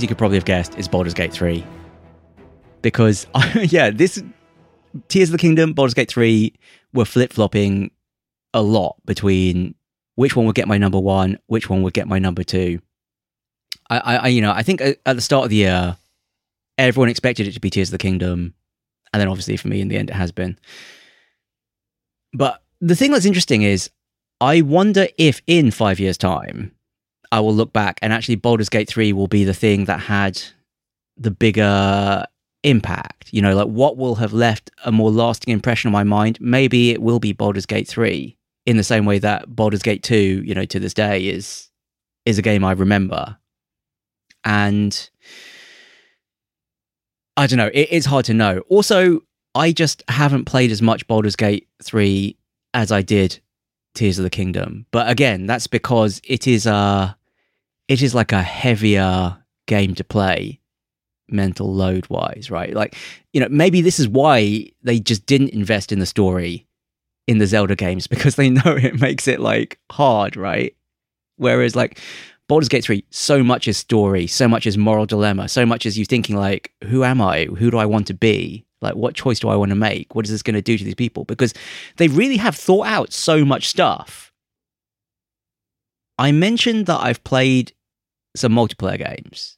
as 0.00 0.02
you 0.02 0.08
could 0.08 0.16
probably 0.16 0.38
have 0.38 0.46
guessed, 0.46 0.78
is 0.78 0.88
Baldur's 0.88 1.12
Gate 1.12 1.30
3. 1.30 1.62
Because, 2.80 3.26
yeah, 3.54 3.90
this 3.90 4.22
Tears 5.08 5.28
of 5.28 5.32
the 5.32 5.38
Kingdom, 5.38 5.74
Baldur's 5.74 5.92
Gate 5.92 6.10
3 6.10 6.54
were 6.94 7.04
flip 7.04 7.34
flopping 7.34 7.90
a 8.54 8.62
lot 8.62 8.96
between 9.04 9.74
which 10.14 10.34
one 10.34 10.46
would 10.46 10.54
get 10.54 10.66
my 10.66 10.78
number 10.78 10.98
one, 10.98 11.38
which 11.48 11.68
one 11.68 11.82
would 11.82 11.92
get 11.92 12.08
my 12.08 12.18
number 12.18 12.42
two. 12.42 12.80
I, 13.90 14.16
I, 14.16 14.28
you 14.28 14.40
know, 14.40 14.52
I 14.52 14.62
think 14.62 14.80
at 14.80 15.04
the 15.04 15.20
start 15.20 15.44
of 15.44 15.50
the 15.50 15.56
year, 15.56 15.98
everyone 16.78 17.10
expected 17.10 17.46
it 17.46 17.52
to 17.52 17.60
be 17.60 17.68
Tears 17.68 17.88
of 17.88 17.92
the 17.92 17.98
Kingdom. 17.98 18.54
And 19.12 19.20
then 19.20 19.28
obviously 19.28 19.58
for 19.58 19.68
me, 19.68 19.82
in 19.82 19.88
the 19.88 19.98
end, 19.98 20.08
it 20.08 20.16
has 20.16 20.32
been. 20.32 20.58
But 22.32 22.62
the 22.80 22.96
thing 22.96 23.10
that's 23.10 23.26
interesting 23.26 23.62
is, 23.62 23.90
I 24.40 24.62
wonder 24.62 25.08
if 25.18 25.42
in 25.46 25.70
five 25.70 26.00
years' 26.00 26.16
time, 26.16 26.72
I 27.32 27.40
will 27.40 27.54
look 27.54 27.72
back 27.72 27.98
and 28.02 28.12
actually 28.12 28.36
Baldur's 28.36 28.68
Gate 28.68 28.88
3 28.88 29.12
will 29.12 29.28
be 29.28 29.44
the 29.44 29.54
thing 29.54 29.84
that 29.84 30.00
had 30.00 30.40
the 31.16 31.30
bigger 31.30 32.26
impact. 32.64 33.28
You 33.32 33.42
know, 33.42 33.54
like 33.54 33.68
what 33.68 33.96
will 33.96 34.16
have 34.16 34.32
left 34.32 34.70
a 34.84 34.92
more 34.92 35.10
lasting 35.10 35.52
impression 35.52 35.88
on 35.88 35.92
my 35.92 36.04
mind? 36.04 36.38
Maybe 36.40 36.90
it 36.90 37.02
will 37.02 37.20
be 37.20 37.32
Baldur's 37.32 37.66
Gate 37.66 37.88
3 37.88 38.36
in 38.66 38.76
the 38.76 38.84
same 38.84 39.04
way 39.04 39.18
that 39.18 39.54
Baldur's 39.54 39.82
Gate 39.82 40.02
2, 40.02 40.42
you 40.44 40.54
know, 40.54 40.64
to 40.64 40.80
this 40.80 40.94
day 40.94 41.28
is 41.28 41.68
is 42.26 42.38
a 42.38 42.42
game 42.42 42.64
I 42.64 42.72
remember. 42.72 43.38
And 44.44 45.10
I 47.36 47.46
don't 47.46 47.56
know, 47.56 47.70
it, 47.72 47.88
it's 47.90 48.06
hard 48.06 48.26
to 48.26 48.34
know. 48.34 48.58
Also, 48.68 49.22
I 49.54 49.72
just 49.72 50.02
haven't 50.08 50.44
played 50.44 50.70
as 50.70 50.82
much 50.82 51.06
Baldur's 51.06 51.36
Gate 51.36 51.68
3 51.82 52.36
as 52.74 52.92
I 52.92 53.02
did 53.02 53.40
Tears 53.94 54.18
of 54.18 54.24
the 54.24 54.30
Kingdom. 54.30 54.86
But 54.90 55.08
again, 55.10 55.46
that's 55.46 55.66
because 55.66 56.20
it 56.24 56.46
is 56.46 56.66
a 56.66 57.16
it 57.90 58.02
is 58.02 58.14
like 58.14 58.30
a 58.30 58.40
heavier 58.40 59.36
game 59.66 59.96
to 59.96 60.04
play 60.04 60.60
mental 61.28 61.74
load 61.74 62.08
wise, 62.08 62.48
right? 62.48 62.72
Like, 62.72 62.94
you 63.32 63.40
know, 63.40 63.48
maybe 63.50 63.80
this 63.82 63.98
is 63.98 64.06
why 64.06 64.70
they 64.80 65.00
just 65.00 65.26
didn't 65.26 65.50
invest 65.50 65.90
in 65.90 65.98
the 65.98 66.06
story 66.06 66.68
in 67.26 67.38
the 67.38 67.48
Zelda 67.48 67.74
games 67.74 68.06
because 68.14 68.36
they 68.36 68.48
know 68.48 68.76
it 68.76 69.00
makes 69.00 69.26
it 69.26 69.40
like 69.40 69.80
hard, 69.90 70.36
right? 70.36 70.76
Whereas 71.36 71.74
like 71.74 71.98
Baldur's 72.46 72.68
Gate 72.68 72.84
3, 72.84 73.04
so 73.10 73.42
much 73.42 73.66
is 73.66 73.76
story, 73.76 74.28
so 74.28 74.46
much 74.46 74.68
is 74.68 74.78
moral 74.78 75.04
dilemma, 75.04 75.48
so 75.48 75.66
much 75.66 75.84
is 75.84 75.98
you 75.98 76.04
thinking 76.04 76.36
like, 76.36 76.72
who 76.84 77.02
am 77.02 77.20
I? 77.20 77.46
Who 77.46 77.72
do 77.72 77.78
I 77.78 77.86
want 77.86 78.06
to 78.06 78.14
be? 78.14 78.64
Like, 78.80 78.94
what 78.94 79.16
choice 79.16 79.40
do 79.40 79.48
I 79.48 79.56
want 79.56 79.70
to 79.70 79.76
make? 79.76 80.14
What 80.14 80.26
is 80.26 80.30
this 80.30 80.42
going 80.42 80.54
to 80.54 80.62
do 80.62 80.78
to 80.78 80.84
these 80.84 80.94
people? 80.94 81.24
Because 81.24 81.54
they 81.96 82.06
really 82.06 82.36
have 82.36 82.54
thought 82.54 82.86
out 82.86 83.12
so 83.12 83.44
much 83.44 83.66
stuff. 83.66 84.32
I 86.20 86.30
mentioned 86.32 86.86
that 86.86 87.00
I've 87.00 87.24
played 87.24 87.72
some 88.36 88.52
multiplayer 88.52 88.98
games. 88.98 89.56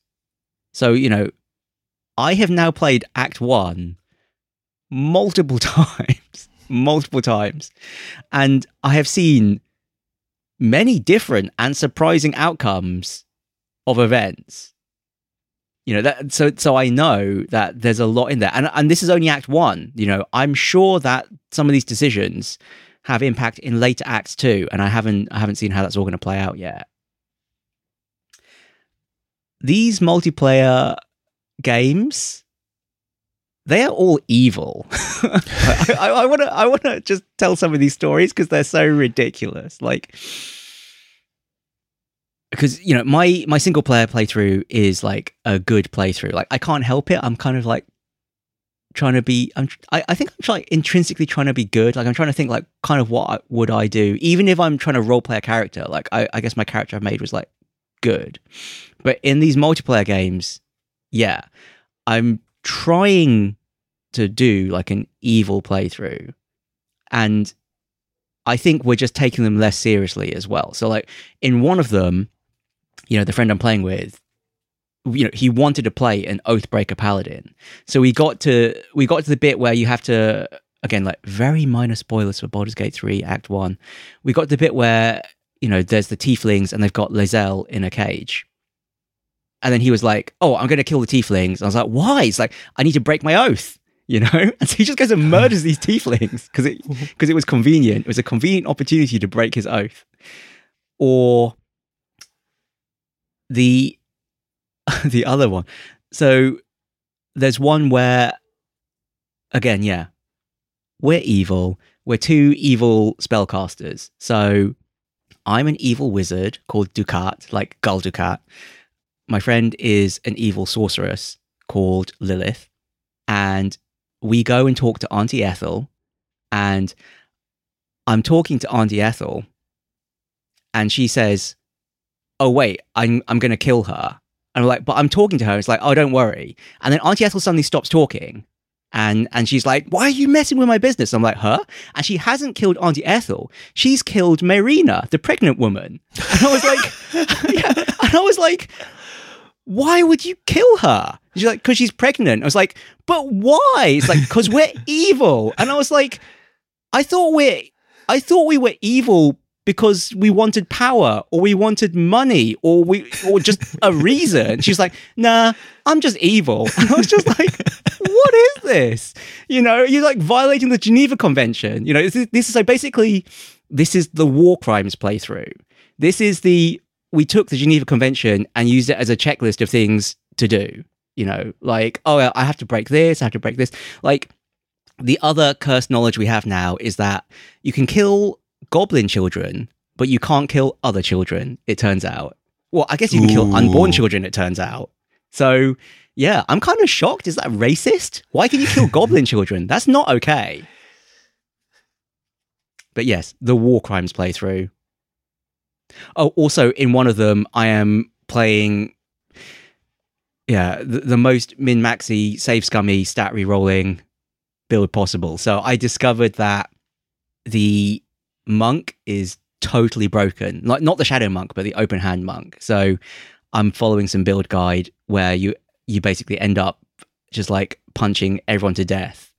So, 0.72 0.92
you 0.92 1.08
know, 1.08 1.30
I 2.16 2.34
have 2.34 2.50
now 2.50 2.70
played 2.70 3.04
Act 3.14 3.40
1 3.40 3.96
multiple 4.90 5.58
times, 5.60 6.48
multiple 6.68 7.22
times. 7.22 7.70
And 8.30 8.66
I 8.82 8.94
have 8.94 9.08
seen 9.08 9.60
many 10.58 10.98
different 10.98 11.50
and 11.58 11.76
surprising 11.76 12.34
outcomes 12.34 13.24
of 13.86 13.98
events. 13.98 14.74
You 15.84 15.96
know, 15.96 16.02
that 16.02 16.32
so 16.32 16.52
so 16.56 16.76
I 16.76 16.90
know 16.90 17.42
that 17.48 17.82
there's 17.82 17.98
a 17.98 18.06
lot 18.06 18.26
in 18.26 18.38
there. 18.38 18.52
And 18.54 18.70
and 18.72 18.88
this 18.88 19.02
is 19.02 19.10
only 19.10 19.28
act 19.28 19.48
1, 19.48 19.92
you 19.96 20.06
know. 20.06 20.24
I'm 20.32 20.54
sure 20.54 21.00
that 21.00 21.26
some 21.50 21.68
of 21.68 21.72
these 21.72 21.84
decisions 21.84 22.56
have 23.04 23.20
impact 23.20 23.58
in 23.58 23.80
later 23.80 24.04
acts 24.06 24.36
too, 24.36 24.68
and 24.70 24.80
I 24.80 24.86
haven't 24.86 25.28
I 25.32 25.40
haven't 25.40 25.56
seen 25.56 25.72
how 25.72 25.82
that's 25.82 25.96
all 25.96 26.04
going 26.04 26.12
to 26.12 26.18
play 26.18 26.38
out 26.38 26.56
yet. 26.56 26.86
These 29.62 30.00
multiplayer 30.00 30.96
games 31.62 32.42
they 33.64 33.82
are 33.84 33.90
all 33.90 34.18
evil. 34.26 34.86
I 34.90 36.26
want 36.28 36.42
to 36.42 36.52
I 36.52 36.66
want 36.66 36.82
to 36.82 37.00
just 37.00 37.22
tell 37.38 37.54
some 37.54 37.72
of 37.72 37.80
these 37.80 37.94
stories 37.94 38.32
because 38.32 38.48
they're 38.48 38.64
so 38.64 38.84
ridiculous. 38.84 39.80
Like 39.80 40.16
because 42.50 42.84
you 42.84 42.94
know 42.94 43.04
my 43.04 43.44
my 43.46 43.58
single 43.58 43.82
player 43.82 44.06
playthrough 44.06 44.64
is 44.68 45.04
like 45.04 45.36
a 45.44 45.58
good 45.58 45.90
playthrough. 45.92 46.32
Like 46.32 46.48
I 46.50 46.58
can't 46.58 46.84
help 46.84 47.10
it. 47.10 47.20
I'm 47.22 47.36
kind 47.36 47.56
of 47.56 47.64
like 47.64 47.86
trying 48.94 49.14
to 49.14 49.22
be. 49.22 49.52
I'm. 49.54 49.68
I, 49.92 50.04
I 50.08 50.14
think 50.14 50.30
I'm 50.30 50.42
trying 50.42 50.64
intrinsically 50.72 51.26
trying 51.26 51.46
to 51.46 51.54
be 51.54 51.64
good. 51.64 51.94
Like 51.94 52.08
I'm 52.08 52.14
trying 52.14 52.28
to 52.28 52.32
think 52.32 52.50
like 52.50 52.64
kind 52.82 53.00
of 53.00 53.10
what 53.10 53.30
I, 53.30 53.38
would 53.48 53.70
I 53.70 53.86
do, 53.86 54.18
even 54.20 54.48
if 54.48 54.58
I'm 54.58 54.76
trying 54.76 54.94
to 54.94 55.02
role 55.02 55.22
play 55.22 55.36
a 55.36 55.40
character. 55.40 55.86
Like 55.88 56.08
I, 56.10 56.28
I 56.32 56.40
guess 56.40 56.56
my 56.56 56.64
character 56.64 56.96
I've 56.96 57.02
made 57.02 57.20
was 57.20 57.32
like 57.32 57.48
good, 58.02 58.38
but 59.02 59.18
in 59.22 59.40
these 59.40 59.56
multiplayer 59.56 60.04
games, 60.04 60.60
yeah, 61.10 61.40
I'm 62.06 62.40
trying 62.62 63.56
to 64.12 64.28
do 64.28 64.66
like 64.66 64.90
an 64.90 65.06
evil 65.22 65.62
playthrough, 65.62 66.34
and 67.10 67.52
I 68.46 68.56
think 68.56 68.84
we're 68.84 68.96
just 68.96 69.14
taking 69.14 69.44
them 69.44 69.58
less 69.58 69.76
seriously 69.76 70.34
as 70.34 70.46
well. 70.46 70.74
So 70.74 70.88
like 70.88 71.08
in 71.40 71.62
one 71.62 71.78
of 71.80 71.88
them, 71.88 72.28
you 73.08 73.18
know, 73.18 73.24
the 73.24 73.32
friend 73.32 73.50
I'm 73.50 73.58
playing 73.58 73.82
with, 73.82 74.20
you 75.04 75.24
know, 75.24 75.30
he 75.32 75.48
wanted 75.48 75.84
to 75.84 75.90
play 75.90 76.24
an 76.24 76.40
Oathbreaker 76.46 76.96
Paladin. 76.96 77.54
So 77.86 78.00
we 78.00 78.12
got 78.12 78.40
to 78.40 78.74
we 78.94 79.06
got 79.06 79.24
to 79.24 79.30
the 79.30 79.36
bit 79.36 79.58
where 79.58 79.72
you 79.72 79.86
have 79.86 80.02
to 80.02 80.48
again 80.82 81.04
like 81.04 81.24
very 81.24 81.66
minor 81.66 81.94
spoilers 81.94 82.40
for 82.40 82.48
Baldur's 82.48 82.74
Gate 82.74 82.94
3 82.94 83.22
Act 83.22 83.48
1. 83.48 83.78
We 84.24 84.32
got 84.32 84.42
to 84.42 84.48
the 84.48 84.56
bit 84.56 84.74
where, 84.74 85.22
you 85.62 85.68
know, 85.68 85.82
there's 85.82 86.08
the 86.08 86.16
tieflings 86.16 86.72
and 86.72 86.82
they've 86.82 86.92
got 86.92 87.10
Lae'zel 87.10 87.66
in 87.68 87.84
a 87.84 87.90
cage. 87.90 88.46
And 89.62 89.72
then 89.72 89.80
he 89.80 89.92
was 89.92 90.02
like, 90.02 90.34
"Oh, 90.40 90.56
I'm 90.56 90.66
going 90.66 90.78
to 90.78 90.84
kill 90.84 91.00
the 91.00 91.06
tieflings." 91.06 91.58
And 91.58 91.62
I 91.62 91.66
was 91.66 91.76
like, 91.76 91.86
"Why?" 91.86 92.24
He's 92.24 92.38
like, 92.38 92.52
"I 92.76 92.82
need 92.82 92.92
to 92.92 93.00
break 93.00 93.22
my 93.22 93.36
oath." 93.36 93.78
you 94.06 94.20
know? 94.20 94.28
And 94.60 94.68
so 94.68 94.76
he 94.76 94.84
just 94.84 94.98
goes 94.98 95.10
and 95.10 95.30
murders 95.30 95.62
these 95.62 95.78
tieflings 95.78 96.46
because 96.46 96.66
it 96.66 96.82
because 96.88 97.30
it 97.30 97.34
was 97.34 97.44
convenient. 97.44 98.00
It 98.00 98.06
was 98.06 98.18
a 98.18 98.22
convenient 98.22 98.66
opportunity 98.66 99.18
to 99.18 99.28
break 99.28 99.54
his 99.54 99.66
oath. 99.66 100.04
Or 100.98 101.56
the 103.48 103.98
the 105.04 105.24
other 105.24 105.48
one. 105.48 105.64
So 106.12 106.58
there's 107.34 107.58
one 107.58 107.88
where 107.88 108.34
again, 109.52 109.82
yeah, 109.82 110.06
we're 111.00 111.22
evil. 111.24 111.78
We're 112.04 112.18
two 112.18 112.54
evil 112.56 113.14
spellcasters. 113.16 114.10
So 114.18 114.74
I'm 115.46 115.66
an 115.66 115.80
evil 115.80 116.10
wizard 116.10 116.58
called 116.68 116.92
Dukat, 116.94 117.52
like 117.52 117.80
Gul 117.80 118.00
Dukat. 118.00 118.38
My 119.28 119.40
friend 119.40 119.74
is 119.78 120.20
an 120.24 120.36
evil 120.36 120.66
sorceress 120.66 121.38
called 121.68 122.12
Lilith. 122.20 122.68
And 123.26 123.76
we 124.20 124.44
go 124.44 124.66
and 124.66 124.76
talk 124.76 124.98
to 125.00 125.12
Auntie 125.12 125.42
Ethel. 125.42 125.90
And 126.50 126.94
I'm 128.06 128.22
talking 128.22 128.58
to 128.60 128.70
Auntie 128.70 129.00
Ethel. 129.00 129.44
And 130.74 130.92
she 130.92 131.06
says, 131.06 131.56
Oh, 132.40 132.50
wait, 132.50 132.80
I'm, 132.94 133.22
I'm 133.28 133.38
going 133.38 133.50
to 133.50 133.56
kill 133.56 133.84
her. 133.84 134.20
And 134.54 134.64
I'm 134.64 134.68
like, 134.68 134.84
But 134.84 134.96
I'm 134.96 135.08
talking 135.08 135.38
to 135.38 135.44
her. 135.44 135.58
It's 135.58 135.68
like, 135.68 135.80
Oh, 135.82 135.94
don't 135.94 136.12
worry. 136.12 136.56
And 136.80 136.92
then 136.92 137.00
Auntie 137.00 137.24
Ethel 137.24 137.40
suddenly 137.40 137.62
stops 137.62 137.88
talking. 137.88 138.44
And 138.92 139.28
and 139.32 139.48
she's 139.48 139.64
like, 139.64 139.86
"Why 139.88 140.02
are 140.02 140.10
you 140.10 140.28
messing 140.28 140.58
with 140.58 140.68
my 140.68 140.78
business?" 140.78 141.14
I'm 141.14 141.22
like, 141.22 141.36
"Huh?" 141.36 141.60
And 141.94 142.04
she 142.04 142.16
hasn't 142.18 142.56
killed 142.56 142.76
Auntie 142.78 143.04
Ethel. 143.04 143.50
She's 143.74 144.02
killed 144.02 144.40
Mayrina, 144.40 145.08
the 145.10 145.18
pregnant 145.18 145.58
woman. 145.58 146.00
And 146.16 146.42
I 146.46 146.52
was 146.52 146.64
like, 146.64 147.32
yeah. 147.54 147.72
And 148.02 148.14
I 148.14 148.20
was 148.20 148.38
like, 148.38 148.68
"Why 149.64 150.02
would 150.02 150.24
you 150.24 150.36
kill 150.46 150.76
her?" 150.78 151.18
She's 151.34 151.44
like, 151.44 151.62
"Because 151.62 151.78
she's 151.78 151.90
pregnant." 151.90 152.42
I 152.42 152.44
was 152.46 152.54
like, 152.54 152.76
"But 153.06 153.32
why?" 153.32 153.94
It's 153.96 154.08
like, 154.08 154.20
"Because 154.20 154.50
we're 154.50 154.72
evil." 154.86 155.54
And 155.56 155.70
I 155.70 155.74
was 155.74 155.90
like, 155.90 156.20
"I 156.92 157.02
thought 157.02 157.34
we're, 157.34 157.62
I 158.08 158.20
thought 158.20 158.44
we 158.46 158.58
were 158.58 158.74
evil." 158.80 159.38
Because 159.64 160.12
we 160.16 160.28
wanted 160.28 160.68
power, 160.70 161.22
or 161.30 161.40
we 161.40 161.54
wanted 161.54 161.94
money, 161.94 162.56
or 162.62 162.82
we, 162.82 163.08
or 163.30 163.38
just 163.38 163.62
a 163.80 163.92
reason. 163.92 164.60
She's 164.60 164.80
like, 164.80 164.92
"Nah, 165.16 165.52
I'm 165.86 166.00
just 166.00 166.16
evil." 166.16 166.68
And 166.78 166.90
I 166.90 166.96
was 166.96 167.06
just 167.06 167.28
like, 167.28 167.56
what 168.00 168.34
is 168.34 168.41
this? 168.72 169.14
You 169.48 169.62
know, 169.62 169.82
you're 169.82 170.02
like 170.02 170.18
violating 170.18 170.70
the 170.70 170.78
Geneva 170.78 171.16
Convention. 171.16 171.86
You 171.86 171.94
know, 171.94 172.02
this 172.02 172.16
is, 172.16 172.26
this 172.32 172.48
is 172.48 172.54
so 172.54 172.62
basically, 172.62 173.24
this 173.70 173.94
is 173.94 174.08
the 174.08 174.26
war 174.26 174.58
crimes 174.58 174.94
playthrough. 174.94 175.52
This 175.98 176.20
is 176.20 176.40
the, 176.40 176.80
we 177.12 177.24
took 177.24 177.50
the 177.50 177.56
Geneva 177.56 177.84
Convention 177.84 178.46
and 178.56 178.68
used 178.68 178.90
it 178.90 178.96
as 178.96 179.10
a 179.10 179.16
checklist 179.16 179.60
of 179.60 179.70
things 179.70 180.16
to 180.36 180.48
do. 180.48 180.84
You 181.16 181.26
know, 181.26 181.52
like, 181.60 182.00
oh, 182.06 182.30
I 182.34 182.44
have 182.44 182.56
to 182.58 182.66
break 182.66 182.88
this, 182.88 183.20
I 183.20 183.26
have 183.26 183.32
to 183.32 183.38
break 183.38 183.58
this. 183.58 183.70
Like, 184.02 184.30
the 184.98 185.18
other 185.22 185.54
cursed 185.54 185.90
knowledge 185.90 186.16
we 186.16 186.26
have 186.26 186.46
now 186.46 186.76
is 186.80 186.96
that 186.96 187.24
you 187.62 187.72
can 187.72 187.86
kill 187.86 188.38
goblin 188.70 189.08
children, 189.08 189.68
but 189.96 190.08
you 190.08 190.18
can't 190.18 190.48
kill 190.48 190.78
other 190.82 191.02
children, 191.02 191.58
it 191.66 191.76
turns 191.76 192.04
out. 192.04 192.36
Well, 192.70 192.86
I 192.88 192.96
guess 192.96 193.12
you 193.12 193.20
can 193.20 193.28
kill 193.28 193.54
unborn 193.54 193.92
children, 193.92 194.24
it 194.24 194.32
turns 194.32 194.58
out. 194.58 194.90
So, 195.30 195.76
yeah, 196.14 196.44
I'm 196.48 196.60
kind 196.60 196.80
of 196.80 196.90
shocked. 196.90 197.26
Is 197.26 197.36
that 197.36 197.46
racist? 197.46 198.22
Why 198.30 198.48
can 198.48 198.60
you 198.60 198.66
kill 198.66 198.86
goblin 198.92 199.24
children? 199.24 199.66
That's 199.66 199.88
not 199.88 200.08
okay. 200.08 200.66
But 202.94 203.06
yes, 203.06 203.34
the 203.40 203.56
war 203.56 203.80
crimes 203.80 204.12
playthrough. 204.12 204.70
Oh, 206.16 206.28
also 206.28 206.72
in 206.72 206.92
one 206.92 207.06
of 207.06 207.16
them, 207.16 207.46
I 207.54 207.66
am 207.68 208.10
playing, 208.28 208.94
yeah, 210.46 210.76
the, 210.82 211.00
the 211.00 211.16
most 211.16 211.58
min 211.58 211.82
maxy, 211.82 212.36
save 212.36 212.64
scummy, 212.64 213.04
stat 213.04 213.32
re-rolling 213.32 214.00
build 214.68 214.92
possible. 214.92 215.38
So 215.38 215.60
I 215.60 215.76
discovered 215.76 216.34
that 216.34 216.70
the 217.44 218.02
monk 218.46 218.96
is 219.06 219.38
totally 219.60 220.06
broken. 220.06 220.62
Like 220.64 220.82
not 220.82 220.98
the 220.98 221.04
shadow 221.04 221.28
monk, 221.28 221.54
but 221.54 221.64
the 221.64 221.74
open 221.74 221.98
hand 221.98 222.24
monk. 222.24 222.56
So 222.60 222.98
I'm 223.52 223.70
following 223.70 224.06
some 224.06 224.24
build 224.24 224.48
guide 224.48 224.90
where 225.06 225.34
you 225.34 225.54
you 225.86 226.00
basically 226.00 226.38
end 226.38 226.58
up 226.58 226.78
just 227.32 227.50
like 227.50 227.80
punching 227.94 228.40
everyone 228.48 228.74
to 228.74 228.84
death. 228.84 229.32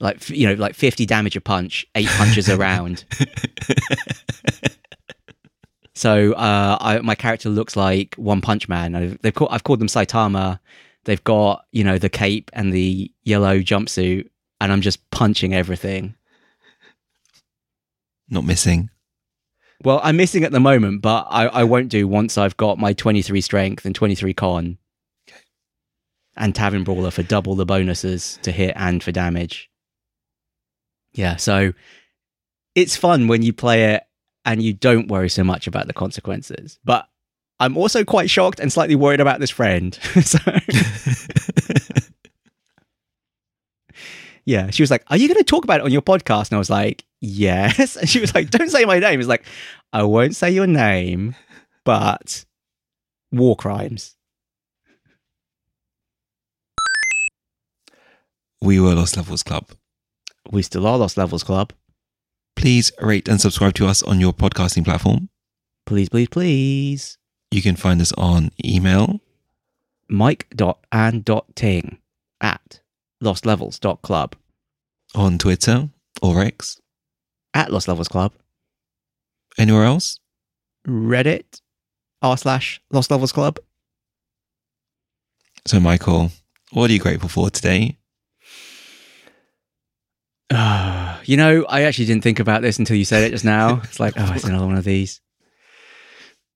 Like 0.00 0.28
you 0.28 0.48
know, 0.48 0.54
like 0.54 0.74
50 0.74 1.06
damage 1.06 1.36
a 1.36 1.40
punch, 1.40 1.86
eight 1.94 2.08
punches 2.08 2.48
around. 2.48 3.04
So 5.94 6.32
uh, 6.32 6.78
I, 6.80 6.98
my 7.00 7.14
character 7.14 7.48
looks 7.48 7.76
like 7.76 8.14
One 8.16 8.40
Punch 8.40 8.68
Man. 8.68 8.94
I've, 8.94 9.20
they've 9.22 9.34
called, 9.34 9.50
I've 9.52 9.64
called 9.64 9.78
them 9.78 9.88
Saitama. 9.88 10.58
They've 11.04 11.22
got 11.22 11.64
you 11.72 11.84
know 11.84 11.98
the 11.98 12.08
cape 12.08 12.50
and 12.54 12.72
the 12.72 13.12
yellow 13.24 13.58
jumpsuit, 13.58 14.28
and 14.60 14.72
I'm 14.72 14.80
just 14.80 15.08
punching 15.10 15.54
everything. 15.54 16.14
Not 18.28 18.44
missing. 18.44 18.90
Well, 19.84 20.00
I'm 20.02 20.16
missing 20.16 20.44
at 20.44 20.52
the 20.52 20.60
moment, 20.60 21.02
but 21.02 21.26
I, 21.28 21.46
I 21.46 21.64
won't 21.64 21.88
do 21.88 22.06
once 22.06 22.38
I've 22.38 22.56
got 22.56 22.78
my 22.78 22.92
23 22.92 23.40
strength 23.40 23.84
and 23.84 23.94
23 23.94 24.32
con. 24.32 24.78
And 26.36 26.54
Tavern 26.54 26.82
Brawler 26.82 27.10
for 27.10 27.22
double 27.22 27.54
the 27.54 27.66
bonuses 27.66 28.38
to 28.42 28.52
hit 28.52 28.72
and 28.76 29.02
for 29.02 29.12
damage. 29.12 29.70
Yeah, 31.12 31.36
so 31.36 31.72
it's 32.74 32.96
fun 32.96 33.28
when 33.28 33.42
you 33.42 33.52
play 33.52 33.92
it 33.94 34.04
and 34.44 34.62
you 34.62 34.72
don't 34.72 35.08
worry 35.08 35.28
so 35.28 35.44
much 35.44 35.66
about 35.66 35.86
the 35.86 35.92
consequences. 35.92 36.78
But 36.84 37.06
I'm 37.60 37.76
also 37.76 38.04
quite 38.04 38.30
shocked 38.30 38.60
and 38.60 38.72
slightly 38.72 38.96
worried 38.96 39.20
about 39.20 39.40
this 39.40 39.50
friend. 39.50 39.94
so 40.22 40.38
yeah, 44.44 44.70
she 44.70 44.82
was 44.82 44.90
like, 44.90 45.04
"Are 45.08 45.16
you 45.16 45.28
going 45.28 45.38
to 45.38 45.44
talk 45.44 45.64
about 45.64 45.80
it 45.80 45.84
on 45.84 45.92
your 45.92 46.02
podcast?" 46.02 46.50
And 46.50 46.56
I 46.56 46.58
was 46.58 46.70
like, 46.70 47.04
"Yes." 47.20 47.96
And 48.00 48.08
she 48.08 48.20
was 48.20 48.34
like, 48.34 48.50
"Don't 48.50 48.70
say 48.70 48.84
my 48.84 48.98
name." 48.98 49.20
It's 49.20 49.28
like, 49.28 49.44
"I 49.92 50.02
won't 50.02 50.34
say 50.34 50.50
your 50.50 50.66
name, 50.66 51.36
but 51.84 52.44
war 53.30 53.54
crimes." 53.56 54.16
We 58.62 58.78
were 58.80 58.94
Lost 58.94 59.16
Levels 59.16 59.42
Club. 59.42 59.68
We 60.50 60.62
still 60.62 60.86
are 60.86 60.96
Lost 60.98 61.16
Levels 61.16 61.42
Club. 61.42 61.72
Please 62.54 62.92
rate 63.00 63.26
and 63.28 63.40
subscribe 63.40 63.74
to 63.74 63.86
us 63.88 64.02
on 64.04 64.20
your 64.20 64.32
podcasting 64.32 64.84
platform. 64.84 65.28
Please, 65.86 66.08
please, 66.08 66.28
please. 66.28 67.18
You 67.50 67.60
can 67.60 67.74
find 67.76 68.00
us 68.00 68.12
on 68.12 68.50
email, 68.64 69.20
Mike.and.ting 70.08 71.98
at 72.40 72.80
lostlevels.club. 73.22 74.36
on 75.14 75.38
Twitter 75.38 75.90
or 76.22 76.40
X, 76.40 76.80
At 77.54 77.72
Lost 77.72 77.88
Levels 77.88 78.08
Club. 78.08 78.32
anywhere 79.58 79.84
else. 79.84 80.18
Reddit 80.86 81.60
r 82.22 82.36
slash 82.38 82.80
Lost 82.92 83.10
Levels 83.10 83.32
Club. 83.32 83.58
So, 85.66 85.78
Michael, 85.80 86.30
what 86.72 86.90
are 86.90 86.92
you 86.92 87.00
grateful 87.00 87.28
for 87.28 87.50
today? 87.50 87.98
you 91.24 91.36
know, 91.36 91.64
I 91.68 91.82
actually 91.82 92.06
didn't 92.06 92.22
think 92.22 92.40
about 92.40 92.62
this 92.62 92.78
until 92.78 92.96
you 92.96 93.04
said 93.04 93.24
it 93.24 93.30
just 93.30 93.44
now. 93.44 93.80
It's 93.84 94.00
like, 94.00 94.14
oh, 94.16 94.32
it's 94.34 94.44
another 94.44 94.66
one 94.66 94.76
of 94.76 94.84
these. 94.84 95.20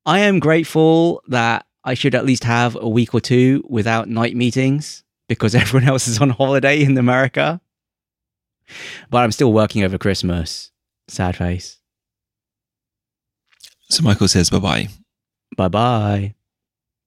I 0.05 0.21
am 0.21 0.39
grateful 0.39 1.23
that 1.29 1.67
I 1.85 1.95
should 1.95 2.15
at 2.15 2.25
least 2.27 2.45
have 2.45 2.77
a 2.77 2.89
week 2.89 3.15
or 3.15 3.21
two 3.21 3.65
without 3.69 4.09
night 4.09 4.37
meetings 4.37 5.05
because 5.29 5.55
everyone 5.63 5.89
else 5.89 6.09
is 6.09 6.21
on 6.21 6.31
holiday 6.31 6.83
in 6.83 6.97
America. 6.99 7.61
But 9.11 9.19
I'm 9.19 9.33
still 9.33 9.53
working 9.53 9.85
over 9.85 9.99
Christmas. 9.99 10.73
Sad 11.09 11.37
face. 11.37 11.79
So, 13.89 14.03
Michael 14.03 14.29
says 14.29 14.51
bye 14.51 14.59
bye. 14.59 14.89
Bye 15.57 15.69
bye. 15.69 16.36